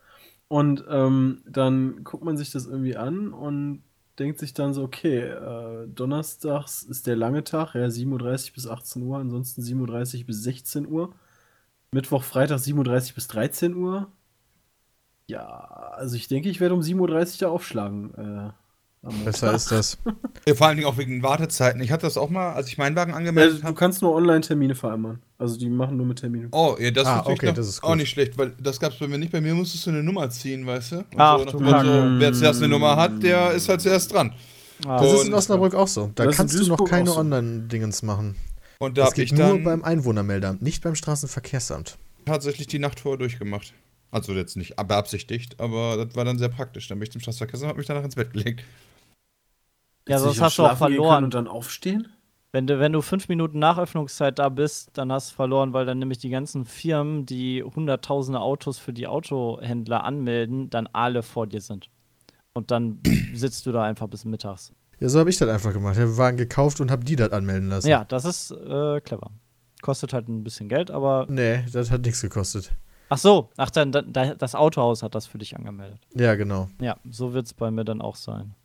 Und 0.47 0.83
ähm, 0.89 1.41
dann 1.47 2.03
guckt 2.03 2.23
man 2.23 2.37
sich 2.37 2.51
das 2.51 2.67
irgendwie 2.67 2.95
an 2.95 3.33
und 3.33 3.83
denkt 4.19 4.39
sich 4.39 4.53
dann 4.53 4.73
so, 4.73 4.83
okay, 4.83 5.21
äh, 5.21 5.87
donnerstags 5.87 6.83
ist 6.83 7.07
der 7.07 7.15
lange 7.15 7.43
Tag, 7.43 7.73
ja, 7.73 7.85
7.30 7.85 8.49
Uhr 8.49 8.53
bis 8.53 8.67
18 8.67 9.01
Uhr, 9.01 9.17
ansonsten 9.17 9.61
7.30 9.61 10.19
Uhr 10.19 10.25
bis 10.27 10.43
16 10.43 10.87
Uhr. 10.87 11.13
Mittwoch, 11.91 12.23
Freitag 12.23 12.59
7.30 12.59 13.09
Uhr 13.09 13.15
bis 13.15 13.27
13 13.27 13.75
Uhr. 13.75 14.11
Ja, 15.27 15.93
also 15.95 16.15
ich 16.15 16.27
denke, 16.27 16.49
ich 16.49 16.59
werde 16.59 16.75
um 16.75 16.81
7.30 16.81 16.97
Uhr 16.99 17.37
da 17.39 17.47
aufschlagen. 17.49 18.13
Äh, 18.15 18.51
Besser 19.23 19.53
ist 19.53 19.71
das. 19.71 19.97
Ja, 20.47 20.53
vor 20.53 20.67
allen 20.67 20.77
Dingen 20.77 20.87
auch 20.87 20.97
wegen 20.97 21.23
Wartezeiten. 21.23 21.81
Ich 21.81 21.91
hatte 21.91 22.05
das 22.05 22.17
auch 22.17 22.29
mal, 22.29 22.53
als 22.53 22.67
ich 22.67 22.77
meinen 22.77 22.95
Wagen 22.95 23.15
angemeldet 23.15 23.63
habe. 23.63 23.73
du 23.73 23.79
kannst 23.79 24.03
nur 24.03 24.13
Online-Termine 24.13 24.75
vereinbaren. 24.75 25.19
Also 25.39 25.57
die 25.57 25.69
machen 25.69 25.97
nur 25.97 26.05
mit 26.05 26.19
Terminen. 26.19 26.49
Oh, 26.51 26.75
ja, 26.79 26.91
das, 26.91 27.07
ah, 27.07 27.21
ist 27.21 27.25
okay, 27.25 27.51
das 27.51 27.67
ist 27.67 27.83
auch 27.83 27.95
nicht 27.95 28.11
schlecht, 28.11 28.37
weil 28.37 28.53
das 28.61 28.79
gab 28.79 28.93
es 28.93 28.99
bei 28.99 29.07
mir 29.07 29.17
nicht. 29.17 29.31
Bei 29.31 29.41
mir 29.41 29.55
musstest 29.55 29.87
du 29.87 29.89
eine 29.89 30.03
Nummer 30.03 30.29
ziehen, 30.29 30.67
weißt 30.67 30.91
du? 30.91 30.97
Und 30.97 31.05
Ach, 31.17 31.39
so, 31.39 31.45
du 31.45 31.57
so, 31.57 32.19
wer 32.19 32.33
zuerst 32.33 32.61
eine 32.61 32.69
Nummer 32.69 32.95
hat, 32.95 33.23
der 33.23 33.51
ist 33.51 33.67
halt 33.67 33.81
zuerst 33.81 34.13
dran. 34.13 34.33
Ah. 34.85 35.01
Das 35.01 35.13
ist 35.13 35.27
in 35.27 35.33
Osnabrück 35.33 35.73
auch 35.73 35.87
so. 35.87 36.11
Da 36.13 36.27
kannst 36.27 36.59
du 36.59 36.67
noch 36.67 36.83
keine 36.83 37.09
so. 37.09 37.17
Online-Dingens 37.17 38.03
machen. 38.03 38.35
Und 38.77 38.99
da 38.99 39.05
das 39.05 39.15
geht 39.15 39.31
nur 39.31 39.63
beim 39.63 39.83
Einwohnermeldeamt, 39.83 40.61
nicht 40.61 40.83
beim 40.83 40.93
Straßenverkehrsamt. 40.93 41.97
Tatsächlich 42.25 42.67
die 42.67 42.79
Nacht 42.79 42.99
vorher 42.99 43.17
durchgemacht. 43.17 43.73
Also 44.11 44.33
jetzt 44.33 44.55
nicht 44.55 44.75
beabsichtigt, 44.75 45.59
aber 45.59 45.97
das 45.97 46.15
war 46.15 46.25
dann 46.25 46.37
sehr 46.37 46.49
praktisch. 46.49 46.87
Dann 46.87 46.99
bin 46.99 47.03
ich 47.03 47.11
zum 47.11 47.21
Straßenverkehr 47.21 47.61
und 47.61 47.67
habe 47.67 47.77
mich 47.79 47.87
danach 47.87 48.03
ins 48.03 48.15
Bett 48.15 48.31
gelegt. 48.31 48.63
Ja, 50.07 50.19
sonst 50.19 50.39
hast 50.41 50.57
du 50.57 50.65
auch 50.65 50.77
verloren. 50.77 51.25
Und 51.25 51.33
dann 51.33 51.47
aufstehen? 51.47 52.07
Wenn 52.51 52.67
du, 52.67 52.79
wenn 52.79 52.93
du 52.93 53.01
fünf 53.01 53.27
Minuten 53.27 53.59
nach 53.59 53.77
Öffnungszeit 53.77 54.39
da 54.39 54.47
bist, 54.47 54.91
dann 54.93 55.11
hast 55.11 55.31
du 55.31 55.35
verloren, 55.35 55.73
weil 55.73 55.85
dann 55.85 55.99
nämlich 55.99 56.19
die 56.19 56.29
ganzen 56.29 56.63
Firmen, 56.63 57.25
die 57.25 57.61
hunderttausende 57.63 58.39
Autos 58.39 58.77
für 58.77 58.93
die 58.93 59.07
Autohändler 59.07 60.05
anmelden, 60.05 60.69
dann 60.69 60.87
alle 60.87 61.21
vor 61.21 61.47
dir 61.47 61.59
sind. 61.59 61.89
Und 62.53 62.71
dann 62.71 63.01
sitzt 63.33 63.65
du 63.65 63.73
da 63.73 63.83
einfach 63.83 64.07
bis 64.07 64.23
mittags. 64.23 64.71
Ja, 64.99 65.09
so 65.09 65.19
habe 65.19 65.29
ich 65.29 65.37
das 65.37 65.49
einfach 65.49 65.73
gemacht. 65.73 65.95
Ich 65.97 66.01
habe 66.01 66.17
Wagen 66.17 66.37
gekauft 66.37 66.79
und 66.79 66.91
habe 66.91 67.03
die 67.03 67.17
das 67.17 67.31
anmelden 67.33 67.67
lassen. 67.67 67.89
Ja, 67.89 68.05
das 68.05 68.23
ist 68.23 68.51
äh, 68.51 69.01
clever. 69.01 69.31
Kostet 69.81 70.13
halt 70.13 70.29
ein 70.29 70.43
bisschen 70.43 70.69
Geld, 70.69 70.89
aber. 70.89 71.25
Nee, 71.29 71.65
das 71.73 71.91
hat 71.91 72.01
nichts 72.05 72.21
gekostet. 72.21 72.71
Ach 73.09 73.17
so, 73.17 73.49
ach 73.57 73.69
dann, 73.69 73.91
das 73.91 74.55
Autohaus 74.55 75.03
hat 75.03 75.13
das 75.15 75.27
für 75.27 75.37
dich 75.37 75.55
angemeldet. 75.55 75.99
Ja, 76.15 76.35
genau. 76.35 76.69
Ja, 76.79 76.97
so 77.09 77.33
wird 77.33 77.45
es 77.45 77.53
bei 77.53 77.69
mir 77.69 77.85
dann 77.85 78.01
auch 78.01 78.15
sein. 78.15 78.55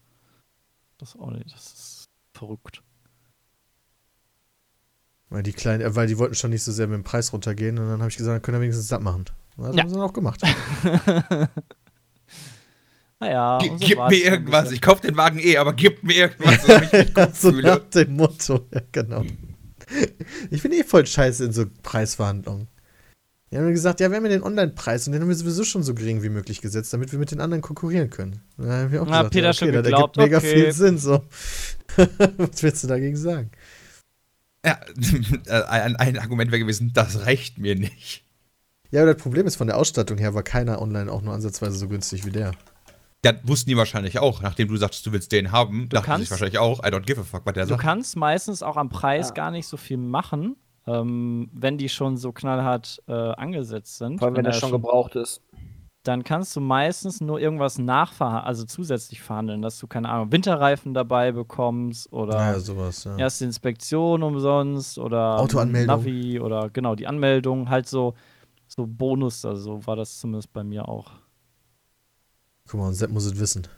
Das, 0.98 1.14
nicht, 1.14 1.52
das 1.54 1.66
ist 1.66 2.04
verrückt. 2.34 2.82
Weil 5.28 5.42
die 5.42 5.52
kleinen, 5.52 5.82
äh, 5.82 5.94
weil 5.94 6.06
die 6.06 6.18
wollten 6.18 6.34
schon 6.34 6.50
nicht 6.50 6.62
so 6.62 6.72
sehr 6.72 6.86
mit 6.88 6.96
dem 6.96 7.04
Preis 7.04 7.32
runtergehen 7.32 7.78
und 7.78 7.88
dann 7.88 8.00
habe 8.00 8.10
ich 8.10 8.16
gesagt, 8.16 8.34
dann 8.34 8.42
können 8.42 8.58
wir 8.58 8.62
wenigstens 8.62 8.88
das 8.88 9.00
machen. 9.00 9.26
Das 9.56 9.76
ja. 9.76 9.82
haben 9.82 9.88
sie 9.88 9.94
dann 9.94 10.04
auch 10.04 10.12
gemacht. 10.12 10.42
naja. 13.20 13.58
G 13.58 13.68
so 13.68 13.76
gib 13.78 13.98
mir 13.98 14.24
irgendwas. 14.24 14.72
Ich 14.72 14.80
kaufe 14.80 15.02
den 15.02 15.16
Wagen 15.16 15.38
eh, 15.38 15.56
aber 15.56 15.72
gib 15.72 16.02
mir 16.02 16.14
irgendwas, 16.14 16.68
was 16.68 16.82
ich 16.82 16.92
mich 16.92 17.14
gut 17.14 17.36
so 17.36 17.50
nach 17.50 17.78
dem 17.90 18.16
Motto, 18.16 18.66
ja, 18.74 18.80
genau. 18.90 19.24
Ich 20.50 20.62
bin 20.62 20.72
eh 20.72 20.82
voll 20.84 21.06
scheiße 21.06 21.44
in 21.44 21.52
so 21.52 21.66
Preisverhandlungen. 21.82 22.68
Die 23.50 23.58
haben 23.58 23.72
gesagt, 23.72 23.98
ja, 23.98 24.10
wir 24.10 24.16
haben 24.16 24.24
ja 24.24 24.30
den 24.30 24.44
Online-Preis 24.44 25.06
und 25.06 25.12
den 25.12 25.22
haben 25.22 25.28
wir 25.28 25.34
sowieso 25.34 25.64
schon 25.64 25.82
so 25.82 25.92
gering 25.92 26.22
wie 26.22 26.28
möglich 26.28 26.60
gesetzt, 26.60 26.92
damit 26.92 27.10
wir 27.10 27.18
mit 27.18 27.32
den 27.32 27.40
anderen 27.40 27.62
konkurrieren 27.62 28.08
können. 28.08 28.42
Da 28.56 28.64
haben 28.64 28.92
wir 28.92 29.02
auch 29.02 29.06
Na, 29.06 29.18
gesagt, 29.18 29.32
Peter 29.32 29.44
ja, 29.46 29.50
okay, 29.50 29.58
schon 29.58 29.72
geglaubt, 29.72 30.16
da 30.16 30.22
gibt 30.22 30.30
mega 30.30 30.38
okay. 30.38 30.54
viel 30.54 30.72
Sinn. 30.72 30.98
So. 30.98 31.24
Was 32.36 32.62
willst 32.62 32.84
du 32.84 32.88
dagegen 32.88 33.16
sagen? 33.16 33.50
Ja, 34.64 34.78
äh, 35.46 35.62
ein, 35.64 35.96
ein 35.96 36.18
Argument 36.18 36.52
wäre 36.52 36.60
gewesen, 36.60 36.92
das 36.94 37.26
reicht 37.26 37.58
mir 37.58 37.74
nicht. 37.74 38.24
Ja, 38.92 39.02
aber 39.02 39.14
das 39.14 39.22
Problem 39.22 39.46
ist, 39.46 39.56
von 39.56 39.66
der 39.66 39.78
Ausstattung 39.78 40.18
her 40.18 40.34
war 40.34 40.42
keiner 40.44 40.80
online 40.80 41.10
auch 41.10 41.22
nur 41.22 41.34
ansatzweise 41.34 41.76
so 41.76 41.88
günstig 41.88 42.24
wie 42.26 42.30
der. 42.30 42.52
Ja, 43.24 43.32
wussten 43.42 43.70
die 43.70 43.76
wahrscheinlich 43.76 44.18
auch. 44.18 44.42
Nachdem 44.42 44.68
du 44.68 44.76
sagst, 44.76 45.04
du 45.06 45.12
willst 45.12 45.32
den 45.32 45.52
haben, 45.52 45.88
du 45.88 45.96
dachten 45.96 46.06
kannst, 46.06 46.22
sich 46.22 46.30
wahrscheinlich 46.30 46.58
auch, 46.58 46.80
I 46.80 46.88
don't 46.88 47.02
give 47.02 47.20
a 47.20 47.24
fuck, 47.24 47.44
was 47.44 47.54
der 47.54 47.64
du 47.64 47.70
sagt. 47.70 47.80
Du 47.80 47.84
kannst 47.84 48.16
meistens 48.16 48.62
auch 48.62 48.76
am 48.76 48.88
Preis 48.88 49.28
ja. 49.28 49.34
gar 49.34 49.50
nicht 49.50 49.66
so 49.66 49.76
viel 49.76 49.98
machen, 49.98 50.56
ähm, 50.90 51.50
wenn 51.52 51.78
die 51.78 51.88
schon 51.88 52.16
so 52.16 52.32
knallhart 52.32 53.02
äh, 53.06 53.12
angesetzt 53.12 53.98
sind. 53.98 54.18
Vor 54.18 54.28
allem, 54.28 54.36
wenn, 54.36 54.44
wenn 54.44 54.52
er 54.52 54.58
schon 54.58 54.70
gebraucht 54.70 55.16
ist. 55.16 55.42
Dann 56.02 56.24
kannst 56.24 56.56
du 56.56 56.60
meistens 56.60 57.20
nur 57.20 57.38
irgendwas 57.38 57.78
nachverhandeln, 57.78 58.46
also 58.46 58.64
zusätzlich 58.64 59.20
verhandeln, 59.20 59.60
dass 59.60 59.78
du, 59.78 59.86
keine 59.86 60.08
Ahnung, 60.08 60.32
Winterreifen 60.32 60.94
dabei 60.94 61.30
bekommst 61.32 62.10
oder 62.10 62.36
ja, 62.36 62.58
sowas, 62.58 63.04
ja. 63.04 63.18
erste 63.18 63.44
Inspektion 63.44 64.22
umsonst 64.22 64.98
oder 64.98 65.38
Autoanmeldung. 65.38 65.98
Navi 65.98 66.40
oder 66.40 66.70
genau, 66.70 66.94
die 66.94 67.06
Anmeldung, 67.06 67.68
halt 67.68 67.86
so, 67.86 68.14
so 68.66 68.86
Bonus, 68.86 69.44
also 69.44 69.78
so 69.78 69.86
war 69.86 69.96
das 69.96 70.18
zumindest 70.18 70.50
bei 70.54 70.64
mir 70.64 70.88
auch. 70.88 71.12
Guck 72.66 72.80
mal, 72.80 72.94
Sepp 72.94 73.10
muss 73.10 73.26
es 73.26 73.38
wissen. 73.38 73.68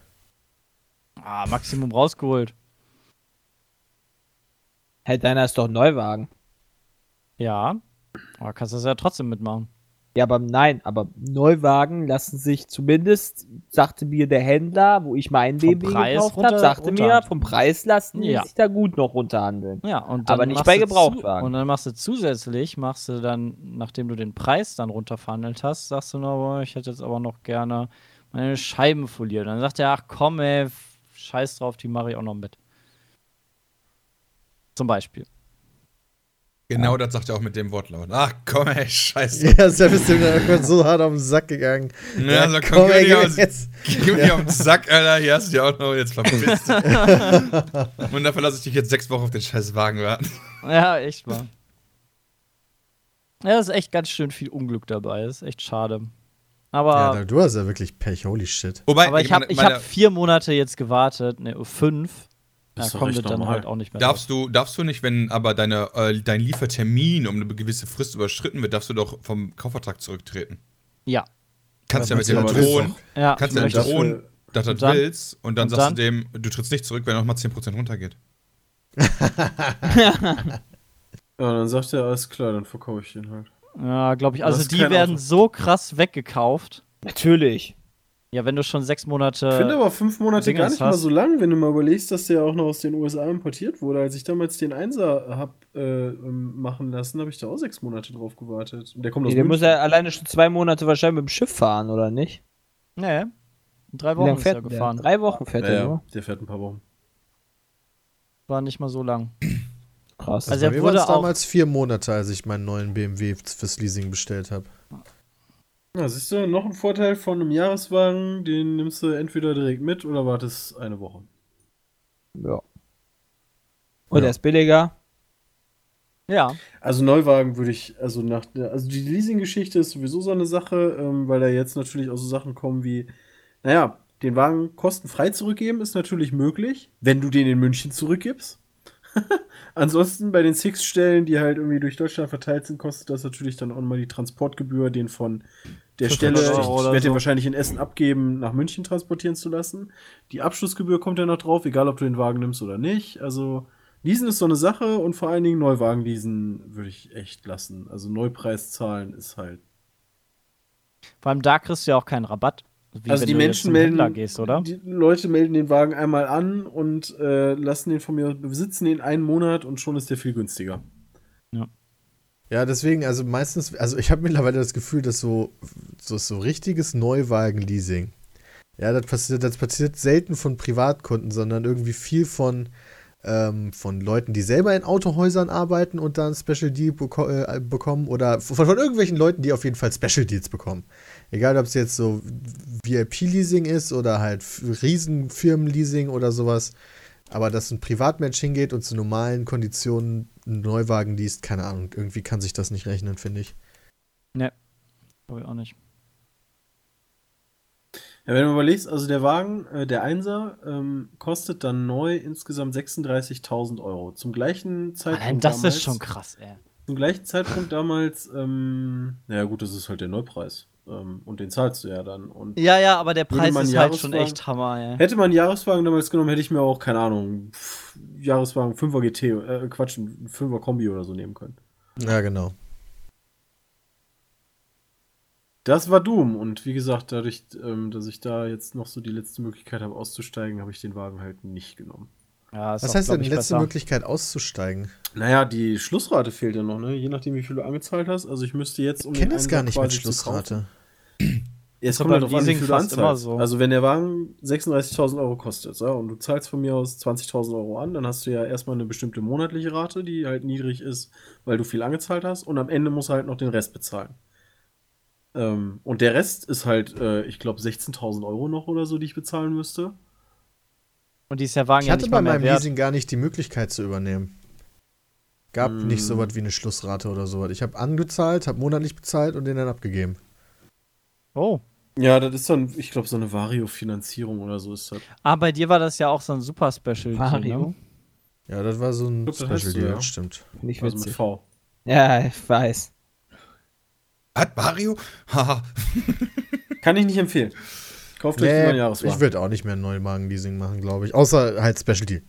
Ah, 1.16 1.46
Maximum 1.48 1.90
rausgeholt. 1.90 2.54
Hey, 5.04 5.18
deiner 5.18 5.44
ist 5.44 5.58
doch 5.58 5.66
Neuwagen. 5.66 6.28
Ja, 7.42 7.76
aber 8.38 8.52
kannst 8.52 8.72
du 8.72 8.76
das 8.76 8.84
ja 8.84 8.94
trotzdem 8.94 9.28
mitmachen. 9.28 9.68
Ja, 10.14 10.24
aber 10.24 10.38
nein, 10.38 10.82
aber 10.84 11.08
Neuwagen 11.16 12.06
lassen 12.06 12.36
sich 12.36 12.68
zumindest, 12.68 13.46
sagte 13.70 14.04
mir 14.04 14.26
der 14.26 14.40
Händler, 14.40 15.04
wo 15.04 15.16
ich 15.16 15.30
meinen 15.30 15.56
BMW 15.56 15.86
gekauft 15.86 16.36
habe, 16.36 16.58
sagte 16.58 16.92
mir, 16.92 17.22
vom 17.22 17.40
Preis 17.40 17.86
lassen 17.86 18.22
ja. 18.22 18.42
sich 18.42 18.54
da 18.54 18.66
gut 18.66 18.98
noch 18.98 19.14
runterhandeln. 19.14 19.80
Ja, 19.86 20.00
und 20.00 20.30
aber 20.30 20.44
nicht 20.44 20.62
bei 20.64 20.76
Gebrauchtwagen. 20.76 21.46
Und 21.46 21.54
dann 21.54 21.66
machst 21.66 21.86
du 21.86 21.94
zusätzlich, 21.94 22.76
machst 22.76 23.08
du 23.08 23.22
dann, 23.22 23.56
nachdem 23.62 24.08
du 24.08 24.14
den 24.14 24.34
Preis 24.34 24.76
dann 24.76 24.90
runterverhandelt 24.90 25.64
hast, 25.64 25.88
sagst 25.88 26.12
du 26.12 26.18
noch, 26.18 26.60
ich 26.60 26.74
hätte 26.74 26.90
jetzt 26.90 27.02
aber 27.02 27.18
noch 27.18 27.42
gerne 27.42 27.88
meine 28.32 28.58
Scheiben 28.58 29.08
foliert. 29.08 29.46
Dann 29.46 29.60
sagt 29.60 29.78
er, 29.78 29.92
ach 29.92 30.04
komm, 30.08 30.40
ey, 30.40 30.68
scheiß 31.14 31.56
drauf, 31.56 31.78
die 31.78 31.88
mache 31.88 32.10
ich 32.10 32.16
auch 32.16 32.22
noch 32.22 32.34
mit. 32.34 32.58
Zum 34.74 34.86
Beispiel. 34.86 35.24
Genau, 36.74 36.92
ja. 36.92 36.98
das 36.98 37.12
sagt 37.12 37.28
er 37.28 37.36
auch 37.36 37.40
mit 37.40 37.56
dem 37.56 37.70
Wortlaut. 37.70 38.08
Ach 38.10 38.32
komm, 38.44 38.68
ey, 38.68 38.88
scheiße. 38.88 39.54
Ja, 39.56 39.66
ist 39.66 39.78
dem 39.78 39.90
dann 39.90 40.34
irgendwann 40.34 40.64
so 40.64 40.84
hart 40.84 41.00
auf 41.00 41.12
den 41.12 41.18
Sack 41.18 41.48
gegangen. 41.48 41.92
Ja, 42.18 42.32
ja 42.32 42.50
so 42.50 42.60
komm, 42.60 42.78
komm 42.78 42.90
ey, 42.90 43.04
gib, 43.04 43.36
jetzt. 43.36 43.70
gib 43.84 44.14
mir 44.16 44.26
ja. 44.26 44.34
auf 44.34 44.40
den 44.40 44.48
Sack, 44.48 44.90
Alter. 44.90 45.22
Hier 45.22 45.34
hast 45.34 45.48
du 45.48 45.50
dich 45.52 45.60
auch 45.60 45.78
noch 45.78 45.94
jetzt 45.94 46.14
verpisst. 46.14 46.68
Und 48.12 48.24
dafür 48.24 48.42
lasse 48.42 48.56
ich 48.56 48.62
dich 48.62 48.74
jetzt 48.74 48.90
sechs 48.90 49.10
Wochen 49.10 49.24
auf 49.24 49.30
den 49.30 49.40
scheiß 49.40 49.74
Wagen 49.74 50.00
warten. 50.00 50.30
Ja, 50.62 50.98
echt 50.98 51.26
mal. 51.26 51.46
Ja, 53.44 53.56
das 53.56 53.68
ist 53.68 53.74
echt 53.74 53.92
ganz 53.92 54.08
schön 54.08 54.30
viel 54.30 54.48
Unglück 54.48 54.86
dabei. 54.86 55.26
Das 55.26 55.42
ist 55.42 55.48
echt 55.48 55.62
schade. 55.62 56.00
Aber 56.70 57.16
ja, 57.16 57.24
du 57.24 57.40
hast 57.40 57.54
ja 57.54 57.66
wirklich 57.66 57.98
Pech, 57.98 58.24
holy 58.24 58.46
shit. 58.46 58.82
Wobei, 58.86 59.08
aber 59.08 59.20
ich, 59.20 59.26
ich 59.26 59.32
habe 59.32 59.74
hab 59.74 59.82
vier 59.82 60.08
Monate 60.08 60.52
jetzt 60.52 60.78
gewartet, 60.78 61.38
ne, 61.38 61.54
fünf. 61.64 62.28
Da 62.74 62.88
kommt 62.88 63.16
es 63.16 63.22
dann 63.22 63.46
halt 63.46 63.66
auch 63.66 63.76
nicht 63.76 63.92
mehr. 63.92 64.00
Darfst 64.00 64.30
du, 64.30 64.48
darfst 64.48 64.78
du 64.78 64.84
nicht, 64.84 65.02
wenn 65.02 65.30
aber 65.30 65.52
deine, 65.52 65.90
äh, 65.94 66.20
dein 66.22 66.40
Liefertermin 66.40 67.26
um 67.26 67.36
eine 67.36 67.46
gewisse 67.46 67.86
Frist 67.86 68.14
überschritten 68.14 68.62
wird, 68.62 68.72
darfst 68.72 68.88
du 68.88 68.94
doch 68.94 69.18
vom 69.22 69.54
Kaufvertrag 69.56 70.00
zurücktreten? 70.00 70.58
Ja. 71.04 71.24
Kannst 71.88 72.08
ja 72.08 72.16
mit 72.16 72.26
dem 72.28 72.46
drohen, 72.46 72.94
ja, 73.14 73.36
kannst 73.36 73.54
ja 73.54 73.68
drohen, 73.68 74.22
dass 74.52 74.64
du 74.64 74.74
das 74.74 74.94
willst 74.94 75.38
und 75.42 75.56
dann 75.56 75.64
und 75.64 75.70
sagst 75.70 75.86
dann? 75.86 75.94
du 75.96 76.02
dem, 76.02 76.26
du 76.32 76.48
trittst 76.48 76.72
nicht 76.72 76.86
zurück, 76.86 77.04
wenn 77.04 77.14
er 77.14 77.18
nochmal 77.18 77.36
10% 77.36 77.74
runtergeht. 77.74 78.16
ja, 78.96 80.14
dann 81.36 81.68
sagt 81.68 81.92
er, 81.92 82.04
alles 82.04 82.30
klar, 82.30 82.52
dann 82.52 82.64
verkaufe 82.64 83.02
ich 83.02 83.12
den 83.12 83.30
halt. 83.30 83.50
Ja, 83.78 84.14
glaube 84.14 84.36
ich. 84.36 84.44
Also 84.44 84.66
die 84.66 84.78
werden 84.78 85.16
Auto. 85.16 85.22
so 85.22 85.48
krass 85.48 85.96
weggekauft. 85.96 86.84
Natürlich. 87.04 87.74
Ja, 88.34 88.46
wenn 88.46 88.56
du 88.56 88.62
schon 88.62 88.82
sechs 88.82 89.06
Monate. 89.06 89.46
Ich 89.46 89.54
finde 89.56 89.74
aber 89.74 89.90
fünf 89.90 90.18
Monate 90.18 90.46
Dinge 90.46 90.60
gar 90.60 90.70
nicht 90.70 90.80
hast. 90.80 90.90
mal 90.90 90.96
so 90.96 91.10
lang, 91.10 91.38
wenn 91.40 91.50
du 91.50 91.56
mal 91.56 91.68
überlegst, 91.68 92.10
dass 92.10 92.28
der 92.28 92.42
auch 92.42 92.54
noch 92.54 92.64
aus 92.64 92.80
den 92.80 92.94
USA 92.94 93.28
importiert 93.28 93.82
wurde. 93.82 94.00
Als 94.00 94.14
ich 94.14 94.24
damals 94.24 94.56
den 94.56 94.72
Einser 94.72 95.36
hab 95.36 95.54
äh, 95.74 96.08
ähm, 96.08 96.58
machen 96.58 96.90
lassen, 96.90 97.20
habe 97.20 97.28
ich 97.28 97.38
da 97.38 97.48
auch 97.48 97.58
sechs 97.58 97.82
Monate 97.82 98.14
drauf 98.14 98.36
gewartet. 98.36 98.94
Und 98.96 99.02
der 99.02 99.12
kommt 99.12 99.26
aus 99.26 99.32
nee, 99.32 99.36
Der 99.36 99.44
muss 99.44 99.60
ja 99.60 99.76
alleine 99.80 100.10
schon 100.10 100.24
zwei 100.24 100.48
Monate 100.48 100.86
wahrscheinlich 100.86 101.16
mit 101.16 101.28
dem 101.28 101.28
Schiff 101.28 101.50
fahren, 101.50 101.90
oder 101.90 102.10
nicht? 102.10 102.42
Nee. 102.96 103.24
In 103.92 103.98
drei 103.98 104.16
Wochen 104.16 104.38
ist 104.38 104.46
er 104.46 104.62
gefahren. 104.62 104.96
Der? 104.96 105.02
Drei 105.02 105.20
Wochen 105.20 105.44
fährt 105.44 105.64
ja, 105.64 105.70
er 105.70 105.84
nur. 105.84 106.02
Der 106.14 106.22
fährt 106.22 106.40
ein 106.40 106.46
paar 106.46 106.60
Wochen. 106.60 106.80
War 108.46 108.62
nicht 108.62 108.80
mal 108.80 108.88
so 108.88 109.02
lang. 109.02 109.32
Krass. 110.16 110.48
Also, 110.48 110.66
also 110.66 110.76
er 110.76 110.82
wurde 110.82 111.04
damals 111.06 111.44
vier 111.44 111.66
Monate, 111.66 112.14
als 112.14 112.30
ich 112.30 112.46
meinen 112.46 112.64
neuen 112.64 112.94
BMW 112.94 113.34
fürs 113.34 113.78
Leasing 113.78 114.10
bestellt 114.10 114.50
habe. 114.50 114.64
Ja, 115.94 116.08
siehst 116.08 116.32
du, 116.32 116.46
noch 116.46 116.64
ein 116.64 116.72
Vorteil 116.72 117.16
von 117.16 117.40
einem 117.40 117.50
Jahreswagen, 117.50 118.46
den 118.46 118.76
nimmst 118.76 119.02
du 119.02 119.08
entweder 119.08 119.52
direkt 119.52 119.82
mit 119.82 120.06
oder 120.06 120.24
wartest 120.24 120.78
eine 120.78 120.98
Woche. 121.00 121.22
Ja. 122.34 122.62
Und 124.08 124.18
ja. 124.18 124.20
der 124.22 124.30
ist 124.30 124.40
billiger. 124.40 124.96
Ja. 126.28 126.56
Also 126.80 127.04
Neuwagen 127.04 127.58
würde 127.58 127.72
ich, 127.72 127.94
also 128.00 128.22
nach 128.22 128.46
also 128.54 128.88
die 128.88 129.02
Leasing-Geschichte 129.02 129.80
ist 129.80 129.90
sowieso 129.90 130.22
so 130.22 130.30
eine 130.30 130.46
Sache, 130.46 130.96
ähm, 130.98 131.28
weil 131.28 131.40
da 131.40 131.48
jetzt 131.48 131.76
natürlich 131.76 132.08
auch 132.08 132.16
so 132.16 132.26
Sachen 132.26 132.54
kommen 132.54 132.84
wie, 132.84 133.06
naja, 133.62 133.98
den 134.22 134.34
Wagen 134.34 134.74
kostenfrei 134.76 135.28
zurückgeben 135.28 135.82
ist 135.82 135.94
natürlich 135.94 136.32
möglich, 136.32 136.90
wenn 137.02 137.20
du 137.20 137.28
den 137.28 137.46
in 137.46 137.58
München 137.58 137.90
zurückgibst. 137.90 138.61
Ansonsten 139.74 140.32
bei 140.32 140.42
den 140.42 140.54
Six-Stellen, 140.54 141.24
die 141.26 141.38
halt 141.38 141.58
irgendwie 141.58 141.80
durch 141.80 141.96
Deutschland 141.96 142.30
verteilt 142.30 142.66
sind, 142.66 142.78
kostet 142.78 143.10
das 143.10 143.24
natürlich 143.24 143.56
dann 143.56 143.72
auch 143.72 143.80
mal 143.80 143.98
die 143.98 144.08
Transportgebühr, 144.08 144.90
den 144.90 145.08
von 145.08 145.44
der 145.98 146.08
Stelle, 146.08 146.40
ich 146.40 146.46
werde 146.46 146.62
so. 146.62 146.92
den 146.92 147.12
wahrscheinlich 147.12 147.46
in 147.46 147.54
Essen 147.54 147.78
abgeben, 147.78 148.38
nach 148.38 148.52
München 148.52 148.84
transportieren 148.84 149.36
zu 149.36 149.48
lassen. 149.48 149.92
Die 150.32 150.42
Abschlussgebühr 150.42 151.00
kommt 151.00 151.18
ja 151.18 151.26
noch 151.26 151.36
drauf, 151.36 151.64
egal 151.64 151.88
ob 151.88 151.98
du 151.98 152.04
den 152.04 152.18
Wagen 152.18 152.40
nimmst 152.40 152.62
oder 152.62 152.78
nicht. 152.78 153.20
Also 153.20 153.66
Leasen 154.02 154.28
ist 154.28 154.38
so 154.38 154.46
eine 154.46 154.56
Sache 154.56 154.98
und 154.98 155.14
vor 155.14 155.28
allen 155.28 155.44
Dingen 155.44 155.58
Neuwagen 155.58 156.02
leasen 156.02 156.74
würde 156.74 156.88
ich 156.88 157.14
echt 157.14 157.46
lassen. 157.46 157.88
Also 157.90 158.08
Neupreis 158.08 158.70
zahlen 158.70 159.14
ist 159.14 159.36
halt. 159.36 159.60
Vor 161.20 161.30
allem 161.30 161.42
da 161.42 161.58
kriegst 161.58 161.86
du 161.86 161.92
ja 161.92 161.96
auch 161.96 162.04
keinen 162.04 162.24
Rabatt. 162.24 162.64
Wie 162.92 163.10
also 163.10 163.24
die 163.24 163.34
Menschen 163.34 163.72
melden, 163.72 164.12
gehst, 164.12 164.38
oder? 164.38 164.60
Die 164.60 164.80
Leute 164.84 165.28
melden 165.28 165.54
den 165.54 165.70
Wagen 165.70 165.94
einmal 165.94 166.26
an 166.26 166.66
und 166.66 167.18
äh, 167.18 167.54
lassen 167.54 167.90
den 167.90 168.00
von 168.00 168.14
mir 168.14 168.34
besitzen 168.34 168.84
den 168.84 169.00
einen 169.00 169.22
Monat 169.22 169.64
und 169.64 169.80
schon 169.80 169.96
ist 169.96 170.10
der 170.10 170.18
viel 170.18 170.34
günstiger. 170.34 170.82
Ja. 171.52 171.68
Ja, 172.50 172.66
deswegen, 172.66 173.06
also 173.06 173.24
meistens, 173.24 173.74
also 173.74 173.96
ich 173.96 174.10
habe 174.10 174.20
mittlerweile 174.20 174.58
das 174.58 174.74
Gefühl, 174.74 175.00
dass 175.00 175.20
so, 175.20 175.54
so, 175.98 176.18
so 176.18 176.38
richtiges 176.38 176.92
Neuwagen-Leasing, 176.92 178.12
ja, 178.76 178.92
das 178.92 179.06
passiert, 179.06 179.42
das 179.42 179.56
passiert 179.56 179.96
selten 179.96 180.36
von 180.36 180.58
Privatkunden, 180.58 181.30
sondern 181.30 181.64
irgendwie 181.64 181.94
viel 181.94 182.26
von, 182.26 182.68
ähm, 183.24 183.72
von 183.72 184.00
Leuten, 184.02 184.32
die 184.32 184.42
selber 184.42 184.74
in 184.74 184.84
Autohäusern 184.84 185.48
arbeiten 185.48 185.98
und 185.98 186.18
dann 186.18 186.34
Special 186.34 186.70
Deal 186.70 186.92
beko 186.92 187.28
äh, 187.28 187.60
bekommen 187.60 188.08
oder 188.08 188.40
von, 188.40 188.56
von, 188.56 188.76
irgendwelchen 188.76 189.16
Leuten, 189.16 189.42
die 189.42 189.52
auf 189.52 189.64
jeden 189.64 189.76
Fall 189.76 189.92
Special 189.92 190.26
Deals 190.26 190.48
bekommen. 190.48 190.84
Egal, 191.32 191.56
ob 191.56 191.64
es 191.64 191.72
jetzt 191.72 191.96
so 191.96 192.20
VIP-Leasing 192.84 193.64
ist 193.64 193.92
oder 193.94 194.20
halt 194.20 194.44
Riesenfirmen-Leasing 194.62 196.10
oder 196.10 196.30
sowas. 196.30 196.72
Aber 197.30 197.50
dass 197.50 197.70
ein 197.70 197.80
Privatmensch 197.80 198.38
hingeht 198.38 198.74
und 198.74 198.82
zu 198.82 198.94
normalen 198.94 199.46
Konditionen 199.46 200.28
einen 200.46 200.60
Neuwagen 200.60 201.16
liest, 201.16 201.40
keine 201.40 201.64
Ahnung, 201.64 201.90
irgendwie 201.96 202.20
kann 202.20 202.42
sich 202.42 202.52
das 202.52 202.70
nicht 202.70 202.86
rechnen, 202.86 203.16
finde 203.16 203.40
ich. 203.40 203.54
Ne, 204.34 204.52
glaube 205.26 205.40
ich 205.40 205.46
auch 205.46 205.54
nicht. 205.54 205.74
Ja, 208.26 208.34
wenn 208.34 208.44
du 208.44 208.52
überlegst, 208.52 208.86
also 208.86 209.08
der 209.08 209.22
Wagen, 209.22 209.64
äh, 209.68 209.86
der 209.86 210.02
Einser, 210.02 210.58
ähm, 210.66 211.08
kostet 211.18 211.64
dann 211.64 211.86
neu 211.86 212.14
insgesamt 212.14 212.76
36.000 212.76 213.80
Euro. 213.80 214.12
Zum 214.12 214.32
gleichen 214.32 214.94
Zeitpunkt. 214.94 215.24
Nein, 215.24 215.40
das 215.40 215.56
damals, 215.56 215.76
ist 215.76 215.82
schon 215.82 215.98
krass, 215.98 216.36
ey. 216.38 216.56
Zum 216.84 216.94
gleichen 216.94 217.24
Zeitpunkt 217.24 217.72
damals, 217.72 218.30
ähm, 218.34 219.16
naja 219.28 219.44
gut, 219.44 219.62
das 219.62 219.74
ist 219.74 219.88
halt 219.88 220.02
der 220.02 220.08
Neupreis. 220.08 220.68
Ähm, 220.86 221.22
und 221.24 221.40
den 221.40 221.50
zahlst 221.50 221.84
du 221.84 221.88
ja 221.88 222.02
dann. 222.02 222.24
Und 222.24 222.58
ja, 222.58 222.78
ja, 222.78 222.98
aber 222.98 223.14
der 223.14 223.24
Preis 223.24 223.54
ist 223.54 223.76
halt 223.76 223.96
schon 223.96 224.12
echt 224.12 224.46
Hammer, 224.46 224.78
ey. 224.78 224.96
Hätte 224.98 225.16
man 225.16 225.26
einen 225.26 225.34
Jahreswagen 225.34 225.84
damals 225.84 226.10
genommen, 226.10 226.28
hätte 226.28 226.40
ich 226.40 226.50
mir 226.50 226.60
auch, 226.60 226.78
keine 226.78 226.98
Ahnung, 226.98 227.50
pff, 227.52 227.98
Jahreswagen 228.18 228.74
5er 228.74 229.00
GT, 229.00 229.22
äh, 229.22 229.68
Quatsch, 229.68 229.98
5er 229.98 230.60
Kombi 230.60 230.88
oder 230.88 231.04
so 231.04 231.12
nehmen 231.12 231.34
können. 231.34 231.56
Ja, 232.00 232.20
genau. 232.20 232.52
Das 235.64 235.90
war 235.90 236.00
Doom 236.00 236.34
und 236.34 236.66
wie 236.66 236.72
gesagt, 236.72 237.12
dadurch, 237.12 237.44
ähm, 237.62 237.92
dass 237.92 238.08
ich 238.08 238.18
da 238.18 238.46
jetzt 238.46 238.74
noch 238.74 238.86
so 238.86 239.00
die 239.00 239.10
letzte 239.10 239.42
Möglichkeit 239.42 239.80
habe 239.80 239.94
auszusteigen, 239.94 240.60
habe 240.60 240.72
ich 240.72 240.80
den 240.80 240.96
Wagen 240.96 241.20
halt 241.20 241.44
nicht 241.44 241.76
genommen. 241.76 242.08
Ja, 242.52 242.74
Was 242.74 242.94
heißt 242.94 243.08
denn 243.10 243.22
die 243.22 243.30
letzte 243.30 243.54
besser. 243.54 243.60
Möglichkeit 243.60 244.04
auszusteigen? 244.04 244.90
Naja, 245.14 245.44
die 245.44 245.78
Schlussrate 245.78 246.30
fehlt 246.30 246.54
ja 246.54 246.62
noch, 246.62 246.78
ne? 246.78 246.94
Je 246.94 247.08
nachdem, 247.08 247.34
wie 247.34 247.42
viel 247.42 247.56
du 247.56 247.62
angezahlt 247.62 248.08
hast. 248.08 248.26
Also 248.26 248.44
ich 248.44 248.52
müsste 248.52 248.82
jetzt 248.82 249.06
um. 249.06 249.14
Ich 249.14 249.20
kenne 249.20 249.34
es 249.34 249.48
gar 249.48 249.62
nicht 249.62 249.80
mit 249.80 249.92
Schlussrate. 249.92 250.66
Es 251.84 251.98
kommt 251.98 252.12
halt 252.12 252.22
drauf 252.22 252.34
an, 252.34 252.46
wie 252.46 252.54
viel 252.54 252.66
du 252.66 252.74
anzahlst. 252.74 253.24
So. 253.24 253.38
Also 253.38 253.58
wenn 253.58 253.70
der 253.70 253.82
Wagen 253.82 254.36
36.000 254.44 255.18
Euro 255.18 255.36
kostet 255.36 255.78
ja, 255.80 255.88
und 255.88 256.08
du 256.08 256.14
zahlst 256.14 256.48
von 256.48 256.60
mir 256.60 256.76
aus 256.76 257.00
20.000 257.00 257.54
Euro 257.54 257.78
an, 257.78 257.92
dann 257.92 258.06
hast 258.06 258.24
du 258.24 258.30
ja 258.30 258.44
erstmal 258.44 258.76
eine 258.76 258.84
bestimmte 258.84 259.20
monatliche 259.20 259.72
Rate, 259.72 260.04
die 260.04 260.26
halt 260.26 260.44
niedrig 260.44 260.80
ist, 260.80 261.10
weil 261.44 261.58
du 261.58 261.64
viel 261.64 261.82
angezahlt 261.82 262.24
hast 262.24 262.44
und 262.44 262.58
am 262.58 262.68
Ende 262.68 262.90
musst 262.90 263.08
du 263.08 263.14
halt 263.14 263.26
noch 263.26 263.36
den 263.36 263.48
Rest 263.48 263.72
bezahlen. 263.72 264.14
Ähm, 265.34 265.80
und 265.82 266.02
der 266.02 266.14
Rest 266.14 266.44
ist 266.44 266.66
halt, 266.66 266.96
äh, 267.00 267.24
ich 267.24 267.40
glaube, 267.40 267.60
16.000 267.60 268.24
Euro 268.24 268.48
noch 268.48 268.68
oder 268.68 268.86
so, 268.86 268.98
die 268.98 269.06
ich 269.06 269.14
bezahlen 269.14 269.52
müsste. 269.52 269.94
Und 271.32 271.40
die 271.40 271.46
ist 271.46 271.56
der 271.56 271.66
Wagen 271.66 271.84
ich 271.84 271.86
ja 271.86 271.94
hatte 271.94 272.10
bei 272.10 272.20
meinem 272.20 272.42
wert. 272.42 272.58
Leasing 272.58 272.76
gar 272.76 272.90
nicht 272.90 273.10
die 273.10 273.16
Möglichkeit 273.16 273.70
zu 273.70 273.82
übernehmen. 273.82 274.38
Gab 275.54 275.70
hm. 275.70 275.86
nicht 275.86 276.04
so 276.04 276.18
was 276.18 276.34
wie 276.34 276.40
eine 276.40 276.50
Schlussrate 276.50 277.08
oder 277.08 277.26
sowas. 277.26 277.50
Ich 277.50 277.62
habe 277.62 277.78
angezahlt, 277.78 278.46
habe 278.46 278.58
monatlich 278.58 278.94
bezahlt 278.94 279.34
und 279.34 279.46
den 279.46 279.56
dann 279.56 279.66
abgegeben. 279.66 280.16
Oh. 281.34 281.60
Ja, 281.96 282.20
das 282.20 282.34
ist 282.34 282.50
dann, 282.50 282.70
ich 282.76 282.90
glaube, 282.90 283.08
so 283.08 283.16
eine 283.16 283.32
Vario-Finanzierung 283.32 284.40
oder 284.40 284.60
so 284.60 284.74
ist 284.74 284.92
das. 284.92 285.00
Ah, 285.22 285.36
bei 285.36 285.52
dir 285.52 285.70
war 285.70 285.78
das 285.78 285.96
ja 285.98 286.10
auch 286.10 286.20
so 286.20 286.34
ein 286.34 286.42
super 286.42 286.70
Special. 286.70 287.18
Vario? 287.18 287.68
Ne? 287.68 287.74
Ja, 288.48 288.62
das 288.62 288.78
war 288.78 288.92
so 288.92 289.08
ein 289.08 289.24
glaub, 289.24 289.34
Special 289.34 289.72
Deal, 289.72 289.88
ja. 289.88 290.02
stimmt. 290.02 290.44
Nicht 290.60 290.82
also 290.82 290.98
mit 290.98 291.08
V. 291.08 291.42
Ja, 291.86 292.26
ich 292.26 292.46
weiß. 292.46 292.92
Hat 294.36 294.54
Vario? 294.54 294.98
Haha. 295.32 295.62
Kann 296.82 296.96
ich 296.98 297.06
nicht 297.06 297.16
empfehlen. 297.16 297.54
Kauft 298.22 298.40
euch 298.40 298.48
nee, 298.48 298.76
Jahreswagen. 298.76 299.12
Ich 299.12 299.20
würde 299.20 299.40
auch 299.40 299.48
nicht 299.48 299.64
mehr 299.64 299.72
einen 299.72 299.82
Neuwagen-Leasing 299.82 300.56
machen, 300.56 300.80
glaube 300.80 301.06
ich. 301.06 301.14
Außer 301.14 301.60
halt 301.60 301.80
Specialty. 301.80 302.22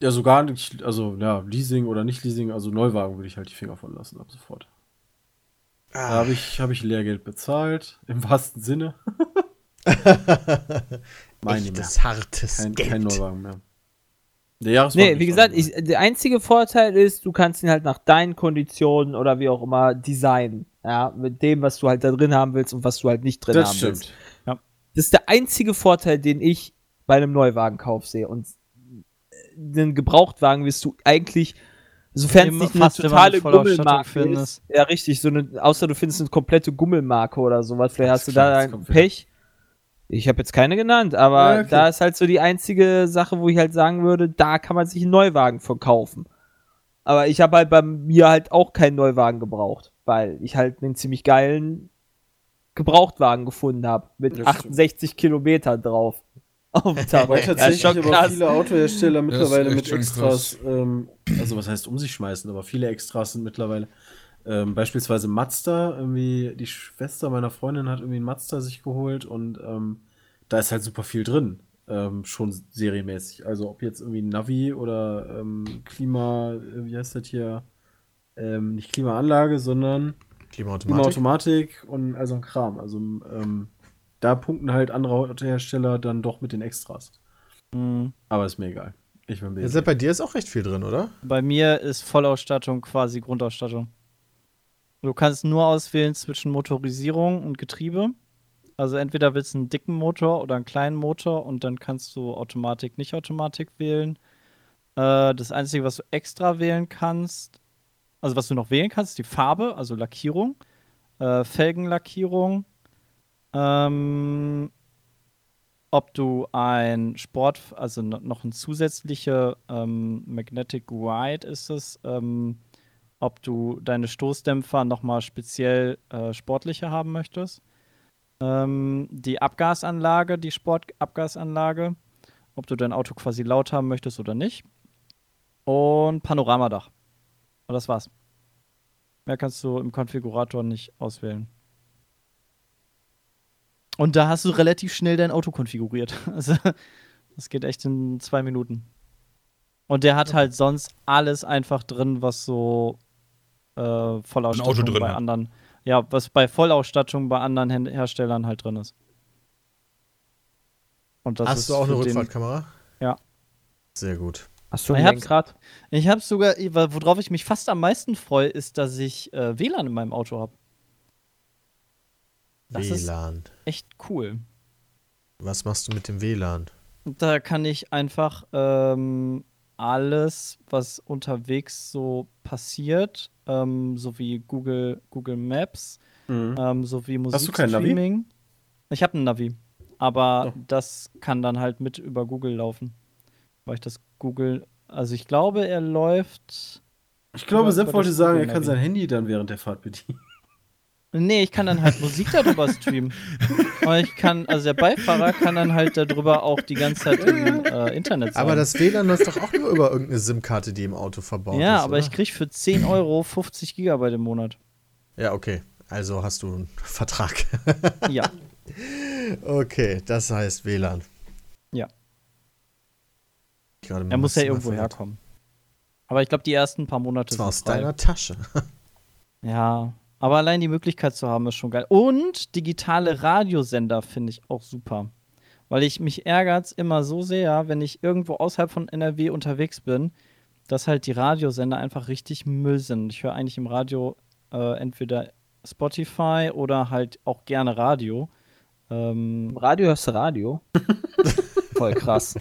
Ja, 0.00 0.10
sogar 0.10 0.42
nicht, 0.42 0.82
also 0.82 1.16
ja, 1.20 1.44
Leasing 1.46 1.84
oder 1.86 2.02
nicht 2.02 2.24
Leasing, 2.24 2.50
also 2.50 2.70
Neuwagen 2.70 3.16
würde 3.16 3.26
ich 3.26 3.36
halt 3.36 3.50
die 3.50 3.54
Finger 3.54 3.76
von 3.76 3.94
lassen 3.94 4.18
ab 4.20 4.28
sofort. 4.30 4.66
Ah. 5.92 6.08
Da 6.08 6.08
habe 6.08 6.32
ich, 6.32 6.60
hab 6.60 6.70
ich 6.70 6.82
Lehrgeld 6.82 7.24
bezahlt, 7.24 7.98
im 8.06 8.24
wahrsten 8.24 8.62
Sinne. 8.62 8.94
Meine 11.42 11.72
das 11.72 12.02
hartes 12.02 12.56
kein, 12.56 12.74
Geld. 12.74 12.88
Kein 12.88 13.02
Neuwagen 13.02 13.42
mehr. 13.42 13.60
Der 14.60 14.72
Jahreswagen 14.72 15.12
nee, 15.12 15.18
wie 15.18 15.26
gesagt, 15.26 15.54
ich, 15.54 15.72
der 15.76 15.98
einzige 16.00 16.40
Vorteil 16.40 16.96
ist, 16.96 17.26
du 17.26 17.32
kannst 17.32 17.62
ihn 17.62 17.68
halt 17.68 17.84
nach 17.84 17.98
deinen 17.98 18.34
Konditionen 18.34 19.14
oder 19.14 19.38
wie 19.40 19.50
auch 19.50 19.62
immer 19.62 19.94
designen. 19.94 20.64
Ja, 20.82 21.12
mit 21.14 21.42
dem, 21.42 21.60
was 21.60 21.78
du 21.78 21.88
halt 21.88 22.02
da 22.02 22.12
drin 22.12 22.32
haben 22.32 22.54
willst 22.54 22.72
und 22.72 22.82
was 22.82 22.98
du 23.00 23.10
halt 23.10 23.24
nicht 23.24 23.40
drin 23.40 23.56
das 23.56 23.68
haben 23.68 23.76
stimmt. 23.76 23.92
willst. 23.92 24.12
Das 24.98 25.04
ist 25.04 25.12
der 25.12 25.28
einzige 25.28 25.74
Vorteil, 25.74 26.18
den 26.18 26.40
ich 26.40 26.74
bei 27.06 27.18
einem 27.18 27.30
Neuwagenkauf 27.30 28.04
sehe. 28.04 28.26
Und 28.26 28.48
den 29.54 29.94
Gebrauchtwagen 29.94 30.64
wirst 30.64 30.84
du 30.84 30.96
eigentlich, 31.04 31.54
sofern 32.14 32.48
es 32.48 32.74
nicht 32.74 32.74
eine 32.74 32.90
totale 32.90 33.40
Gummelmarke 33.40 34.22
ist, 34.22 34.60
ja 34.68 34.82
richtig, 34.82 35.20
so 35.20 35.28
eine, 35.28 35.50
außer 35.62 35.86
du 35.86 35.94
findest 35.94 36.20
eine 36.20 36.30
komplette 36.30 36.72
Gummelmarke 36.72 37.38
oder 37.38 37.62
sowas, 37.62 37.92
vielleicht 37.92 38.10
hast 38.10 38.26
du 38.26 38.32
da 38.32 38.58
ein 38.58 38.82
Pech. 38.86 39.28
Ich 40.08 40.26
habe 40.26 40.38
jetzt 40.38 40.52
keine 40.52 40.74
genannt, 40.74 41.14
aber 41.14 41.54
ja, 41.54 41.60
okay. 41.60 41.68
da 41.70 41.86
ist 41.86 42.00
halt 42.00 42.16
so 42.16 42.26
die 42.26 42.40
einzige 42.40 43.06
Sache, 43.06 43.38
wo 43.38 43.48
ich 43.48 43.56
halt 43.56 43.72
sagen 43.72 44.02
würde, 44.02 44.28
da 44.28 44.58
kann 44.58 44.74
man 44.74 44.86
sich 44.86 45.02
einen 45.02 45.12
Neuwagen 45.12 45.60
verkaufen. 45.60 46.24
Aber 47.04 47.28
ich 47.28 47.40
habe 47.40 47.56
halt 47.56 47.70
bei 47.70 47.82
mir 47.82 48.28
halt 48.28 48.50
auch 48.50 48.72
keinen 48.72 48.96
Neuwagen 48.96 49.38
gebraucht, 49.38 49.92
weil 50.06 50.38
ich 50.42 50.56
halt 50.56 50.82
einen 50.82 50.96
ziemlich 50.96 51.22
geilen 51.22 51.88
Gebrauchtwagen 52.78 53.44
gefunden 53.44 53.86
habe 53.86 54.08
mit 54.18 54.46
68 54.46 55.16
Kilometern 55.16 55.82
drauf. 55.82 56.22
Auf 56.72 56.94
dem 56.94 57.06
Tag. 57.06 57.28
Weil 57.28 57.42
tatsächlich 57.42 57.82
ja, 57.82 57.90
aber 57.90 58.28
viele 58.28 58.50
Autohersteller 58.50 59.22
mittlerweile 59.22 59.74
mit 59.74 59.90
Extras, 59.90 60.58
ähm, 60.64 61.08
also 61.38 61.56
was 61.56 61.66
heißt 61.66 61.88
um 61.88 61.98
sich 61.98 62.12
schmeißen, 62.12 62.48
aber 62.48 62.62
viele 62.62 62.88
Extras 62.88 63.32
sind 63.32 63.42
mittlerweile. 63.42 63.88
Ähm, 64.46 64.74
beispielsweise 64.74 65.28
Mazda, 65.28 65.98
irgendwie 65.98 66.54
die 66.56 66.66
Schwester 66.66 67.30
meiner 67.30 67.50
Freundin 67.50 67.88
hat 67.88 68.00
irgendwie 68.00 68.16
einen 68.16 68.24
Mazda 68.24 68.60
sich 68.60 68.82
geholt 68.82 69.24
und 69.24 69.58
ähm, 69.66 70.00
da 70.48 70.58
ist 70.58 70.70
halt 70.70 70.82
super 70.82 71.02
viel 71.02 71.24
drin. 71.24 71.60
Ähm, 71.88 72.24
schon 72.24 72.52
serienmäßig. 72.52 73.46
Also 73.46 73.68
ob 73.68 73.82
jetzt 73.82 74.00
irgendwie 74.00 74.22
Navi 74.22 74.72
oder 74.72 75.40
ähm, 75.40 75.64
Klima, 75.84 76.54
wie 76.62 76.96
heißt 76.96 77.14
das 77.14 77.26
hier? 77.26 77.64
Ähm, 78.36 78.76
nicht 78.76 78.92
Klimaanlage, 78.92 79.58
sondern 79.58 80.14
Klimaautomatik. 80.50 81.12
Klimaautomatik 81.12 81.84
und 81.86 82.14
also 82.16 82.36
ein 82.36 82.40
Kram. 82.40 82.78
Also 82.78 82.98
ähm, 82.98 83.68
da 84.20 84.34
punkten 84.34 84.72
halt 84.72 84.90
andere 84.90 85.14
Autohersteller 85.14 85.98
dann 85.98 86.22
doch 86.22 86.40
mit 86.40 86.52
den 86.52 86.62
Extras. 86.62 87.12
Mhm. 87.74 88.12
Aber 88.28 88.46
ist 88.46 88.58
mir 88.58 88.66
egal. 88.66 88.94
Ich 89.26 89.40
bin 89.40 89.58
ja, 89.58 89.80
bei 89.82 89.94
dir 89.94 90.10
ist 90.10 90.22
auch 90.22 90.34
recht 90.34 90.48
viel 90.48 90.62
drin, 90.62 90.82
oder? 90.82 91.10
Bei 91.22 91.42
mir 91.42 91.80
ist 91.80 92.00
Vollausstattung 92.00 92.80
quasi 92.80 93.20
Grundausstattung. 93.20 93.88
Du 95.02 95.12
kannst 95.12 95.44
nur 95.44 95.66
auswählen 95.66 96.14
zwischen 96.14 96.50
Motorisierung 96.50 97.44
und 97.44 97.58
Getriebe. 97.58 98.08
Also 98.78 98.96
entweder 98.96 99.34
willst 99.34 99.54
du 99.54 99.58
einen 99.58 99.68
dicken 99.68 99.94
Motor 99.94 100.42
oder 100.42 100.54
einen 100.54 100.64
kleinen 100.64 100.96
Motor 100.96 101.44
und 101.44 101.62
dann 101.62 101.78
kannst 101.78 102.16
du 102.16 102.32
Automatik, 102.32 102.96
nicht 102.96 103.12
Automatik 103.12 103.70
wählen. 103.76 104.18
Äh, 104.96 105.34
das 105.34 105.52
Einzige, 105.52 105.84
was 105.84 105.96
du 105.96 106.04
extra 106.10 106.58
wählen 106.58 106.88
kannst, 106.88 107.60
also 108.20 108.36
was 108.36 108.48
du 108.48 108.54
noch 108.54 108.70
wählen 108.70 108.88
kannst, 108.88 109.12
ist 109.12 109.18
die 109.18 109.34
Farbe, 109.34 109.76
also 109.76 109.94
Lackierung, 109.94 110.56
äh, 111.18 111.44
Felgenlackierung, 111.44 112.64
ähm, 113.52 114.70
ob 115.90 116.12
du 116.14 116.46
ein 116.52 117.16
Sport, 117.16 117.60
also 117.74 118.02
noch 118.02 118.44
ein 118.44 118.52
zusätzliche 118.52 119.56
ähm, 119.68 120.22
Magnetic 120.26 120.90
Ride 120.90 121.46
ist 121.46 121.70
es, 121.70 121.98
ähm, 122.04 122.58
ob 123.20 123.40
du 123.42 123.80
deine 123.80 124.06
Stoßdämpfer 124.06 124.84
nochmal 124.84 125.22
speziell 125.22 125.98
äh, 126.10 126.34
sportlicher 126.34 126.90
haben 126.90 127.12
möchtest. 127.12 127.62
Ähm, 128.40 129.08
die 129.10 129.40
Abgasanlage, 129.40 130.38
die 130.38 130.50
Sportabgasanlage, 130.50 131.96
ob 132.54 132.66
du 132.66 132.76
dein 132.76 132.92
Auto 132.92 133.14
quasi 133.14 133.42
laut 133.42 133.72
haben 133.72 133.88
möchtest 133.88 134.20
oder 134.20 134.34
nicht. 134.34 134.64
Und 135.64 136.22
Panoramadach. 136.22 136.90
Und 137.68 137.74
das 137.74 137.88
war's. 137.88 138.10
Mehr 139.26 139.36
kannst 139.36 139.62
du 139.62 139.78
im 139.78 139.92
Konfigurator 139.92 140.62
nicht 140.62 140.92
auswählen. 140.98 141.46
Und 143.98 144.16
da 144.16 144.28
hast 144.28 144.44
du 144.44 144.50
relativ 144.50 144.94
schnell 144.94 145.16
dein 145.16 145.30
Auto 145.30 145.50
konfiguriert. 145.50 146.14
Also, 146.32 146.56
das 147.36 147.48
geht 147.50 147.64
echt 147.64 147.84
in 147.84 148.20
zwei 148.20 148.42
Minuten. 148.42 148.84
Und 149.86 150.02
der 150.02 150.16
hat 150.16 150.34
halt 150.34 150.54
sonst 150.54 150.94
alles 151.06 151.44
einfach 151.44 151.82
drin, 151.82 152.22
was 152.22 152.44
so 152.44 152.98
äh, 153.76 154.22
Vollausstattung 154.22 154.98
bei 154.98 155.08
hat. 155.08 155.16
anderen, 155.16 155.50
ja, 155.84 156.06
was 156.10 156.30
bei 156.30 156.48
Vollausstattung 156.48 157.28
bei 157.28 157.38
anderen 157.38 157.86
Herstellern 157.86 158.46
halt 158.46 158.64
drin 158.64 158.76
ist. 158.76 158.94
Hast 161.38 161.68
du 161.68 161.74
auch 161.74 161.84
eine 161.84 161.98
Rückfahrtkamera? 161.98 162.66
Ja. 163.00 163.16
Sehr 163.94 164.16
gut. 164.16 164.48
Hast 164.70 164.88
du 164.88 164.94
ein 164.94 165.04
Lenkrad? 165.04 165.54
Ich 165.90 166.08
habe 166.08 166.20
sogar, 166.20 166.54
worauf 166.56 167.18
ich 167.18 167.30
mich 167.30 167.44
fast 167.44 167.68
am 167.68 167.80
meisten 167.80 168.16
freue, 168.16 168.48
ist, 168.48 168.76
dass 168.76 168.98
ich 168.98 169.32
äh, 169.32 169.58
WLAN 169.58 169.86
in 169.86 169.92
meinem 169.92 170.12
Auto 170.12 170.38
habe. 170.38 170.52
Das 172.68 172.90
WLAN. 172.90 173.38
Ist 173.38 173.52
echt 173.64 173.88
cool. 174.08 174.40
Was 175.38 175.64
machst 175.64 175.88
du 175.88 175.94
mit 175.94 176.08
dem 176.08 176.20
WLAN? 176.20 176.66
Da 177.04 177.40
kann 177.40 177.64
ich 177.64 177.92
einfach 177.92 178.44
ähm, 178.52 179.44
alles, 179.78 180.58
was 180.68 180.98
unterwegs 180.98 181.90
so 181.90 182.28
passiert, 182.42 183.30
ähm, 183.46 183.96
sowie 183.96 184.40
Google, 184.46 185.00
Google 185.08 185.36
Maps, 185.36 185.98
mhm. 186.26 186.56
ähm, 186.58 186.84
sowie 186.84 187.16
Musikstreaming. 187.16 188.26
Ich 188.90 189.02
habe 189.02 189.16
ein 189.16 189.24
Navi, 189.24 189.54
aber 189.96 190.52
oh. 190.54 190.60
das 190.66 191.10
kann 191.20 191.40
dann 191.40 191.58
halt 191.58 191.80
mit 191.80 191.96
über 191.96 192.26
Google 192.26 192.54
laufen 192.54 192.94
weil 193.68 193.74
ich 193.74 193.80
das 193.80 194.00
Google. 194.18 194.66
Also 194.86 195.14
ich 195.14 195.26
glaube, 195.26 195.66
er 195.66 195.80
läuft. 195.80 196.82
Ich 197.34 197.46
glaube, 197.46 197.72
Sepp 197.72 197.92
wollte 197.92 198.12
sagen, 198.12 198.40
er 198.40 198.46
kann 198.46 198.62
sein 198.62 198.78
Handy 198.78 199.06
dann 199.06 199.28
während 199.28 199.50
der 199.50 199.58
Fahrt 199.58 199.82
bedienen. 199.82 200.20
Nee, 201.12 201.42
ich 201.42 201.52
kann 201.52 201.64
dann 201.64 201.80
halt 201.80 202.00
Musik 202.00 202.28
darüber 202.32 202.68
streamen. 202.72 203.14
Aber 203.80 203.98
ich 203.98 204.14
kann, 204.16 204.46
also 204.46 204.64
der 204.64 204.74
Beifahrer 204.74 205.32
kann 205.32 205.54
dann 205.54 205.72
halt 205.72 205.96
darüber 205.96 206.42
auch 206.42 206.60
die 206.60 206.74
ganze 206.74 207.04
Zeit 207.04 207.20
im 207.20 207.64
äh, 207.64 207.96
Internet 207.96 208.34
sein. 208.34 208.42
Aber 208.42 208.54
das 208.54 208.74
WLAN 208.74 209.06
läuft 209.06 209.26
doch 209.26 209.38
auch 209.38 209.52
nur 209.52 209.70
über 209.70 209.90
irgendeine 209.90 210.18
SIM-Karte, 210.18 210.74
die 210.74 210.84
im 210.84 210.92
Auto 210.92 211.22
verbaut 211.22 211.54
ja, 211.54 211.60
ist. 211.60 211.64
Ja, 211.64 211.76
aber 211.78 211.96
oder? 211.96 211.98
ich 212.00 212.10
krieg 212.10 212.30
für 212.30 212.50
10 212.50 212.84
Euro 212.84 213.22
50 213.22 213.74
Gigabyte 213.74 214.14
im 214.14 214.20
Monat. 214.20 214.58
Ja, 215.16 215.32
okay. 215.32 215.62
Also 215.88 216.22
hast 216.22 216.42
du 216.42 216.48
einen 216.48 216.68
Vertrag. 216.76 217.46
ja. 218.10 218.30
Okay, 219.42 220.02
das 220.04 220.30
heißt 220.30 220.66
WLAN. 220.66 221.02
Ja. 223.88 223.98
Er 224.08 224.16
muss 224.18 224.34
ja 224.34 224.42
irgendwo 224.44 224.72
herkommen. 224.72 225.18
Aber 226.06 226.22
ich 226.22 226.28
glaube, 226.28 226.44
die 226.44 226.54
ersten 226.54 226.86
paar 226.86 226.98
Monate. 226.98 227.30
Das 227.30 227.38
war 227.38 227.48
aus 227.48 227.64
deiner 227.64 227.94
Tasche. 227.94 228.36
ja, 229.42 229.92
aber 230.18 230.36
allein 230.38 230.60
die 230.60 230.68
Möglichkeit 230.68 231.14
zu 231.14 231.28
haben, 231.28 231.46
ist 231.46 231.54
schon 231.54 231.70
geil. 231.70 231.86
Und 231.88 232.54
digitale 232.54 233.22
Radiosender 233.22 234.02
finde 234.02 234.30
ich 234.30 234.42
auch 234.48 234.62
super. 234.62 235.10
Weil 235.68 235.82
ich 235.82 236.00
mich 236.00 236.24
ärgert 236.24 236.72
immer 236.72 237.04
so 237.04 237.20
sehr, 237.22 237.68
wenn 237.68 237.82
ich 237.82 238.02
irgendwo 238.02 238.34
außerhalb 238.34 238.70
von 238.70 238.88
NRW 238.88 239.30
unterwegs 239.30 239.80
bin, 239.80 240.12
dass 240.66 240.88
halt 240.88 241.06
die 241.06 241.12
Radiosender 241.12 241.76
einfach 241.76 242.08
richtig 242.08 242.46
Müll 242.46 242.78
sind. 242.78 243.12
Ich 243.12 243.22
höre 243.22 243.34
eigentlich 243.34 243.58
im 243.58 243.66
Radio 243.66 244.16
äh, 244.52 244.78
entweder 244.78 245.30
Spotify 245.64 246.50
oder 246.52 246.90
halt 246.90 247.20
auch 247.24 247.44
gerne 247.44 247.76
Radio. 247.76 248.28
Ähm, 248.90 249.56
Radio 249.56 249.88
hörst 249.88 250.06
du 250.06 250.12
Radio? 250.12 250.60
Voll 251.74 251.94
krass. 251.94 252.36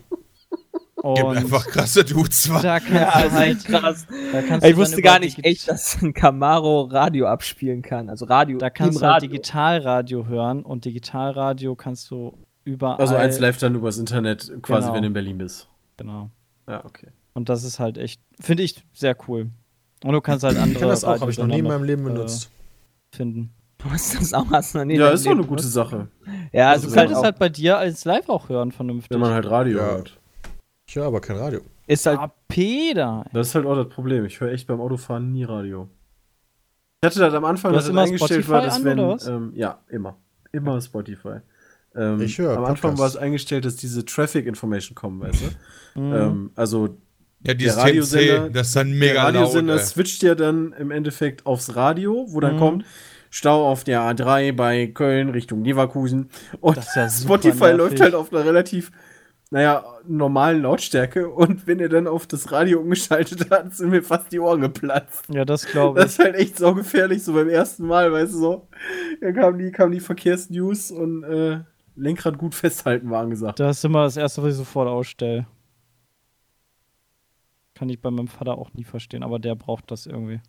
Und 1.04 1.38
einfach 1.38 1.66
krasse 1.68 2.04
Dudes. 2.04 2.50
Da 2.62 2.80
kannst 2.80 2.94
ja, 2.94 3.22
du 3.22 3.32
halt 3.32 3.66
krass. 3.66 4.08
Da 4.32 4.42
kannst 4.42 4.66
ich 4.66 4.76
wusste 4.76 5.02
gar 5.02 5.20
nicht 5.20 5.46
echt, 5.46 5.70
dass 5.70 6.02
ein 6.02 6.14
Camaro 6.14 6.82
Radio 6.84 7.28
abspielen 7.28 7.84
kann. 7.84 8.10
Also 8.10 8.26
Radio. 8.26 8.58
Da 8.58 8.72
kannst 8.72 9.02
du 9.02 9.06
halt 9.06 9.22
Digitalradio 9.22 10.26
hören 10.26 10.64
und 10.64 10.86
Digitalradio 10.86 11.76
kannst 11.76 12.10
du 12.10 12.36
überall. 12.64 12.98
Also 12.98 13.16
eins 13.16 13.40
live 13.40 13.58
dann 13.60 13.76
übers 13.76 14.00
Internet, 14.00 14.52
quasi, 14.64 14.86
genau. 14.86 14.96
wenn 14.96 15.02
du 15.04 15.08
in 15.08 15.14
Berlin 15.14 15.38
bist. 15.38 15.70
Genau. 15.98 16.32
Ja, 16.68 16.84
okay. 16.84 17.10
Und 17.34 17.50
das 17.50 17.64
ist 17.64 17.80
halt 17.80 18.00
echt, 18.00 18.20
finde 18.40 18.64
ich 18.64 18.84
sehr 18.94 19.16
cool. 19.28 19.52
Und 20.04 20.14
du 20.14 20.22
kannst 20.22 20.44
halt 20.44 20.58
andere. 20.58 20.72
Ich 20.72 20.78
kenne 20.80 20.92
das 20.92 21.04
auch, 21.04 21.22
habe 21.22 21.30
ich 21.30 21.38
noch 21.38 21.46
nie 21.46 21.60
in 21.60 21.66
meinem 21.66 21.84
Leben 21.84 22.04
benutzt. 22.04 22.50
Äh, 23.14 23.18
finden. 23.18 23.54
Du 23.78 23.92
hast 23.92 24.20
das 24.20 24.34
auch 24.34 24.50
hast 24.50 24.74
noch 24.74 24.86
nie 24.86 24.98
Ja, 24.98 25.10
ist 25.10 25.26
doch 25.26 25.32
eine 25.32 25.44
gute 25.44 25.64
Sache. 25.64 26.08
Ja, 26.52 26.72
also 26.72 26.88
du 26.88 26.94
könntest 26.94 27.22
halt 27.22 27.38
bei 27.38 27.50
dir 27.50 27.78
als 27.78 28.06
Live 28.06 28.28
auch 28.30 28.50
hören, 28.50 28.72
vernünftig. 28.72 29.12
Wenn 29.12 29.20
man 29.20 29.34
halt 29.34 29.46
Radio 29.46 29.78
ja. 29.78 29.86
hört. 29.86 30.18
Ich 30.88 30.96
höre 30.96 31.06
aber 31.06 31.20
kein 31.20 31.36
Radio. 31.36 31.62
Ist 31.86 32.06
halt. 32.06 32.20
Ah, 32.20 32.34
Peter. 32.48 33.26
Das 33.34 33.50
ist 33.50 33.56
halt 33.56 33.66
auch 33.66 33.76
das 33.76 33.90
Problem. 33.90 34.26
Ich 34.26 34.40
höre 34.40 34.52
echt 34.52 34.68
beim 34.68 34.80
Autofahren 34.80 35.32
nie 35.34 35.44
Radio. 35.44 35.90
Ich 37.02 37.06
hatte 37.06 37.20
das 37.20 37.34
am 37.34 37.46
Anfang, 37.46 37.74
dass 37.74 37.88
das 37.88 37.96
eingestellt 37.96 38.46
Spotify 38.46 38.52
war, 38.52 38.62
dass 38.62 38.84
wenn. 38.84 39.00
Ähm, 39.28 39.52
ja, 39.54 39.82
immer. 39.90 40.18
Immer 40.54 40.80
Spotify. 40.82 41.40
Ähm, 41.94 42.22
ich 42.22 42.38
höre. 42.38 42.58
Am 42.58 42.66
Anfang 42.66 42.92
Podcast. 42.92 43.00
war 43.00 43.08
es 43.08 43.18
eingestellt, 43.18 43.66
dass 43.66 43.76
diese 43.76 44.06
Traffic 44.06 44.46
Information 44.46 44.96
kommen, 44.96 45.20
weißt 45.20 45.42
du? 45.96 46.02
Mhm. 46.02 46.14
ähm, 46.14 46.52
also. 46.56 46.98
Ja, 47.44 47.54
dieses 47.54 47.76
der 47.76 47.84
Radiosender, 47.84 48.50
das 48.50 48.68
ist 48.68 48.76
dann 48.76 48.92
mega 48.94 49.14
Der 49.14 49.24
Radiosender 49.26 49.76
laut, 49.76 49.86
switcht 49.86 50.24
ja 50.24 50.34
dann 50.36 50.74
im 50.74 50.90
Endeffekt 50.90 51.46
aufs 51.46 51.76
Radio, 51.76 52.26
wo 52.30 52.40
dann 52.40 52.56
mhm. 52.56 52.60
kommt 52.60 52.86
Stau 53.30 53.70
auf 53.70 53.84
der 53.84 54.02
A3 54.02 54.54
bei 54.54 54.88
Köln 54.88 55.30
Richtung 55.30 55.64
Leverkusen. 55.64 56.30
Und 56.62 56.78
ja 56.96 57.10
Spotify 57.10 57.60
nervig. 57.60 57.78
läuft 57.78 58.00
halt 58.00 58.16
auf 58.16 58.34
einer 58.34 58.46
relativ 58.46 58.92
naja, 59.50 59.84
normalen 60.06 60.62
Lautstärke 60.62 61.30
und 61.30 61.68
wenn 61.68 61.80
er 61.80 61.90
dann 61.90 62.08
auf 62.08 62.28
das 62.28 62.52
Radio 62.52 62.80
umgeschaltet 62.82 63.50
hat, 63.50 63.74
sind 63.76 63.90
mir 63.90 64.04
fast 64.04 64.32
die 64.32 64.40
Ohren 64.40 64.62
geplatzt. 64.62 65.26
Ja, 65.30 65.46
das 65.46 65.66
glaube 65.66 66.00
ich. 66.00 66.06
Das 66.06 66.14
ist 66.14 66.20
halt 66.20 66.36
echt 66.36 66.58
so 66.58 66.74
gefährlich, 66.74 67.24
so 67.24 67.34
beim 67.34 67.50
ersten 67.50 67.86
Mal, 67.88 68.12
weißt 68.12 68.34
du 68.34 68.38
so. 68.38 68.68
Da 69.22 69.32
kamen 69.32 69.58
die, 69.60 69.72
kamen 69.72 69.92
die 69.92 70.00
Verkehrsnews 70.00 70.92
und 70.92 71.24
äh, 71.24 71.62
Lenkrad 71.96 72.38
gut 72.38 72.56
festhalten 72.56 73.10
war 73.10 73.22
angesagt. 73.22 73.60
Das 73.60 73.78
ist 73.78 73.86
immer 73.86 74.04
das 74.04 74.18
Erste, 74.18 74.44
was 74.44 74.52
ich 74.52 74.58
sofort 74.58 74.88
ausstelle. 74.88 75.48
Kann 77.74 77.90
ich 77.90 78.02
bei 78.02 78.12
meinem 78.12 78.28
Vater 78.28 78.58
auch 78.58 78.74
nie 78.74 78.84
verstehen, 78.84 79.24
aber 79.24 79.40
der 79.40 79.56
braucht 79.56 79.92
das 79.92 80.06
irgendwie. 80.06 80.42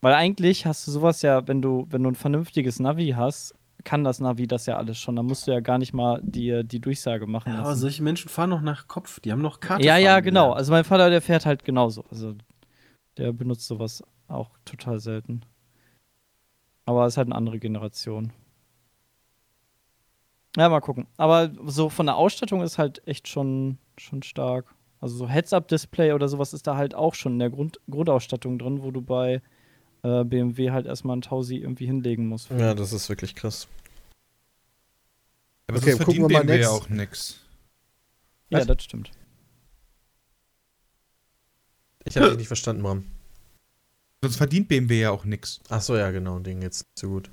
Weil 0.00 0.14
eigentlich 0.14 0.66
hast 0.66 0.86
du 0.86 0.90
sowas 0.90 1.22
ja, 1.22 1.46
wenn 1.46 1.62
du, 1.62 1.86
wenn 1.88 2.02
du 2.02 2.10
ein 2.10 2.16
vernünftiges 2.16 2.80
Navi 2.80 3.14
hast, 3.16 3.54
kann 3.84 4.04
das 4.04 4.20
Navi 4.20 4.46
das 4.46 4.66
ja 4.66 4.76
alles 4.76 4.98
schon. 4.98 5.16
Da 5.16 5.22
musst 5.22 5.46
du 5.46 5.52
ja 5.52 5.60
gar 5.60 5.78
nicht 5.78 5.92
mal 5.92 6.20
die, 6.22 6.62
die 6.64 6.80
Durchsage 6.80 7.26
machen. 7.26 7.50
Ja, 7.50 7.56
lassen. 7.56 7.66
aber 7.66 7.76
solche 7.76 8.02
Menschen 8.02 8.28
fahren 8.28 8.50
noch 8.50 8.60
nach 8.60 8.88
Kopf. 8.88 9.20
Die 9.20 9.32
haben 9.32 9.42
noch 9.42 9.60
Karte. 9.60 9.84
Ja, 9.84 9.96
ja, 9.96 10.20
genau. 10.20 10.52
Also 10.52 10.72
mein 10.72 10.84
Vater, 10.84 11.10
der 11.10 11.22
fährt 11.22 11.46
halt 11.46 11.64
genauso. 11.64 12.04
Also 12.10 12.34
der 13.16 13.32
benutzt 13.32 13.66
sowas 13.66 14.02
auch 14.28 14.50
total 14.64 15.00
selten. 15.00 15.42
Aber 16.84 17.06
es 17.06 17.14
ist 17.14 17.16
halt 17.16 17.28
eine 17.28 17.36
andere 17.36 17.58
Generation. 17.58 18.32
Ja, 20.56 20.68
mal 20.68 20.80
gucken. 20.80 21.06
Aber 21.16 21.50
so 21.64 21.88
von 21.88 22.06
der 22.06 22.16
Ausstattung 22.16 22.62
ist 22.62 22.78
halt 22.78 23.06
echt 23.06 23.28
schon, 23.28 23.78
schon 23.96 24.22
stark. 24.22 24.74
Also 25.00 25.16
so 25.16 25.28
Heads-Up-Display 25.28 26.12
oder 26.12 26.28
sowas 26.28 26.52
ist 26.52 26.66
da 26.66 26.76
halt 26.76 26.94
auch 26.94 27.14
schon 27.14 27.32
in 27.32 27.38
der 27.38 27.50
Grund 27.50 27.80
Grundausstattung 27.90 28.58
drin, 28.58 28.82
wo 28.82 28.90
du 28.90 29.00
bei 29.00 29.42
äh, 30.02 30.24
BMW 30.24 30.70
halt 30.70 30.86
erstmal 30.86 31.16
ein 31.16 31.22
Tausi 31.22 31.56
irgendwie 31.56 31.86
hinlegen 31.86 32.26
muss. 32.26 32.48
Ja, 32.48 32.74
das 32.74 32.92
ist 32.92 33.08
wirklich 33.08 33.34
krass. 33.34 33.68
Aber 35.66 35.78
okay, 35.78 35.96
gucken 35.96 36.28
wir 36.28 36.38
mal 36.38 36.44
BMW 36.44 36.66
auch 36.66 36.88
nix. 36.88 37.40
Ja, 38.50 38.58
Was? 38.58 38.66
das 38.66 38.84
stimmt. 38.84 39.10
Ich 42.04 42.16
habe 42.16 42.30
dich 42.30 42.38
nicht 42.38 42.48
verstanden, 42.48 42.82
Bram. 42.82 43.04
Sonst 44.22 44.36
verdient 44.36 44.68
BMW 44.68 45.00
ja 45.00 45.10
auch 45.10 45.24
nix. 45.24 45.60
Ach 45.68 45.80
so, 45.80 45.96
ja, 45.96 46.10
genau, 46.10 46.38
Ding 46.40 46.62
jetzt 46.62 46.86
so 46.94 47.08
gut. 47.08 47.30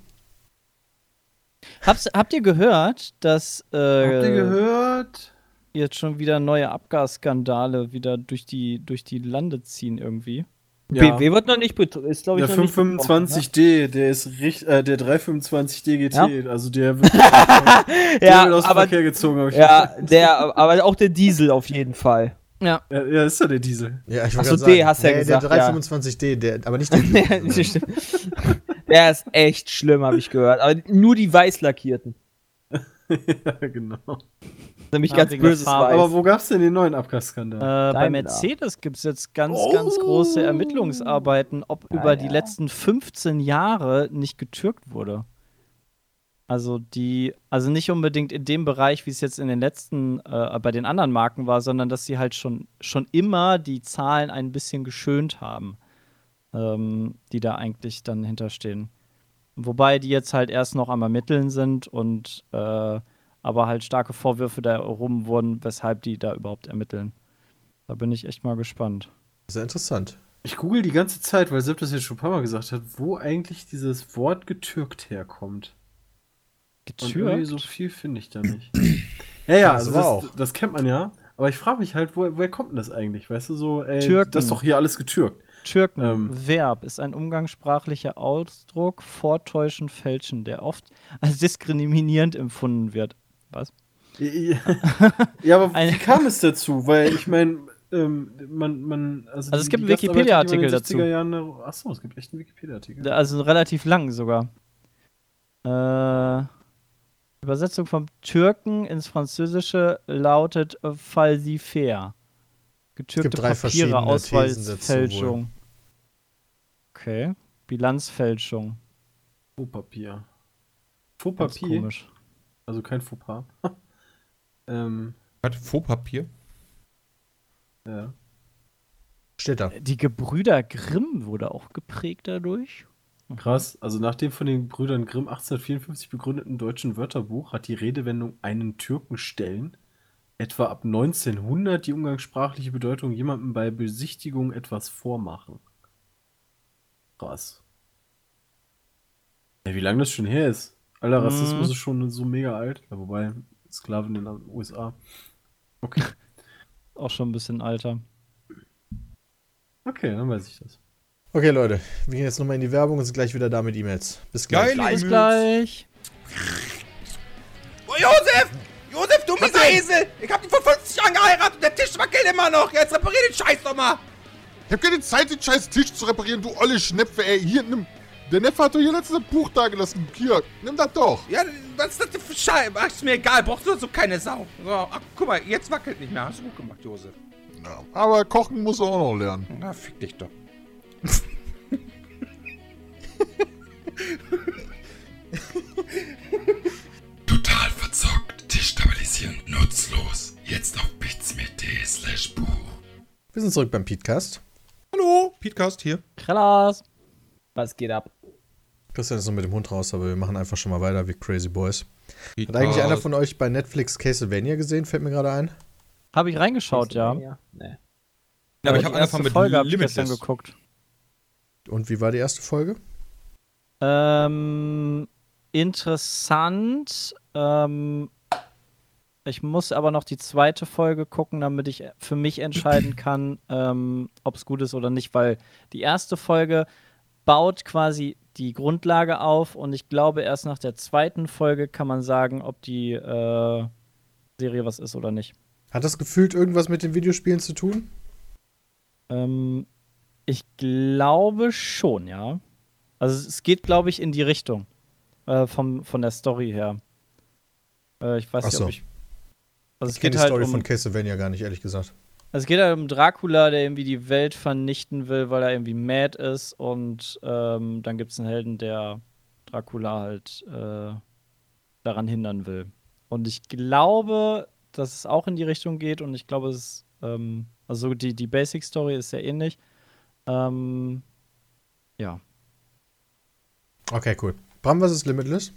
Hab's, 1.81 2.07
habt 2.13 2.33
ihr 2.33 2.41
gehört, 2.41 3.13
dass 3.23 3.61
äh, 3.71 3.77
Habt 3.77 4.25
ihr 4.25 4.31
gehört? 4.31 5.33
Jetzt 5.73 5.95
schon 5.95 6.17
wieder 6.17 6.39
neue 6.39 6.69
Abgasskandale 6.69 7.91
wieder 7.91 8.17
durch 8.17 8.45
die 8.45 8.83
durch 8.83 9.03
die 9.03 9.19
Lande 9.19 9.61
ziehen 9.61 9.97
irgendwie. 9.97 10.45
Ja. 10.91 11.03
BMW 11.03 11.31
wird 11.31 11.45
noch 11.45 11.57
nicht 11.57 11.77
ist 11.79 12.23
glaube 12.23 12.41
ich 12.41 12.47
der 12.47 12.57
525D, 12.57 13.61
ne? 13.61 13.89
der 13.89 14.09
ist 14.09 14.27
richtig, 14.39 14.67
äh, 14.67 14.83
der 14.83 14.97
325D 14.97 15.97
GT, 15.97 16.13
ja? 16.15 16.49
also 16.49 16.71
der 16.71 16.99
wird, 16.99 17.13
ja, 18.21 18.45
wird 18.45 18.53
aus 18.55 18.63
dem 18.63 18.73
Verkehr 18.73 19.03
gezogen. 19.03 19.51
ja, 19.51 19.93
der, 19.99 20.57
aber 20.57 20.83
auch 20.83 20.95
der 20.95 21.09
Diesel 21.09 21.51
auf 21.51 21.67
jeden 21.67 21.93
Fall. 21.93 22.35
Ja. 22.61 22.81
ja, 22.91 23.05
ja 23.05 23.25
ist 23.25 23.39
ja 23.39 23.47
der 23.47 23.59
Diesel. 23.59 24.01
Ja, 24.07 24.25
ich 24.25 24.37
Achso, 24.37 24.57
D 24.57 24.83
hast 24.83 25.03
du 25.03 25.11
ja 25.11 25.19
gesagt. 25.19 25.43
Der 25.43 25.73
325D, 25.73 26.35
der, 26.35 26.59
aber 26.65 26.77
nicht 26.77 26.91
der 26.91 27.01
Diesel. 27.41 27.81
der 28.87 29.11
ist 29.11 29.25
echt 29.31 29.69
schlimm, 29.69 30.03
habe 30.03 30.17
ich 30.17 30.29
gehört. 30.29 30.59
Aber 30.59 30.81
nur 30.87 31.15
die 31.15 31.31
weiß 31.31 31.61
lackierten. 31.61 32.15
ja, 33.45 33.67
genau. 33.67 33.97
Nämlich 34.91 35.13
ganz 35.13 35.35
böses 35.35 35.65
Weiß. 35.65 35.93
Aber 35.93 36.11
wo 36.11 36.21
gab 36.21 36.39
es 36.39 36.47
denn 36.47 36.61
den 36.61 36.73
neuen 36.73 36.95
Abgasskandal? 36.95 37.91
Äh, 37.91 37.93
bei 37.93 38.09
Mercedes 38.09 38.81
gibt 38.81 38.97
es 38.97 39.03
jetzt 39.03 39.33
ganz, 39.33 39.57
oh. 39.59 39.71
ganz 39.71 39.97
große 39.99 40.41
Ermittlungsarbeiten, 40.41 41.63
ob 41.67 41.85
ja, 41.91 41.99
über 41.99 42.11
ja. 42.11 42.15
die 42.15 42.27
letzten 42.27 42.69
15 42.69 43.39
Jahre 43.39 44.09
nicht 44.11 44.37
getürkt 44.37 44.91
wurde. 44.91 45.25
Also 46.47 46.79
die, 46.79 47.35
also 47.51 47.69
nicht 47.69 47.91
unbedingt 47.91 48.31
in 48.31 48.43
dem 48.43 48.65
Bereich, 48.65 49.05
wie 49.05 49.11
es 49.11 49.21
jetzt 49.21 49.37
in 49.37 49.47
den 49.47 49.59
letzten, 49.59 50.19
äh, 50.21 50.59
bei 50.59 50.71
den 50.71 50.85
anderen 50.85 51.11
Marken 51.11 51.45
war, 51.45 51.61
sondern 51.61 51.89
dass 51.89 52.05
sie 52.05 52.17
halt 52.17 52.33
schon, 52.33 52.67
schon 52.81 53.05
immer 53.11 53.59
die 53.59 53.81
Zahlen 53.83 54.31
ein 54.31 54.51
bisschen 54.51 54.83
geschönt 54.83 55.41
haben, 55.41 55.77
ähm, 56.51 57.15
die 57.31 57.39
da 57.39 57.53
eigentlich 57.55 58.01
dann 58.01 58.23
hinterstehen. 58.23 58.89
Wobei 59.61 59.99
die 59.99 60.07
jetzt 60.07 60.33
halt 60.33 60.49
erst 60.49 60.73
noch 60.75 60.87
am 60.87 61.01
Ermitteln 61.01 61.49
sind 61.49 61.87
und 61.87 62.45
äh, 62.53 62.99
aber 63.41 63.67
halt 63.67 63.83
starke 63.83 64.13
Vorwürfe 64.13 64.61
da 64.61 64.77
rum 64.77 65.25
wurden, 65.25 65.61
weshalb 65.63 66.01
die 66.01 66.17
da 66.17 66.33
überhaupt 66.33 66.67
ermitteln. 66.67 67.11
Da 67.87 67.95
bin 67.95 68.11
ich 68.13 68.25
echt 68.25 68.45
mal 68.45 68.55
gespannt. 68.55 69.09
Sehr 69.49 69.63
interessant. 69.63 70.17
Ich 70.43 70.55
google 70.55 70.81
die 70.81 70.91
ganze 70.91 71.19
Zeit, 71.19 71.51
weil 71.51 71.59
Sepp 71.59 71.77
das 71.79 71.91
jetzt 71.91 72.03
schon 72.03 72.15
ein 72.15 72.19
paar 72.21 72.29
Mal 72.29 72.41
gesagt 72.41 72.71
hat, 72.71 72.81
wo 72.95 73.17
eigentlich 73.17 73.65
dieses 73.65 74.15
Wort 74.15 74.47
getürkt 74.47 75.09
herkommt. 75.09 75.75
Getürkt? 76.85 77.47
so 77.47 77.57
viel 77.57 77.89
finde 77.89 78.19
ich 78.19 78.29
da 78.29 78.41
nicht. 78.41 78.71
ja, 79.47 79.57
ja, 79.57 79.73
also 79.73 79.91
das, 79.91 80.35
das, 80.37 80.53
kennt 80.53 80.71
man 80.71 80.85
ja. 80.85 81.11
Aber 81.35 81.49
ich 81.49 81.57
frage 81.57 81.79
mich 81.79 81.95
halt, 81.95 82.15
wo, 82.15 82.37
woher 82.37 82.49
kommt 82.49 82.69
denn 82.69 82.77
das 82.77 82.89
eigentlich? 82.89 83.29
Weißt 83.29 83.49
du, 83.49 83.55
so, 83.55 83.83
ey, 83.83 83.99
Türken. 83.99 84.31
das 84.31 84.45
ist 84.45 84.51
doch 84.51 84.61
hier 84.61 84.77
alles 84.77 84.97
getürkt. 84.97 85.43
Türken, 85.63 86.01
ähm. 86.01 86.29
Verb, 86.31 86.83
ist 86.83 86.99
ein 86.99 87.13
umgangssprachlicher 87.13 88.17
Ausdruck, 88.17 89.01
vortäuschen, 89.01 89.89
fälschen, 89.89 90.43
der 90.43 90.63
oft 90.63 90.85
als 91.21 91.39
diskriminierend 91.39 92.35
empfunden 92.35 92.93
wird. 92.93 93.15
Was? 93.51 93.73
ja, 95.43 95.55
aber 95.55 95.73
wie 95.73 95.97
kam 95.97 96.25
es 96.25 96.39
dazu? 96.39 96.85
Weil 96.85 97.13
ich 97.13 97.27
meine, 97.27 97.59
ähm, 97.91 98.31
man, 98.47 98.81
man, 98.81 99.27
also, 99.33 99.51
also 99.51 99.63
es 99.63 99.69
gibt 99.69 99.83
einen 99.83 99.89
Wikipedia-Artikel 99.89 100.69
dazu. 100.69 100.99
Jahren, 100.99 101.33
achso, 101.63 101.91
es 101.91 102.01
gibt 102.01 102.17
echt 102.17 102.33
einen 102.33 102.39
Wikipedia-Artikel. 102.41 103.07
Also 103.09 103.41
relativ 103.41 103.85
lang 103.85 104.11
sogar. 104.11 104.49
Äh, 105.65 106.43
Übersetzung 107.41 107.85
vom 107.85 108.07
Türken 108.21 108.85
ins 108.85 109.07
Französische 109.07 109.99
lautet 110.07 110.77
falsifair. 110.83 112.13
Getürkte 112.99 113.41
Papiere, 113.41 113.97
Ausweisfälschung. 113.97 115.49
Okay. 116.89 117.33
Bilanzfälschung. 117.65 118.75
Fauxpapier. 119.55 120.25
Fauxpapier? 121.17 121.79
Komisch. 121.79 122.09
Also 122.65 122.81
kein 122.81 122.99
Fauxpas. 122.99 123.45
ähm. 124.67 125.13
Was? 125.41 125.55
Fauxpapier? 125.55 126.27
Ja. 127.87 128.13
Steht 129.37 129.61
da. 129.61 129.69
Die 129.69 129.95
Gebrüder 129.95 130.61
Grimm 130.61 131.25
wurde 131.25 131.51
auch 131.51 131.69
geprägt 131.71 132.27
dadurch. 132.27 132.85
Krass, 133.37 133.81
also 133.81 133.99
nach 133.99 134.15
dem 134.15 134.31
von 134.31 134.45
den 134.45 134.67
Brüdern 134.67 135.05
Grimm 135.05 135.29
1854 135.29 136.09
begründeten 136.09 136.57
deutschen 136.57 136.97
Wörterbuch 136.97 137.53
hat 137.53 137.69
die 137.69 137.75
Redewendung 137.75 138.37
einen 138.41 138.75
Türken 138.75 139.15
stellen 139.15 139.77
etwa 140.39 140.67
ab 140.67 140.85
1900 140.85 141.85
die 141.85 141.93
umgangssprachliche 141.93 142.71
Bedeutung 142.71 143.11
jemandem 143.11 143.53
bei 143.53 143.69
Besichtigung 143.69 144.53
etwas 144.53 144.87
vormachen. 144.89 145.59
Krass. 147.19 147.61
Ja, 149.67 149.75
wie 149.75 149.81
lange 149.81 149.99
das 149.99 150.11
schon 150.11 150.25
her 150.25 150.47
ist. 150.47 150.77
Alter, 151.01 151.23
Rassismus 151.23 151.67
mhm. 151.67 151.71
ist 151.73 151.75
schon 151.75 152.09
so 152.09 152.25
mega 152.25 152.57
alt. 152.57 152.81
Ja, 152.89 152.97
wobei, 152.97 153.33
Sklaven 153.71 154.15
in 154.15 154.25
den 154.25 154.41
USA. 154.47 154.93
Okay. 155.81 156.03
Auch 156.95 157.09
schon 157.09 157.29
ein 157.29 157.33
bisschen 157.33 157.61
alter. 157.61 157.99
Okay, 159.83 160.11
dann 160.11 160.29
weiß 160.29 160.47
ich 160.47 160.59
das. 160.59 160.79
Okay, 161.33 161.51
Leute, 161.51 161.79
wir 162.05 162.15
gehen 162.15 162.23
jetzt 162.23 162.39
nochmal 162.39 162.55
in 162.55 162.61
die 162.61 162.71
Werbung 162.71 162.97
und 162.97 163.05
sind 163.05 163.13
gleich 163.13 163.33
wieder 163.35 163.49
da 163.49 163.61
mit 163.61 163.75
E-Mails. 163.75 164.19
Bis 164.31 164.47
gleich. 164.47 164.75
Geil, 164.75 164.93
Bis 164.93 165.07
gleich. 165.07 165.87
Oh, 167.87 167.93
Josef! 167.97 168.49
Du 169.39 169.45
mieser 169.45 169.69
Esel! 169.69 170.07
Ich 170.21 170.31
hab 170.31 170.41
dich 170.41 170.51
vor 170.51 170.61
50 170.61 170.97
Jahren 170.97 171.13
geheiratet 171.13 171.55
und 171.55 171.63
der 171.63 171.75
Tisch 171.75 171.97
wackelt 171.97 172.25
immer 172.29 172.49
noch! 172.49 172.71
Jetzt 172.73 172.93
reparier 172.93 173.19
den 173.29 173.35
Scheiß 173.35 173.59
doch 173.63 173.75
mal! 173.75 173.97
Ich 174.67 174.73
hab 174.73 174.81
keine 174.81 174.99
Zeit, 174.99 175.31
den 175.31 175.41
scheiß 175.41 175.69
Tisch 175.69 175.93
zu 175.93 176.05
reparieren, 176.05 176.41
du 176.41 176.55
olle 176.57 176.79
Schnepfe, 176.79 177.25
ey. 177.25 177.39
Hier, 177.39 177.63
nimm. 177.63 177.85
Der 178.31 178.39
Neffe 178.39 178.63
hat 178.63 178.75
doch 178.75 178.79
hier 178.79 178.91
letztes 178.91 179.19
Buch 179.31 179.49
da 179.49 179.67
gelassen. 179.67 180.07
Hier, 180.13 180.43
nimm 180.61 180.77
das 180.77 180.93
doch. 180.93 181.27
Ja, 181.27 181.41
was 181.75 181.87
ist 181.87 182.01
das 182.01 182.21
für 182.21 182.35
Scheiße? 182.35 182.71
Ach, 182.75 182.85
ist 182.85 183.03
mir 183.03 183.13
egal. 183.13 183.41
Brauchst 183.41 183.65
du 183.65 183.75
so 183.75 183.87
keine 183.87 184.19
Sau. 184.19 184.45
So, 184.63 184.71
ach, 184.71 185.01
guck 185.15 185.27
mal, 185.27 185.41
jetzt 185.43 185.71
wackelt 185.71 185.99
nicht 185.99 186.11
mehr. 186.11 186.25
Hast 186.25 186.39
du 186.39 186.43
gut 186.43 186.57
gemacht, 186.57 186.79
Josef. 186.83 187.13
Ja, 187.63 187.83
aber 187.93 188.23
kochen 188.25 188.61
muss 188.61 188.79
er 188.79 188.85
auch 188.85 189.13
noch 189.13 189.19
lernen. 189.19 189.47
Na, 189.59 189.73
fick 189.73 189.99
dich 189.99 190.15
doch. 190.15 190.29
destabilisierend, 199.09 199.49
nutzlos. 199.49 200.35
Jetzt 200.45 200.77
auf 200.77 200.91
bitsme.de 200.99 201.83
slash 201.83 202.35
Buch. 202.35 202.45
Wir 203.33 203.41
sind 203.41 203.51
zurück 203.51 203.71
beim 203.71 203.83
Podcast. 203.83 204.41
Hallo, 204.93 205.33
Podcast 205.41 205.81
hier. 205.81 205.99
Krallas. 206.15 206.83
Was 207.55 207.75
geht 207.75 207.89
ab? 207.89 208.11
Christian 208.93 209.19
ist 209.19 209.25
noch 209.25 209.33
mit 209.33 209.45
dem 209.45 209.51
Hund 209.51 209.71
raus, 209.71 209.93
aber 209.93 210.07
wir 210.07 210.15
machen 210.15 210.37
einfach 210.37 210.57
schon 210.57 210.71
mal 210.71 210.81
weiter 210.81 211.07
wie 211.07 211.13
Crazy 211.13 211.49
Boys. 211.49 211.85
Hat 212.39 212.55
eigentlich 212.55 212.83
einer 212.83 212.97
von 212.97 213.13
euch 213.15 213.37
bei 213.37 213.49
Netflix 213.49 213.97
Castlevania 213.97 214.55
gesehen? 214.55 214.85
Fällt 214.85 215.01
mir 215.01 215.11
gerade 215.11 215.31
ein. 215.31 215.51
Habe 216.15 216.29
ich 216.29 216.37
reingeschaut, 216.37 216.93
ja. 216.93 217.13
Nee. 217.13 217.29
Ja, 217.61 217.77
aber, 218.61 218.69
aber 218.69 218.79
ich 218.79 218.85
habe 218.85 218.95
einfach 218.97 219.19
mit 219.19 219.33
Folge 219.33 219.61
Limitless 219.63 220.09
geguckt. 220.09 220.55
Und 221.67 221.89
wie 221.89 221.99
war 221.99 222.11
die 222.11 222.19
erste 222.19 222.41
Folge? 222.41 222.75
Ähm, 223.81 225.07
interessant. 225.51 227.15
Ähm, 227.33 228.09
ich 229.25 229.43
muss 229.43 229.71
aber 229.71 229.91
noch 229.91 230.03
die 230.03 230.17
zweite 230.17 230.65
Folge 230.65 231.05
gucken, 231.05 231.41
damit 231.41 231.67
ich 231.67 231.83
für 231.97 232.15
mich 232.15 232.39
entscheiden 232.39 232.95
kann, 232.95 233.39
ähm, 233.49 234.09
ob 234.23 234.35
es 234.35 234.45
gut 234.45 234.61
ist 234.61 234.73
oder 234.73 234.89
nicht, 234.89 235.13
weil 235.13 235.37
die 235.73 235.81
erste 235.81 236.17
Folge 236.17 236.65
baut 237.25 237.65
quasi 237.65 238.17
die 238.37 238.53
Grundlage 238.53 239.19
auf 239.19 239.55
und 239.55 239.73
ich 239.73 239.89
glaube, 239.89 240.21
erst 240.21 240.45
nach 240.45 240.57
der 240.57 240.75
zweiten 240.75 241.27
Folge 241.27 241.67
kann 241.67 241.87
man 241.87 242.01
sagen, 242.01 242.41
ob 242.41 242.61
die 242.61 242.93
äh, 242.93 243.65
Serie 244.39 244.65
was 244.65 244.79
ist 244.79 244.95
oder 244.95 245.11
nicht. 245.11 245.33
Hat 245.71 245.83
das 245.83 245.97
gefühlt 245.97 246.33
irgendwas 246.33 246.69
mit 246.69 246.81
den 246.81 246.95
Videospielen 246.95 247.39
zu 247.39 247.53
tun? 247.53 247.89
Ähm, 249.09 249.67
ich 250.25 250.43
glaube 250.57 251.51
schon, 251.51 252.07
ja. 252.07 252.39
Also 252.97 253.27
es 253.27 253.43
geht, 253.43 253.63
glaube 253.63 253.89
ich, 253.89 254.01
in 254.01 254.11
die 254.11 254.21
Richtung. 254.21 254.65
Äh, 255.25 255.45
vom, 255.45 255.83
von 255.83 256.01
der 256.01 256.11
Story 256.11 256.51
her. 256.51 256.77
Äh, 258.01 258.17
ich 258.17 258.31
weiß 258.33 258.45
Ach 258.45 258.49
nicht, 258.49 258.57
so. 258.57 258.63
ob 258.63 258.69
ich. 258.71 258.83
Also 259.79 259.91
ich 259.91 259.97
es 259.97 260.01
geht 260.01 260.13
die 260.13 260.19
halt 260.19 260.29
Story 260.29 260.43
um, 260.43 260.51
von 260.51 260.63
Castlevania 260.63 261.15
gar 261.15 261.29
nicht, 261.29 261.41
ehrlich 261.41 261.61
gesagt. 261.61 261.93
Also 262.31 262.43
es 262.43 262.45
geht 262.45 262.59
halt 262.59 262.77
um 262.77 262.87
Dracula, 262.87 263.49
der 263.49 263.63
irgendwie 263.63 263.83
die 263.83 264.09
Welt 264.09 264.35
vernichten 264.35 265.07
will, 265.07 265.29
weil 265.29 265.41
er 265.41 265.51
irgendwie 265.51 265.73
mad 265.73 266.21
ist. 266.21 266.53
Und 266.53 267.19
ähm, 267.23 267.81
dann 267.81 267.97
gibt 267.97 268.11
es 268.11 268.19
einen 268.19 268.29
Helden, 268.29 268.57
der 268.57 269.01
Dracula 269.45 270.01
halt 270.01 270.43
äh, 270.47 270.93
daran 271.83 272.07
hindern 272.07 272.45
will. 272.45 272.67
Und 273.07 273.27
ich 273.27 273.43
glaube, 273.43 274.47
dass 274.71 274.93
es 274.93 275.05
auch 275.05 275.27
in 275.27 275.35
die 275.35 275.43
Richtung 275.43 275.79
geht. 275.79 276.01
Und 276.01 276.13
ich 276.13 276.27
glaube, 276.27 276.49
es 276.49 276.55
ist, 276.55 276.85
ähm, 277.01 277.47
also 277.67 277.93
die, 277.93 278.13
die 278.13 278.27
Basic 278.27 278.63
Story 278.63 278.95
ist 278.95 279.09
sehr 279.09 279.23
ähnlich. 279.23 279.57
Ähm, 280.27 281.01
ja. 281.97 282.19
Okay, 283.91 284.15
cool. 284.21 284.35
Bram, 284.61 284.81
was 284.81 284.91
ist 284.91 285.07
Limitless? 285.07 285.51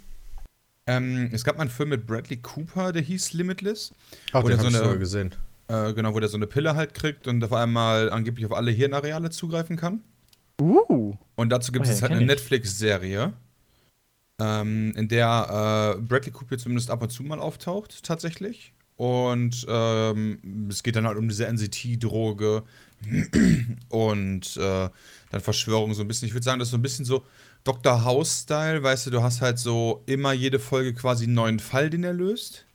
Ähm, 0.85 1.29
es 1.31 1.43
gab 1.43 1.57
mal 1.57 1.61
einen 1.61 1.69
Film 1.69 1.89
mit 1.89 2.05
Bradley 2.05 2.37
Cooper, 2.37 2.91
der 2.91 3.01
hieß 3.01 3.33
Limitless. 3.33 3.93
Ach, 4.33 4.43
den 4.43 4.57
so 4.57 4.65
habe 4.65 4.69
ich 4.69 4.77
sogar 4.77 4.97
gesehen. 4.97 5.35
Äh, 5.67 5.93
genau, 5.93 6.13
wo 6.13 6.19
der 6.19 6.29
so 6.29 6.37
eine 6.37 6.47
Pille 6.47 6.75
halt 6.75 6.93
kriegt 6.93 7.27
und 7.27 7.43
auf 7.43 7.53
einmal 7.53 8.11
angeblich 8.11 8.45
auf 8.45 8.51
alle 8.51 8.71
Hirnareale 8.71 9.29
zugreifen 9.29 9.77
kann. 9.77 10.01
Uh. 10.59 11.15
Und 11.35 11.49
dazu 11.49 11.71
gibt 11.71 11.87
es 11.87 11.99
oh, 11.99 12.01
halt 12.01 12.11
eine 12.11 12.25
Netflix-Serie, 12.25 13.33
ähm, 14.39 14.93
in 14.95 15.07
der 15.07 15.95
äh, 15.97 16.01
Bradley 16.01 16.31
Cooper 16.31 16.57
zumindest 16.57 16.91
ab 16.91 17.01
und 17.01 17.11
zu 17.11 17.23
mal 17.23 17.39
auftaucht, 17.39 18.03
tatsächlich. 18.03 18.73
Und 18.95 19.65
ähm, 19.67 20.67
es 20.69 20.83
geht 20.83 20.95
dann 20.95 21.07
halt 21.07 21.17
um 21.17 21.27
diese 21.27 21.47
NCT-Droge 21.47 22.63
und 23.89 24.57
äh, 24.57 24.89
dann 25.31 25.41
Verschwörung 25.41 25.93
so 25.93 26.01
ein 26.01 26.07
bisschen. 26.07 26.27
Ich 26.27 26.33
würde 26.33 26.43
sagen, 26.43 26.59
das 26.59 26.67
ist 26.67 26.71
so 26.71 26.77
ein 26.77 26.83
bisschen 26.83 27.05
so 27.05 27.25
Dr. 27.63 28.03
House-Style, 28.03 28.83
weißt 28.83 29.07
du, 29.07 29.11
du 29.11 29.23
hast 29.23 29.41
halt 29.41 29.57
so 29.57 30.03
immer 30.05 30.33
jede 30.33 30.59
Folge 30.59 30.93
quasi 30.93 31.25
einen 31.25 31.33
neuen 31.33 31.59
Fall, 31.59 31.89
den 31.89 32.03
er 32.03 32.13
löst. 32.13 32.65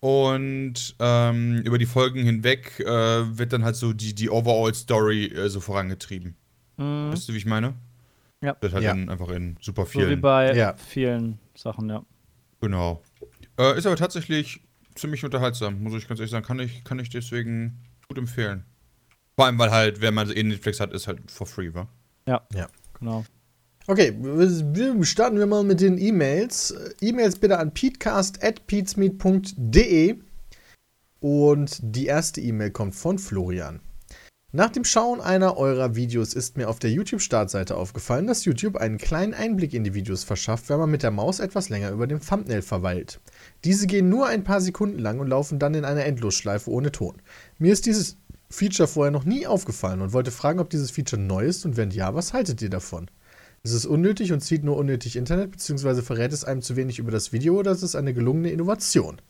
Und 0.00 0.96
ähm, 0.98 1.62
über 1.64 1.78
die 1.78 1.86
Folgen 1.86 2.22
hinweg 2.22 2.78
äh, 2.80 2.86
wird 2.86 3.54
dann 3.54 3.64
halt 3.64 3.76
so 3.76 3.94
die, 3.94 4.14
die 4.14 4.28
Overall-Story 4.28 5.26
äh, 5.26 5.48
so 5.48 5.60
vorangetrieben. 5.60 6.36
Mhm. 6.76 7.12
Weißt 7.12 7.28
du, 7.28 7.32
wie 7.32 7.38
ich 7.38 7.46
meine? 7.46 7.74
Ja. 8.42 8.54
Das 8.60 8.74
halt 8.74 8.84
ja. 8.84 8.90
dann 8.90 9.08
einfach 9.08 9.30
in 9.30 9.56
super 9.62 9.86
vielen. 9.86 10.04
So 10.04 10.10
wie 10.10 10.16
bei 10.16 10.54
ja. 10.54 10.74
vielen 10.76 11.38
Sachen, 11.54 11.88
ja. 11.88 12.04
Genau. 12.60 13.02
Äh, 13.58 13.78
ist 13.78 13.86
aber 13.86 13.96
tatsächlich 13.96 14.60
ziemlich 14.94 15.24
unterhaltsam, 15.24 15.82
muss 15.82 15.94
ich 15.94 16.06
ganz 16.06 16.20
ehrlich 16.20 16.30
sagen. 16.30 16.44
Kann 16.44 16.58
ich, 16.58 16.84
kann 16.84 16.98
ich 16.98 17.08
deswegen 17.08 17.80
gut 18.06 18.18
empfehlen. 18.18 18.64
Vor 19.36 19.46
allem, 19.46 19.58
weil 19.58 19.70
halt, 19.70 20.02
wenn 20.02 20.12
man 20.12 20.30
eh 20.30 20.42
Netflix 20.42 20.80
hat, 20.80 20.92
ist 20.92 21.06
halt 21.06 21.30
for 21.30 21.46
free, 21.46 21.72
wa? 21.72 21.88
Ja. 22.26 22.46
Ja. 22.52 22.68
Genau. 22.98 23.24
Okay, 23.86 24.16
starten 25.02 25.36
wir 25.36 25.44
mal 25.44 25.62
mit 25.62 25.82
den 25.82 25.98
E-Mails. 25.98 26.74
E-Mails 27.02 27.36
bitte 27.36 27.58
an 27.58 27.74
peatcast.peatsmeet.de. 27.74 30.20
Und 31.20 31.78
die 31.82 32.06
erste 32.06 32.40
E-Mail 32.40 32.70
kommt 32.70 32.94
von 32.94 33.18
Florian. 33.18 33.80
Nach 34.52 34.70
dem 34.70 34.84
Schauen 34.84 35.20
einer 35.20 35.58
eurer 35.58 35.96
Videos 35.96 36.32
ist 36.32 36.56
mir 36.56 36.70
auf 36.70 36.78
der 36.78 36.92
YouTube-Startseite 36.92 37.76
aufgefallen, 37.76 38.26
dass 38.26 38.46
YouTube 38.46 38.76
einen 38.76 38.96
kleinen 38.96 39.34
Einblick 39.34 39.74
in 39.74 39.84
die 39.84 39.92
Videos 39.92 40.24
verschafft, 40.24 40.70
wenn 40.70 40.78
man 40.78 40.90
mit 40.90 41.02
der 41.02 41.10
Maus 41.10 41.38
etwas 41.38 41.68
länger 41.68 41.90
über 41.90 42.06
dem 42.06 42.20
Thumbnail 42.20 42.62
verweilt. 42.62 43.20
Diese 43.64 43.86
gehen 43.86 44.08
nur 44.08 44.28
ein 44.28 44.44
paar 44.44 44.62
Sekunden 44.62 44.98
lang 44.98 45.18
und 45.18 45.28
laufen 45.28 45.58
dann 45.58 45.74
in 45.74 45.84
einer 45.84 46.06
Endlosschleife 46.06 46.70
ohne 46.70 46.90
Ton. 46.90 47.20
Mir 47.58 47.74
ist 47.74 47.84
dieses 47.84 48.16
Feature 48.48 48.88
vorher 48.88 49.10
noch 49.10 49.24
nie 49.24 49.46
aufgefallen 49.46 50.00
und 50.00 50.14
wollte 50.14 50.30
fragen, 50.30 50.60
ob 50.60 50.70
dieses 50.70 50.90
Feature 50.90 51.20
neu 51.20 51.44
ist 51.44 51.66
und 51.66 51.76
wenn 51.76 51.90
ja, 51.90 52.14
was 52.14 52.32
haltet 52.32 52.62
ihr 52.62 52.70
davon? 52.70 53.10
Ist 53.64 53.72
es 53.72 53.86
unnötig 53.86 54.30
und 54.32 54.40
zieht 54.40 54.62
nur 54.62 54.76
unnötig 54.76 55.16
Internet, 55.16 55.52
beziehungsweise 55.52 56.02
verrät 56.02 56.34
es 56.34 56.44
einem 56.44 56.60
zu 56.60 56.76
wenig 56.76 56.98
über 56.98 57.10
das 57.10 57.32
Video 57.32 57.58
oder 57.58 57.70
ist 57.70 57.82
es 57.82 57.96
eine 57.96 58.12
gelungene 58.12 58.50
Innovation? 58.50 59.22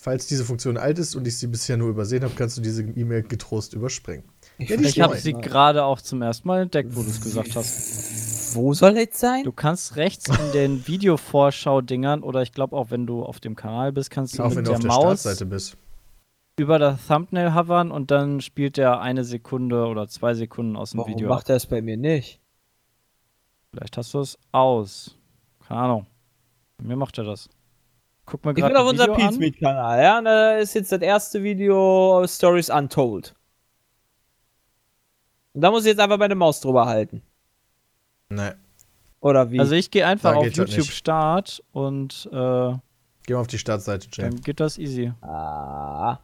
Falls 0.00 0.28
diese 0.28 0.44
Funktion 0.44 0.76
alt 0.76 1.00
ist 1.00 1.16
und 1.16 1.26
ich 1.26 1.38
sie 1.38 1.48
bisher 1.48 1.76
nur 1.76 1.88
übersehen 1.88 2.22
habe, 2.22 2.34
kannst 2.36 2.56
du 2.56 2.60
diese 2.60 2.84
E-Mail 2.84 3.24
getrost 3.24 3.74
überspringen. 3.74 4.22
Ich, 4.58 4.70
ich 4.70 5.00
habe 5.00 5.16
sie 5.16 5.32
gerade 5.32 5.82
auch 5.82 6.00
zum 6.00 6.22
ersten 6.22 6.46
Mal 6.46 6.62
entdeckt, 6.62 6.94
wo 6.94 7.02
du 7.02 7.08
es 7.08 7.20
gesagt 7.20 7.56
hast. 7.56 8.54
Wo 8.54 8.74
soll 8.74 8.96
jetzt 8.96 9.18
sein? 9.18 9.42
Du 9.42 9.50
kannst 9.50 9.96
rechts 9.96 10.28
in 10.28 10.52
den 10.52 10.86
Videovorschau-Dingern 10.86 12.22
oder 12.22 12.42
ich 12.42 12.52
glaube 12.52 12.76
auch, 12.76 12.92
wenn 12.92 13.08
du 13.08 13.24
auf 13.24 13.40
dem 13.40 13.56
Kanal 13.56 13.90
bist, 13.90 14.10
kannst 14.12 14.38
du 14.38 14.44
auch 14.44 14.50
mit 14.50 14.58
wenn 14.58 14.64
du 14.66 14.70
der 14.70 14.76
auf 14.76 14.82
der 14.82 14.88
Maus 14.92 15.20
Startseite 15.22 15.46
bist. 15.46 15.76
über 16.60 16.78
das 16.78 17.04
Thumbnail 17.08 17.56
hovern 17.56 17.90
und 17.90 18.12
dann 18.12 18.40
spielt 18.40 18.76
der 18.76 19.00
eine 19.00 19.24
Sekunde 19.24 19.86
oder 19.86 20.06
zwei 20.06 20.34
Sekunden 20.34 20.76
aus 20.76 20.92
dem 20.92 20.98
Warum 20.98 21.12
Video. 21.12 21.28
macht 21.28 21.50
er 21.50 21.56
es 21.56 21.66
bei 21.66 21.82
mir 21.82 21.96
nicht? 21.96 22.40
Vielleicht 23.70 23.96
hast 23.96 24.14
du 24.14 24.20
es 24.20 24.38
aus. 24.52 25.16
Keine 25.66 25.80
Ahnung. 25.80 26.06
Mir 26.82 26.96
macht 26.96 27.18
er 27.18 27.24
das. 27.24 27.48
Guck 28.24 28.44
mal 28.44 28.54
gerade. 28.54 28.72
Ich 28.72 28.74
bin 28.74 28.82
auf 28.82 28.90
unserem 28.90 29.14
Pizmeet-Kanal, 29.14 30.02
ja. 30.02 30.18
Und 30.18 30.24
da 30.24 30.56
ist 30.56 30.74
jetzt 30.74 30.92
das 30.92 31.00
erste 31.00 31.42
Video 31.42 32.24
Stories 32.26 32.70
Untold. 32.70 33.34
Und 35.52 35.62
da 35.62 35.70
muss 35.70 35.84
ich 35.84 35.88
jetzt 35.88 36.00
einfach 36.00 36.18
meine 36.18 36.34
Maus 36.34 36.60
drüber 36.60 36.86
halten. 36.86 37.22
Nee. 38.28 38.52
Oder 39.20 39.50
wie? 39.50 39.58
Also 39.58 39.74
ich 39.74 39.90
gehe 39.90 40.06
einfach 40.06 40.32
da 40.32 40.38
auf 40.38 40.46
YouTube 40.52 40.86
Start 40.86 41.62
und 41.72 42.28
äh, 42.32 42.74
Geh 43.28 43.34
mal 43.34 43.40
auf 43.40 43.46
die 43.46 43.58
Startseite, 43.58 44.08
Jay. 44.12 44.22
Dann 44.30 44.40
geht 44.40 44.60
das 44.60 44.78
easy. 44.78 45.12
Ah. 45.20 46.18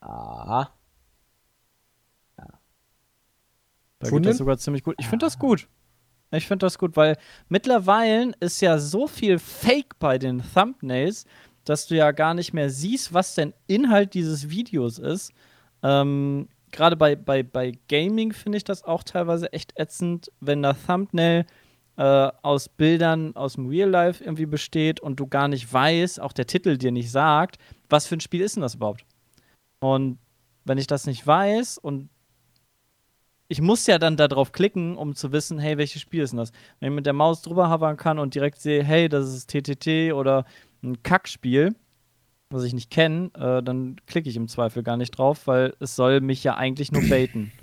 Ah. 0.00 0.68
Ja. 2.38 2.46
Da 4.00 4.08
Funden? 4.08 4.24
geht 4.24 4.30
das 4.30 4.38
sogar 4.38 4.58
ziemlich 4.58 4.82
gut. 4.82 4.96
Ich 4.98 5.06
finde 5.06 5.26
das 5.26 5.38
gut. 5.38 5.68
Ich 6.32 6.46
finde 6.46 6.66
das 6.66 6.78
gut, 6.78 6.96
weil 6.96 7.16
mittlerweile 7.48 8.32
ist 8.40 8.60
ja 8.60 8.78
so 8.78 9.06
viel 9.06 9.38
Fake 9.38 9.98
bei 9.98 10.18
den 10.18 10.42
Thumbnails, 10.54 11.24
dass 11.64 11.86
du 11.86 11.96
ja 11.96 12.12
gar 12.12 12.34
nicht 12.34 12.52
mehr 12.52 12.70
siehst, 12.70 13.12
was 13.12 13.34
denn 13.34 13.52
Inhalt 13.66 14.14
dieses 14.14 14.50
Videos 14.50 14.98
ist. 14.98 15.32
Ähm, 15.82 16.48
Gerade 16.72 16.96
bei, 16.96 17.16
bei, 17.16 17.42
bei 17.42 17.72
Gaming 17.88 18.32
finde 18.32 18.58
ich 18.58 18.64
das 18.64 18.84
auch 18.84 19.02
teilweise 19.02 19.52
echt 19.52 19.72
ätzend, 19.76 20.30
wenn 20.40 20.62
der 20.62 20.76
Thumbnail 20.86 21.44
äh, 21.96 22.30
aus 22.42 22.68
Bildern 22.68 23.34
aus 23.34 23.54
dem 23.54 23.66
Real 23.66 23.90
Life 23.90 24.22
irgendwie 24.22 24.46
besteht 24.46 25.00
und 25.00 25.18
du 25.18 25.26
gar 25.26 25.48
nicht 25.48 25.72
weißt, 25.72 26.20
auch 26.20 26.32
der 26.32 26.46
Titel 26.46 26.78
dir 26.78 26.92
nicht 26.92 27.10
sagt, 27.10 27.58
was 27.88 28.06
für 28.06 28.16
ein 28.16 28.20
Spiel 28.20 28.40
ist 28.40 28.54
denn 28.54 28.62
das 28.62 28.76
überhaupt? 28.76 29.04
Und 29.80 30.18
wenn 30.64 30.78
ich 30.78 30.86
das 30.86 31.06
nicht 31.06 31.26
weiß 31.26 31.78
und 31.78 32.08
ich 33.50 33.60
muss 33.60 33.84
ja 33.88 33.98
dann 33.98 34.16
darauf 34.16 34.52
klicken, 34.52 34.96
um 34.96 35.16
zu 35.16 35.32
wissen, 35.32 35.58
hey, 35.58 35.76
welches 35.76 36.00
Spiel 36.00 36.22
ist 36.22 36.30
denn 36.30 36.38
das? 36.38 36.52
Wenn 36.78 36.92
ich 36.92 36.94
mit 36.94 37.04
der 37.04 37.12
Maus 37.12 37.42
drüber 37.42 37.68
hovern 37.68 37.96
kann 37.96 38.20
und 38.20 38.36
direkt 38.36 38.60
sehe, 38.60 38.84
hey, 38.84 39.08
das 39.08 39.34
ist 39.34 39.50
TTT 39.50 40.12
oder 40.14 40.46
ein 40.84 41.02
Kackspiel, 41.02 41.74
was 42.50 42.62
ich 42.62 42.74
nicht 42.74 42.90
kenne, 42.90 43.32
äh, 43.34 43.60
dann 43.60 43.96
klicke 44.06 44.28
ich 44.28 44.36
im 44.36 44.46
Zweifel 44.46 44.84
gar 44.84 44.96
nicht 44.96 45.10
drauf, 45.10 45.48
weil 45.48 45.74
es 45.80 45.96
soll 45.96 46.20
mich 46.20 46.44
ja 46.44 46.54
eigentlich 46.54 46.92
nur 46.92 47.02
baiten. 47.08 47.52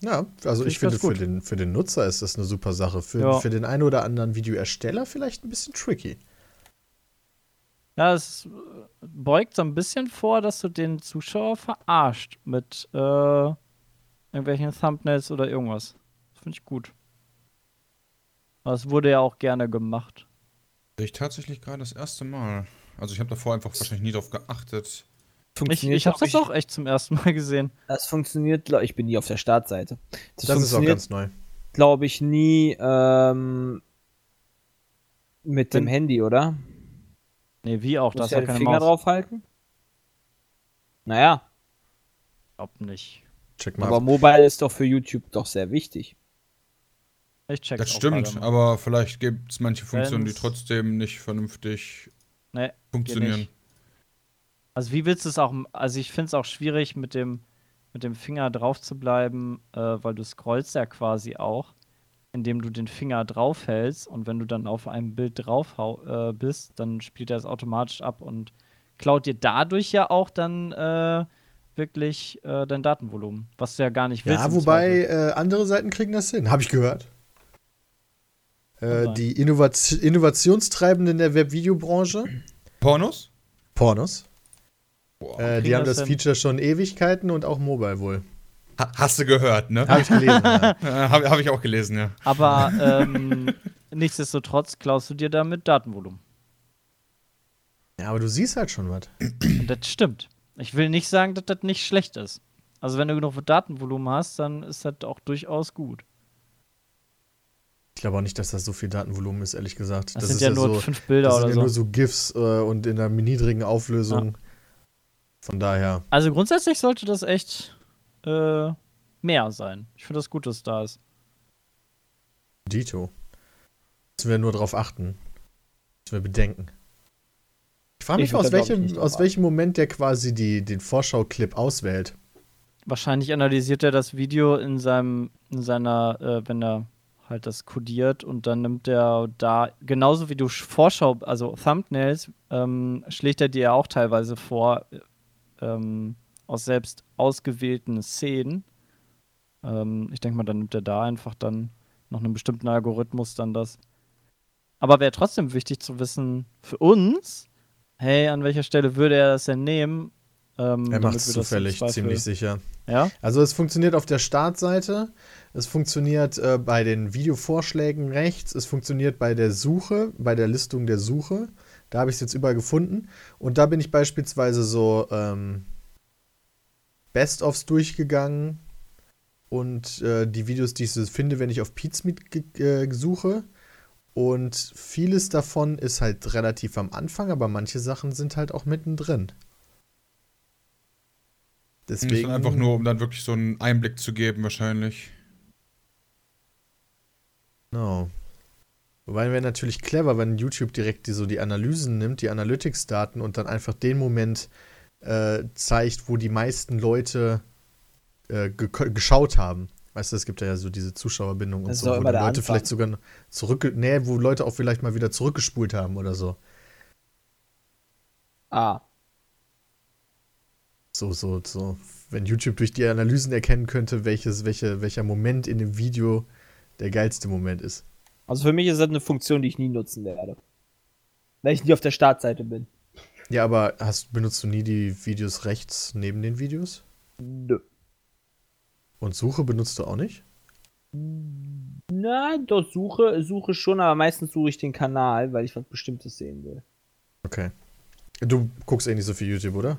Ja, 0.00 0.26
also 0.44 0.64
ich, 0.64 0.74
ich 0.74 0.78
finde, 0.78 0.96
für 0.96 1.12
den, 1.12 1.40
für 1.40 1.56
den 1.56 1.72
Nutzer 1.72 2.06
ist 2.06 2.22
das 2.22 2.36
eine 2.36 2.44
super 2.44 2.72
Sache. 2.72 3.02
Für, 3.02 3.18
ja. 3.18 3.32
für 3.40 3.50
den 3.50 3.64
einen 3.64 3.82
oder 3.82 4.04
anderen 4.04 4.36
Videoersteller 4.36 5.06
vielleicht 5.06 5.42
ein 5.42 5.48
bisschen 5.48 5.74
tricky. 5.74 6.18
Ja, 7.96 8.14
es 8.14 8.48
beugt 9.00 9.56
so 9.56 9.62
ein 9.62 9.74
bisschen 9.74 10.06
vor, 10.06 10.40
dass 10.40 10.60
du 10.60 10.68
den 10.68 11.02
Zuschauer 11.02 11.56
verarscht 11.56 12.38
mit 12.44 12.88
äh, 12.92 13.52
irgendwelchen 14.32 14.72
Thumbnails 14.72 15.30
oder 15.30 15.48
irgendwas. 15.48 15.96
Das 16.32 16.42
finde 16.42 16.58
ich 16.58 16.64
gut. 16.64 16.92
Das 18.64 18.90
wurde 18.90 19.10
ja 19.10 19.20
auch 19.20 19.38
gerne 19.38 19.68
gemacht. 19.68 20.26
Ich 20.98 21.12
tatsächlich 21.12 21.60
gerade 21.60 21.78
das 21.78 21.92
erste 21.92 22.24
Mal. 22.24 22.66
Also 22.98 23.14
ich 23.14 23.20
habe 23.20 23.30
davor 23.30 23.54
einfach 23.54 23.70
wahrscheinlich 23.70 24.02
nie 24.02 24.12
drauf 24.12 24.30
geachtet. 24.30 25.06
Ich, 25.70 25.88
ich 25.88 26.06
habe 26.06 26.18
das 26.20 26.34
auch 26.34 26.50
echt 26.50 26.70
zum 26.70 26.86
ersten 26.86 27.16
Mal 27.16 27.32
gesehen. 27.32 27.70
Das 27.88 28.06
funktioniert, 28.06 28.70
ich 28.82 28.94
bin 28.94 29.06
nie 29.06 29.18
auf 29.18 29.26
der 29.26 29.36
Startseite. 29.36 29.98
Das, 30.36 30.46
das 30.46 30.62
ist 30.62 30.74
auch 30.74 30.84
ganz 30.84 31.10
neu. 31.10 31.28
Glaube 31.72 32.06
ich 32.06 32.20
nie 32.20 32.76
ähm, 32.78 33.82
mit 35.42 35.74
dem 35.74 35.86
Handy, 35.86 36.22
oder? 36.22 36.54
Nee, 37.64 37.82
wie 37.82 37.98
auch? 37.98 38.14
das 38.14 38.30
ja 38.30 38.40
den 38.40 38.56
Finger 38.56 38.72
Maus. 38.72 38.80
draufhalten? 38.80 39.42
Naja. 41.04 41.42
Glaub 42.56 42.80
nicht. 42.80 43.22
Check 43.58 43.76
mal. 43.78 43.86
Aber 43.86 44.00
Mobile 44.00 44.44
ist 44.44 44.62
doch 44.62 44.70
für 44.70 44.84
YouTube 44.84 45.30
doch 45.32 45.46
sehr 45.46 45.70
wichtig. 45.70 46.16
Ich 47.48 47.60
check 47.60 47.78
Das 47.78 47.90
stimmt, 47.90 48.36
aber 48.40 48.78
vielleicht 48.78 49.20
gibt 49.20 49.50
es 49.50 49.60
manche 49.60 49.84
Funktionen, 49.84 50.24
Wenn's... 50.24 50.34
die 50.34 50.40
trotzdem 50.40 50.96
nicht 50.96 51.20
vernünftig 51.20 52.10
nee, 52.52 52.70
funktionieren. 52.90 53.48
Also 54.74 54.92
wie 54.92 55.06
willst 55.06 55.24
du 55.24 55.30
es 55.30 55.38
auch, 55.38 55.54
also 55.72 55.98
ich 55.98 56.12
finde 56.12 56.26
es 56.26 56.34
auch 56.34 56.44
schwierig 56.44 56.94
mit 56.94 57.14
dem, 57.14 57.40
mit 57.92 58.04
dem 58.04 58.14
Finger 58.14 58.50
drauf 58.50 58.80
zu 58.80 58.98
bleiben, 58.98 59.60
äh, 59.72 59.80
weil 59.80 60.14
du 60.14 60.22
scrollst 60.22 60.74
ja 60.74 60.86
quasi 60.86 61.36
auch, 61.36 61.74
indem 62.32 62.60
du 62.60 62.70
den 62.70 62.86
Finger 62.86 63.24
drauf 63.24 63.66
hältst 63.66 64.06
und 64.06 64.26
wenn 64.26 64.38
du 64.38 64.44
dann 64.44 64.66
auf 64.66 64.86
einem 64.86 65.16
Bild 65.16 65.32
drauf 65.34 65.74
äh, 66.06 66.32
bist, 66.32 66.78
dann 66.78 67.00
spielt 67.00 67.30
er 67.30 67.38
es 67.38 67.46
automatisch 67.46 68.02
ab 68.02 68.20
und 68.20 68.52
klaut 68.98 69.24
dir 69.24 69.34
dadurch 69.34 69.90
ja 69.90 70.10
auch 70.10 70.28
dann 70.28 70.72
äh, 70.72 71.24
wirklich 71.78 72.44
äh, 72.44 72.66
dein 72.66 72.82
Datenvolumen, 72.82 73.48
was 73.56 73.76
du 73.76 73.84
ja 73.84 73.88
gar 73.88 74.08
nicht 74.08 74.26
willst. 74.26 74.44
Ja, 74.44 74.52
wobei 74.52 75.04
äh, 75.04 75.32
andere 75.32 75.66
Seiten 75.66 75.90
kriegen 75.90 76.12
das 76.12 76.30
hin, 76.30 76.50
habe 76.50 76.62
ich 76.62 76.68
gehört. 76.68 77.06
Äh, 78.80 79.12
die 79.14 79.32
Innovat 79.32 79.92
Innovationstreibenden 79.92 81.18
der 81.18 81.34
Webvideobranche. 81.34 82.24
Pornos? 82.80 83.30
Pornos. 83.74 84.24
Boah, 85.18 85.40
äh, 85.40 85.62
die 85.62 85.74
haben 85.74 85.84
das, 85.84 85.96
das 85.96 86.08
Feature 86.08 86.34
schon 86.34 86.58
Ewigkeiten 86.58 87.30
und 87.30 87.44
auch 87.44 87.58
Mobile 87.58 87.98
wohl. 87.98 88.22
Ha 88.78 88.92
hast 88.96 89.18
du 89.18 89.24
gehört, 89.24 89.70
ne? 89.70 89.88
Habe 89.88 90.02
ich 90.02 90.08
gelesen. 90.08 90.42
ja. 90.44 90.76
Habe 91.10 91.30
hab 91.30 91.40
ich 91.40 91.50
auch 91.50 91.60
gelesen, 91.60 91.96
ja. 91.96 92.10
Aber 92.22 92.72
ähm, 92.80 93.52
nichtsdestotrotz 93.90 94.78
klaust 94.78 95.10
du 95.10 95.14
dir 95.14 95.30
damit 95.30 95.66
Datenvolumen. 95.66 96.20
Ja, 97.98 98.10
aber 98.10 98.20
du 98.20 98.28
siehst 98.28 98.56
halt 98.56 98.70
schon 98.70 98.88
was. 98.90 99.08
Das 99.66 99.88
stimmt. 99.88 100.28
Ich 100.58 100.74
will 100.74 100.88
nicht 100.88 101.08
sagen, 101.08 101.34
dass 101.34 101.44
das 101.44 101.62
nicht 101.62 101.86
schlecht 101.86 102.16
ist. 102.16 102.40
Also 102.80 102.98
wenn 102.98 103.08
du 103.08 103.14
genug 103.14 103.34
Datenvolumen 103.44 104.08
hast, 104.08 104.38
dann 104.38 104.62
ist 104.62 104.84
das 104.84 104.94
auch 105.04 105.20
durchaus 105.20 105.74
gut. 105.74 106.02
Ich 107.96 108.02
glaube 108.02 108.18
auch 108.18 108.22
nicht, 108.22 108.38
dass 108.38 108.52
das 108.52 108.64
so 108.64 108.72
viel 108.72 108.88
Datenvolumen 108.88 109.42
ist, 109.42 109.54
ehrlich 109.54 109.74
gesagt. 109.74 110.14
Das, 110.14 110.22
das 110.22 110.30
sind 110.30 110.40
ja, 110.40 110.48
ja 110.48 110.54
nur 110.54 110.74
so, 110.74 110.80
fünf 110.80 111.02
Bilder 111.02 111.30
oder 111.30 111.40
so. 111.40 111.42
Das 111.42 111.50
sind 111.50 111.56
ja 111.56 111.62
nur 111.62 111.70
so 111.70 111.84
GIFs 111.86 112.32
äh, 112.34 112.38
und 112.38 112.86
in 112.86 112.98
einer 112.98 113.08
niedrigen 113.08 113.62
Auflösung. 113.62 114.26
Ja. 114.26 114.32
Von 115.40 115.60
daher. 115.60 116.04
Also 116.10 116.32
grundsätzlich 116.32 116.78
sollte 116.78 117.06
das 117.06 117.22
echt 117.22 117.76
äh, 118.24 118.70
mehr 119.22 119.50
sein. 119.50 119.86
Ich 119.96 120.06
finde 120.06 120.18
das 120.18 120.30
gut, 120.30 120.46
dass 120.46 120.56
es 120.56 120.62
da 120.62 120.82
ist. 120.82 121.00
Dito. 122.68 123.10
Müssen 124.16 124.30
wir 124.30 124.38
nur 124.38 124.52
darauf 124.52 124.74
achten. 124.74 125.18
Müssen 126.04 126.12
wir 126.12 126.20
bedenken. 126.20 126.66
Ich 128.00 128.06
frage 128.06 128.22
mich, 128.22 128.30
ich 128.30 128.34
aus, 128.34 128.52
welchem, 128.52 128.98
aus 128.98 129.18
welchem 129.18 129.42
Moment 129.42 129.76
der 129.76 129.86
quasi 129.86 130.34
die, 130.34 130.64
den 130.64 130.80
Vorschau-Clip 130.80 131.56
auswählt. 131.56 132.14
Wahrscheinlich 132.86 133.32
analysiert 133.32 133.82
er 133.82 133.90
das 133.90 134.16
Video 134.16 134.56
in 134.56 134.78
seinem, 134.78 135.30
in 135.50 135.62
seiner, 135.62 136.18
äh, 136.20 136.48
wenn 136.48 136.62
er 136.62 136.86
halt 137.28 137.46
das 137.46 137.66
kodiert 137.66 138.24
und 138.24 138.46
dann 138.46 138.62
nimmt 138.62 138.88
er 138.88 139.28
da, 139.36 139.70
genauso 139.82 140.30
wie 140.30 140.36
du 140.36 140.48
Vorschau, 140.48 141.18
also 141.20 141.54
Thumbnails, 141.62 142.30
ähm, 142.50 143.04
schlägt 143.08 143.40
er 143.40 143.48
dir 143.48 143.62
ja 143.62 143.72
auch 143.72 143.86
teilweise 143.86 144.36
vor, 144.36 144.86
ähm, 145.60 146.16
aus 146.46 146.64
selbst 146.64 147.04
ausgewählten 147.16 148.02
Szenen. 148.02 148.64
Ähm, 149.62 150.08
ich 150.12 150.20
denke 150.20 150.36
mal, 150.36 150.44
dann 150.44 150.58
nimmt 150.58 150.74
er 150.74 150.82
da 150.82 151.02
einfach 151.02 151.34
dann 151.34 151.70
noch 152.10 152.24
einen 152.24 152.32
bestimmten 152.32 152.68
Algorithmus 152.68 153.34
dann 153.34 153.52
das. 153.52 153.78
Aber 154.80 155.00
wäre 155.00 155.10
trotzdem 155.10 155.52
wichtig 155.52 155.80
zu 155.80 155.98
wissen 155.98 156.46
für 156.62 156.78
uns, 156.78 157.47
hey, 157.98 158.28
an 158.28 158.44
welcher 158.44 158.62
Stelle 158.62 158.96
würde 158.96 159.16
er 159.16 159.32
das 159.32 159.44
denn 159.44 159.64
nehmen? 159.64 160.12
Ähm, 160.58 160.90
er 160.90 161.00
macht 161.00 161.16
es 161.16 161.32
zufällig, 161.32 161.80
ziemlich 161.88 162.22
sicher. 162.22 162.58
Ja? 162.88 163.10
Also 163.20 163.42
es 163.42 163.52
funktioniert 163.52 163.94
auf 163.94 164.06
der 164.06 164.18
Startseite, 164.18 165.12
es 165.52 165.66
funktioniert 165.66 166.38
äh, 166.38 166.58
bei 166.58 166.82
den 166.84 167.14
Videovorschlägen 167.14 168.10
rechts, 168.10 168.54
es 168.54 168.66
funktioniert 168.66 169.18
bei 169.18 169.34
der 169.34 169.52
Suche, 169.52 170.12
bei 170.18 170.34
der 170.34 170.48
Listung 170.48 170.86
der 170.86 170.98
Suche. 170.98 171.48
Da 171.90 172.00
habe 172.00 172.10
ich 172.10 172.16
es 172.16 172.20
jetzt 172.20 172.34
überall 172.34 172.54
gefunden. 172.54 173.08
Und 173.38 173.58
da 173.58 173.66
bin 173.66 173.80
ich 173.80 173.90
beispielsweise 173.90 174.64
so 174.64 175.06
ähm, 175.10 175.64
Best-ofs 177.12 177.66
durchgegangen 177.66 178.58
und 179.48 180.02
äh, 180.02 180.26
die 180.26 180.46
Videos, 180.46 180.74
die 180.74 180.84
ich 180.84 180.92
so 180.92 181.04
finde, 181.06 181.38
wenn 181.38 181.50
ich 181.50 181.60
auf 181.60 181.74
Pizmeet 181.74 182.58
äh, 182.60 182.88
suche. 182.90 183.44
Und 184.18 184.56
vieles 184.74 185.28
davon 185.28 185.78
ist 185.78 186.00
halt 186.00 186.34
relativ 186.34 186.76
am 186.76 186.90
Anfang, 186.90 187.30
aber 187.30 187.46
manche 187.46 187.78
Sachen 187.78 188.10
sind 188.10 188.36
halt 188.36 188.52
auch 188.52 188.64
mittendrin. 188.64 189.30
Deswegen. 191.88 192.28
Einfach 192.28 192.56
nur, 192.56 192.74
um 192.74 192.82
dann 192.82 192.98
wirklich 192.98 193.22
so 193.22 193.30
einen 193.30 193.60
Einblick 193.60 194.00
zu 194.00 194.12
geben, 194.12 194.42
wahrscheinlich. 194.42 195.12
Genau. 197.70 198.10
Wobei 199.06 199.30
wäre 199.30 199.40
natürlich 199.40 199.82
clever, 199.82 200.18
wenn 200.18 200.36
YouTube 200.36 200.72
direkt 200.72 201.06
die, 201.06 201.12
so 201.12 201.24
die 201.24 201.38
Analysen 201.38 201.98
nimmt, 201.98 202.20
die 202.20 202.30
Analytics-Daten 202.30 203.20
und 203.20 203.38
dann 203.38 203.46
einfach 203.46 203.72
den 203.72 203.98
Moment 203.98 204.48
äh, 204.98 205.44
zeigt, 205.54 206.08
wo 206.08 206.16
die 206.16 206.28
meisten 206.28 206.80
Leute 206.80 207.44
äh, 208.26 208.50
ge 208.50 208.68
geschaut 208.90 209.38
haben. 209.38 209.68
Weißt 209.98 210.12
du, 210.12 210.16
es 210.16 210.26
gibt 210.26 210.40
ja 210.42 210.54
so 210.54 210.70
diese 210.70 210.94
Zuschauerbindung 210.94 211.64
und 211.64 211.74
so, 211.74 211.90
wo 211.90 211.94
Leute 211.94 212.20
Anfang. 212.20 212.44
vielleicht 212.44 212.68
sogar 212.68 213.00
zurück, 213.30 213.72
nee, 213.74 213.98
wo 214.04 214.16
Leute 214.16 214.44
auch 214.44 214.54
vielleicht 214.54 214.80
mal 214.80 214.94
wieder 214.94 215.10
zurückgespult 215.10 215.74
haben 215.74 215.96
oder 215.96 216.14
so. 216.14 216.36
Ah. 218.50 218.82
So, 220.92 221.12
so, 221.12 221.42
so. 221.44 221.78
Wenn 222.10 222.26
YouTube 222.26 222.58
durch 222.58 222.70
die 222.70 222.86
Analysen 222.86 223.32
erkennen 223.32 223.66
könnte, 223.66 224.04
welches, 224.04 224.44
welche, 224.44 224.82
welcher 224.82 225.02
Moment 225.02 225.48
in 225.48 225.58
dem 225.58 225.78
Video 225.78 226.28
der 226.78 226.90
geilste 226.90 227.26
Moment 227.26 227.60
ist. 227.60 227.84
Also 228.28 228.44
für 228.44 228.52
mich 228.52 228.68
ist 228.68 228.78
das 228.78 228.88
eine 228.88 229.00
Funktion, 229.00 229.42
die 229.42 229.48
ich 229.48 229.58
nie 229.58 229.68
nutzen 229.68 230.04
werde. 230.04 230.36
Weil 231.42 231.54
ich 231.54 231.64
nie 231.64 231.72
auf 231.72 231.80
der 231.80 231.90
Startseite 231.90 232.44
bin. 232.44 232.68
Ja, 233.30 233.42
aber 233.42 233.74
hast, 233.80 234.12
benutzt 234.12 234.44
du 234.44 234.46
nie 234.46 234.62
die 234.62 234.94
Videos 235.06 235.44
rechts 235.44 235.92
neben 235.96 236.22
den 236.22 236.38
Videos? 236.38 236.84
Nö. 237.20 237.58
Und 239.00 239.14
Suche 239.14 239.44
benutzt 239.44 239.78
du 239.78 239.84
auch 239.84 239.96
nicht? 239.96 240.24
Na, 240.92 242.38
doch 242.38 242.70
suche, 242.70 243.22
suche 243.22 243.54
schon, 243.54 243.80
aber 243.80 243.94
meistens 243.94 244.32
suche 244.32 244.50
ich 244.50 244.58
den 244.58 244.72
Kanal, 244.72 245.32
weil 245.32 245.44
ich 245.44 245.54
was 245.56 245.64
Bestimmtes 245.64 246.16
sehen 246.16 246.44
will. 246.44 246.62
Okay. 247.24 247.50
Du 248.20 248.50
guckst 248.66 248.88
eh 248.88 248.94
nicht 248.94 249.04
so 249.04 249.14
viel 249.14 249.28
YouTube, 249.28 249.54
oder? 249.54 249.78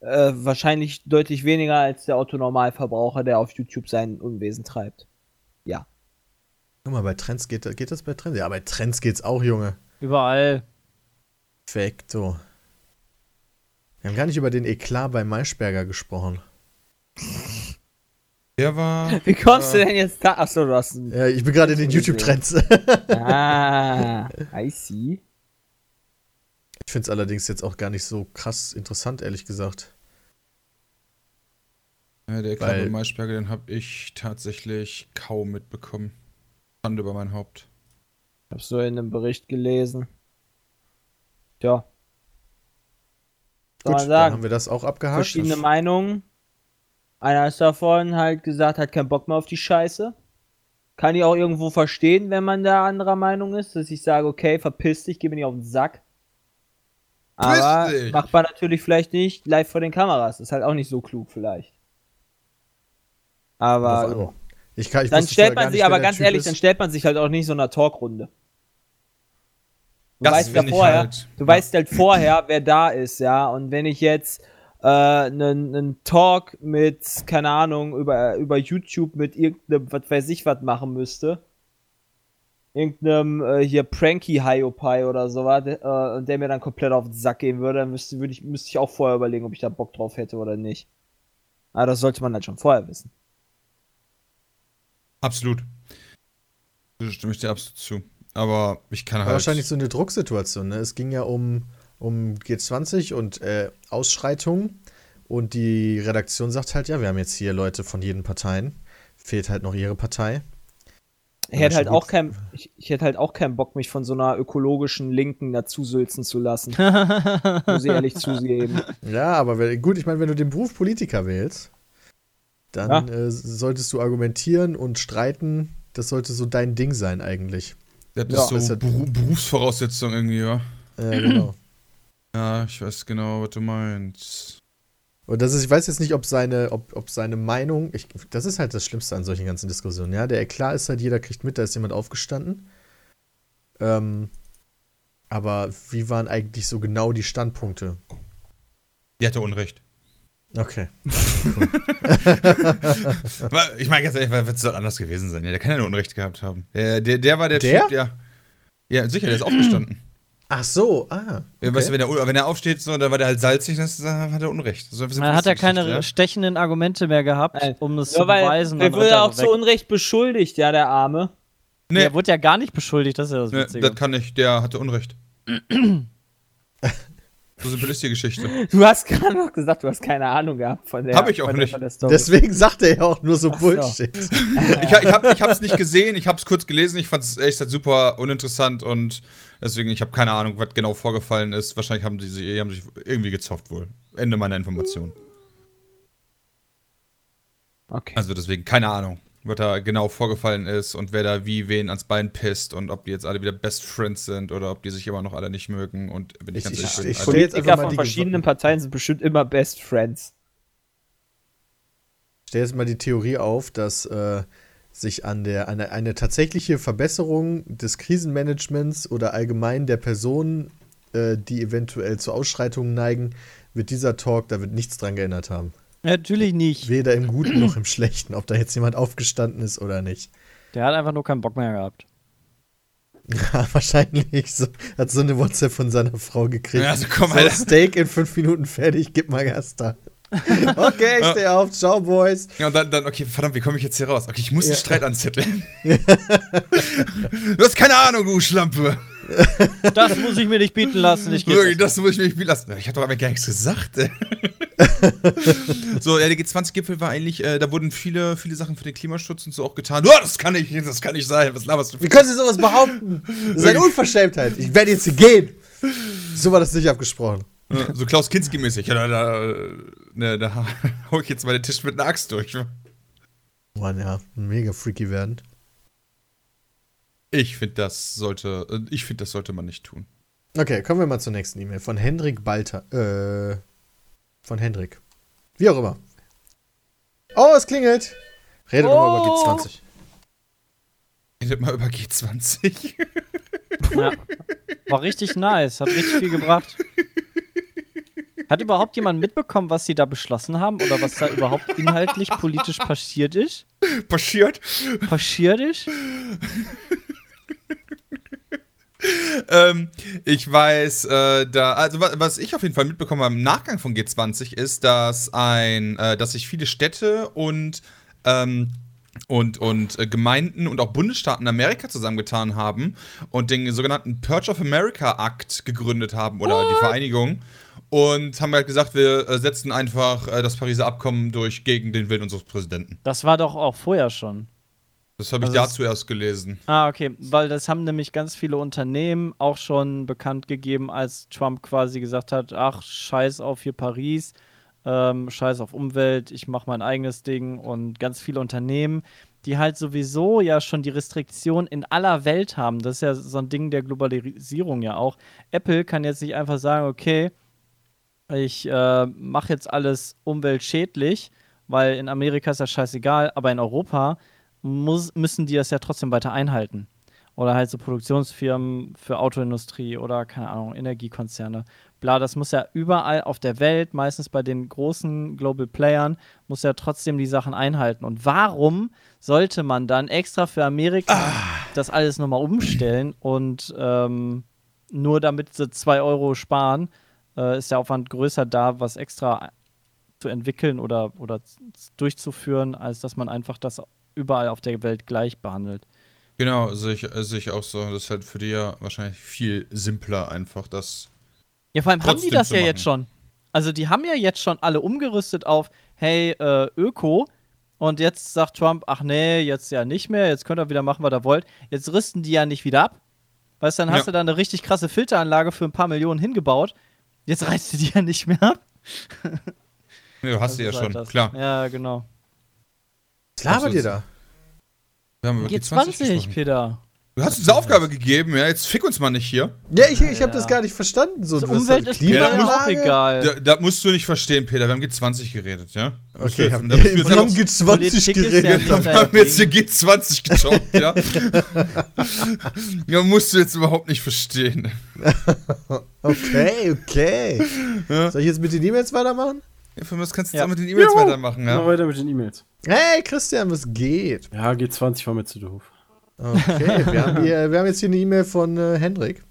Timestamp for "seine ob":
136.26-136.94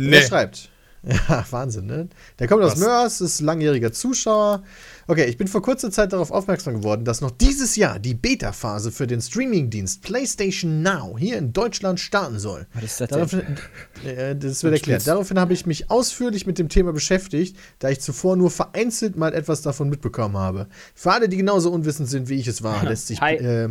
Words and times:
Nee. 0.00 0.10
Der 0.10 0.22
schreibt. 0.22 0.70
Ja, 1.28 1.44
Wahnsinn, 1.50 1.86
ne? 1.86 2.08
Der 2.38 2.48
kommt 2.48 2.62
aus 2.62 2.72
Was? 2.72 2.80
Mörs, 2.80 3.20
ist 3.20 3.40
langjähriger 3.40 3.92
Zuschauer. 3.92 4.64
Okay, 5.06 5.24
ich 5.26 5.36
bin 5.36 5.46
vor 5.46 5.62
kurzer 5.62 5.90
Zeit 5.90 6.12
darauf 6.12 6.30
aufmerksam 6.30 6.74
geworden, 6.74 7.04
dass 7.04 7.20
noch 7.20 7.30
dieses 7.30 7.76
Jahr 7.76 7.98
die 7.98 8.14
Beta-Phase 8.14 8.90
für 8.90 9.06
den 9.06 9.20
Streaming-Dienst 9.20 10.02
PlayStation 10.02 10.82
Now 10.82 11.16
hier 11.16 11.38
in 11.38 11.52
Deutschland 11.52 12.00
starten 12.00 12.38
soll. 12.38 12.66
Was 12.74 12.84
ist 12.84 13.00
das 13.00 13.08
Daraufhin, 13.10 13.56
äh, 14.04 14.34
das 14.36 14.62
wird 14.64 14.74
erklärt. 14.74 15.06
Daraufhin 15.06 15.38
habe 15.38 15.52
ich 15.52 15.66
mich 15.66 15.90
ausführlich 15.90 16.46
mit 16.46 16.58
dem 16.58 16.68
Thema 16.68 16.92
beschäftigt, 16.92 17.56
da 17.78 17.88
ich 17.90 18.00
zuvor 18.00 18.36
nur 18.36 18.50
vereinzelt 18.50 19.16
mal 19.16 19.32
etwas 19.34 19.62
davon 19.62 19.88
mitbekommen 19.88 20.36
habe. 20.36 20.66
Für 20.94 21.12
alle, 21.12 21.28
die 21.28 21.36
genauso 21.36 21.70
unwissend 21.70 22.08
sind, 22.08 22.28
wie 22.28 22.40
ich 22.40 22.48
es 22.48 22.62
war, 22.62 22.84
lässt 22.84 23.06
sich. 23.06 23.22
Äh, 23.22 23.68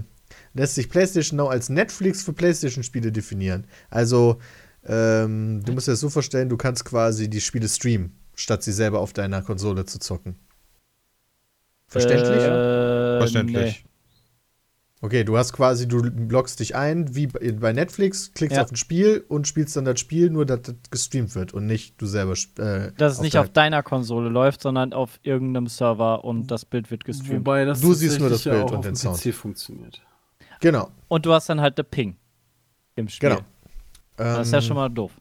lässt 0.53 0.76
sich 0.76 0.90
PlayStation 0.90 1.38
Now 1.38 1.48
als 1.48 1.69
Netflix 1.69 2.24
für 2.24 2.34
PlayStation-Spiele 2.34 3.11
definieren. 3.11 3.65
Also, 3.90 4.40
ähm, 4.86 5.61
du 5.65 5.74
musst 5.74 5.88
dir 5.88 5.91
das 5.91 5.99
so 5.99 6.10
vorstellen, 6.10 6.49
du 6.49 6.57
kannst 6.57 6.86
quasi 6.86 7.30
die 7.30 7.41
Spiele 7.41 7.68
streamen, 7.68 8.18
statt 8.36 8.64
sie 8.64 8.72
selber 8.72 8.99
auf 8.99 9.14
deiner 9.14 9.41
Konsole 9.41 9.86
zu 9.86 9.99
zocken. 9.99 10.36
Verständlich? 11.88 12.44
Äh, 12.44 13.18
Verständlich. 13.19 13.84
Nee. 13.84 13.90
Okay, 14.99 15.24
du 15.24 15.38
hast 15.38 15.53
quasi, 15.53 15.88
du 15.88 15.99
loggst 15.99 16.60
dich 16.60 16.76
ein, 16.76 17.15
wie 17.15 17.28
bei 17.28 17.72
Netflix, 17.72 18.34
klickst 18.34 18.57
ja. 18.57 18.64
auf 18.64 18.72
ein 18.72 18.76
Spiel 18.78 19.24
und 19.28 19.48
spielst 19.48 19.76
dann 19.78 19.86
das 19.86 19.99
Spiel, 19.99 20.32
nur 20.32 20.44
dass 20.44 20.64
das 20.64 20.76
gestreamt 20.90 21.36
wird 21.36 21.53
und 21.53 21.68
nicht 21.68 22.02
du 22.02 22.07
selber. 22.07 22.34
Äh, 22.57 22.94
dass 22.98 23.14
es 23.14 23.22
nicht 23.22 23.38
auf 23.38 23.49
deiner 23.49 23.84
Konsole 23.84 24.30
läuft, 24.30 24.61
sondern 24.61 24.94
auf 24.94 25.19
irgendeinem 25.22 25.68
Server 25.68 26.24
und 26.26 26.49
das 26.49 26.65
Bild 26.65 26.90
wird 26.90 27.06
gestreamt. 27.06 27.41
Wobei 27.41 27.65
das 27.65 27.80
du 27.80 27.94
siehst 27.94 28.19
nur 28.19 28.30
das 28.30 28.44
Bild 28.44 28.56
ja 28.56 28.76
und 28.76 28.86
den 28.86 28.95
Sound. 28.95 29.22
PC 29.22 29.36
funktioniert. 29.36 30.02
Genau. 30.59 30.91
Und 31.07 31.25
du 31.25 31.34
hast 31.34 31.49
dann 31.49 31.61
halt 31.61 31.77
den 31.77 31.85
Ping 31.85 32.17
im 32.95 33.07
Spiel. 33.07 33.29
Genau. 33.29 33.41
Das 34.17 34.47
ist 34.47 34.51
ja 34.51 34.59
ähm, 34.59 34.63
schon 34.63 34.75
mal 34.75 34.89
doof. 34.89 35.11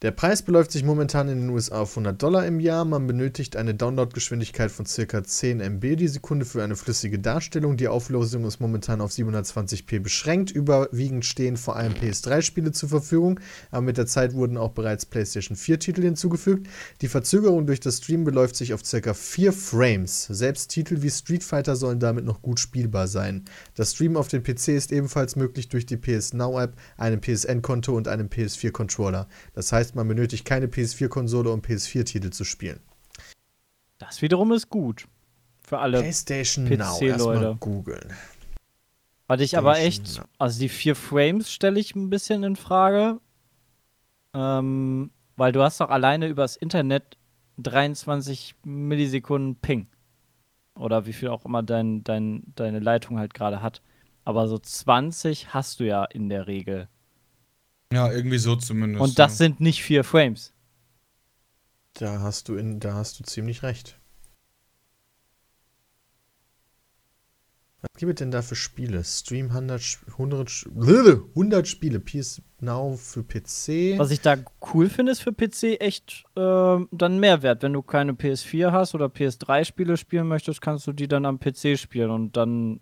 Der 0.00 0.12
Preis 0.12 0.42
beläuft 0.42 0.70
sich 0.70 0.84
momentan 0.84 1.28
in 1.28 1.40
den 1.40 1.50
USA 1.50 1.80
auf 1.80 1.90
100 1.90 2.22
Dollar 2.22 2.46
im 2.46 2.60
Jahr. 2.60 2.84
Man 2.84 3.08
benötigt 3.08 3.56
eine 3.56 3.74
Downloadgeschwindigkeit 3.74 4.70
von 4.70 4.86
ca. 4.86 5.24
10 5.24 5.58
MB 5.58 5.96
die 5.96 6.06
Sekunde 6.06 6.46
für 6.46 6.62
eine 6.62 6.76
flüssige 6.76 7.18
Darstellung. 7.18 7.76
Die 7.76 7.88
Auflösung 7.88 8.44
ist 8.44 8.60
momentan 8.60 9.00
auf 9.00 9.10
720p 9.10 9.98
beschränkt. 9.98 10.52
Überwiegend 10.52 11.24
stehen 11.24 11.56
vor 11.56 11.74
allem 11.74 11.94
PS3-Spiele 11.94 12.70
zur 12.70 12.90
Verfügung, 12.90 13.40
aber 13.72 13.82
mit 13.82 13.96
der 13.96 14.06
Zeit 14.06 14.34
wurden 14.34 14.56
auch 14.56 14.70
bereits 14.70 15.04
PlayStation 15.04 15.56
4-Titel 15.56 16.02
hinzugefügt. 16.02 16.68
Die 17.00 17.08
Verzögerung 17.08 17.66
durch 17.66 17.80
das 17.80 17.96
Stream 17.96 18.22
beläuft 18.22 18.54
sich 18.54 18.74
auf 18.74 18.82
ca. 18.88 19.12
4 19.12 19.52
Frames. 19.52 20.28
Selbst 20.30 20.68
Titel 20.68 21.02
wie 21.02 21.10
Street 21.10 21.42
Fighter 21.42 21.74
sollen 21.74 21.98
damit 21.98 22.24
noch 22.24 22.40
gut 22.40 22.60
spielbar 22.60 23.08
sein. 23.08 23.46
Das 23.74 23.94
Stream 23.94 24.16
auf 24.16 24.28
dem 24.28 24.44
PC 24.44 24.68
ist 24.68 24.92
ebenfalls 24.92 25.34
möglich 25.34 25.68
durch 25.68 25.86
die 25.86 25.96
PS 25.96 26.34
Now 26.34 26.60
App, 26.60 26.74
einem 26.96 27.20
PSN-Konto 27.20 27.96
und 27.96 28.06
einem 28.06 28.28
PS4-Controller. 28.28 29.26
Das 29.54 29.72
heißt, 29.72 29.87
heißt, 29.88 29.96
man 29.96 30.08
benötigt 30.08 30.44
keine 30.44 30.66
PS4-Konsole, 30.66 31.50
um 31.50 31.60
PS4-Titel 31.60 32.30
zu 32.30 32.44
spielen. 32.44 32.80
Das 33.98 34.22
wiederum 34.22 34.52
ist 34.52 34.68
gut. 34.68 35.06
Für 35.60 35.78
alle 35.78 35.98
PlayStation 35.98 36.64
Now 36.64 37.00
erstmal 37.00 37.56
googeln. 37.56 38.12
Hatte 39.28 39.42
ich 39.42 39.58
aber 39.58 39.78
echt, 39.78 40.22
also 40.38 40.60
die 40.60 40.70
vier 40.70 40.94
Frames 40.94 41.52
stelle 41.52 41.78
ich 41.78 41.94
ein 41.94 42.08
bisschen 42.08 42.42
in 42.44 42.56
Frage. 42.56 43.20
Ähm, 44.34 45.10
weil 45.36 45.52
du 45.52 45.62
hast 45.62 45.80
doch 45.80 45.90
alleine 45.90 46.28
übers 46.28 46.56
Internet 46.56 47.18
23 47.58 48.54
Millisekunden 48.64 49.56
Ping. 49.56 49.88
Oder 50.74 51.06
wie 51.06 51.12
viel 51.12 51.28
auch 51.28 51.44
immer 51.44 51.62
dein, 51.62 52.04
dein, 52.04 52.42
deine 52.54 52.78
Leitung 52.78 53.18
halt 53.18 53.34
gerade 53.34 53.60
hat. 53.62 53.82
Aber 54.24 54.48
so 54.48 54.58
20 54.58 55.52
hast 55.52 55.80
du 55.80 55.84
ja 55.84 56.04
in 56.04 56.28
der 56.28 56.46
Regel. 56.46 56.88
Ja, 57.92 58.12
irgendwie 58.12 58.38
so 58.38 58.56
zumindest. 58.56 59.02
Und 59.02 59.18
das 59.18 59.32
ja. 59.32 59.36
sind 59.46 59.60
nicht 59.60 59.82
vier 59.82 60.04
Frames. 60.04 60.52
Da 61.94 62.20
hast 62.20 62.48
du 62.48 62.56
in, 62.56 62.80
da 62.80 62.94
hast 62.94 63.18
du 63.18 63.24
ziemlich 63.24 63.62
recht. 63.62 63.98
Was 67.80 67.90
gibt 67.96 68.10
es 68.10 68.16
denn 68.16 68.32
da 68.32 68.42
für 68.42 68.56
Spiele? 68.56 69.04
Stream 69.04 69.50
100, 69.50 70.00
100, 70.12 70.66
100 70.68 71.68
Spiele. 71.68 72.00
PS 72.00 72.42
Now 72.60 72.96
für 72.96 73.22
PC. 73.22 73.98
Was 73.98 74.10
ich 74.10 74.20
da 74.20 74.36
cool 74.74 74.88
finde, 74.88 75.12
ist 75.12 75.20
für 75.20 75.32
PC 75.32 75.80
echt 75.80 76.24
äh, 76.36 76.76
dann 76.90 77.20
Mehrwert. 77.20 77.62
Wenn 77.62 77.72
du 77.72 77.82
keine 77.82 78.12
PS4 78.12 78.72
hast 78.72 78.96
oder 78.96 79.06
PS3-Spiele 79.06 79.96
spielen 79.96 80.26
möchtest, 80.26 80.60
kannst 80.60 80.88
du 80.88 80.92
die 80.92 81.06
dann 81.06 81.24
am 81.24 81.38
PC 81.38 81.78
spielen 81.78 82.10
und 82.10 82.36
dann 82.36 82.80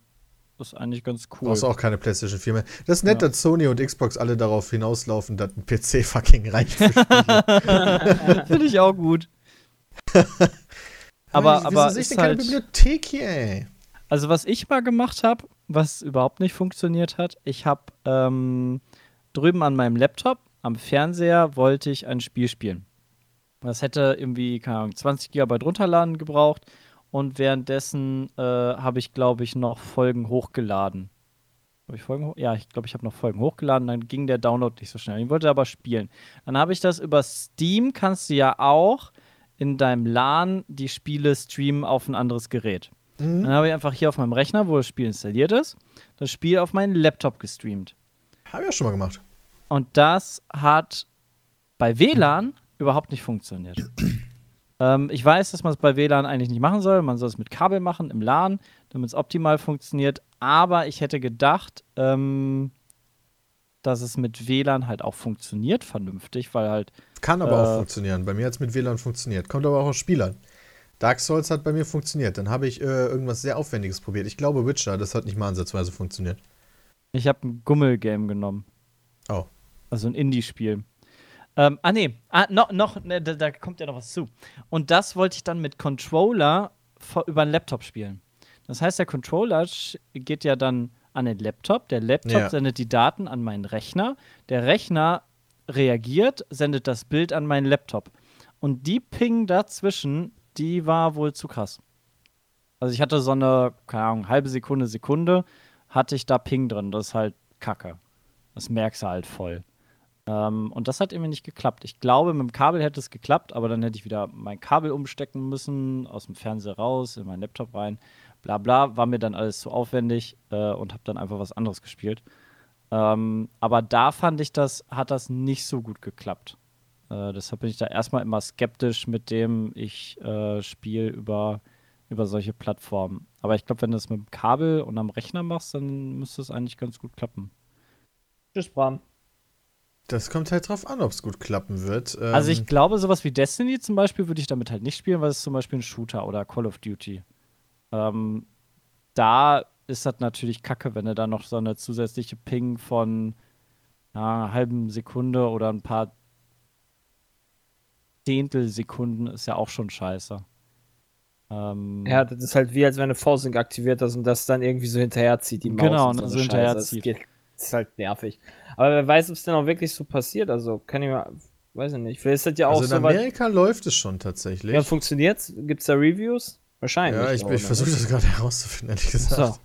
ist 0.61 0.74
eigentlich 0.74 1.05
ganz 1.05 1.28
cool. 1.33 1.39
Du 1.41 1.47
brauchst 1.47 1.65
auch 1.65 1.77
keine 1.77 1.99
PlayStation 1.99 2.39
4 2.39 2.53
mehr. 2.53 2.65
Das 2.87 2.99
ist 2.99 3.05
nett, 3.05 3.23
ja. 3.23 3.28
dass 3.28 3.43
Sony 3.43 3.66
und 3.66 3.81
Xbox 3.81 4.16
alle 4.16 4.37
darauf 4.37 4.70
hinauslaufen, 4.70 5.37
dass 5.37 5.51
ein 5.57 5.66
PC 5.66 6.05
fucking 6.05 6.51
reicht 6.51 6.73
finde 8.47 8.65
ich 8.65 8.78
auch 8.81 8.93
gut. 8.93 9.28
aber, 11.33 11.65
aber 11.65 11.89
ist, 11.89 11.97
ist 11.97 12.19
halt, 12.19 12.19
keine 12.19 12.37
Bibliothek 12.37 13.05
hier, 13.07 13.28
ey. 13.28 13.66
Also, 14.09 14.28
was 14.28 14.45
ich 14.45 14.69
mal 14.69 14.83
gemacht 14.83 15.24
habe, 15.24 15.45
was 15.69 16.03
überhaupt 16.03 16.41
nicht 16.41 16.53
funktioniert 16.53 17.19
hat, 17.19 17.37
ich 17.45 17.66
habe 17.66 17.83
ähm, 18.05 18.81
drüben 19.33 19.62
an 19.62 19.74
meinem 19.74 19.97
Laptop, 19.97 20.39
am 20.62 20.77
Fernseher, 20.77 21.57
wollte 21.57 21.91
ich 21.91 22.07
ein 22.07 22.20
Spiel 22.20 22.49
spielen. 22.49 22.87
Das 23.61 23.83
hätte 23.83 24.16
irgendwie, 24.19 24.61
keine 24.61 24.78
Ahnung, 24.78 24.97
20 24.97 25.31
GB 25.31 25.57
runterladen 25.62 26.19
gebraucht 26.19 26.66
und 27.17 27.39
währenddessen 27.39 28.29
äh, 28.37 28.43
habe 28.43 28.99
ich, 28.99 29.15
glaube 29.15 29.43
ich, 29.43 29.57
noch 29.57 29.79
Folgen 29.79 30.29
hochgeladen. 30.29 31.09
Habe 31.89 31.97
ich 31.97 32.03
Folgen 32.03 32.35
Ja, 32.37 32.53
ich 32.53 32.69
glaube, 32.69 32.87
ich 32.87 32.93
habe 32.93 33.07
noch 33.07 33.15
Folgen 33.15 33.41
hochgeladen, 33.41 33.89
dann 33.89 34.07
ging 34.07 34.27
der 34.27 34.37
Download 34.37 34.77
nicht 34.79 34.91
so 34.91 34.99
schnell. 34.99 35.23
Ich 35.23 35.31
wollte 35.31 35.49
aber 35.49 35.65
spielen. 35.65 36.11
Dann 36.45 36.59
habe 36.59 36.75
ich 36.75 36.81
das 36.81 36.99
über 36.99 37.23
Steam, 37.23 37.95
kannst 37.95 38.29
du 38.29 38.35
ja 38.35 38.59
auch 38.59 39.13
in 39.57 39.79
deinem 39.79 40.05
LAN 40.05 40.67
die 40.69 40.91
Spiele 40.91 41.35
streamen 41.35 41.85
auf 41.85 42.07
ein 42.07 42.15
anderes 42.15 42.51
Gerät. 42.51 42.91
Mhm. 43.19 43.45
Dann 43.45 43.53
habe 43.53 43.69
ich 43.69 43.73
einfach 43.73 43.95
hier 43.95 44.11
auf 44.11 44.19
meinem 44.19 44.35
Rechner, 44.35 44.69
wo 44.69 44.77
das 44.77 44.87
Spiel 44.87 45.07
installiert 45.07 45.53
ist, 45.53 45.79
das 46.19 46.31
Spiel 46.31 46.59
auf 46.59 46.75
meinen 46.75 46.95
Laptop 46.95 47.39
gestreamt. 47.39 47.97
Habe 48.53 48.65
ich 48.65 48.69
auch 48.69 48.73
schon 48.75 48.89
mal 48.89 48.91
gemacht. 48.91 49.23
Und 49.69 49.89
das 49.95 50.43
hat 50.53 51.07
bei 51.79 51.99
WLAN 51.99 52.53
überhaupt 52.77 53.11
nicht 53.11 53.23
funktioniert. 53.23 53.79
ähm, 54.78 55.09
ich 55.11 55.24
weiß, 55.24 55.51
dass 55.51 55.62
man 55.62 55.73
es 55.73 55.78
bei 55.78 55.97
WLAN 55.97 56.27
eigentlich 56.27 56.51
nicht 56.51 56.61
machen 56.61 56.81
soll. 56.82 57.03
Man 57.03 57.19
soll 57.19 57.28
es 57.28 57.39
mit 57.39 57.51
Kabel 57.51 57.81
machen, 57.81 58.11
im 58.11 58.20
LAN, 58.20 58.61
damit 58.90 59.09
es 59.09 59.15
optimal 59.15 59.59
funktioniert. 59.59 60.23
Aber 60.39 60.86
ich 60.86 61.01
hätte 61.01 61.20
gedacht, 61.20 61.85
ähm, 61.97 62.70
dass 63.82 64.03
es 64.03 64.16
mit 64.16 64.48
WLAN 64.48 64.86
halt 64.86 65.03
auch 65.03 65.15
funktioniert, 65.15 65.85
vernünftig, 65.85 66.53
weil 66.55 66.69
halt. 66.69 66.93
Kann 67.20 67.40
aber 67.40 67.53
äh, 67.53 67.66
auch 67.66 67.77
funktionieren. 67.77 68.24
Bei 68.24 68.35
mir 68.35 68.47
hat 68.47 68.55
es 68.55 68.61
mit 68.61 68.74
WLAN 68.74 68.98
funktioniert. 68.98 69.48
Kommt 69.48 69.65
aber 69.65 69.81
auch 69.81 69.86
aus 69.86 69.97
Spielern. 69.97 70.36
Dark 70.98 71.20
Souls 71.20 71.51
hat 71.51 71.62
bei 71.62 71.73
mir 71.73 71.85
funktioniert. 71.85 72.39
Dann 72.39 72.48
habe 72.48 72.66
ich 72.66 72.81
äh, 72.81 72.85
irgendwas 72.85 73.43
sehr 73.43 73.59
Aufwendiges 73.59 74.01
probiert. 74.01 74.27
Ich 74.27 74.36
glaube 74.36 74.66
Witcher, 74.66 74.97
das 74.98 75.15
hat 75.15 75.24
nicht 75.24 75.36
mal 75.36 75.48
ansatzweise 75.48 75.93
funktioniert. 75.93 76.39
Ich 77.12 77.27
habe 77.27 77.47
ein 77.47 77.62
Gummel-Game 77.65 78.28
genommen. 78.28 78.65
Oh. 79.28 79.44
Also 79.90 80.09
ein 80.09 80.15
Indie-Spiel. 80.15 80.85
Ähm, 81.57 81.78
ah, 81.83 81.93
nee, 81.93 82.16
ah, 82.28 82.47
no, 82.51 82.65
noch, 82.73 83.03
ne, 83.03 83.20
da, 83.23 83.35
da, 83.35 83.51
kommt 83.51 83.81
ja 83.81 83.87
noch 83.87 83.97
was 83.97 84.12
zu. 84.12 84.28
Und 84.69 84.91
das 84.91 85.16
wollte 85.16 85.37
ich 85.37 85.45
dann 85.45 85.61
mit 85.61 85.78
Controller 85.78 86.73
über 87.27 87.43
einen 87.43 87.53
Laptop 87.53 87.83
spielen. 87.83 88.20
Das 88.66 88.83
heißt, 88.83 88.99
der 88.99 89.07
Controller 89.07 89.66
geht 90.12 90.45
ja 90.45 90.57
dann 90.57 90.91
an 91.12 91.24
den 91.24 91.39
Laptop. 91.39 91.89
Der 91.89 92.01
Laptop 92.01 92.33
ja. 92.33 92.51
sendet 92.51 92.78
die 92.78 92.89
Daten 92.89 93.28
an 93.28 93.43
meinen 93.43 93.65
Rechner. 93.65 94.16
Der 94.49 94.65
Rechner 94.65 95.23
reagiert, 95.69 96.45
sendet 96.51 96.87
das 96.87 97.05
Bild 97.05 97.33
an 97.33 97.47
meinen 97.47 97.66
Laptop. 97.66 98.11
Und 98.61 98.87
die 98.87 99.01
Ping 99.01 99.47
dazwischen 99.47 100.33
die 100.59 100.87
war 100.87 101.15
wohl 101.15 101.33
zu 101.33 101.49
krass. 101.49 101.81
Also 102.81 102.93
ich 102.93 103.01
hatte 103.01 103.20
so 103.20 103.33
eine, 103.33 103.73
keine 103.87 104.05
Ahnung, 104.05 104.28
halbe 104.28 104.49
Sekunde, 104.49 104.87
Sekunde, 104.87 105.45
hatte 105.89 106.15
ich 106.15 106.27
da 106.27 106.39
Ping 106.39 106.69
drin. 106.69 106.91
Das 106.91 107.09
ist 107.09 107.15
halt 107.15 107.35
Kacke. 107.61 107.99
Das 108.55 108.69
merkst 108.69 109.03
du 109.03 109.07
halt 109.07 109.27
voll. 109.27 109.65
Ähm, 110.27 110.73
und 110.73 110.89
das 110.89 111.01
hat 111.01 111.12
irgendwie 111.12 111.31
nicht 111.31 111.44
geklappt. 111.44 111.85
Ich 111.85 112.01
glaube, 112.01 112.35
mit 112.35 112.40
dem 112.40 112.53
Kabel 112.53 112.82
hätte 112.82 113.01
es 113.01 113.11
geklappt, 113.11 113.53
aber 113.53 113.69
dann 113.69 113.82
hätte 113.82 113.97
ich 113.97 114.05
wieder 114.05 114.28
mein 114.32 114.61
Kabel 114.61 114.90
umstecken 114.90 115.48
müssen, 115.48 116.07
aus 116.07 116.27
dem 116.27 116.35
Fernseher 116.35 116.77
raus, 116.77 117.16
in 117.16 117.27
meinen 117.27 117.40
Laptop 117.40 117.74
rein. 117.74 117.98
Bla 118.43 118.59
bla, 118.59 118.97
war 118.97 119.07
mir 119.07 119.19
dann 119.19 119.35
alles 119.35 119.61
zu 119.61 119.70
aufwendig 119.70 120.36
äh, 120.51 120.73
und 120.73 120.93
habe 120.93 121.03
dann 121.05 121.16
einfach 121.16 121.39
was 121.39 121.53
anderes 121.53 121.82
gespielt. 121.82 122.23
Ähm, 122.90 123.48
aber 123.61 123.82
da 123.82 124.12
fand 124.12 124.40
ich 124.40 124.53
das, 124.53 124.85
hat 124.90 125.11
das 125.11 125.28
nicht 125.31 125.65
so 125.66 125.82
gut 125.82 126.03
geklappt. 126.03 126.57
Äh, 127.11 127.32
deshalb 127.32 127.61
bin 127.61 127.70
ich 127.70 127.77
da 127.77 127.86
erstmal 127.86 128.23
immer 128.23 128.40
skeptisch, 128.40 129.07
mit 129.07 129.31
dem 129.31 129.73
ich 129.74 130.20
äh, 130.20 130.62
spiele 130.62 131.09
über, 131.09 131.61
über 132.09 132.27
solche 132.27 132.53
Plattformen. 132.53 133.27
Aber 133.43 133.55
ich 133.55 133.65
glaube, 133.65 133.82
wenn 133.82 133.90
du 133.93 133.97
das 133.97 134.09
mit 134.09 134.19
dem 134.19 134.31
Kabel 134.31 134.81
und 134.81 134.98
am 134.98 135.11
Rechner 135.11 135.43
machst, 135.43 135.74
dann 135.74 136.19
müsste 136.19 136.43
es 136.43 136.51
eigentlich 136.51 136.77
ganz 136.77 136.98
gut 136.98 137.16
klappen. 137.16 137.51
Tschüss, 138.55 138.69
Bram. 138.70 139.01
Das 140.09 140.31
kommt 140.31 140.53
halt 140.53 140.69
drauf 140.69 140.87
an, 140.87 141.01
ob 141.01 141.11
es 141.11 141.23
gut 141.23 141.41
klappen 141.41 141.83
wird. 141.83 142.16
Ähm 142.20 142.35
also 142.35 142.51
ich 142.51 142.61
ähm, 142.61 142.66
glaube, 142.66 142.99
sowas 142.99 143.24
wie 143.24 143.33
Destiny 143.33 143.81
zum 143.81 143.97
Beispiel 143.97 144.28
würde 144.28 144.41
ich 144.41 144.47
damit 144.47 144.70
halt 144.70 144.83
nicht 144.83 144.97
spielen, 144.97 145.20
weil 145.20 145.31
es 145.31 145.43
zum 145.43 145.53
Beispiel 145.53 145.81
ein 145.81 145.83
Shooter 145.83 146.27
oder 146.27 146.45
Call 146.45 146.66
of 146.66 146.78
Duty. 146.78 147.23
Ähm, 147.93 148.47
da 149.15 149.65
ist 149.87 150.07
das 150.07 150.20
natürlich 150.20 150.62
kacke, 150.62 150.95
wenn 150.95 151.07
du 151.07 151.15
da 151.15 151.27
noch 151.27 151.43
so 151.43 151.57
eine 151.57 151.77
zusätzliche 151.77 152.37
Ping 152.37 152.78
von 152.78 153.35
ja, 154.15 154.45
einer 154.45 154.53
halben 154.53 154.91
Sekunde 154.91 155.49
oder 155.49 155.70
ein 155.70 155.83
paar 155.83 156.12
Zehntelsekunden 158.24 159.28
ist 159.28 159.47
ja 159.47 159.55
auch 159.55 159.69
schon 159.69 159.89
scheiße. 159.89 160.39
Ähm, 161.49 162.05
ja, 162.07 162.24
das 162.24 162.43
ist 162.43 162.55
halt 162.57 162.74
wie, 162.74 162.85
als 162.85 162.97
wenn 162.97 163.09
du 163.09 163.15
V-Sync 163.15 163.57
aktiviert 163.57 164.03
hast 164.03 164.16
und 164.16 164.24
das 164.24 164.47
dann 164.47 164.62
irgendwie 164.62 164.89
so 164.89 164.99
hinterherzieht, 164.99 165.62
die 165.62 165.70
Maus. 165.70 165.81
Genau, 165.81 166.11
und 166.11 166.19
so, 166.19 166.27
so 166.27 166.41
hinterherzieht. 166.41 167.07
Das, 167.07 167.15
das 167.15 167.23
ist 167.57 167.73
halt 167.73 167.99
nervig. 167.99 168.39
Aber 168.77 168.91
wer 168.91 169.07
weiß, 169.07 169.31
ob 169.31 169.37
es 169.37 169.43
denn 169.43 169.55
auch 169.55 169.66
wirklich 169.66 169.93
so 169.93 170.05
passiert. 170.05 170.51
Also, 170.51 170.78
kann 170.78 171.03
ich 171.03 171.09
mal, 171.09 171.31
weiß 171.74 171.93
ich 171.95 171.99
nicht. 171.99 172.20
Vielleicht 172.20 172.37
ist 172.37 172.47
das 172.47 172.59
ja 172.59 172.69
auch 172.69 172.81
also 172.81 172.85
in 172.85 172.91
so 172.91 172.97
Amerika 172.97 173.47
läuft 173.47 173.87
es 173.87 173.95
schon 173.95 174.19
tatsächlich. 174.19 174.73
Ja, 174.73 174.83
funktioniert's? 174.83 175.53
Gibt 175.57 175.81
es 175.81 175.87
da 175.87 175.95
Reviews? 175.95 176.61
Wahrscheinlich. 176.81 177.23
Ja, 177.23 177.33
ich, 177.33 177.43
ich 177.43 177.62
versuche 177.62 177.91
das 177.91 178.07
gerade 178.07 178.27
herauszufinden, 178.27 178.97
ehrlich 178.97 179.11
gesagt. 179.11 179.55
So. 179.55 179.59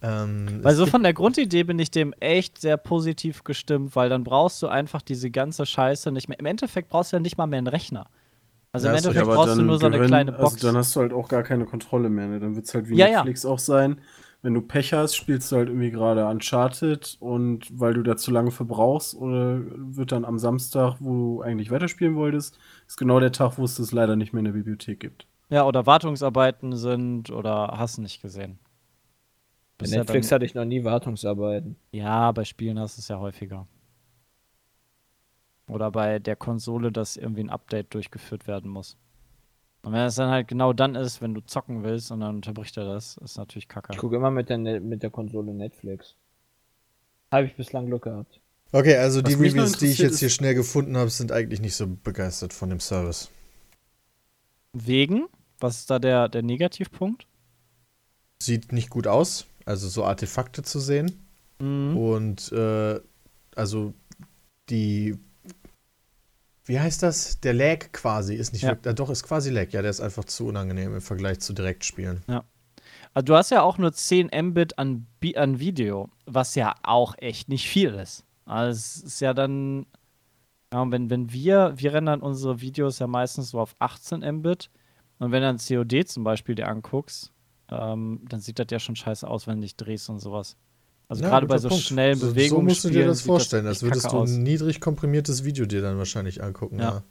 Ähm, 0.00 0.60
weil 0.62 0.74
so 0.76 0.86
von 0.86 1.02
der 1.02 1.12
Grundidee 1.12 1.64
bin 1.64 1.78
ich 1.78 1.90
dem 1.90 2.12
echt 2.20 2.60
sehr 2.60 2.76
positiv 2.76 3.42
gestimmt, 3.42 3.96
weil 3.96 4.08
dann 4.08 4.22
brauchst 4.22 4.62
du 4.62 4.68
einfach 4.68 5.02
diese 5.02 5.30
ganze 5.30 5.66
Scheiße 5.66 6.12
nicht 6.12 6.28
mehr. 6.28 6.38
Im 6.38 6.46
Endeffekt 6.46 6.88
brauchst 6.88 7.12
du 7.12 7.16
ja 7.16 7.20
nicht 7.20 7.36
mal 7.36 7.46
mehr 7.46 7.58
einen 7.58 7.66
Rechner. 7.66 8.06
Also 8.70 8.86
ja, 8.86 8.92
im 8.92 8.98
Endeffekt 8.98 9.26
brauchst 9.26 9.56
du 9.56 9.62
nur 9.62 9.78
so 9.78 9.86
eine 9.86 9.98
kleine 9.98 10.32
also 10.32 10.42
Box. 10.42 10.54
Also 10.54 10.66
dann 10.68 10.76
hast 10.76 10.94
du 10.94 11.00
halt 11.00 11.12
auch 11.12 11.28
gar 11.28 11.42
keine 11.42 11.64
Kontrolle 11.64 12.10
mehr. 12.10 12.28
Ne? 12.28 12.38
Dann 12.38 12.54
wird 12.54 12.66
es 12.66 12.74
halt 12.74 12.88
wie 12.88 12.96
ja, 12.96 13.08
Netflix 13.08 13.42
ja. 13.42 13.50
auch 13.50 13.58
sein. 13.58 14.00
Wenn 14.40 14.54
du 14.54 14.62
Pech 14.62 14.92
hast, 14.92 15.16
spielst 15.16 15.50
du 15.50 15.56
halt 15.56 15.68
irgendwie 15.68 15.90
gerade 15.90 16.26
Uncharted 16.26 17.16
und 17.18 17.66
weil 17.72 17.94
du 17.94 18.02
da 18.02 18.16
zu 18.16 18.30
lange 18.30 18.52
verbrauchst 18.52 19.16
oder 19.16 19.60
wird 19.64 20.12
dann 20.12 20.24
am 20.24 20.38
Samstag, 20.38 20.96
wo 21.00 21.12
du 21.12 21.42
eigentlich 21.42 21.72
weiterspielen 21.72 22.14
wolltest, 22.14 22.58
ist 22.86 22.96
genau 22.96 23.18
der 23.18 23.32
Tag, 23.32 23.58
wo 23.58 23.64
es 23.64 23.74
das 23.74 23.90
leider 23.90 24.14
nicht 24.14 24.32
mehr 24.32 24.38
in 24.40 24.44
der 24.44 24.52
Bibliothek 24.52 25.00
gibt. 25.00 25.26
Ja, 25.50 25.66
oder 25.66 25.86
Wartungsarbeiten 25.86 26.76
sind 26.76 27.30
oder 27.30 27.74
hast 27.78 27.98
du 27.98 28.02
nicht 28.02 28.22
gesehen. 28.22 28.58
Bei 29.76 29.86
Netflix 29.86 30.30
ja 30.30 30.36
hatte 30.36 30.44
ich 30.44 30.54
noch 30.54 30.64
nie 30.64 30.84
Wartungsarbeiten. 30.84 31.76
Ja, 31.90 32.30
bei 32.32 32.44
Spielen 32.44 32.78
hast 32.78 32.96
du 32.96 33.00
es 33.00 33.08
ja 33.08 33.18
häufiger. 33.18 33.66
Oder 35.68 35.90
bei 35.90 36.18
der 36.18 36.36
Konsole, 36.36 36.92
dass 36.92 37.16
irgendwie 37.16 37.42
ein 37.42 37.50
Update 37.50 37.92
durchgeführt 37.92 38.46
werden 38.46 38.70
muss. 38.70 38.96
Und 39.82 39.92
wenn 39.92 40.00
es 40.00 40.16
dann 40.16 40.30
halt 40.30 40.48
genau 40.48 40.72
dann 40.72 40.94
ist, 40.94 41.22
wenn 41.22 41.34
du 41.34 41.40
zocken 41.40 41.82
willst 41.82 42.10
und 42.10 42.20
dann 42.20 42.36
unterbricht 42.36 42.76
er 42.76 42.84
das, 42.84 43.16
ist 43.18 43.36
natürlich 43.36 43.68
kacke. 43.68 43.92
Ich 43.92 43.98
gucke 43.98 44.16
immer 44.16 44.30
mit 44.30 44.48
der, 44.48 44.58
ne 44.58 44.80
mit 44.80 45.02
der 45.02 45.10
Konsole 45.10 45.54
Netflix. 45.54 46.14
Habe 47.30 47.46
ich 47.46 47.56
bislang 47.56 47.86
Glück 47.86 48.02
gehabt. 48.02 48.40
Okay, 48.72 48.96
also 48.96 49.22
Was 49.22 49.28
die 49.28 49.34
Reviews, 49.34 49.72
die 49.72 49.86
ich 49.86 49.98
jetzt 49.98 50.18
hier 50.18 50.30
schnell 50.30 50.54
gefunden 50.54 50.96
habe, 50.96 51.10
sind 51.10 51.32
eigentlich 51.32 51.60
nicht 51.60 51.76
so 51.76 51.86
begeistert 51.86 52.52
von 52.52 52.68
dem 52.68 52.80
Service. 52.80 53.30
Wegen? 54.72 55.26
Was 55.60 55.78
ist 55.78 55.90
da 55.90 55.98
der, 55.98 56.28
der 56.28 56.42
Negativpunkt? 56.42 57.26
Sieht 58.40 58.72
nicht 58.72 58.90
gut 58.90 59.06
aus 59.06 59.46
also 59.68 59.88
so 59.88 60.04
Artefakte 60.04 60.62
zu 60.62 60.80
sehen. 60.80 61.28
Mhm. 61.60 61.96
Und 61.96 62.52
äh, 62.52 63.00
also 63.54 63.92
die, 64.70 65.16
wie 66.68 66.78
heißt 66.78 67.02
das? 67.02 67.40
Der 67.40 67.54
Lag 67.54 67.92
quasi 67.92 68.34
ist 68.34 68.52
nicht 68.52 68.62
ja. 68.62 68.70
wirklich, 68.70 68.92
äh, 68.92 68.94
doch 68.94 69.10
ist 69.10 69.22
quasi 69.22 69.50
Lag, 69.50 69.70
ja, 69.70 69.80
der 69.80 69.90
ist 69.90 70.00
einfach 70.00 70.24
zu 70.24 70.46
unangenehm 70.46 70.94
im 70.94 71.00
Vergleich 71.00 71.40
zu 71.40 71.52
Direktspielen. 71.52 72.22
Ja. 72.28 72.44
Also 73.14 73.24
du 73.24 73.34
hast 73.36 73.50
ja 73.50 73.62
auch 73.62 73.78
nur 73.78 73.92
10 73.92 74.30
Mbit 74.32 74.78
an, 74.78 75.06
an 75.34 75.58
Video, 75.58 76.10
was 76.26 76.54
ja 76.54 76.74
auch 76.82 77.14
echt 77.18 77.48
nicht 77.48 77.68
viel 77.68 77.94
ist. 77.94 78.24
Also 78.44 78.70
es 78.70 79.02
ist 79.02 79.20
ja 79.20 79.34
dann, 79.34 79.86
ja, 80.72 80.90
wenn, 80.90 81.10
wenn 81.10 81.32
wir, 81.32 81.72
wir 81.76 81.94
rendern 81.94 82.20
unsere 82.20 82.60
Videos 82.60 82.98
ja 82.98 83.06
meistens 83.06 83.50
so 83.50 83.60
auf 83.60 83.74
18 83.78 84.20
Mbit 84.20 84.70
und 85.18 85.32
wenn 85.32 85.42
dann 85.42 85.58
COD 85.58 86.06
zum 86.06 86.22
Beispiel 86.22 86.54
dir 86.54 86.68
anguckst, 86.68 87.32
ähm, 87.70 88.20
dann 88.28 88.40
sieht 88.40 88.58
das 88.58 88.66
ja 88.70 88.78
schon 88.78 88.96
scheiße 88.96 89.26
aus, 89.26 89.46
wenn 89.46 89.56
du 89.56 89.62
dich 89.62 89.76
drehst 89.76 90.08
und 90.10 90.20
sowas. 90.20 90.56
Also 91.08 91.22
ja, 91.22 91.30
gerade 91.30 91.46
bei 91.46 91.58
so 91.58 91.68
Punkt. 91.68 91.84
schnellen 91.84 92.20
Bewegungen. 92.20 92.60
So 92.60 92.68
musst 92.68 92.84
du 92.84 92.90
dir 92.90 93.06
das 93.06 93.22
vorstellen, 93.22 93.64
das 93.64 93.78
als 93.78 93.82
würdest 93.82 94.12
du 94.12 94.20
ein 94.20 94.42
niedrig 94.42 94.80
komprimiertes 94.80 95.42
Video 95.42 95.64
dir 95.64 95.80
dann 95.80 95.96
wahrscheinlich 95.96 96.42
angucken. 96.42 96.78
Ja. 96.78 96.84
ja. 96.84 97.02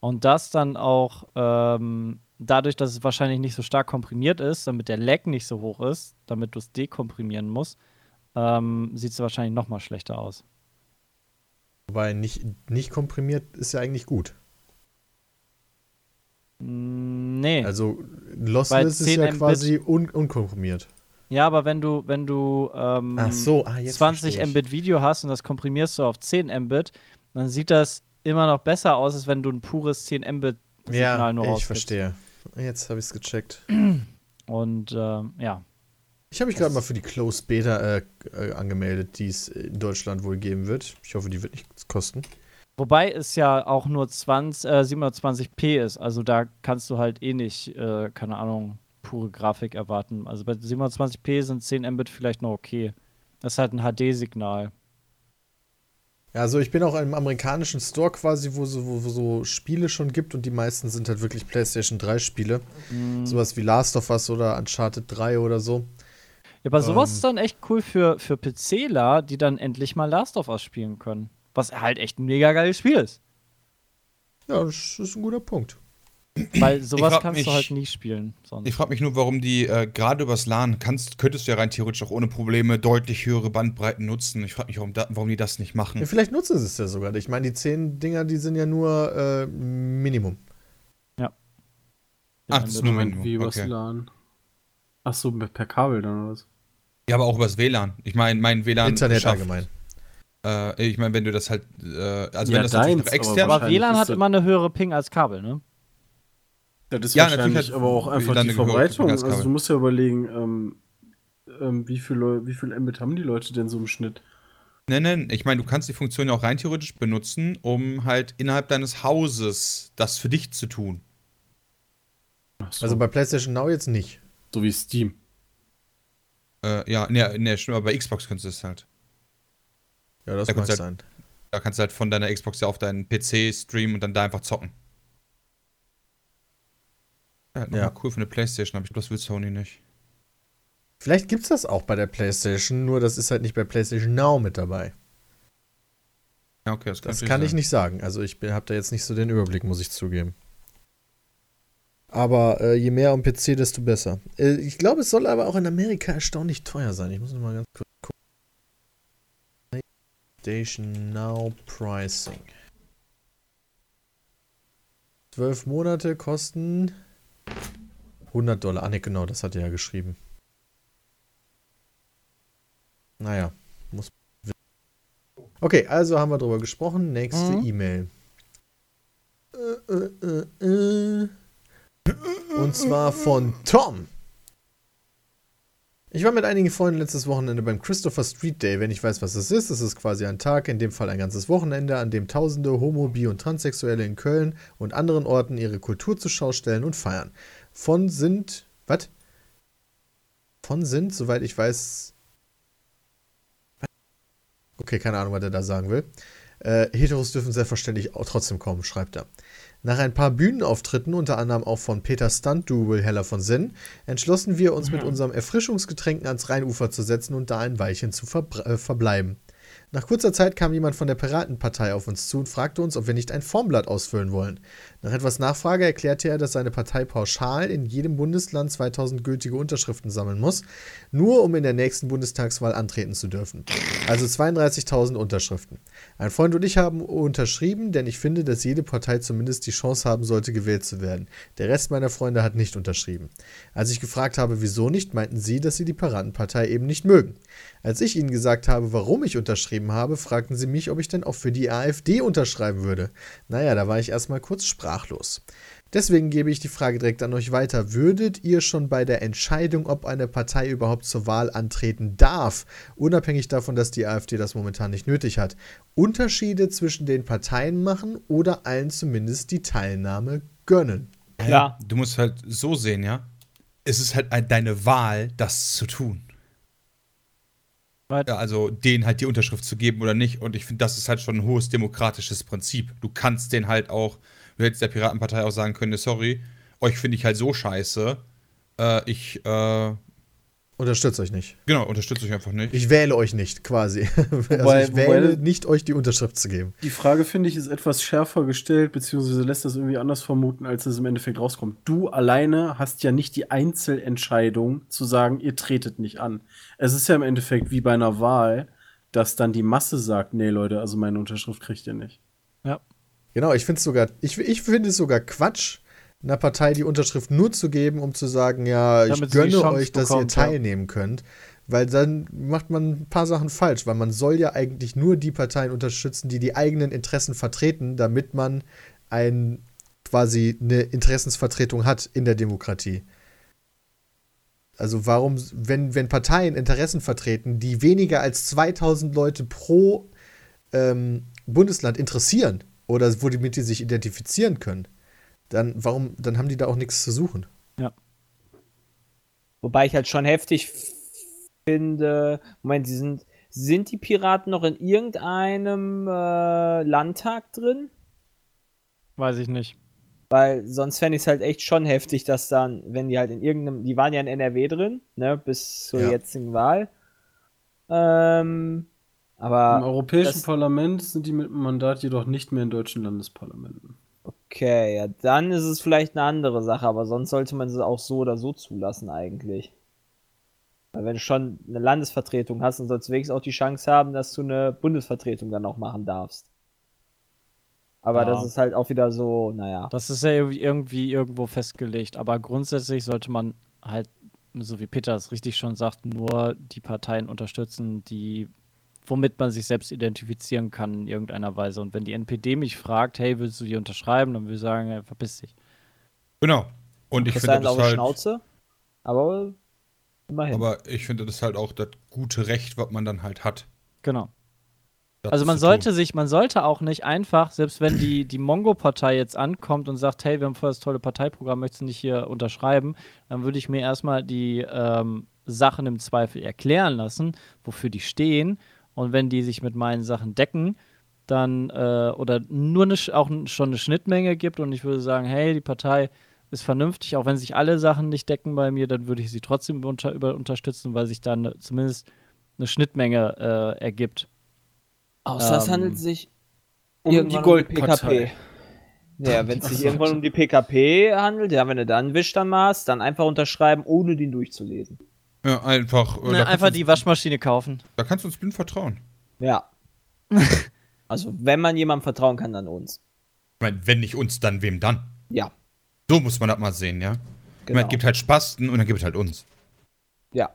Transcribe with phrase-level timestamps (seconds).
[0.00, 4.88] Und das dann auch ähm, dadurch, dass es wahrscheinlich nicht so stark komprimiert ist, damit
[4.88, 7.78] der Lag nicht so hoch ist, damit du es dekomprimieren musst,
[8.34, 10.44] ähm, sieht es wahrscheinlich noch mal schlechter aus.
[11.88, 14.34] Wobei nicht, nicht komprimiert ist ja eigentlich gut.
[16.58, 17.64] Mm, nee.
[17.64, 18.02] Also
[18.34, 20.88] Lossless ist ja quasi un unkomprimiert.
[21.28, 25.42] Ja, aber wenn du, wenn du ähm, so, ah, 20 Mbit Video hast und das
[25.42, 26.92] komprimierst du auf 10 Mbit,
[27.34, 30.56] dann sieht das immer noch besser aus, als wenn du ein pures 10 Mbit
[30.86, 32.14] Signal ja, nur ich verstehe.
[32.56, 33.62] Jetzt habe ich es gecheckt.
[34.46, 35.62] Und äh, ja.
[36.30, 38.02] Ich habe mich gerade mal für die Closed Beta äh,
[38.32, 40.94] äh, angemeldet, die es in Deutschland wohl geben wird.
[41.02, 42.22] Ich hoffe, die wird nichts kosten.
[42.76, 45.98] Wobei es ja auch nur 20, äh, 720p ist.
[45.98, 48.78] Also da kannst du halt eh nicht, äh, keine Ahnung,
[49.08, 50.26] pure Grafik erwarten.
[50.26, 52.92] Also bei 720p sind 10 Mbit vielleicht noch okay.
[53.40, 54.70] Das ist halt ein HD-Signal.
[56.34, 59.88] Ja, also ich bin auch im amerikanischen Store quasi, wo so, wo, wo so Spiele
[59.88, 62.60] schon gibt und die meisten sind halt wirklich PlayStation 3 Spiele.
[62.90, 63.24] Mhm.
[63.24, 65.86] Sowas wie Last of Us oder Uncharted 3 oder so.
[66.62, 70.04] Ja, aber sowas ähm, ist dann echt cool für, für PCler, die dann endlich mal
[70.04, 71.30] Last of Us spielen können.
[71.54, 73.22] Was halt echt ein mega geiles Spiel ist.
[74.48, 75.78] Ja, das ist ein guter Punkt.
[76.58, 78.34] Weil sowas kannst mich, du halt nie spielen.
[78.44, 78.68] Sonst.
[78.68, 81.70] Ich frage mich nur, warum die äh, gerade übers LAN kannst, könntest du ja rein
[81.70, 84.44] theoretisch auch ohne Probleme deutlich höhere Bandbreiten nutzen.
[84.44, 86.00] Ich frage mich, warum, da, warum die das nicht machen.
[86.00, 87.14] Ja, vielleicht nutzen sie es ja sogar.
[87.14, 90.38] Ich meine, die zehn Dinger, die sind ja nur äh, Minimum.
[91.18, 91.32] Ja.
[92.48, 93.24] Ach, das ist nur Minimum.
[93.24, 93.66] Wie übers okay.
[93.66, 94.10] LAN.
[95.04, 96.46] Ach so, per Kabel dann oder was?
[97.08, 97.94] Ja, aber auch übers WLAN.
[98.04, 98.90] Ich meine, mein WLAN.
[98.90, 99.66] Internet schafft, allgemein.
[100.44, 101.62] Äh, ich meine, wenn du das halt.
[101.82, 101.86] Äh,
[102.36, 103.50] also, ja, wenn das deins, noch extern.
[103.50, 105.60] Aber WLAN hat immer eine höhere Ping als Kabel, ne?
[106.90, 109.10] Das ist ja, wahrscheinlich aber auch einfach die Verbreitung.
[109.10, 110.76] Also du musst ja überlegen, ähm,
[111.60, 114.22] ähm, wie viel, wie viel Mbit haben die Leute denn so im Schnitt?
[114.88, 118.34] Nein, nein, ich meine, du kannst die Funktion ja auch rein theoretisch benutzen, um halt
[118.38, 121.02] innerhalb deines Hauses das für dich zu tun.
[122.70, 122.86] So.
[122.86, 124.20] Also bei PlayStation Now jetzt nicht.
[124.54, 125.14] So wie Steam.
[126.64, 128.86] Äh, ja, ne, ne, stimmt, aber bei Xbox kannst du es halt.
[130.26, 130.98] Ja, das da mag halt, sein.
[131.50, 134.24] Da kannst du halt von deiner Xbox ja auf deinen PC streamen und dann da
[134.24, 134.70] einfach zocken.
[137.70, 137.94] Ja, ja.
[138.02, 139.80] cool für eine Playstation, aber ich glaube, das will Sony nicht.
[141.00, 144.14] Vielleicht gibt es das auch bei der Playstation, nur das ist halt nicht bei PlayStation
[144.14, 144.92] Now mit dabei.
[146.66, 147.42] Ja, okay, das, das kann sein.
[147.42, 148.02] ich nicht sagen.
[148.02, 150.34] Also ich habe da jetzt nicht so den Überblick, muss ich zugeben.
[152.08, 154.20] Aber äh, je mehr am PC, desto besser.
[154.38, 157.10] Äh, ich glaube, es soll aber auch in Amerika erstaunlich teuer sein.
[157.12, 158.18] Ich muss noch mal ganz kurz gucken.
[160.42, 162.40] PlayStation Now Pricing.
[165.30, 166.92] Zwölf Monate kosten
[168.28, 168.82] 100 Dollar.
[168.82, 170.16] Ah, ne, genau, das hat er ja geschrieben.
[173.18, 173.52] Naja,
[173.90, 174.08] muss.
[175.60, 177.12] Okay, also haben wir drüber gesprochen.
[177.12, 177.66] Nächste mhm.
[177.66, 178.10] E-Mail.
[179.54, 179.92] Äh,
[180.64, 181.28] äh, äh.
[182.56, 184.06] Und zwar von Tom.
[186.10, 188.80] Ich war mit einigen Freunden letztes Wochenende beim Christopher Street Day.
[188.80, 191.50] Wenn ich weiß, was das ist, ist quasi ein Tag, in dem Fall ein ganzes
[191.50, 196.16] Wochenende, an dem Tausende Homo, Bi und Transsexuelle in Köln und anderen Orten ihre Kultur
[196.16, 197.30] zur Schau stellen und feiern.
[197.72, 198.66] Von sind.
[198.86, 199.10] Was?
[200.62, 202.14] Von sind, soweit ich weiß.
[204.78, 206.04] Okay, keine Ahnung, was er da sagen will.
[206.60, 209.26] Äh, Heteros dürfen selbstverständlich auch trotzdem kommen, schreibt er.
[209.84, 213.74] Nach ein paar Bühnenauftritten, unter anderem auch von Peter Stunt-Double Heller von Sinn,
[214.06, 214.96] entschlossen wir uns mhm.
[214.96, 218.26] mit unserem Erfrischungsgetränken ans Rheinufer zu setzen und da ein Weilchen zu
[218.64, 219.36] äh, verbleiben.
[219.90, 223.06] Nach kurzer Zeit kam jemand von der Piratenpartei auf uns zu und fragte uns, ob
[223.06, 224.60] wir nicht ein Formblatt ausfüllen wollen.
[225.00, 230.10] Nach etwas Nachfrage erklärte er, dass seine Partei pauschal in jedem Bundesland 2000 gültige Unterschriften
[230.10, 230.62] sammeln muss,
[231.12, 233.64] nur um in der nächsten Bundestagswahl antreten zu dürfen.
[234.08, 235.78] Also 32.000 Unterschriften.
[236.18, 240.08] Ein Freund und ich haben unterschrieben, denn ich finde, dass jede Partei zumindest die Chance
[240.08, 241.28] haben sollte, gewählt zu werden.
[241.58, 243.28] Der Rest meiner Freunde hat nicht unterschrieben.
[243.74, 247.36] Als ich gefragt habe, wieso nicht, meinten sie, dass sie die Piratenpartei eben nicht mögen.
[247.84, 251.22] Als ich ihnen gesagt habe, warum ich unterschrieben habe, fragten sie mich, ob ich denn
[251.22, 253.10] auch für die AfD unterschreiben würde.
[253.46, 254.87] Naja, da war ich erstmal kurz sprachlos.
[255.92, 257.92] Deswegen gebe ich die Frage direkt an euch weiter.
[257.92, 262.66] Würdet ihr schon bei der Entscheidung, ob eine Partei überhaupt zur Wahl antreten darf,
[262.96, 265.56] unabhängig davon, dass die AfD das momentan nicht nötig hat,
[265.94, 271.08] Unterschiede zwischen den Parteien machen oder allen zumindest die Teilnahme gönnen?
[271.48, 271.78] Ja.
[271.86, 273.26] Du musst halt so sehen, ja.
[273.84, 276.22] Es ist halt deine Wahl, das zu tun.
[278.10, 280.40] Ja, also denen halt die Unterschrift zu geben oder nicht.
[280.40, 282.92] Und ich finde, das ist halt schon ein hohes demokratisches Prinzip.
[283.00, 284.18] Du kannst den halt auch,
[284.58, 286.42] du hättest der Piratenpartei auch sagen können, sorry,
[286.80, 288.18] euch finde ich halt so scheiße.
[288.78, 289.94] Äh, ich, äh,
[290.80, 291.56] Unterstützt euch nicht.
[291.66, 292.72] Genau, unterstützt euch einfach nicht.
[292.72, 294.08] Ich wähle euch nicht, quasi.
[294.16, 296.72] also ich wähle nicht, euch die Unterschrift zu geben.
[296.84, 300.86] Die Frage, finde ich, ist etwas schärfer gestellt, beziehungsweise lässt das irgendwie anders vermuten, als
[300.86, 301.78] es im Endeffekt rauskommt.
[301.84, 306.42] Du alleine hast ja nicht die Einzelentscheidung zu sagen, ihr tretet nicht an.
[306.78, 308.68] Es ist ja im Endeffekt wie bei einer Wahl,
[309.10, 312.20] dass dann die Masse sagt, nee, Leute, also meine Unterschrift kriegt ihr nicht.
[312.62, 312.80] Ja.
[313.34, 315.78] Genau, ich finde es sogar, ich, ich finde es sogar Quatsch,
[316.22, 319.92] einer Partei die Unterschrift nur zu geben, um zu sagen, ja, ich Damit gönne euch,
[319.92, 320.86] dass bekommt, ihr teilnehmen ja.
[320.86, 321.22] könnt.
[321.68, 325.30] Weil dann macht man ein paar Sachen falsch, weil man soll ja eigentlich nur die
[325.30, 328.64] Parteien unterstützen, die die eigenen Interessen vertreten, damit man
[329.10, 329.62] ein
[330.04, 333.02] quasi eine Interessensvertretung hat in der Demokratie.
[334.78, 340.08] Also warum, wenn, wenn Parteien Interessen vertreten, die weniger als 2000 Leute pro
[340.72, 344.88] ähm, Bundesland interessieren oder womit die sich identifizieren können,
[345.50, 347.46] dann warum, dann haben die da auch nichts zu suchen.
[347.78, 347.92] Ja.
[349.60, 350.72] Wobei ich halt schon heftig
[351.66, 357.90] finde, Moment, sie sind, sind die Piraten noch in irgendeinem äh, Landtag drin?
[359.16, 359.76] Weiß ich nicht.
[360.30, 363.42] Weil sonst fände ich es halt echt schon heftig, dass dann, wenn die halt in
[363.42, 366.10] irgendeinem, die waren ja in NRW drin, ne, bis zur ja.
[366.10, 366.88] jetzigen Wahl.
[367.88, 368.86] Ähm,
[369.38, 369.78] aber.
[369.78, 373.96] Im Europäischen Parlament sind die mit dem Mandat jedoch nicht mehr in deutschen Landesparlamenten.
[374.24, 377.98] Okay, ja, dann ist es vielleicht eine andere Sache, aber sonst sollte man es auch
[377.98, 379.72] so oder so zulassen eigentlich.
[380.92, 384.12] Weil wenn du schon eine Landesvertretung hast, dann sollst du wenigstens auch die Chance haben,
[384.12, 386.50] dass du eine Bundesvertretung dann auch machen darfst.
[388.00, 388.30] Aber ja.
[388.30, 389.88] das ist halt auch wieder so, naja.
[389.90, 394.08] Das ist ja irgendwie irgendwo festgelegt, aber grundsätzlich sollte man halt,
[394.54, 398.48] so wie Peter es richtig schon sagt, nur die Parteien unterstützen, die
[399.10, 401.80] womit man sich selbst identifizieren kann in irgendeiner Weise.
[401.80, 404.90] Und wenn die NPD mich fragt, hey, willst du die unterschreiben, dann würde ich sagen,
[404.90, 405.54] ja, verpiss dich.
[406.40, 406.66] Genau.
[407.08, 408.40] Und ich finde das halt, Schnauze,
[409.02, 409.52] aber
[410.28, 410.54] immerhin.
[410.54, 413.66] Aber ich finde das halt auch das gute Recht, was man dann halt hat.
[414.02, 414.28] Genau.
[415.24, 415.94] also man sollte tun.
[415.94, 420.24] sich, man sollte auch nicht einfach, selbst wenn die, die Mongo-Partei jetzt ankommt und sagt,
[420.24, 422.94] hey, wir haben voll das tolle Parteiprogramm, möchtest du nicht hier unterschreiben,
[423.28, 427.32] dann würde ich mir erstmal die ähm, Sachen im Zweifel erklären lassen,
[427.64, 428.58] wofür die stehen
[428.98, 430.76] und wenn die sich mit meinen Sachen decken,
[431.26, 435.54] dann äh, oder nur eine, auch schon eine Schnittmenge gibt und ich würde sagen, hey,
[435.54, 436.10] die Partei
[436.50, 439.40] ist vernünftig, auch wenn sich alle Sachen nicht decken bei mir, dann würde ich sie
[439.40, 442.10] trotzdem unter, über, unterstützen, weil sich dann zumindest
[442.58, 444.28] eine Schnittmenge äh, ergibt.
[445.24, 446.30] Außer ähm, es handelt sich
[447.02, 448.32] um die Gold-PKP.
[449.18, 452.48] Ja, wenn es sich irgendwann um die PKP handelt, ja, wenn du dann Wisch dann
[452.48, 454.98] machst, dann einfach unterschreiben, ohne den durchzulesen.
[455.48, 456.22] Ja, einfach.
[456.22, 457.82] Ne, einfach die Waschmaschine kaufen.
[457.96, 458.98] Da kannst du uns blind vertrauen.
[459.38, 459.70] Ja.
[461.08, 463.00] also, wenn man jemandem vertrauen kann, dann uns.
[463.56, 465.10] Ich meine, wenn nicht uns, dann wem dann?
[465.30, 465.50] Ja.
[466.10, 467.12] So muss man das mal sehen, ja?
[467.12, 467.22] Genau.
[467.66, 469.46] Ich meine, es gibt halt Spasten und dann gibt es halt uns.
[470.32, 470.50] Ja.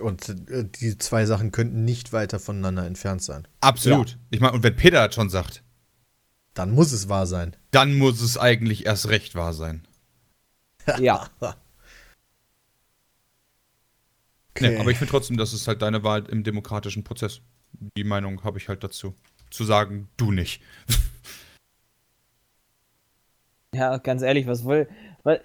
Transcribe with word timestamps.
Und 0.00 0.28
äh, 0.48 0.64
die 0.64 0.96
zwei 0.98 1.26
Sachen 1.26 1.50
könnten 1.50 1.84
nicht 1.84 2.12
weiter 2.12 2.38
voneinander 2.38 2.86
entfernt 2.86 3.22
sein. 3.22 3.48
Absolut. 3.60 4.10
Ja. 4.10 4.16
Ich 4.30 4.40
meine, 4.40 4.52
und 4.52 4.62
wenn 4.62 4.76
Peter 4.76 5.04
das 5.04 5.14
schon 5.14 5.30
sagt, 5.30 5.64
dann 6.54 6.70
muss 6.70 6.92
es 6.92 7.08
wahr 7.08 7.26
sein. 7.26 7.56
Dann 7.72 7.98
muss 7.98 8.20
es 8.20 8.38
eigentlich 8.38 8.86
erst 8.86 9.08
recht 9.08 9.34
wahr 9.34 9.52
sein. 9.52 9.86
Ja. 11.00 11.28
Okay. 14.58 14.70
Nee, 14.70 14.78
aber 14.78 14.90
ich 14.90 14.98
finde 14.98 15.12
trotzdem, 15.12 15.36
das 15.36 15.52
ist 15.52 15.68
halt 15.68 15.82
deine 15.82 16.02
Wahl 16.02 16.24
im 16.28 16.42
demokratischen 16.42 17.04
Prozess. 17.04 17.40
Die 17.96 18.04
Meinung 18.04 18.42
habe 18.42 18.58
ich 18.58 18.68
halt 18.68 18.82
dazu. 18.82 19.14
Zu 19.50 19.64
sagen, 19.64 20.08
du 20.16 20.32
nicht. 20.32 20.62
ja, 23.74 23.98
ganz 23.98 24.22
ehrlich, 24.22 24.46
was 24.46 24.64
will. 24.64 24.88
Weil, 25.22 25.42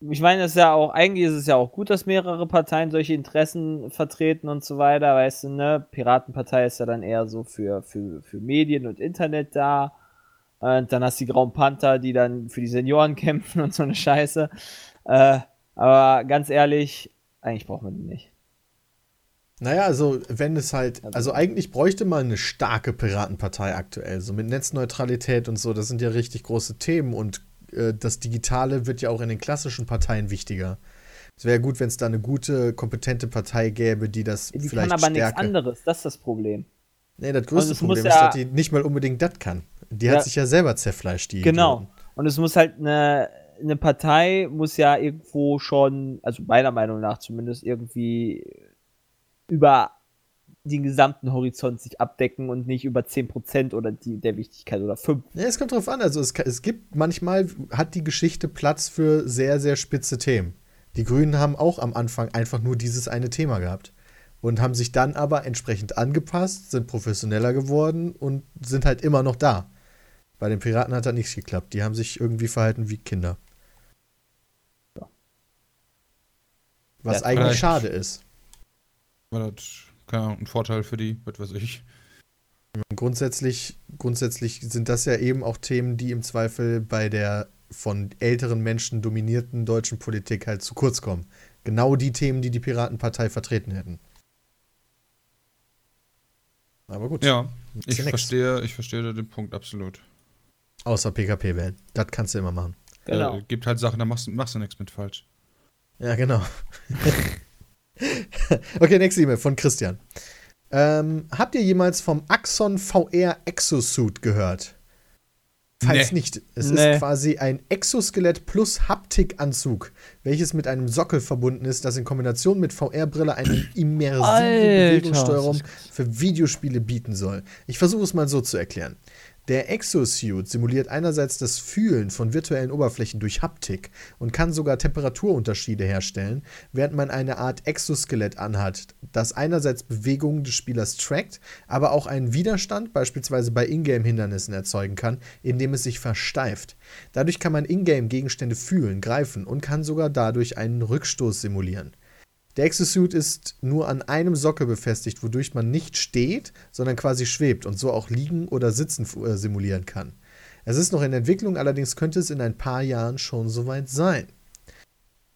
ich 0.00 0.20
meine, 0.20 0.42
es 0.42 0.52
ist 0.52 0.58
ja 0.58 0.72
auch, 0.72 0.90
eigentlich 0.90 1.26
ist 1.26 1.32
es 1.32 1.46
ja 1.46 1.56
auch 1.56 1.72
gut, 1.72 1.90
dass 1.90 2.06
mehrere 2.06 2.46
Parteien 2.46 2.90
solche 2.90 3.14
Interessen 3.14 3.90
vertreten 3.90 4.48
und 4.48 4.64
so 4.64 4.78
weiter, 4.78 5.14
weißt 5.14 5.44
du, 5.44 5.48
ne? 5.48 5.86
Piratenpartei 5.90 6.66
ist 6.66 6.78
ja 6.78 6.86
dann 6.86 7.02
eher 7.02 7.26
so 7.26 7.42
für, 7.42 7.82
für, 7.82 8.22
für 8.22 8.38
Medien 8.38 8.86
und 8.86 9.00
Internet 9.00 9.56
da. 9.56 9.92
Und 10.60 10.92
dann 10.92 11.02
hast 11.02 11.20
du 11.20 11.24
die 11.24 11.32
Grauen 11.32 11.52
Panther, 11.52 11.98
die 11.98 12.12
dann 12.12 12.48
für 12.48 12.60
die 12.60 12.68
Senioren 12.68 13.14
kämpfen 13.16 13.60
und 13.60 13.74
so 13.74 13.82
eine 13.82 13.94
Scheiße. 13.94 14.50
Äh, 15.04 15.40
aber 15.74 16.24
ganz 16.24 16.48
ehrlich, 16.48 17.10
eigentlich 17.40 17.66
braucht 17.66 17.82
man 17.82 17.96
die 17.96 18.02
nicht. 18.02 18.30
Naja, 19.58 19.84
also 19.84 20.20
wenn 20.28 20.54
es 20.56 20.74
halt, 20.74 21.02
also 21.14 21.32
eigentlich 21.32 21.70
bräuchte 21.70 22.04
man 22.04 22.26
eine 22.26 22.36
starke 22.36 22.92
Piratenpartei 22.92 23.74
aktuell, 23.74 24.20
so 24.20 24.34
mit 24.34 24.46
Netzneutralität 24.46 25.48
und 25.48 25.58
so, 25.58 25.72
das 25.72 25.88
sind 25.88 26.02
ja 26.02 26.10
richtig 26.10 26.42
große 26.42 26.78
Themen 26.78 27.14
und 27.14 27.42
äh, 27.72 27.94
das 27.94 28.20
Digitale 28.20 28.86
wird 28.86 29.00
ja 29.00 29.08
auch 29.08 29.22
in 29.22 29.30
den 29.30 29.38
klassischen 29.38 29.86
Parteien 29.86 30.30
wichtiger. 30.30 30.78
Es 31.38 31.46
wäre 31.46 31.60
gut, 31.60 31.80
wenn 31.80 31.88
es 31.88 31.96
da 31.96 32.06
eine 32.06 32.20
gute, 32.20 32.74
kompetente 32.74 33.28
Partei 33.28 33.70
gäbe, 33.70 34.10
die 34.10 34.24
das 34.24 34.52
die 34.52 34.68
vielleicht 34.68 34.90
kann 34.90 34.98
aber 34.98 35.10
nichts 35.10 35.36
anderes, 35.36 35.82
das 35.84 35.98
ist 35.98 36.04
das 36.04 36.18
Problem. 36.18 36.66
Nee, 37.18 37.32
das 37.32 37.46
größte 37.46 37.70
also 37.70 37.86
Problem 37.86 38.06
ist, 38.06 38.12
ja, 38.12 38.26
dass 38.26 38.34
die 38.34 38.44
nicht 38.44 38.72
mal 38.72 38.82
unbedingt 38.82 39.22
das 39.22 39.38
kann. 39.38 39.62
Die 39.88 40.06
ja, 40.06 40.16
hat 40.16 40.24
sich 40.24 40.34
ja 40.34 40.44
selber 40.44 40.76
zerfleischt, 40.76 41.32
die 41.32 41.40
Genau. 41.40 41.76
Idioten. 41.76 41.92
Und 42.14 42.26
es 42.26 42.36
muss 42.38 42.56
halt 42.56 42.78
eine, 42.78 43.30
eine 43.60 43.76
Partei 43.76 44.48
muss 44.50 44.76
ja 44.76 44.96
irgendwo 44.96 45.58
schon, 45.58 46.18
also 46.22 46.42
meiner 46.46 46.72
Meinung 46.72 47.00
nach 47.00 47.18
zumindest 47.18 47.62
irgendwie 47.62 48.44
über 49.48 49.92
den 50.64 50.82
gesamten 50.82 51.32
Horizont 51.32 51.80
sich 51.80 52.00
abdecken 52.00 52.50
und 52.50 52.66
nicht 52.66 52.84
über 52.84 53.00
10% 53.00 53.74
oder 53.74 53.92
die, 53.92 54.18
der 54.18 54.36
Wichtigkeit 54.36 54.80
oder 54.80 54.94
5%. 54.94 55.22
Ja, 55.34 55.44
es 55.44 55.58
kommt 55.58 55.72
drauf 55.72 55.88
an. 55.88 56.02
Also 56.02 56.20
es, 56.20 56.32
es 56.32 56.62
gibt 56.62 56.96
manchmal 56.96 57.48
hat 57.70 57.94
die 57.94 58.04
Geschichte 58.04 58.48
Platz 58.48 58.88
für 58.88 59.28
sehr, 59.28 59.60
sehr 59.60 59.76
spitze 59.76 60.18
Themen. 60.18 60.54
Die 60.96 61.04
Grünen 61.04 61.38
haben 61.38 61.56
auch 61.56 61.78
am 61.78 61.94
Anfang 61.94 62.30
einfach 62.30 62.60
nur 62.60 62.76
dieses 62.76 63.06
eine 63.06 63.30
Thema 63.30 63.58
gehabt 63.58 63.92
und 64.40 64.60
haben 64.60 64.74
sich 64.74 64.92
dann 64.92 65.14
aber 65.14 65.44
entsprechend 65.44 65.98
angepasst, 65.98 66.70
sind 66.70 66.86
professioneller 66.86 67.52
geworden 67.52 68.12
und 68.12 68.42
sind 68.60 68.84
halt 68.84 69.02
immer 69.02 69.22
noch 69.22 69.36
da. 69.36 69.70
Bei 70.38 70.48
den 70.48 70.58
Piraten 70.58 70.94
hat 70.94 71.06
das 71.06 71.14
nichts 71.14 71.34
geklappt. 71.34 71.72
Die 71.72 71.82
haben 71.82 71.94
sich 71.94 72.20
irgendwie 72.20 72.48
verhalten 72.48 72.90
wie 72.90 72.98
Kinder. 72.98 73.38
Was 77.02 77.20
ja, 77.20 77.26
eigentlich 77.26 77.58
schade 77.58 77.86
ist. 77.86 78.25
War 79.30 79.50
das, 79.50 79.84
keine 80.06 80.24
Ahnung, 80.24 80.38
ein 80.40 80.46
Vorteil 80.46 80.82
für 80.82 80.96
die, 80.96 81.20
was 81.24 81.38
weiß 81.38 81.52
ich. 81.52 81.82
Grundsätzlich, 82.94 83.78
grundsätzlich 83.98 84.60
sind 84.60 84.88
das 84.88 85.04
ja 85.06 85.16
eben 85.16 85.42
auch 85.42 85.56
Themen, 85.56 85.96
die 85.96 86.10
im 86.10 86.22
Zweifel 86.22 86.80
bei 86.80 87.08
der 87.08 87.48
von 87.70 88.10
älteren 88.20 88.60
Menschen 88.60 89.02
dominierten 89.02 89.66
deutschen 89.66 89.98
Politik 89.98 90.46
halt 90.46 90.62
zu 90.62 90.74
kurz 90.74 91.00
kommen. 91.00 91.26
Genau 91.64 91.96
die 91.96 92.12
Themen, 92.12 92.42
die 92.42 92.50
die 92.50 92.60
Piratenpartei 92.60 93.28
vertreten 93.28 93.72
hätten. 93.72 93.98
Aber 96.86 97.08
gut. 97.08 97.24
Ja, 97.24 97.48
ich 97.86 98.02
verstehe, 98.02 98.62
ich 98.62 98.74
verstehe 98.74 99.12
den 99.12 99.28
Punkt 99.28 99.54
absolut. 99.54 100.00
Außer 100.84 101.10
PKP 101.10 101.56
wählen. 101.56 101.76
Das 101.94 102.06
kannst 102.08 102.34
du 102.34 102.38
immer 102.38 102.52
machen. 102.52 102.76
Genau. 103.06 103.38
Äh, 103.38 103.42
gibt 103.42 103.66
halt 103.66 103.80
Sachen, 103.80 103.98
da 103.98 104.04
machst, 104.04 104.28
machst 104.28 104.54
du 104.54 104.60
nichts 104.60 104.78
mit 104.78 104.90
falsch. 104.90 105.26
Ja, 105.98 106.14
genau. 106.14 106.44
okay, 108.80 108.98
nächste 108.98 109.22
E-Mail 109.22 109.36
von 109.36 109.56
Christian. 109.56 109.98
Ähm, 110.70 111.26
habt 111.30 111.54
ihr 111.54 111.62
jemals 111.62 112.00
vom 112.00 112.22
Axon 112.28 112.78
VR 112.78 113.38
Exosuit 113.44 114.22
gehört? 114.22 114.76
Falls 115.84 116.10
nee. 116.10 116.20
nicht, 116.20 116.40
es 116.54 116.70
nee. 116.70 116.92
ist 116.92 116.98
quasi 117.00 117.36
ein 117.36 117.60
Exoskelett 117.68 118.46
plus 118.46 118.88
Haptikanzug, 118.88 119.92
welches 120.22 120.54
mit 120.54 120.66
einem 120.66 120.88
Sockel 120.88 121.20
verbunden 121.20 121.66
ist, 121.66 121.84
das 121.84 121.98
in 121.98 122.04
Kombination 122.04 122.58
mit 122.58 122.72
VR-Brille 122.72 123.34
eine 123.34 123.66
immersive 123.74 124.24
Alter, 124.24 124.90
Bewegungssteuerung 124.90 125.60
für 125.92 126.18
Videospiele 126.18 126.80
bieten 126.80 127.14
soll. 127.14 127.42
Ich 127.66 127.76
versuche 127.76 128.04
es 128.04 128.14
mal 128.14 128.26
so 128.26 128.40
zu 128.40 128.56
erklären. 128.56 128.96
Der 129.48 129.70
Exosuit 129.70 130.48
simuliert 130.48 130.88
einerseits 130.88 131.38
das 131.38 131.60
Fühlen 131.60 132.10
von 132.10 132.34
virtuellen 132.34 132.72
Oberflächen 132.72 133.20
durch 133.20 133.42
Haptik 133.42 133.92
und 134.18 134.32
kann 134.32 134.52
sogar 134.52 134.76
Temperaturunterschiede 134.76 135.84
herstellen, 135.84 136.42
während 136.72 136.96
man 136.96 137.10
eine 137.10 137.38
Art 137.38 137.64
Exoskelett 137.64 138.38
anhat, 138.38 138.88
das 139.12 139.32
einerseits 139.32 139.84
Bewegungen 139.84 140.42
des 140.42 140.54
Spielers 140.54 140.96
trackt, 140.96 141.40
aber 141.68 141.92
auch 141.92 142.08
einen 142.08 142.34
Widerstand, 142.34 142.92
beispielsweise 142.92 143.52
bei 143.52 143.66
Ingame-Hindernissen, 143.66 144.52
erzeugen 144.52 144.96
kann, 144.96 145.18
indem 145.44 145.74
es 145.74 145.84
sich 145.84 146.00
versteift. 146.00 146.76
Dadurch 147.12 147.38
kann 147.38 147.52
man 147.52 147.66
Ingame-Gegenstände 147.66 148.56
fühlen, 148.56 149.00
greifen 149.00 149.46
und 149.46 149.60
kann 149.60 149.84
sogar 149.84 150.10
dadurch 150.10 150.58
einen 150.58 150.82
Rückstoß 150.82 151.40
simulieren. 151.40 151.92
Der 152.56 152.64
Exosuit 152.64 153.12
ist 153.12 153.56
nur 153.60 153.88
an 153.88 154.02
einem 154.02 154.34
Sockel 154.34 154.66
befestigt, 154.66 155.22
wodurch 155.22 155.54
man 155.54 155.70
nicht 155.70 155.96
steht, 155.96 156.52
sondern 156.72 156.96
quasi 156.96 157.26
schwebt 157.26 157.66
und 157.66 157.78
so 157.78 157.92
auch 157.92 158.08
liegen 158.08 158.48
oder 158.48 158.72
sitzen 158.72 159.06
äh, 159.24 159.36
simulieren 159.36 159.84
kann. 159.84 160.14
Es 160.64 160.76
ist 160.76 160.92
noch 160.92 161.02
in 161.02 161.12
Entwicklung, 161.12 161.56
allerdings 161.56 161.96
könnte 161.96 162.18
es 162.18 162.30
in 162.30 162.40
ein 162.40 162.56
paar 162.56 162.82
Jahren 162.82 163.18
schon 163.18 163.48
soweit 163.48 163.88
sein. 163.88 164.26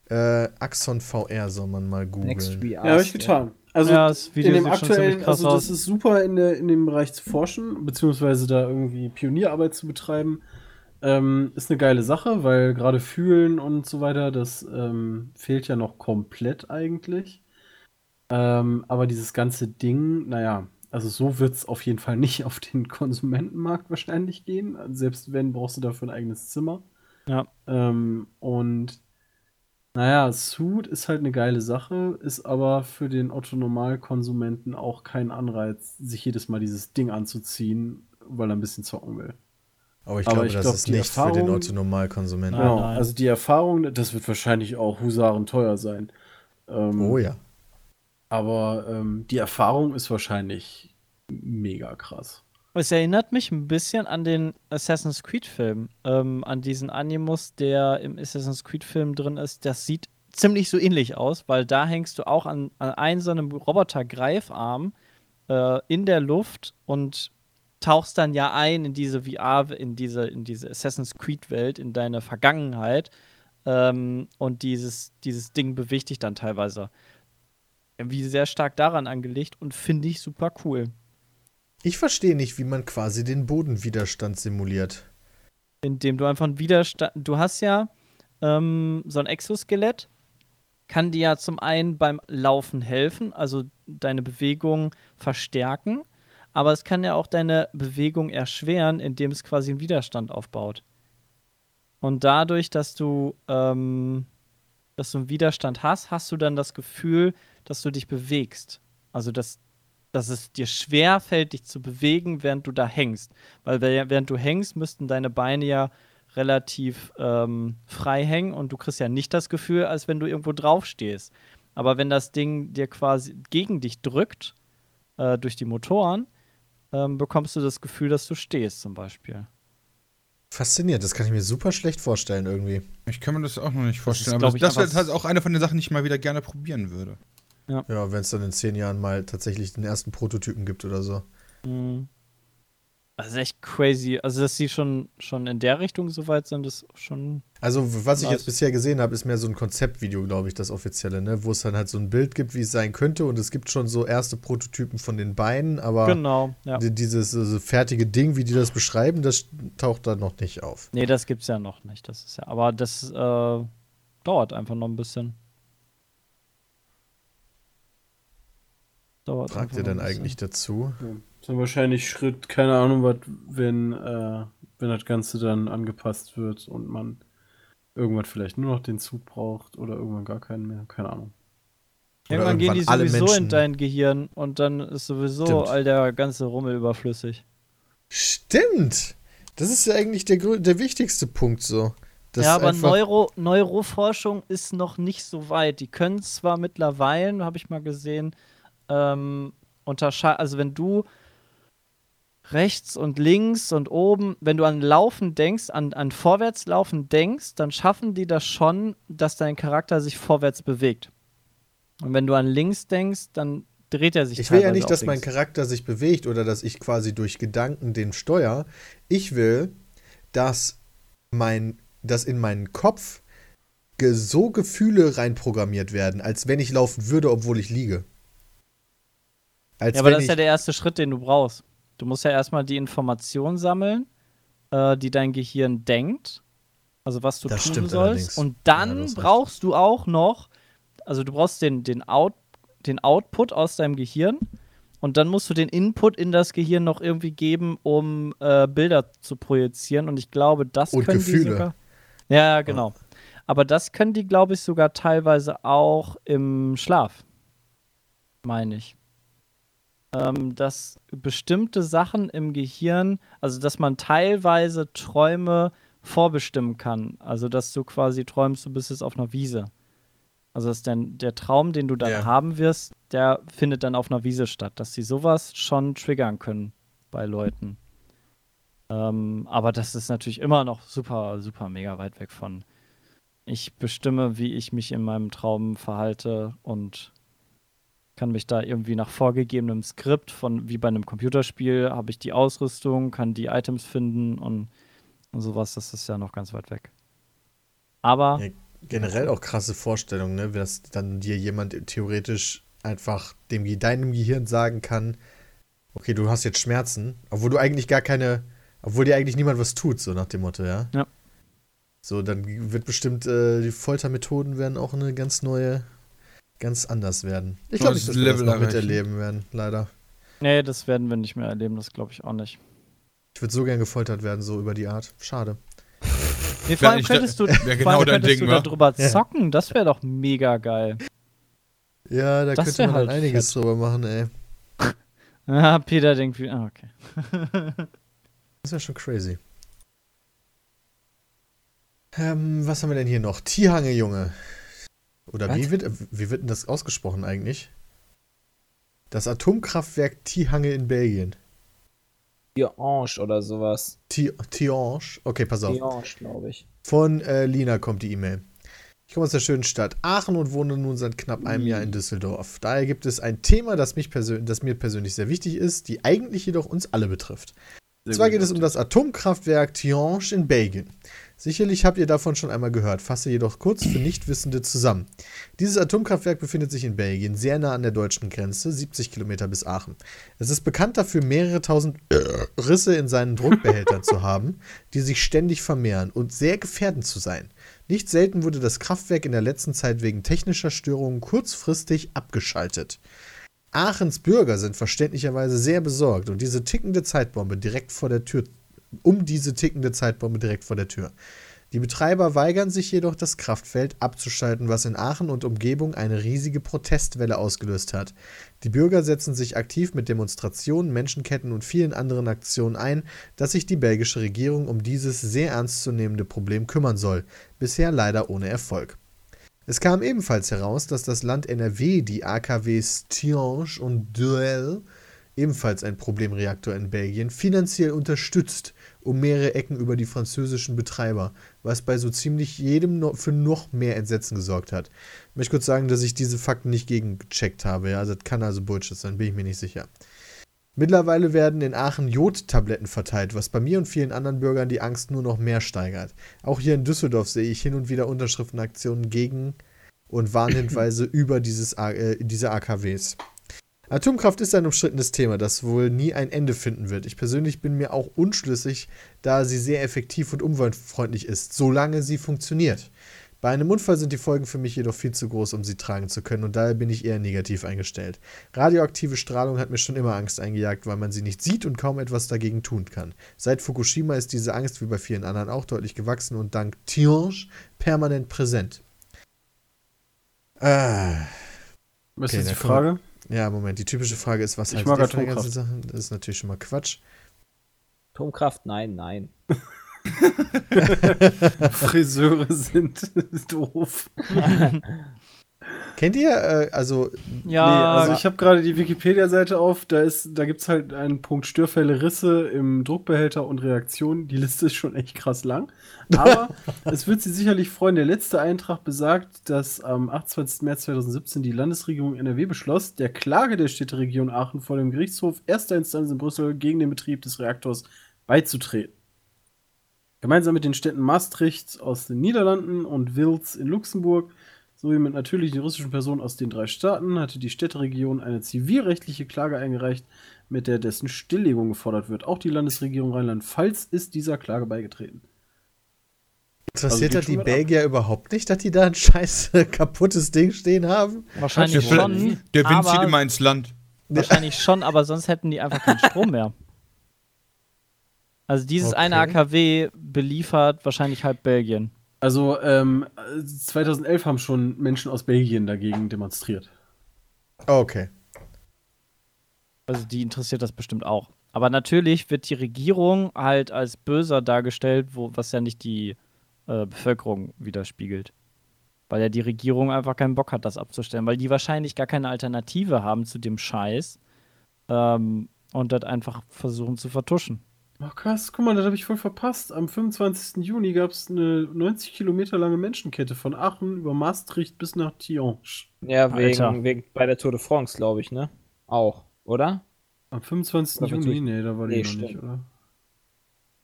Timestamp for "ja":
2.69-2.83, 3.93-4.13, 15.69-15.77, 27.27-27.47, 47.19-47.37, 68.35-68.53, 87.61-87.89, 91.21-91.37, 97.05-97.15, 115.67-115.91, 119.01-119.09, 137.69-137.85, 137.89-138.11, 156.65-156.79, 161.47-161.59, 162.39-162.47, 171.03-171.09, 189.87-189.95, 192.37-192.55, 214.63-214.73, 229.97-230.01, 230.29-230.37, 232.25-232.31, 239.07-239.13, 252.29-252.63, 252.91-252.95, 272.11-272.25, 296.07-296.19, 298.43-298.51, 310.63-310.91, 310.95-311.07, 327.47-327.75, 329.45-329.51, 332.09-332.45, 335.47-335.79, 437.91-437.99, 483.31-483.49, 497.45-497.67, 565.51-565.61, 569.23-569.29, 586.01-586.35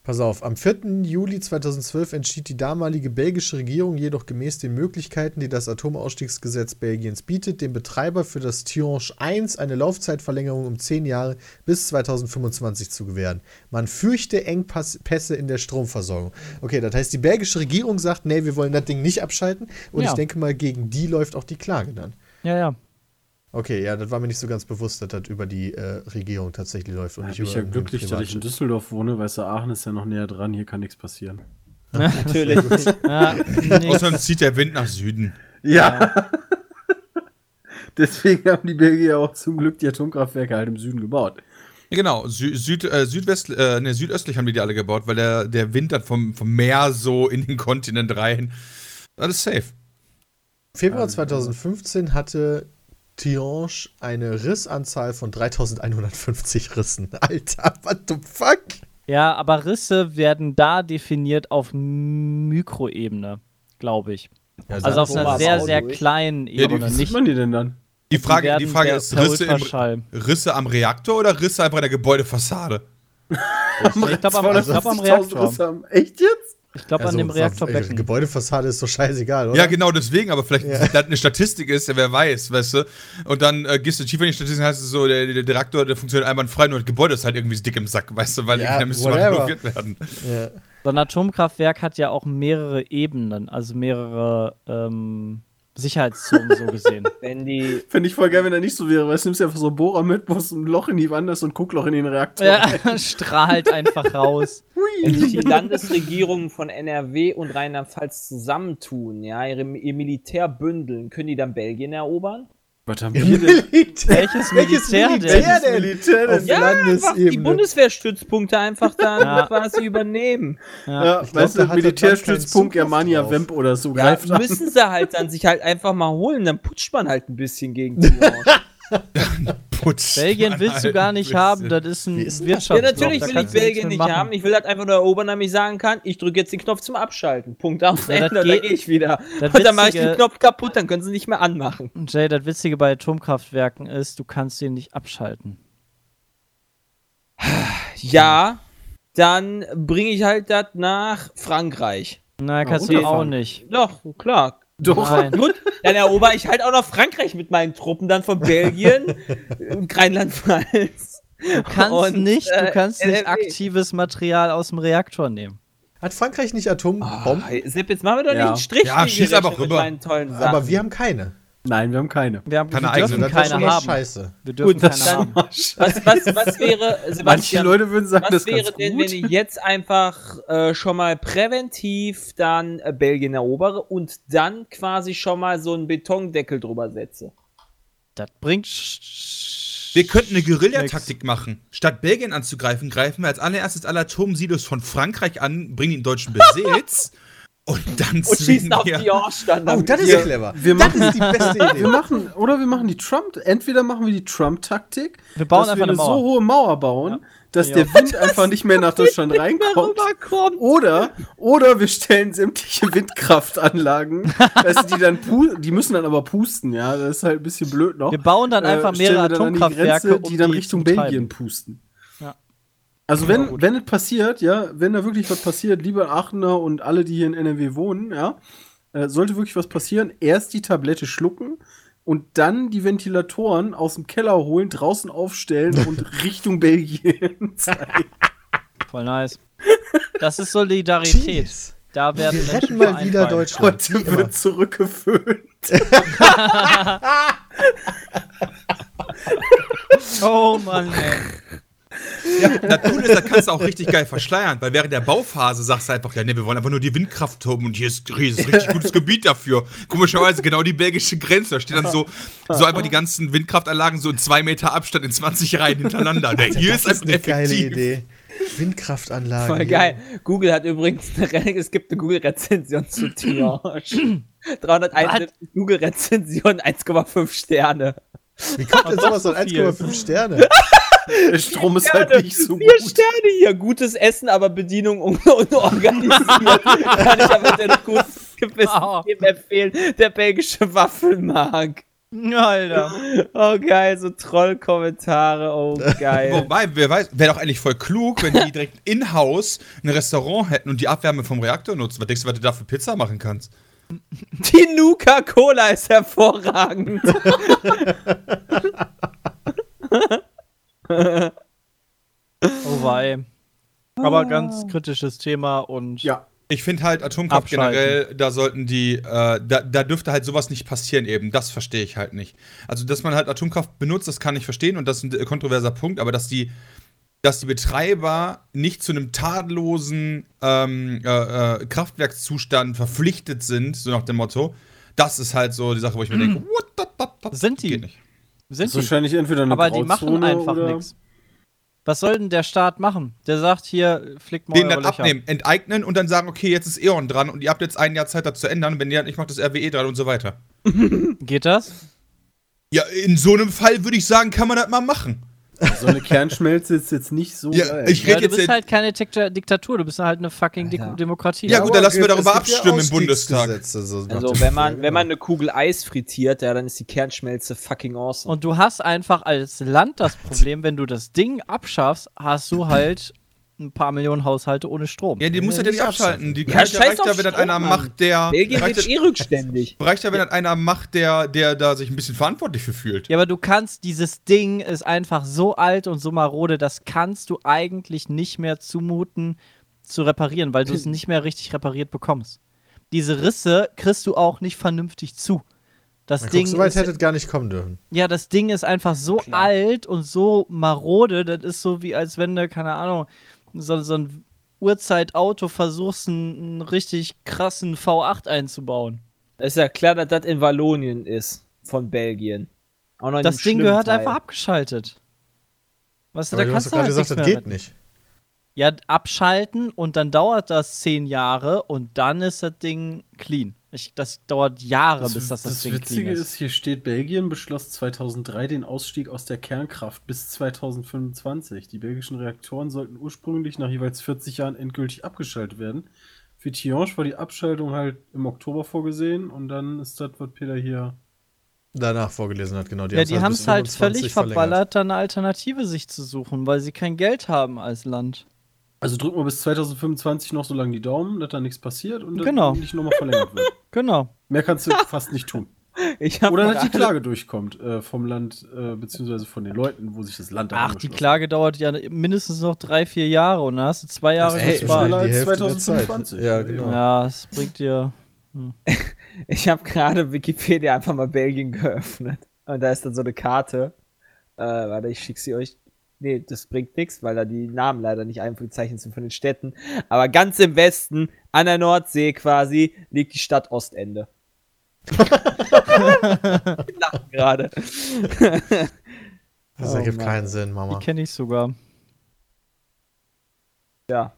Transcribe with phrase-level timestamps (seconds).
[0.06, 1.02] Pass auf, am 4.
[1.02, 7.22] Juli 2012 entschied die damalige belgische Regierung jedoch gemäß den Möglichkeiten, die das Atomausstiegsgesetz Belgiens
[7.22, 13.04] bietet, dem Betreiber für das Tihange 1 eine Laufzeitverlängerung um 10 Jahre bis 2025 zu
[13.04, 13.40] gewähren.
[13.72, 16.30] Man fürchte Engpässe in der Stromversorgung.
[16.60, 20.04] Okay, das heißt, die belgische Regierung sagt, nee, wir wollen das Ding nicht abschalten und
[20.04, 20.10] ja.
[20.10, 22.12] ich denke mal, gegen die läuft auch die Klage dann.
[22.44, 22.76] Ja, ja.
[23.56, 26.52] Okay, ja, das war mir nicht so ganz bewusst, dass das über die äh, Regierung
[26.52, 27.16] tatsächlich läuft.
[27.16, 29.70] Und ja, nicht ich bin ja glücklich, dass ich in Düsseldorf wohne, weißt du, Aachen
[29.70, 31.40] ist ja noch näher dran, hier kann nichts passieren.
[31.90, 32.60] Natürlich.
[33.08, 33.34] ja,
[33.86, 35.32] Außerdem zieht der Wind nach Süden.
[35.62, 36.28] Ja.
[37.96, 41.42] Deswegen haben die Belgier auch zum Glück die Atomkraftwerke halt im Süden gebaut.
[41.88, 45.48] Genau, Sü Süd, äh, Südwest, äh, ne, südöstlich haben die die alle gebaut, weil der,
[45.48, 48.52] der Wind dann vom, vom Meer so in den Kontinent rein.
[49.16, 49.64] Das ist safe.
[50.76, 52.66] Februar 2015 hatte
[53.16, 57.08] Tiange eine Rissanzahl von 3150 Rissen.
[57.20, 58.64] Alter, what the fuck?
[59.06, 63.40] Ja, aber Risse werden da definiert auf Mikroebene,
[63.78, 64.30] glaube ich.
[64.68, 65.96] Ja, also auf einer sehr, sehr durch.
[65.96, 66.80] kleinen Ebene.
[66.80, 67.76] Ja, wie sieht man die denn dann?
[68.12, 71.90] Die Frage, die Frage ist, Risse, im, Risse am Reaktor oder Risse einfach in der
[71.90, 72.82] Gebäudefassade?
[73.28, 75.82] ich glaube am, glaub, am Reaktor.
[75.90, 76.55] Echt jetzt?
[76.76, 77.90] Ich glaube, also, an dem Reaktorbecken.
[77.90, 79.58] Die Gebäudefassade ist so scheißegal, oder?
[79.58, 80.86] Ja, genau, deswegen, aber vielleicht ja.
[80.92, 82.84] das eine Statistik ist, ja, wer weiß, weißt du.
[83.24, 85.84] Und dann äh, gehst du tiefer in die Statistik, heißt es so, der, der, Reaktor,
[85.84, 88.60] der funktioniert einwandfrei, nur das Gebäude ist halt irgendwie dick im Sack, weißt du, weil
[88.60, 89.96] ja, da müsste mal renoviert werden.
[90.30, 90.50] Ja.
[90.84, 95.42] So ein Atomkraftwerk hat ja auch mehrere Ebenen, also mehrere ähm,
[95.76, 97.04] Sicherheitszonen so gesehen.
[97.20, 97.82] Wenn die.
[97.88, 99.68] Finde ich voll geil, wenn er nicht so wäre, weil du nimmst ja einfach so
[99.68, 102.46] ein Bohrer mit, wo ein Loch in die Wand ist und Guckloch in den Reaktor.
[102.46, 104.64] Ja, strahlt einfach raus.
[105.02, 111.28] Wenn sich die Landesregierungen von NRW und Rheinland-Pfalz zusammentun, ja, ihre, ihr Militär bündeln, können
[111.28, 112.48] die dann Belgien erobern?
[112.88, 113.64] Was haben wir denn?
[113.72, 115.72] Welches Militär, Militär denn?
[115.72, 116.46] Militär denn?
[116.46, 119.46] Ja, einfach die Bundeswehrstützpunkte einfach dann ja.
[119.48, 120.60] quasi übernehmen.
[120.86, 123.92] Ja, ja ich weißt du, Militärstützpunkt Germania Wemp oder so.
[123.96, 127.34] Ja, müssen sie halt dann sich halt einfach mal holen, dann putscht man halt ein
[127.34, 128.12] bisschen gegen die
[128.90, 132.78] Belgien willst du gar nicht haben, das ist ein Wirtschaftsblock.
[132.78, 134.16] Ja, natürlich will ich Belgien nicht machen.
[134.16, 134.32] haben.
[134.32, 136.80] Ich will das einfach nur erobern, damit ich sagen kann, ich drücke jetzt den Knopf
[136.80, 137.56] zum Abschalten.
[137.56, 139.20] Punkt aus, ja, Ende, dann gehe ich wieder.
[139.40, 141.90] Und dann mache ich den Knopf kaputt, dann können sie nicht mehr anmachen.
[142.08, 145.58] Jay, das Witzige bei Atomkraftwerken ist, du kannst den nicht abschalten.
[147.98, 148.58] Ja,
[149.14, 152.20] dann bringe ich halt das nach Frankreich.
[152.38, 153.66] Nein, kannst du auch nicht.
[153.70, 154.60] Doch, klar.
[154.78, 155.32] Doch, Nein.
[155.32, 155.54] gut.
[155.82, 159.14] Dann erober ich halt auch noch Frankreich mit meinen Truppen, dann von Belgien
[159.70, 161.22] und Rheinland-Pfalz.
[161.38, 165.58] Du kannst und, nicht, du äh, kannst äh, nicht aktives Material aus dem Reaktor nehmen.
[166.00, 167.42] Hat Frankreich nicht Atombomben?
[167.48, 168.38] Oh, Sepp, jetzt machen wir doch ja.
[168.38, 168.84] nicht einen Strich.
[168.84, 169.82] Ja, schieß einfach rüber.
[170.40, 171.32] Aber wir haben keine.
[171.68, 172.42] Nein, wir haben keine.
[172.46, 173.28] Wir, haben, keine wir dürfen eigene.
[173.30, 173.84] keine haben.
[173.84, 174.32] Scheiße.
[174.44, 175.30] Wir dürfen Gut, keine haben.
[175.34, 179.28] Was, was, was wäre, Sebastian, Manche Leute würden sagen, was das wäre denn, wenn ich
[179.28, 185.60] jetzt einfach äh, schon mal präventiv dann äh, Belgien erobere und dann quasi schon mal
[185.60, 187.32] so einen Betondeckel drüber setze?
[188.14, 188.66] Das bringt.
[189.92, 191.62] Wir könnten eine Guerillataktik machen.
[191.70, 196.02] Statt Belgien anzugreifen, greifen wir als allererstes alle Atomsilos von Frankreich an, bringen die in
[196.02, 197.12] deutschen Besitz.
[197.68, 199.68] Und dann und schießen auf die Orstand.
[199.68, 200.54] Oh, das ist ja clever.
[200.56, 201.80] Wir das ist die beste Idee.
[201.80, 205.70] Wir machen, oder wir machen die Trump, entweder machen wir die Trump-Taktik, wir bauen dass
[205.70, 207.18] einfach wir eine, eine so hohe Mauer bauen, ja.
[207.50, 207.74] dass ja.
[207.74, 209.98] der Wind einfach nicht mehr nach Deutschland reinkommt.
[210.58, 215.18] Oder, oder wir stellen sämtliche Windkraftanlagen, also die dann
[215.58, 218.12] die müssen dann aber pusten, ja, das ist halt ein bisschen blöd noch.
[218.12, 221.82] Wir bauen dann einfach äh, mehrere Atomkraftwerke, die, Grenze, die dann Richtung Belgien pusten.
[223.08, 227.04] Also wenn, wenn es passiert, ja, wenn da wirklich was passiert, liebe Aachener und alle,
[227.04, 228.36] die hier in NRW wohnen, ja,
[228.92, 231.58] äh, sollte wirklich was passieren, erst die Tablette schlucken
[232.02, 238.10] und dann die Ventilatoren aus dem Keller holen, draußen aufstellen und Richtung Belgien zeigen.
[238.90, 239.38] Voll nice.
[240.18, 241.26] Das ist Solidarität.
[241.26, 241.74] Jeez.
[241.92, 243.82] Da werden Wir retten mal wieder Deutschland.
[243.88, 245.40] Heute wird zurückgeföhnt.
[250.22, 251.60] oh Mann, ey.
[252.40, 255.88] Ja, das ist, da kannst du auch richtig geil verschleiern, weil während der Bauphase sagst
[255.88, 258.28] du einfach, ja, nee, wir wollen einfach nur die Windkraft haben und hier ist, hier
[258.28, 259.66] ist ein richtig gutes Gebiet dafür.
[259.88, 261.56] Komischerweise genau die belgische Grenze.
[261.56, 262.06] Da steht dann so,
[262.48, 266.34] so einfach die ganzen Windkraftanlagen so in zwei Meter Abstand in 20 Reihen hintereinander.
[266.34, 268.04] Der hier das ist einfach eine geile Idee.
[268.58, 269.54] Windkraftanlage.
[269.54, 269.96] Voll geil.
[270.24, 274.22] Google hat übrigens eine, es gibt eine Google-Rezension zu Triage.
[274.60, 277.96] 301 Google-Rezension, 1,5 Sterne.
[278.56, 280.46] Wie kommt denn sowas an 1,5 Sterne?
[281.08, 282.90] Der Strom ist halt nicht so Vier gut.
[282.90, 283.54] Sterne hier.
[283.54, 286.62] Gutes Essen, aber Bedienung un unorganisiert.
[286.62, 289.02] Kann ich aber den gutes Gewissen oh.
[289.06, 289.72] empfehlen.
[289.98, 291.84] Der belgische Waffelmarkt.
[292.34, 292.92] Alter.
[293.34, 296.32] Oh geil, so Trollkommentare, oh geil.
[296.32, 300.70] Wobei, wer weiß, wäre doch eigentlich voll klug, wenn die direkt in-house ein Restaurant hätten
[300.70, 302.00] und die Abwärme vom Reaktor nutzen.
[302.00, 303.52] Was denkst du, was du da für Pizza machen kannst?
[303.90, 307.02] Die Nuka-Cola ist hervorragend.
[310.88, 313.24] oh wei.
[313.96, 316.02] Aber ganz kritisches Thema und.
[316.02, 316.26] Ja.
[316.48, 320.64] Ich finde halt Atomkraft generell, da sollten die, äh, da, da dürfte halt sowas nicht
[320.64, 321.32] passieren eben.
[321.32, 322.36] Das verstehe ich halt nicht.
[322.68, 325.72] Also, dass man halt Atomkraft benutzt, das kann ich verstehen und das ist ein kontroverser
[325.72, 326.52] Punkt, aber dass die,
[327.20, 334.04] dass die Betreiber nicht zu einem tadellosen ähm, äh, äh, Kraftwerkszustand verpflichtet sind, so nach
[334.04, 334.54] dem Motto,
[334.94, 337.60] das ist halt so die Sache, wo ich mir denke, what, that, that, that, sind
[337.60, 337.70] die?
[337.70, 337.98] Geht nicht.
[338.48, 338.76] Sind die?
[338.76, 340.96] Wahrscheinlich entweder eine Aber die machen einfach nichts.
[341.84, 343.14] Was soll denn der Staat machen?
[343.28, 344.88] Der sagt hier, flickt mal Den dann Löcher.
[344.88, 347.94] abnehmen, enteignen und dann sagen, okay, jetzt ist E.ON dran und ihr habt jetzt ein
[347.94, 348.80] Jahr Zeit, das zu ändern.
[348.80, 350.40] Wenn ihr nicht macht, das RWE dran und so weiter.
[351.20, 351.86] Geht das?
[352.72, 355.22] Ja, in so einem Fall würde ich sagen, kann man das mal machen.
[355.80, 357.88] So eine Kernschmelze ist jetzt nicht so ja, geil.
[357.88, 360.94] Ich ja, du bist halt keine Diktatur, du bist halt eine fucking ja.
[360.94, 361.48] Demokratie.
[361.48, 363.64] Ja gut, dann lassen wir darüber abstimmen im Bundestag.
[363.64, 367.54] So also wenn man, wenn man eine Kugel Eis frittiert, ja, dann ist die Kernschmelze
[367.54, 368.32] fucking awesome.
[368.32, 372.66] Und du hast einfach als Land das Problem, wenn du das Ding abschaffst, hast du
[372.66, 373.14] halt
[373.58, 375.20] ein paar Millionen Haushalte ohne Strom.
[375.20, 376.34] Ja, die muss ja nicht abschalten.
[376.34, 378.30] Die ja, reicht ja, wenn das einer macht, der.
[378.30, 379.76] Belgien wird eh rückständig.
[379.80, 383.08] Reicht ja, wenn das einer macht, der, der da sich ein bisschen verantwortlich für fühlt.
[383.08, 387.30] Ja, aber du kannst, dieses Ding ist einfach so alt und so marode, das kannst
[387.30, 389.38] du eigentlich nicht mehr zumuten
[389.82, 392.40] zu reparieren, weil du es nicht mehr richtig repariert bekommst.
[392.92, 395.42] Diese Risse kriegst du auch nicht vernünftig zu.
[396.06, 396.46] Das Na, Ding.
[396.46, 397.78] So weit hättet gar nicht kommen dürfen.
[397.90, 399.42] Ja, das Ding ist einfach so Klar.
[399.42, 403.06] alt und so marode, das ist so wie als wenn du, keine Ahnung,
[403.60, 404.24] so, so ein
[404.60, 409.00] Uhrzeitauto versuchst, einen, richtig krassen V8 einzubauen.
[409.38, 412.48] Es ist ja klar, dass das in Wallonien ist, von Belgien.
[412.98, 413.98] das Ding gehört Teil.
[413.98, 415.00] einfach abgeschaltet.
[416.12, 417.74] Was, Aber da du kannst hast du gerade gesagt, das geht nicht.
[418.54, 423.54] Ja, abschalten und dann dauert das zehn Jahre und dann ist das Ding clean.
[423.72, 426.20] Ich, das dauert Jahre, das, bis das das, das Ding Witzige ist.
[426.20, 431.68] ist, hier steht, Belgien beschloss 2003 den Ausstieg aus der Kernkraft bis 2025.
[431.68, 435.90] Die belgischen Reaktoren sollten ursprünglich nach jeweils 40 Jahren endgültig abgeschaltet werden.
[436.38, 440.54] Für Tihange war die Abschaltung halt im Oktober vorgesehen und dann ist das, was Peter
[440.54, 440.94] hier
[441.78, 442.86] danach vorgelesen hat, genau.
[442.86, 446.60] Die ja, die haben es halt völlig verballert, da eine Alternative sich zu suchen, weil
[446.60, 448.26] sie kein Geld haben als Land.
[448.80, 452.22] Also drücken wir bis 2025 noch so lange die Daumen, dass da nichts passiert und
[452.22, 452.54] genau.
[452.54, 453.52] nicht nochmal verlängert wird.
[453.72, 454.08] Genau.
[454.30, 455.48] Mehr kannst du fast nicht tun.
[456.30, 460.16] Oder dass die Klage durchkommt äh, vom Land, äh, beziehungsweise von den Leuten, wo sich
[460.16, 463.82] das Land Ach, die Klage dauert ja mindestens noch drei, vier Jahre und dann hast
[463.82, 464.92] du zwei Jahre das gespart.
[464.92, 466.20] Als 2025.
[466.20, 466.70] Ja, genau.
[466.70, 467.92] Ja, das bringt dir.
[468.32, 468.54] Hm.
[469.28, 472.18] Ich habe gerade Wikipedia einfach mal Belgien geöffnet.
[472.44, 473.72] Und da ist dann so eine Karte.
[474.36, 475.56] Äh, warte, ich schicke sie euch.
[475.98, 479.54] Nee, das bringt nichts, weil da die Namen leider nicht eingezeichnet sind von den Städten.
[479.88, 484.08] Aber ganz im Westen, an der Nordsee quasi, liegt die Stadt Ostende.
[486.78, 487.50] lachen gerade.
[489.58, 490.06] Das oh, ergibt Mann.
[490.06, 490.78] keinen Sinn, Mama.
[490.78, 491.54] Die kenne ich sogar.
[493.88, 494.12] Ja.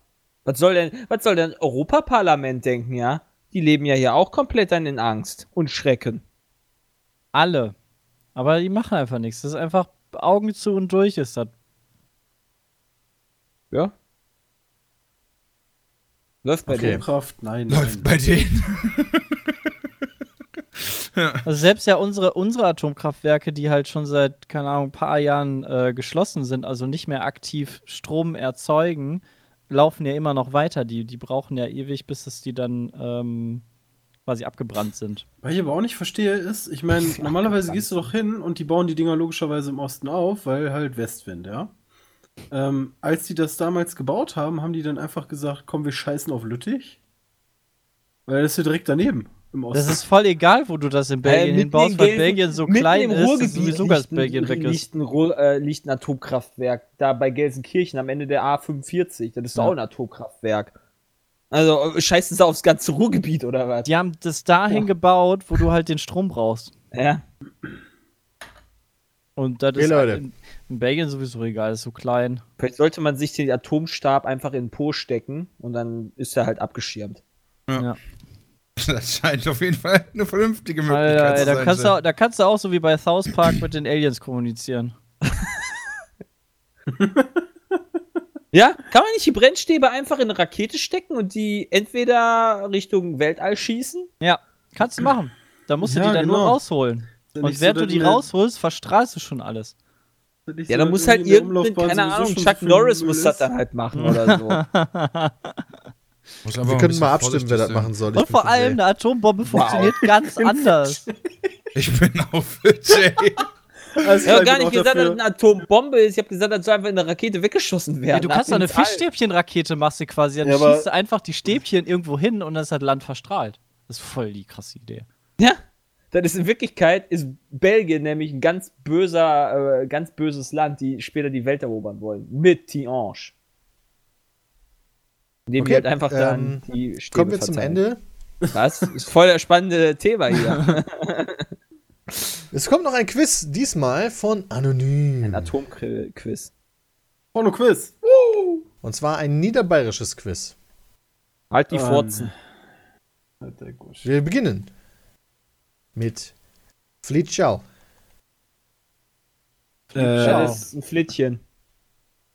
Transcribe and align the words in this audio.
Was 0.45 0.59
soll 0.59 0.75
denn, 0.75 0.91
was 1.09 1.23
soll 1.23 1.37
denn 1.37 1.55
Europaparlament 1.61 2.65
denken, 2.65 2.95
ja? 2.95 3.23
Die 3.53 3.61
leben 3.61 3.85
ja 3.85 3.95
hier 3.95 4.15
auch 4.15 4.33
komplett 4.33 4.73
dann 4.73 4.87
in 4.87 4.99
Angst 4.99 5.47
und 5.55 5.71
Schrecken. 5.71 6.23
Alle. 7.33 7.75
Aber 8.35 8.59
die 8.59 8.69
machen 8.69 8.95
einfach 8.99 9.19
nichts. 9.19 9.43
Das 9.43 9.53
ist 9.53 9.57
einfach 9.57 9.89
Augen 10.13 10.53
zu 10.55 10.73
und 10.73 10.93
durch 10.93 11.19
ist 11.19 11.37
das. 11.37 11.49
Ja. 13.71 13.93
Läuft 16.43 16.67
bei 16.67 16.75
okay. 16.75 16.91
denen. 16.91 17.03
Kraft, 17.03 17.43
nein. 17.43 17.69
Läuft 17.69 17.97
nein. 17.97 18.03
bei 18.05 18.17
denen. 18.17 18.65
Also 21.45 21.59
selbst 21.59 21.87
ja 21.87 21.97
unsere, 21.97 22.35
unsere 22.35 22.67
Atomkraftwerke, 22.67 23.53
die 23.53 23.71
halt 23.71 23.89
schon 23.89 24.07
seit, 24.07 24.49
keine 24.49 24.69
Ahnung, 24.69 24.89
ein 24.89 24.93
paar 24.93 25.19
Jahren 25.19 25.65
äh, 25.65 25.93
geschlossen 25.95 26.45
sind, 26.45 26.65
also 26.65 26.87
nicht 26.87 27.09
mehr 27.09 27.25
aktiv 27.25 27.83
Strom 27.87 28.37
erzeugen, 28.37 29.23
laufen 29.69 30.07
ja 30.07 30.15
immer 30.15 30.35
noch 30.35 30.53
weiter. 30.53 30.85
Die, 30.85 31.05
die 31.05 31.17
brauchen 31.17 31.57
ja 31.57 31.67
ewig, 31.67 32.07
bis 32.07 32.27
es 32.27 32.41
die 32.41 32.55
dann 32.55 32.93
ähm, 32.99 33.63
quasi 34.25 34.45
abgebrannt 34.45 34.95
sind. 34.95 35.27
Was 35.41 35.55
ich 35.55 35.61
aber 35.61 35.73
auch 35.73 35.81
nicht 35.81 35.97
verstehe, 35.97 36.35
ist, 36.35 36.69
ich 36.69 36.83
meine, 36.83 37.07
normalerweise 37.23 37.73
gehst 37.73 37.91
du 37.91 37.97
doch 37.97 38.13
hin 38.13 38.37
und 38.37 38.59
die 38.59 38.65
bauen 38.65 38.87
die 38.87 38.95
Dinger 38.95 39.17
logischerweise 39.17 39.71
im 39.71 39.79
Osten 39.79 40.09
auf, 40.09 40.47
weil 40.47 40.73
halt 40.73 40.97
Westwind, 40.97 41.47
ja. 41.47 41.71
Ähm, 42.51 42.95
als 43.01 43.25
die 43.27 43.35
das 43.35 43.57
damals 43.57 43.97
gebaut 43.97 44.37
haben, 44.37 44.63
haben 44.63 44.73
die 44.73 44.83
dann 44.83 44.99
einfach 44.99 45.29
gesagt, 45.29 45.65
komm, 45.67 45.85
wir 45.85 45.93
scheißen 45.93 46.33
auf 46.33 46.45
Lüttich. 46.45 47.01
Weil 48.27 48.43
das 48.43 48.53
ist 48.53 48.59
ja 48.59 48.65
direkt 48.65 48.89
daneben. 48.89 49.29
Im 49.53 49.65
Osten. 49.65 49.79
Das 49.79 49.91
ist 49.91 50.05
voll 50.05 50.27
egal, 50.27 50.69
wo 50.69 50.77
du 50.77 50.91
das 50.91 51.11
in 51.11 51.23
Belgien 51.23 51.55
äh, 51.55 51.59
hinbaust, 51.61 51.99
weil 51.99 52.17
Belgien 52.17 52.53
so 52.53 52.67
klein 52.67 53.11
ist, 53.11 53.41
dass 53.41 53.55
sowieso 53.55 53.87
ganz 53.87 54.07
Belgien 54.07 54.47
weg 54.47 54.63
ist. 54.63 54.93
Liegt 54.93 54.95
ein, 54.95 55.31
äh, 55.31 55.59
liegt 55.59 55.87
ein 55.87 55.91
Atomkraftwerk 55.91 56.83
da 56.99 57.15
bei 57.15 57.31
Gelsenkirchen 57.31 57.99
am 57.99 58.11
Ende 58.11 58.27
der 58.27 58.43
A45. 58.43 59.33
Das 59.35 59.45
ist 59.45 59.57
ja. 59.57 59.65
auch 59.65 59.73
ein 59.73 59.79
Atomkraftwerk. 59.79 60.79
Also 61.49 61.97
äh, 61.97 62.01
scheißen 62.01 62.37
sie 62.37 62.45
aufs 62.45 62.63
ganze 62.63 62.93
Ruhrgebiet 62.93 63.45
oder 63.45 63.69
was? 63.69 63.85
Die 63.85 63.97
haben 63.97 64.13
das 64.21 64.45
dahin 64.45 64.83
ja. 64.83 64.85
gebaut, 64.85 65.45
wo 65.49 65.57
du 65.57 65.71
halt 65.71 65.89
den 65.89 65.99
Strom 65.99 66.29
brauchst. 66.29 66.73
Ja. 66.93 67.23
Und 69.35 69.63
das 69.63 69.73
hey, 69.77 69.85
ist 69.85 69.93
halt 69.93 70.25
in, 70.69 70.79
Belgien 70.79 71.09
sowieso 71.09 71.43
egal, 71.45 71.73
ist 71.73 71.83
so 71.83 71.91
klein. 71.91 72.41
Vielleicht 72.59 72.77
sollte 72.77 73.01
man 73.01 73.17
sich 73.17 73.33
den 73.33 73.51
Atomstab 73.51 74.27
einfach 74.27 74.53
in 74.53 74.65
den 74.65 74.71
Po 74.71 74.93
stecken 74.93 75.49
und 75.59 75.73
dann 75.73 76.13
ist 76.17 76.37
er 76.37 76.47
halt 76.47 76.61
abgeschirmt. 76.61 77.23
Ja. 77.69 77.83
ja. 77.83 77.97
Das 78.87 79.17
scheint 79.17 79.47
auf 79.49 79.61
jeden 79.61 79.77
Fall 79.77 80.07
eine 80.15 80.25
vernünftige 80.25 80.83
Möglichkeit 80.83 81.21
Alter, 81.21 81.37
zu 81.37 81.45
sein. 81.45 81.57
Da 81.57 81.65
kannst, 81.65 81.85
du, 81.85 82.01
da 82.01 82.13
kannst 82.13 82.39
du 82.39 82.45
auch 82.45 82.59
so 82.59 82.71
wie 82.71 82.79
bei 82.79 82.97
South 82.97 83.33
Park 83.33 83.61
mit 83.61 83.75
den 83.75 83.89
Aliens 83.89 84.21
kommunizieren. 84.21 84.95
ja, 88.53 88.75
kann 88.93 89.03
man 89.03 89.13
nicht 89.15 89.27
die 89.27 89.33
Brennstäbe 89.33 89.91
einfach 89.91 90.21
in 90.21 90.31
eine 90.31 90.39
Rakete 90.39 90.79
stecken 90.79 91.17
und 91.17 91.35
die 91.35 91.67
entweder 91.73 92.69
Richtung 92.71 93.19
Weltall 93.19 93.57
schießen? 93.57 94.09
Ja, 94.21 94.39
kannst 94.77 94.99
du 94.99 95.03
machen. 95.03 95.33
Da 95.67 95.77
musst 95.77 95.97
du 95.97 96.01
ja, 96.01 96.07
die 96.07 96.13
dann 96.15 96.27
genau. 96.27 96.39
nur 96.39 96.47
rausholen. 96.47 97.09
Und 97.35 97.61
während 97.61 97.79
so, 97.79 97.85
du 97.85 97.93
die 97.93 98.01
rausholst, 98.01 98.59
verstrahlst 98.59 99.17
du 99.17 99.21
schon 99.21 99.41
alles. 99.41 99.77
Ja, 100.69 100.79
dann 100.79 100.91
muss 100.91 101.07
halt 101.07 101.27
irgendein, 101.27 101.75
keine 101.75 102.13
Ahnung, 102.13 102.35
Chuck 102.35 102.63
Norris 102.63 103.03
muss 103.03 103.23
das 103.23 103.39
dann 103.39 103.55
halt 103.55 103.75
machen 103.75 104.05
oder 104.05 104.39
so. 104.39 104.49
Wir 106.45 106.79
können 106.79 106.99
mal 106.99 107.13
abstimmen, 107.13 107.49
wer 107.49 107.57
das 107.57 107.71
machen 107.71 107.95
soll. 107.95 108.17
Und 108.17 108.29
vor 108.29 108.47
allem, 108.47 108.73
eine 108.73 108.85
Atombombe 108.87 109.43
wow. 109.45 109.49
funktioniert 109.49 109.95
ganz 110.03 110.37
anders. 110.45 111.07
Ich 111.75 111.99
bin 111.99 112.13
auch 112.33 112.45
für 112.45 112.75
Jay. 112.83 113.15
Also 114.07 114.27
ich 114.27 114.33
habe 114.33 114.45
gar 114.45 114.59
nicht 114.59 114.71
gesagt, 114.71 114.87
dafür. 114.89 115.05
dass 115.05 115.15
es 115.15 115.21
eine 115.21 115.25
Atombombe 115.25 115.99
ist. 115.99 116.13
Ich 116.13 116.19
habe 116.19 116.29
gesagt, 116.29 116.53
dass 116.53 116.65
soll 116.65 116.75
einfach 116.75 116.91
in 116.91 116.99
eine 116.99 117.09
Rakete 117.09 117.43
weggeschossen 117.43 117.97
werden. 118.01 118.09
Ja, 118.09 118.21
du 118.21 118.29
kannst 118.29 118.51
doch 118.51 118.57
eine 118.57 118.69
Fischstäbchen-Rakete 118.69 119.75
machst 119.77 119.99
du 119.99 120.07
quasi. 120.07 120.39
Dann 120.39 120.49
ja, 120.49 120.59
schießt 120.59 120.87
du 120.87 120.93
einfach 120.93 121.21
die 121.21 121.33
Stäbchen 121.33 121.87
irgendwo 121.87 122.19
hin 122.19 122.43
und 122.43 122.55
dann 122.55 122.63
ist 122.63 122.71
das 122.71 122.81
Land 122.81 123.03
verstrahlt. 123.03 123.59
Das 123.89 123.97
ist 123.97 124.05
voll 124.05 124.33
die 124.33 124.45
krasse 124.45 124.79
Idee. 124.79 125.05
Ja. 125.41 125.53
Das 126.11 126.25
ist 126.25 126.37
in 126.37 126.47
Wirklichkeit 126.47 127.07
ist 127.11 127.29
Belgien 127.51 128.03
nämlich 128.03 128.33
ein 128.33 128.41
ganz 128.41 128.73
böser, 128.83 129.83
äh, 129.83 129.87
ganz 129.87 130.13
böses 130.13 130.53
Land, 130.53 130.81
die 130.81 131.03
später 131.03 131.29
die 131.29 131.45
Welt 131.45 131.63
erobern 131.63 132.01
wollen. 132.01 132.27
Mit 132.31 132.69
Tiange. 132.69 133.33
Indem 135.47 135.63
okay, 135.63 135.71
die 135.71 135.75
halt 135.75 135.87
einfach 135.87 136.13
ähm, 136.13 136.19
dann 136.19 136.63
die 136.73 137.01
Stäbe 137.01 137.21
Kommen 137.21 137.31
wir 137.33 137.39
verzeihen. 137.39 137.55
zum 137.55 137.63
Ende. 137.63 137.97
Das 138.55 138.83
ist 138.83 139.11
voll 139.11 139.27
das 139.27 139.43
spannende 139.43 139.97
Thema 139.97 140.29
hier. 140.29 140.85
es 142.53 142.71
kommt 142.71 142.85
noch 142.85 142.95
ein 142.95 143.07
Quiz, 143.07 143.51
diesmal 143.51 144.11
von 144.11 144.45
Anonym. 144.49 145.25
Ein 145.25 145.35
Atomquiz. 145.35 146.53
Porno 147.35 147.53
Quiz. 147.53 147.95
Und 148.81 148.95
zwar 148.95 149.19
ein 149.19 149.41
niederbayerisches 149.41 150.17
Quiz. 150.17 150.57
Halt 151.51 151.71
die 151.71 151.79
Furzen. 151.79 152.33
Wir 154.03 154.23
beginnen 154.23 154.71
mit 155.95 156.35
Fleet 157.05 157.33
Schau. 157.33 157.63
Äh, 159.95 160.03
das 160.03 160.63
ist 160.63 160.75
ein 160.75 160.83
Flittchen. 160.83 161.41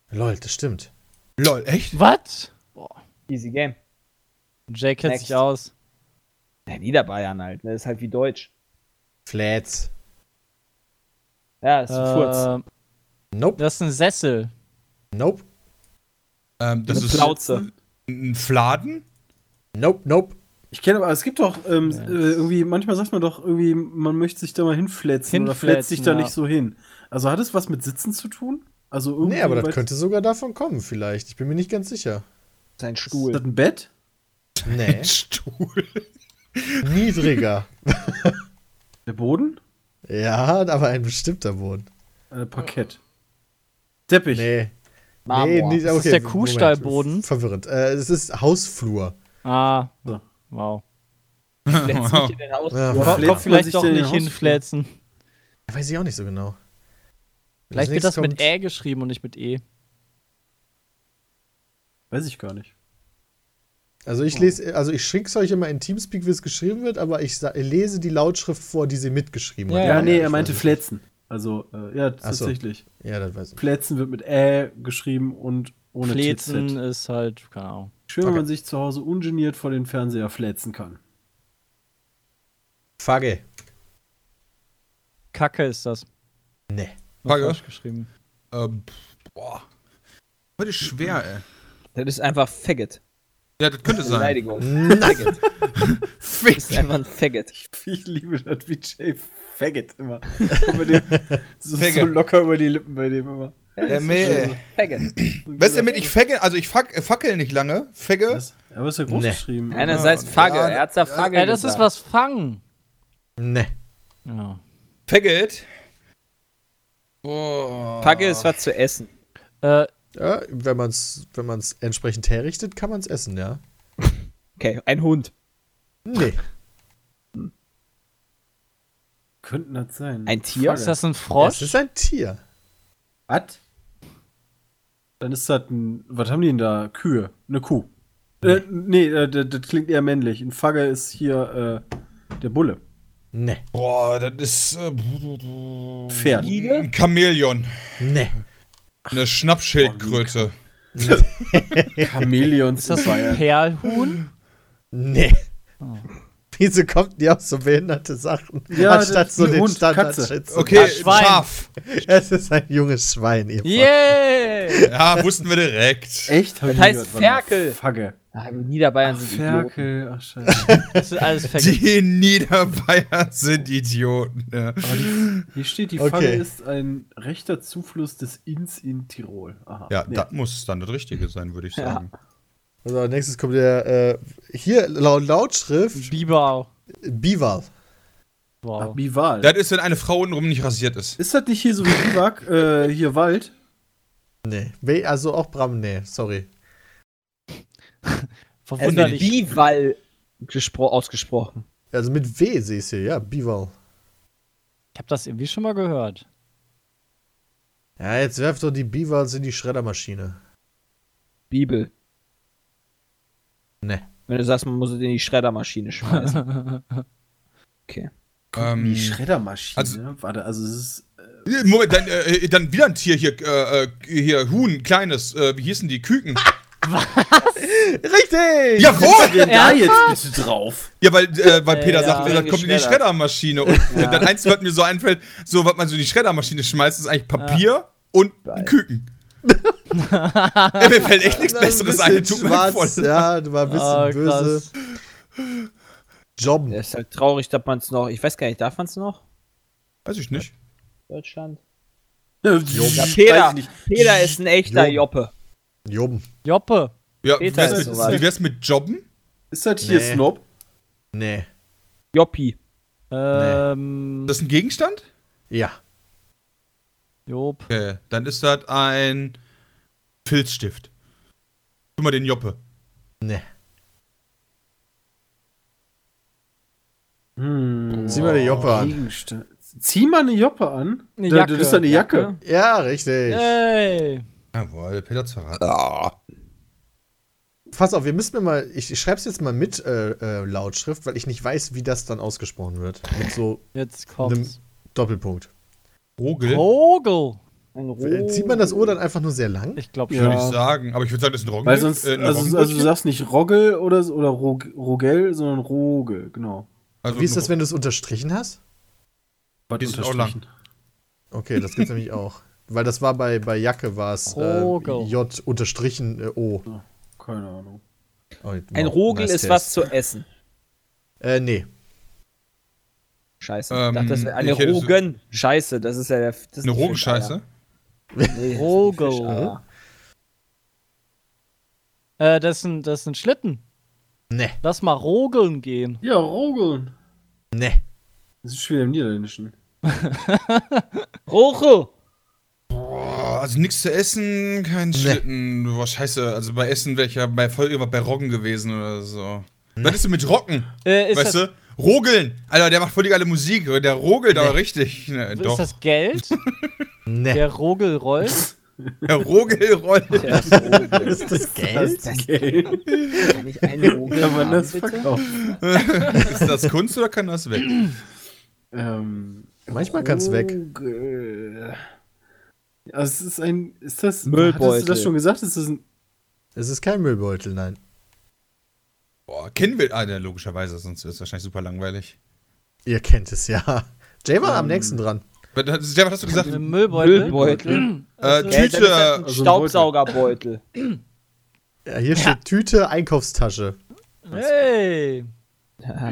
Lol, 0.10 0.36
das 0.36 0.54
stimmt. 0.54 0.92
Lol, 1.40 1.64
echt? 1.68 2.00
Was? 2.00 2.52
Easy 3.30 3.50
Game. 3.52 3.76
Jay 4.74 4.96
kennt 4.96 5.20
sich 5.20 5.36
aus. 5.36 5.74
Ja, 6.68 6.78
Niederbayern 6.78 7.42
halt, 7.42 7.64
ne? 7.64 7.72
Das 7.72 7.82
ist 7.82 7.86
halt 7.86 8.02
wie 8.02 8.08
Deutsch. 8.08 8.52
Flats. 9.28 9.90
Ja, 11.62 11.82
das 11.82 11.92
ist 11.92 11.98
ein 11.98 12.06
äh, 12.06 12.14
Furz. 12.14 12.64
Nope. 13.36 13.58
Das 13.58 13.76
ist 13.76 13.82
ein 13.82 13.92
Sessel. 13.92 14.50
Nope. 15.14 15.44
Ähm, 16.60 16.86
das 16.86 16.98
Eine 16.98 17.06
ist 17.06 17.16
Plauze. 17.16 17.72
ein 18.10 18.36
Fladen? 18.36 19.06
Nope, 19.76 20.08
nope. 20.08 20.36
Ich 20.74 20.82
kenne 20.82 20.98
aber, 20.98 21.12
es 21.12 21.22
gibt 21.22 21.38
doch 21.38 21.56
ähm, 21.70 21.92
ja. 21.92 22.02
äh, 22.02 22.32
irgendwie, 22.32 22.64
manchmal 22.64 22.96
sagt 22.96 23.12
man 23.12 23.22
doch 23.22 23.46
irgendwie, 23.46 23.76
man 23.76 24.16
möchte 24.16 24.40
sich 24.40 24.54
da 24.54 24.64
mal 24.64 24.76
hinfletzen, 24.76 25.32
hinfletzen 25.32 25.44
oder 25.44 25.54
fletzt 25.56 25.90
sich 25.90 26.02
da 26.02 26.14
ja. 26.14 26.18
nicht 26.18 26.32
so 26.32 26.48
hin. 26.48 26.78
Also 27.12 27.30
hat 27.30 27.38
es 27.38 27.54
was 27.54 27.70
mit 27.70 27.84
Sitzen 27.84 28.12
zu 28.12 28.28
tun? 28.28 28.66
Also 28.90 29.12
irgendwie. 29.12 29.36
Nee, 29.36 29.44
aber 29.44 29.62
das 29.62 29.76
könnte 29.76 29.94
sogar 29.94 30.20
davon 30.24 30.56
kommen, 30.56 30.82
vielleicht. 30.82 31.28
Ich 31.28 31.36
bin 31.36 31.48
mir 31.48 31.54
nicht 31.54 31.70
ganz 31.70 31.90
sicher. 31.90 32.24
Sein 32.82 32.96
Stuhl. 32.96 33.30
Ist 33.30 33.40
das 33.40 33.46
ein 33.46 33.54
Bett? 33.54 33.92
Nee. 34.66 34.98
Ein 34.98 35.06
Stuhl. 35.06 35.86
Niedriger. 36.92 37.68
Der 39.06 39.14
Boden? 39.14 39.60
Ja, 40.10 40.66
aber 40.68 40.88
ein 40.88 41.04
bestimmter 41.04 41.54
Boden. 41.54 41.86
Äh, 42.32 42.48
Parkett. 42.48 43.00
Teppich. 44.08 44.40
Nee. 44.40 44.72
Marmor. 45.24 45.46
Nee, 45.46 45.62
nicht, 45.62 45.86
okay, 45.86 45.96
das 45.98 46.06
ist 46.06 46.12
der 46.12 46.24
Kuhstallboden. 46.24 47.22
Verwirrend. 47.22 47.68
Äh, 47.68 47.94
es 47.94 48.10
ist 48.10 48.42
Hausflur. 48.42 49.14
Ah, 49.44 49.90
so. 50.04 50.20
Wow. 50.56 50.84
Flätzt 51.68 52.12
wow. 52.12 52.30
in 52.30 52.38
den 52.38 52.52
Hausflur. 52.52 53.20
Ja, 53.20 53.28
Kopf 53.28 53.44
vielleicht 53.44 53.74
doch 53.74 53.84
nicht 53.84 54.12
hinflätzen. 54.12 54.86
Weiß 55.72 55.90
ich 55.90 55.98
auch 55.98 56.04
nicht 56.04 56.16
so 56.16 56.26
genau. 56.26 56.56
Vielleicht 57.70 57.92
wird 57.92 58.04
das 58.04 58.18
mit 58.18 58.40
Ä 58.40 58.60
geschrieben 58.60 59.02
und 59.02 59.08
nicht 59.08 59.24
mit 59.24 59.38
E. 59.38 59.60
Weiß 62.10 62.28
ich 62.28 62.38
gar 62.38 62.54
nicht. 62.54 62.76
Also 64.06 64.24
ich 64.24 64.38
lese, 64.38 64.76
also 64.76 64.92
ich 64.92 65.04
schicke 65.04 65.28
es 65.28 65.36
euch 65.36 65.52
immer 65.52 65.70
in 65.70 65.80
Teamspeak, 65.80 66.26
wie 66.26 66.30
es 66.30 66.42
geschrieben 66.42 66.84
wird, 66.84 66.98
aber 66.98 67.22
ich 67.22 67.40
lese 67.56 68.00
die 68.00 68.10
Lautschrift 68.10 68.62
vor, 68.62 68.86
die 68.86 68.98
sie 68.98 69.10
mitgeschrieben 69.10 69.74
ja, 69.74 69.80
hat. 69.80 69.88
Ja, 69.88 70.02
nee, 70.02 70.20
er 70.20 70.30
meinte 70.30 70.54
Flätzen. 70.54 71.00
Also, 71.30 71.66
äh, 71.74 71.98
ja, 71.98 72.12
tatsächlich. 72.12 72.86
So. 73.02 73.10
Ja, 73.10 73.20
das 73.20 73.34
weiß 73.34 73.54
ich. 73.54 73.60
Flätzen 73.60 73.98
wird 73.98 74.10
mit 74.10 74.22
Ä 74.22 74.72
geschrieben 74.84 75.36
und 75.36 75.74
ohne 75.94 76.12
Flätzen 76.12 76.68
TZ. 76.68 76.76
ist 76.76 77.10
halt, 77.10 77.50
keine 77.50 77.68
Ahnung. 77.68 77.92
Schön, 78.14 78.26
okay. 78.26 78.30
wenn 78.30 78.42
man 78.42 78.46
sich 78.46 78.64
zu 78.64 78.78
Hause 78.78 79.02
ungeniert 79.02 79.56
vor 79.56 79.72
den 79.72 79.88
Fernseher 79.88 80.30
flätzen 80.30 80.72
kann. 80.72 81.00
Fagge. 83.02 83.40
Kacke 85.32 85.64
ist 85.64 85.84
das. 85.88 86.06
Nee. 86.72 86.90
Fagge? 87.26 87.56
geschrieben. 87.66 88.06
Ähm, 88.52 88.84
boah. 89.34 89.64
Heute 90.62 90.70
ist 90.70 90.76
schwer, 90.76 91.26
ey. 91.26 91.42
Das 91.96 92.18
ist 92.18 92.22
einfach 92.22 92.48
Faggot. 92.48 93.02
Ja, 93.60 93.72
das 93.72 93.82
könnte 93.82 94.04
sein. 94.04 94.20
Beleidigung. 94.20 94.60
Nugget. 94.60 95.40
Fick. 96.20 96.54
Das 96.54 96.70
ist 96.70 96.78
einfach 96.78 96.94
ein 96.94 97.06
Faggot. 97.06 97.50
Ich, 97.50 97.68
ich 97.88 98.06
liebe 98.06 98.40
das 98.40 98.68
wie 98.68 98.80
Jay 98.80 99.16
Faggot 99.56 99.98
immer. 99.98 100.22
so, 101.58 101.78
so, 101.78 102.06
locker 102.06 102.42
über 102.42 102.58
die 102.58 102.68
Lippen 102.68 102.94
bei 102.94 103.10
dem 103.10 103.28
immer. 103.28 103.54
Ja. 103.76 103.86
Faggot. 104.76 105.02
Weißt 105.46 105.74
du, 105.74 105.78
damit 105.78 105.98
ich 105.98 106.08
fagge, 106.10 106.42
also 106.42 106.58
ich 106.58 106.68
fuck, 106.68 106.94
fackel 107.02 107.38
nicht 107.38 107.52
lange. 107.52 107.88
Fagge. 107.94 108.30
Was? 108.30 108.54
Aber 108.76 108.90
ist 108.90 109.00
ja 109.00 109.06
groß 109.06 109.24
nee. 109.24 109.30
geschrieben. 109.30 109.74
Einerseits 109.74 110.24
Fagge, 110.24 110.58
ja, 110.58 110.68
er 110.70 110.82
hat's 110.82 110.96
ja 110.96 111.06
Fagge. 111.06 111.38
Ja, 111.38 111.46
das 111.46 111.62
gesagt. 111.62 111.76
ist 111.76 111.80
was 111.80 111.98
fangen. 111.98 112.62
Nee. 113.40 113.68
Ja. 114.26 114.60
Faggot. 115.08 115.64
Boah. 117.24 118.04
Fagge 118.04 118.28
ist 118.28 118.44
was 118.44 118.58
zu 118.58 118.76
essen. 118.76 119.10
Äh, 119.62 119.88
ja, 120.16 120.42
wenn 120.50 120.78
man 120.78 120.90
es 120.90 121.28
wenn 121.34 121.46
man's 121.46 121.78
entsprechend 121.80 122.30
herrichtet, 122.30 122.76
kann 122.76 122.90
man 122.90 123.00
es 123.00 123.08
essen, 123.08 123.38
ja. 123.38 123.60
Okay, 124.58 124.82
ein 124.86 125.02
Hund. 125.02 125.34
Nee. 126.04 126.34
Hm. 127.36 127.52
Könnten 129.42 129.74
das 129.74 129.98
sein? 129.98 130.28
Ein 130.28 130.42
Tier? 130.44 130.74
Ist 130.74 130.86
das 130.86 131.04
ein 131.04 131.16
Frosch? 131.16 131.60
Das 131.60 131.62
ist 131.64 131.76
ein 131.76 131.94
Tier. 131.94 132.38
Was? 133.28 133.60
Dann 135.24 135.32
ist 135.32 135.50
das 135.50 135.70
ein. 135.70 136.04
Was 136.10 136.30
haben 136.30 136.42
die 136.42 136.48
denn 136.48 136.58
da? 136.58 136.90
Kühe. 136.92 137.30
Eine 137.48 137.62
Kuh. 137.62 137.86
Nee, 138.44 138.52
äh, 138.52 138.62
nee 138.70 139.08
äh, 139.08 139.30
das, 139.30 139.48
das, 139.48 139.62
klingt 139.62 139.90
eher 139.90 140.02
männlich. 140.02 140.42
Ein 140.42 140.52
Fagger 140.52 140.86
ist 140.86 141.12
hier 141.12 141.82
äh, 141.90 142.36
der 142.42 142.50
Bulle. 142.50 142.82
Nee. 143.32 143.56
Boah, 143.72 144.20
das 144.20 144.34
ist. 144.74 144.76
Äh, 144.76 144.92
Pferd. 146.10 146.44
Ein 146.44 146.92
Chamäleon. 146.94 147.64
Nee. 148.02 148.32
Eine 149.04 149.26
Schnappschildkröte. 149.26 150.52
Chamäleons. 152.12 152.82
Ist 152.82 152.90
das 152.90 153.08
ein 153.08 153.38
Perlhuhn? 153.38 154.30
Nee. 154.92 155.32
Oh. 155.80 155.98
Wieso 156.64 156.86
kommt 156.86 157.20
die 157.20 157.30
auf 157.30 157.42
so 157.42 157.58
behinderte 157.60 158.16
Sachen? 158.16 158.64
Ja, 158.70 158.92
anstatt 158.92 159.32
so 159.32 159.46
den 159.48 159.60
Hund, 159.62 159.76
Standardschätzen. 159.76 160.58
Okay, 160.58 160.88
Schwein. 160.88 161.24
Schaf. 161.26 161.70
Es 162.08 162.32
ist 162.32 162.52
ein 162.52 162.64
junges 162.70 163.14
Schwein. 163.14 163.50
Ihr 163.50 163.66
Yeah! 163.66 164.90
Ja, 164.90 165.24
wussten 165.24 165.50
wir 165.50 165.58
direkt. 165.58 166.30
Echt? 166.30 166.62
Das 166.64 166.78
heißt. 166.78 167.08
Ferkel. 167.08 167.72
Fagge. 167.74 168.14
Ah, 168.32 168.50
Niederbayern 168.50 169.16
sind 169.16 169.34
Idioten. 169.34 169.70
Ferkel, 169.70 170.12
ach 170.16 170.22
scheiße. 170.22 170.84
Das 170.94 171.14
alles 171.14 171.46
vergessen. 171.48 171.80
Die 171.84 172.02
Niederbayern 172.02 173.28
sind 173.30 173.70
Idioten. 173.70 174.48
Ja. 174.52 174.72
Die, 174.72 175.44
hier 175.54 175.64
steht, 175.66 175.92
die 175.92 176.00
Okay. 176.00 176.10
Fagge 176.10 176.28
ist 176.30 176.66
ein 176.66 177.06
rechter 177.16 177.62
Zufluss 177.62 178.18
des 178.18 178.40
Inns 178.46 178.80
in 178.80 179.08
Tirol. 179.08 179.56
Aha. 179.66 179.88
Ja, 179.92 180.06
Nee. 180.08 180.16
das 180.16 180.32
muss 180.32 180.66
dann 180.66 180.80
das 180.80 180.90
Richtige 180.90 181.28
sein, 181.30 181.54
würde 181.54 181.68
ich 181.68 181.76
Ja. 181.78 182.04
Sagen. 182.84 182.96
So, 182.96 183.08
nächstes 183.08 183.38
kommt 183.38 183.54
der, 183.54 183.86
äh, 183.86 184.18
hier 184.54 184.88
laut 184.90 185.24
Lautschrift, 185.26 186.10
Biber. 186.10 186.68
Bival. 187.02 187.64
Ach, 187.66 187.70
Wow. 188.66 188.96
Bival. 188.96 189.42
Das 189.42 189.54
ist, 189.58 189.72
wenn 189.72 189.80
eine 189.82 189.96
Frau 189.98 190.20
untenrum 190.20 190.48
nicht 190.48 190.64
rasiert 190.64 190.96
ist. 190.96 191.20
Ist 191.20 191.34
das 191.34 191.46
nicht 191.48 191.62
hier 191.62 191.76
so 191.76 191.86
wie 191.86 192.10
Biwak, 192.12 192.48
äh, 192.50 192.88
hier 192.90 193.14
Wald? 193.14 193.52
Nee, 194.48 194.72
We- 194.82 195.08
also 195.08 195.34
auch 195.34 195.48
Bram, 195.52 195.80
nee, 195.82 196.02
sorry. 196.06 196.48
Also 197.50 197.58
mit 198.22 198.30
Verwunderlich. 198.64 199.48
Gespro 200.40 200.88
ausgesprochen. 200.88 201.66
Also 201.92 202.12
mit 202.12 202.40
W 202.40 202.60
sehe 202.60 202.80
ich 202.80 202.86
hier, 202.88 203.02
ja, 203.02 203.20
Bival. 203.20 203.68
Ich 204.94 205.00
habe 205.00 205.08
das 205.08 205.28
irgendwie 205.28 205.48
schon 205.48 205.64
mal 205.64 205.74
gehört. 205.74 206.26
Ja, 208.00 208.18
jetzt 208.20 208.40
werft 208.40 208.64
doch 208.64 208.72
die 208.72 208.84
Bivals 208.84 209.34
in 209.34 209.44
die 209.44 209.52
Schreddermaschine. 209.52 210.36
Bibel. 211.50 211.92
Ne. 213.84 214.02
Wenn 214.28 214.38
du 214.38 214.44
sagst, 214.46 214.66
man 214.66 214.76
muss 214.76 214.90
es 214.92 214.96
in 215.02 215.10
die 215.10 215.20
Schreddermaschine 215.20 215.92
schmeißen. 215.92 216.84
Okay. 217.90 218.10
Ähm, 218.56 218.86
Die 218.86 218.98
Schreddermaschine. 218.98 219.78
also- 219.78 220.00
Warte, 220.22 220.46
also 220.46 220.64
es 220.64 220.72
ist. 220.76 221.06
äh, 221.46 221.64
Moment, 221.68 221.92
dann, 221.94 222.08
äh, 222.08 222.48
dann 222.48 222.72
wieder 222.72 222.86
ein 222.86 222.96
Tier 222.96 223.16
hier, 223.18 223.36
äh, 223.46 223.84
äh, 223.84 223.88
hier, 224.08 224.50
Huhn, 224.50 224.82
kleines, 224.84 225.36
äh, 225.36 225.58
wie 225.58 225.64
hießen 225.64 225.90
die? 225.90 226.02
Küken. 226.02 226.34
Richtig! 228.04 228.82
Jawohl! 228.82 229.30
Wer 229.34 229.46
da 229.48 229.72
jetzt 229.72 229.92
bitte 230.32 230.42
drauf? 230.42 230.92
Ja, 231.02 231.12
weil, 231.14 231.26
äh, 231.40 231.66
weil 231.66 231.78
Äh, 231.78 231.84
Peter 231.84 232.02
ja. 232.02 232.08
sagte, 232.08 232.30
das 232.34 232.40
Wegen 232.44 232.50
kommt 232.52 232.64
in 232.64 232.70
die 232.70 232.76
Schredder. 232.80 232.90
Schreddermaschine. 232.90 233.64
Und 233.64 233.80
dann 233.96 234.28
eins, 234.28 234.46
was 234.46 234.62
mir 234.62 234.72
so 234.72 234.82
einfällt, 234.84 235.20
so, 235.46 235.64
was 235.66 235.76
man 235.76 235.88
so 235.88 235.96
in 235.96 236.02
die 236.02 236.08
Schreddermaschine 236.08 236.64
schmeißt, 236.64 237.00
ist 237.02 237.08
eigentlich 237.08 237.28
Papier 237.28 237.86
und 238.12 238.32
ein 238.48 238.66
Küken. 238.66 239.06
ja, 240.00 240.72
mir 240.90 241.02
fällt 241.02 241.24
echt 241.24 241.40
nichts 241.40 241.60
Besseres 241.60 242.00
ein. 242.00 242.24
Tut 242.24 242.44
mir 242.44 242.72
voll. 242.72 242.90
ja, 243.04 243.42
du 243.42 243.52
war 243.52 243.64
ein 243.64 243.70
bisschen 243.70 243.88
Ah, 243.88 244.10
böse. 244.10 244.64
Jobben. 246.40 246.72
Der 246.72 246.80
ist 246.82 246.94
halt 246.96 247.12
traurig, 247.12 247.50
dass 247.50 247.62
man 247.66 247.78
es 247.80 247.92
noch. 247.92 248.08
Ich 248.08 248.22
weiß 248.24 248.38
gar 248.38 248.48
nicht, 248.48 248.62
darf 248.62 248.78
man 248.78 248.86
es 248.88 248.96
noch? 248.96 249.24
Weiß 250.06 250.18
ich 250.18 250.32
nicht. 250.32 250.54
Deutschland? 251.08 251.60
Ja, 252.44 252.58
Ja, 252.58 253.06
Peter, 253.14 253.56
Peter 253.86 254.22
ist 254.22 254.40
ein 254.40 254.48
echter 254.48 254.88
Jo. 254.88 254.94
Joppe. 255.04 255.32
Jobben. 255.88 256.24
Joppe. 256.46 256.92
Ja, 257.26 257.40
wie 257.40 257.46
Peter 257.52 257.58
wär's, 257.72 257.80
ist 257.80 257.88
mit, 257.88 258.12
wie 258.12 258.22
wär's 258.22 258.40
mit 258.40 258.66
Jobben? 258.66 259.06
Ist 259.52 259.66
das 259.66 259.82
hier 259.82 260.00
Nee. 260.00 260.14
Snob? 260.14 260.40
Nee. 261.14 261.46
Joppi. 262.16 262.58
Ähm. 263.12 264.26
Das 264.28 264.38
ist 264.38 264.44
ein 264.44 264.48
Gegenstand? 264.50 265.04
Ja. 265.50 265.72
Job. 267.28 267.64
Okay, 267.66 267.98
dann 268.10 268.26
ist 268.26 268.44
das 268.44 268.68
ein 268.68 269.38
Filzstift. 270.28 270.92
Guck 271.98 272.04
mal 272.06 272.12
den 272.12 272.26
Joppe. 272.26 272.58
Nee. 273.24 273.42
Hm. 277.38 278.08
Zieh 278.08 278.22
mal 278.22 278.38
die 278.38 278.46
Joppe 278.46 278.74
an. 278.74 278.88
Gegenstand. 278.90 279.46
Zieh 279.80 280.06
mal 280.08 280.22
eine 280.22 280.34
Joppe 280.34 280.70
an. 280.70 281.08
Eine 281.18 281.30
Da- 281.30 281.36
Jacke. 281.38 281.58
Das 281.58 281.68
ist 281.68 281.74
eine 281.74 281.88
Jacke. 281.88 282.38
Ja, 282.46 282.78
richtig. 282.78 283.34
Hey. 283.34 284.24
Jawohl, 284.54 285.02
Peter 285.02 285.26
verraten. 285.26 286.16
Pass 287.76 287.96
auf, 287.96 288.06
wir 288.06 288.14
müssen 288.14 288.36
mir 288.36 288.42
mal, 288.44 288.70
ich, 288.76 288.92
ich 288.92 289.00
schreib's 289.00 289.26
jetzt 289.26 289.42
mal 289.42 289.52
mit 289.52 289.84
äh, 289.84 290.12
äh, 290.12 290.46
Lautschrift, 290.46 291.08
weil 291.08 291.18
ich 291.18 291.26
nicht 291.26 291.44
weiß, 291.44 291.74
wie 291.74 291.82
das 291.82 292.06
dann 292.06 292.20
ausgesprochen 292.20 292.80
wird. 292.80 293.02
Mit 293.18 293.32
so 293.32 293.62
Jetzt 293.74 294.08
einem 294.10 294.16
kommt's. 294.16 294.62
Doppelpunkt. 294.94 295.50
Rogel, 296.20 296.54
Vogel. 296.54 297.40
Ein 297.76 297.90
Äh, 298.00 298.28
Zieht 298.28 298.46
man 298.48 298.60
das 298.60 298.72
O 298.72 298.86
dann 298.86 299.00
einfach 299.00 299.20
nur 299.20 299.32
sehr 299.32 299.50
lang? 299.50 299.76
Ich 299.78 299.92
glaube 299.92 300.14
Ja. 300.14 300.22
schon. 300.24 300.32
würde 300.32 300.44
ich 300.46 300.52
sagen. 300.52 300.94
Aber 300.94 301.04
ich 301.06 301.12
würde 301.12 301.22
sagen, 301.22 301.32
das 301.34 301.42
ist 301.42 301.48
ein 301.48 301.54
Rogel. 301.54 301.66
Weil 301.66 301.78
sonst, 301.80 302.06
äh, 302.06 302.18
also, 302.18 302.58
also 302.58 302.74
du 302.74 302.80
sagst 302.80 303.06
nicht 303.06 303.32
Roggel 303.32 303.76
oder, 303.76 304.04
so- 304.04 304.14
oder 304.14 304.30
Rog, 304.30 304.68
Rogel, 304.78 305.34
sondern 305.34 305.60
Rogel, 305.60 306.30
genau. 306.32 306.68
Also 307.02 307.20
Wie 307.20 307.26
ist 307.26 307.36
das, 307.36 307.50
wenn 307.50 307.60
du 307.60 307.64
es 307.64 307.74
unterstrichen 307.74 308.32
hast? 308.34 308.62
Was 309.70 309.80
Die 309.80 309.88
sind 309.88 310.04
auch 310.04 310.12
unterstrichen. 310.12 310.46
Okay, 311.32 311.60
das 311.60 311.74
gibt's 311.76 311.90
nämlich 311.90 312.12
auch. 312.12 312.42
Weil 312.68 312.84
das 312.84 313.02
war 313.02 313.16
bei, 313.16 313.40
bei 313.40 313.58
Jacke 313.58 313.98
war 313.98 314.14
es 314.14 314.38
äh. 314.38 314.62
J 314.62 315.40
unterstrichen 315.46 316.22
äh, 316.22 316.28
O. 316.36 316.62
Keine 317.18 317.48
Ahnung. 317.48 317.82
Oh, 318.44 318.54
Ein 318.74 318.86
Rogel 318.88 319.26
nice 319.26 319.36
ist 319.36 319.42
test. 319.42 319.50
was 319.50 319.70
zu 319.72 319.84
essen. 319.84 320.26
Äh, 321.20 321.40
nee. 321.40 321.66
Scheiße. 323.40 323.74
Ähm, 323.74 323.90
ich 323.90 323.94
dachte, 323.96 324.08
das 324.10 324.24
wäre 324.24 324.36
eine 324.36 324.52
ich 324.54 324.60
Rogen. 324.68 325.20
Scheiße, 325.30 325.82
das 325.82 325.98
ist 325.98 326.10
ja 326.10 326.20
der. 326.20 326.36
Das 326.54 326.64
Eine 326.64 326.72
Rogenscheiße? 326.72 327.42
Nee, 328.16 328.58
Rogel. 328.58 329.08
das 329.08 329.16
ist 329.16 329.20
die 329.20 329.26
Fischeier. 329.26 329.64
Äh, 332.20 332.40
das 332.40 332.58
ist 332.58 332.64
ein, 332.66 332.82
das 332.84 333.02
ist 333.02 333.08
ein 333.08 333.16
Schlitten. 333.16 333.60
Nee. 334.30 334.50
Lass 334.62 334.82
mal 334.82 334.94
rogeln 334.94 335.62
gehen. 335.62 335.98
Ja, 336.02 336.16
Rogeln. 336.16 336.92
Nee. 337.54 337.82
Das 338.42 338.54
ist 338.54 338.64
schon 338.64 338.76
wieder 338.76 338.84
im 338.84 338.92
Niederländischen. 338.92 339.54
Rogel. 341.32 341.88
Boah, 342.70 343.42
also 343.42 343.60
nichts 343.60 343.82
zu 343.82 343.92
essen, 343.92 344.64
kein 344.64 344.94
Schlitten. 344.94 345.66
Boah, 345.66 345.86
scheiße. 345.86 346.34
Also 346.34 346.54
bei 346.54 346.70
Essen 346.70 346.98
wäre 346.98 347.08
ich 347.08 347.16
ja 347.16 347.28
bei 347.28 347.50
voll 347.50 347.68
irgendwas 347.68 347.92
bei 347.92 348.00
Roggen 348.00 348.30
gewesen 348.30 348.72
oder 348.72 349.02
so. 349.02 349.44
Was 349.76 349.96
ist 349.96 350.04
denn 350.06 350.12
mit 350.12 350.28
Rocken? 350.28 350.66
Äh, 350.86 351.12
ist, 351.12 351.18
weißt 351.18 351.36
das, 351.36 351.50
du? 351.50 351.54
Rogeln. 351.78 352.40
Alter, 352.50 352.70
der 352.70 352.80
macht 352.80 352.94
voll 352.94 353.04
die 353.04 353.10
geile 353.10 353.26
Musik. 353.26 353.66
Der 353.82 353.94
rogelt 353.94 354.38
aber 354.38 354.54
richtig. 354.56 355.08
Ne, 355.08 355.34
ist 355.34 355.44
doch. 355.46 355.58
das 355.58 355.80
Geld? 355.80 356.28
Nee. 357.06 357.34
Der 357.34 357.52
Rogel 357.52 357.98
rollt? 357.98 358.56
Der 359.02 359.18
Rogel 359.18 359.74
rollt. 359.74 360.06
Der 360.10 360.40
ist 360.40 360.54
Rogel. 360.54 361.02
ist 361.08 361.30
das 361.30 361.54
Geld? 361.54 362.00
Okay. 362.08 362.64
Kann 362.64 363.48
ich 363.48 363.62
einen 363.62 363.92
Rogel 363.92 364.22
Kann 364.22 364.32
man 364.32 364.46
haben, 364.48 364.52
das 364.54 364.72
bitte? 364.72 364.88
verkaufen? 364.88 365.58
ist 366.32 366.42
das 366.48 366.70
Kunst 366.70 366.98
oder 366.98 367.10
kann 367.10 367.28
das 367.28 367.50
weg? 367.50 367.62
Ähm, 368.72 369.44
Manchmal 369.68 370.04
kann's 370.06 370.32
weg. 370.32 370.52
Rogel. 370.52 371.76
Also 372.94 373.04
es 373.04 373.22
ist 373.34 373.42
ein. 373.42 373.76
Ist 373.82 374.02
das. 374.02 374.26
Müllbeutel. 374.26 374.70
Hattest 374.70 374.88
du 374.88 374.92
das 374.94 375.04
schon 375.04 375.14
gesagt? 375.14 375.44
Ist 375.44 375.58
das 375.58 375.68
ein. 375.68 375.84
Es 376.56 376.70
ist 376.70 376.82
kein 376.82 377.02
Müllbeutel, 377.02 377.54
nein. 377.54 377.78
Boah, 379.26 379.50
kennen 379.52 379.80
wir. 379.80 379.90
Ne, 380.06 380.20
logischerweise, 380.20 380.78
sonst 380.80 381.06
ist 381.06 381.16
es 381.16 381.20
wahrscheinlich 381.20 381.44
super 381.44 381.62
langweilig. 381.62 382.20
Ihr 382.86 383.00
kennt 383.00 383.32
es 383.32 383.48
ja. 383.48 383.86
Jay 384.26 384.42
war 384.42 384.56
am 384.56 384.66
Ähm, 384.66 384.68
nächsten 384.68 384.98
dran. 384.98 385.22
Was, 385.56 385.66
was 385.68 386.12
hast 386.12 386.24
du 386.24 386.28
gesagt? 386.28 386.52
Ein 386.52 386.70
Müllbeutel? 386.70 387.20
Müllbeutel. 387.22 388.04
Äh, 388.18 388.26
Ja, 388.28 388.42
das 388.42 388.56
Tüte. 388.56 388.96
ein 388.96 389.24
Also 389.24 389.42
Staubsaugerbeutel. 389.44 390.62
Ja, 391.86 391.98
hier 391.98 392.16
steht 392.16 392.46
Tüte, 392.46 392.90
Einkaufstasche. 392.90 393.76
Hey! 394.32 395.26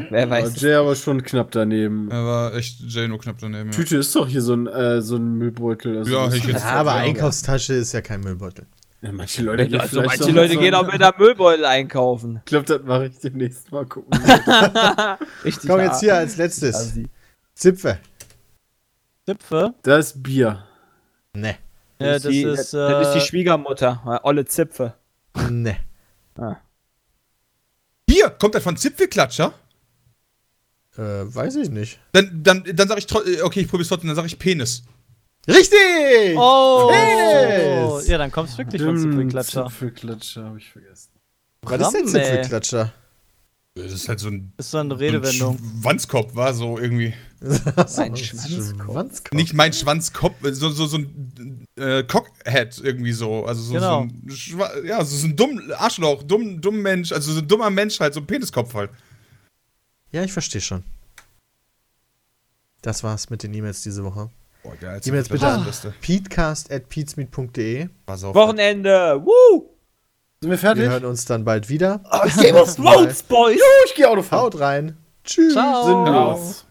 Wer 0.10 0.30
Weiß. 0.30 0.60
Jay 0.62 0.74
aber 0.74 0.98
schon 0.98 1.24
knapp 1.24 1.52
daneben. 1.52 2.12
Er 2.12 2.26
war 2.26 2.54
echt 2.56 2.82
Jay 2.82 3.08
nur 3.08 3.20
knapp 3.20 3.38
daneben. 3.40 3.72
Ja. 3.72 3.78
Tüte 3.78 3.96
ist 3.96 4.14
doch 4.14 4.28
hier 4.28 4.42
so 4.42 4.54
ein, 4.54 4.68
äh, 4.68 5.02
so 5.02 5.16
ein 5.16 5.36
Müllbeutel. 5.36 6.00
Also 6.00 6.12
Ja, 6.12 6.28
ich 6.34 6.44
jetzt- 6.44 6.64
Ja, 6.66 6.72
aber 6.72 6.92
Ja. 6.92 6.98
Einkaufstasche 6.98 7.74
ist 7.76 7.94
ja 7.94 8.02
kein 8.02 8.20
Müllbeutel. 8.20 8.66
Ja, 9.04 9.12
manche 9.12 9.42
Leute 9.42 9.68
gehen 9.68 9.80
Also 9.80 10.02
manche 10.04 10.32
Leute 10.32 10.54
so- 10.54 10.60
gehen 10.60 10.76
auch 10.76 10.86
mit 10.92 11.02
einem 11.02 11.14
Müllbeutel 11.18 11.66
einkaufen. 11.66 12.38
Ich 12.38 12.46
glaube, 12.46 12.66
das 12.66 12.84
mache 12.84 13.08
ich 13.08 13.18
demnächst 13.20 13.72
mal 13.72 13.86
gucken. 13.86 14.12
Richtig. 15.44 15.70
Komm 15.70 15.80
jetzt 15.80 16.00
hier 16.02 16.16
als 16.16 16.38
letztes. 16.38 16.76
Assi. 16.76 17.08
Zipfe. 17.56 17.98
Zipfe? 19.26 19.74
Da 19.84 19.98
ist 19.98 20.22
Bier. 20.22 20.64
Ne. 21.34 21.58
Ja, 22.00 22.14
Das 22.14 22.24
das 22.24 22.26
ist 22.26 22.32
die, 22.32 22.42
ist. 22.44 22.74
das 22.74 23.08
ist 23.08 23.14
die 23.14 23.20
Äh, 23.20 23.22
Schwiegermutter. 23.22 24.02
äh, 24.24 24.28
Olle 24.28 24.46
Zipfe. 24.46 24.94
Ne. 25.50 25.78
Hier, 28.10 28.30
kommt 28.30 28.56
das 28.56 28.64
von 28.64 28.76
Zipfelklatscher? 28.78 29.54
Äh, 30.98 31.02
weiß 31.02 31.56
ich 31.56 31.70
nicht. 31.70 32.00
Dann, 32.12 32.44
dann, 32.44 32.64
dann 32.74 32.88
sag 32.88 32.98
ich 32.98 33.08
trotzdem, 33.08 33.38
okay, 33.44 33.62
ich 33.62 33.68
probier's 33.70 33.88
trotzdem, 33.88 34.08
dann 34.10 34.16
sag 34.16 34.26
ich 34.26 34.38
Penis. 34.38 34.84
Richtig! 35.48 36.38
oh! 36.38 36.90
Yes! 36.92 38.08
Ja, 38.08 38.18
dann 38.18 38.32
kommst 38.32 38.54
du 38.54 38.58
wirklich 38.60 38.82
von 38.82 38.98
Zipfelklatscher. 38.98 39.66
Zipfelklatscher, 39.66 40.44
habe 40.46 40.58
ich 40.60 40.70
vergessen. 40.70 41.10
Was 41.64 41.82
ist 41.82 41.94
denn 41.94 42.02
Kram. 42.04 42.12
Zipfelklatscher? 42.12 42.94
Das 43.74 43.92
ist 43.94 44.10
halt 44.10 44.20
so 44.20 44.28
ein 44.28 44.52
Das 44.58 44.66
ist 44.66 44.72
so 44.72 44.80
eine 44.80 45.00
Redewendung. 45.00 45.58
Schwanzkopf, 45.82 46.36
war 46.36 46.54
so 46.54 46.78
irgendwie. 46.78 47.14
Ein 47.42 48.16
Schwanzkopf. 48.18 48.86
Schwanzkopf. 48.86 49.32
Nicht 49.34 49.54
mein 49.54 49.72
Schwanzkopf, 49.74 50.36
so, 50.44 50.70
so, 50.70 50.86
so 50.86 50.98
ein 50.98 51.66
äh, 51.78 52.04
Cockhead 52.04 52.80
irgendwie 52.84 53.14
so. 53.14 53.46
Also 53.46 53.64
so, 53.64 53.74
Genau. 53.74 54.02
so 54.02 54.08
ein 54.10 54.30
Schwa 54.30 54.70
ja, 54.84 55.04
so, 55.04 55.16
so 55.16 55.26
ein 55.28 55.36
dumm 55.38 55.60
Arschloch, 55.76 56.22
dumm, 56.24 56.60
dumm 56.62 56.82
Mensch, 56.82 57.12
also 57.14 57.32
so 57.32 57.40
ein 57.40 57.48
dummer 57.48 57.70
Mensch 57.70 58.00
halt, 58.00 58.14
so 58.14 58.20
ein 58.20 58.28
Peniskopf 58.28 58.74
halt. 58.76 58.92
Ja, 60.12 60.24
ich 60.24 60.34
verstehe 60.34 60.62
schon. 60.62 60.84
Das 62.82 63.04
war's 63.04 63.30
mit 63.30 63.42
den 63.42 63.54
E-Mails 63.54 63.82
diese 63.84 64.04
Woche. 64.04 64.30
E-Mails 65.06 65.30
bitte 65.30 65.48
an 65.48 65.66
peatcast.peatsmeet.de. 66.02 67.90
Wochenende! 68.08 69.22
Woo! 69.24 69.70
Sind 70.42 70.50
wir 70.50 70.58
fertig? 70.58 70.84
Wir 70.84 70.90
hören 70.92 71.06
uns 71.06 71.26
dann 71.26 71.46
bald 71.46 71.70
wieder. 71.70 72.02
Oh, 72.12 72.28
Game 72.42 72.56
of 72.56 72.76
Thrones, 72.76 73.24
Boys! 73.24 73.58
Jo, 73.58 73.64
ich 73.86 73.96
geh 73.96 74.06
Autofahren. 74.06 74.44
Haut 74.44 74.60
rein. 74.60 74.98
Tschüss. 75.24 75.54
Ciao. 75.54 75.86
Sinnlos. 75.86 76.66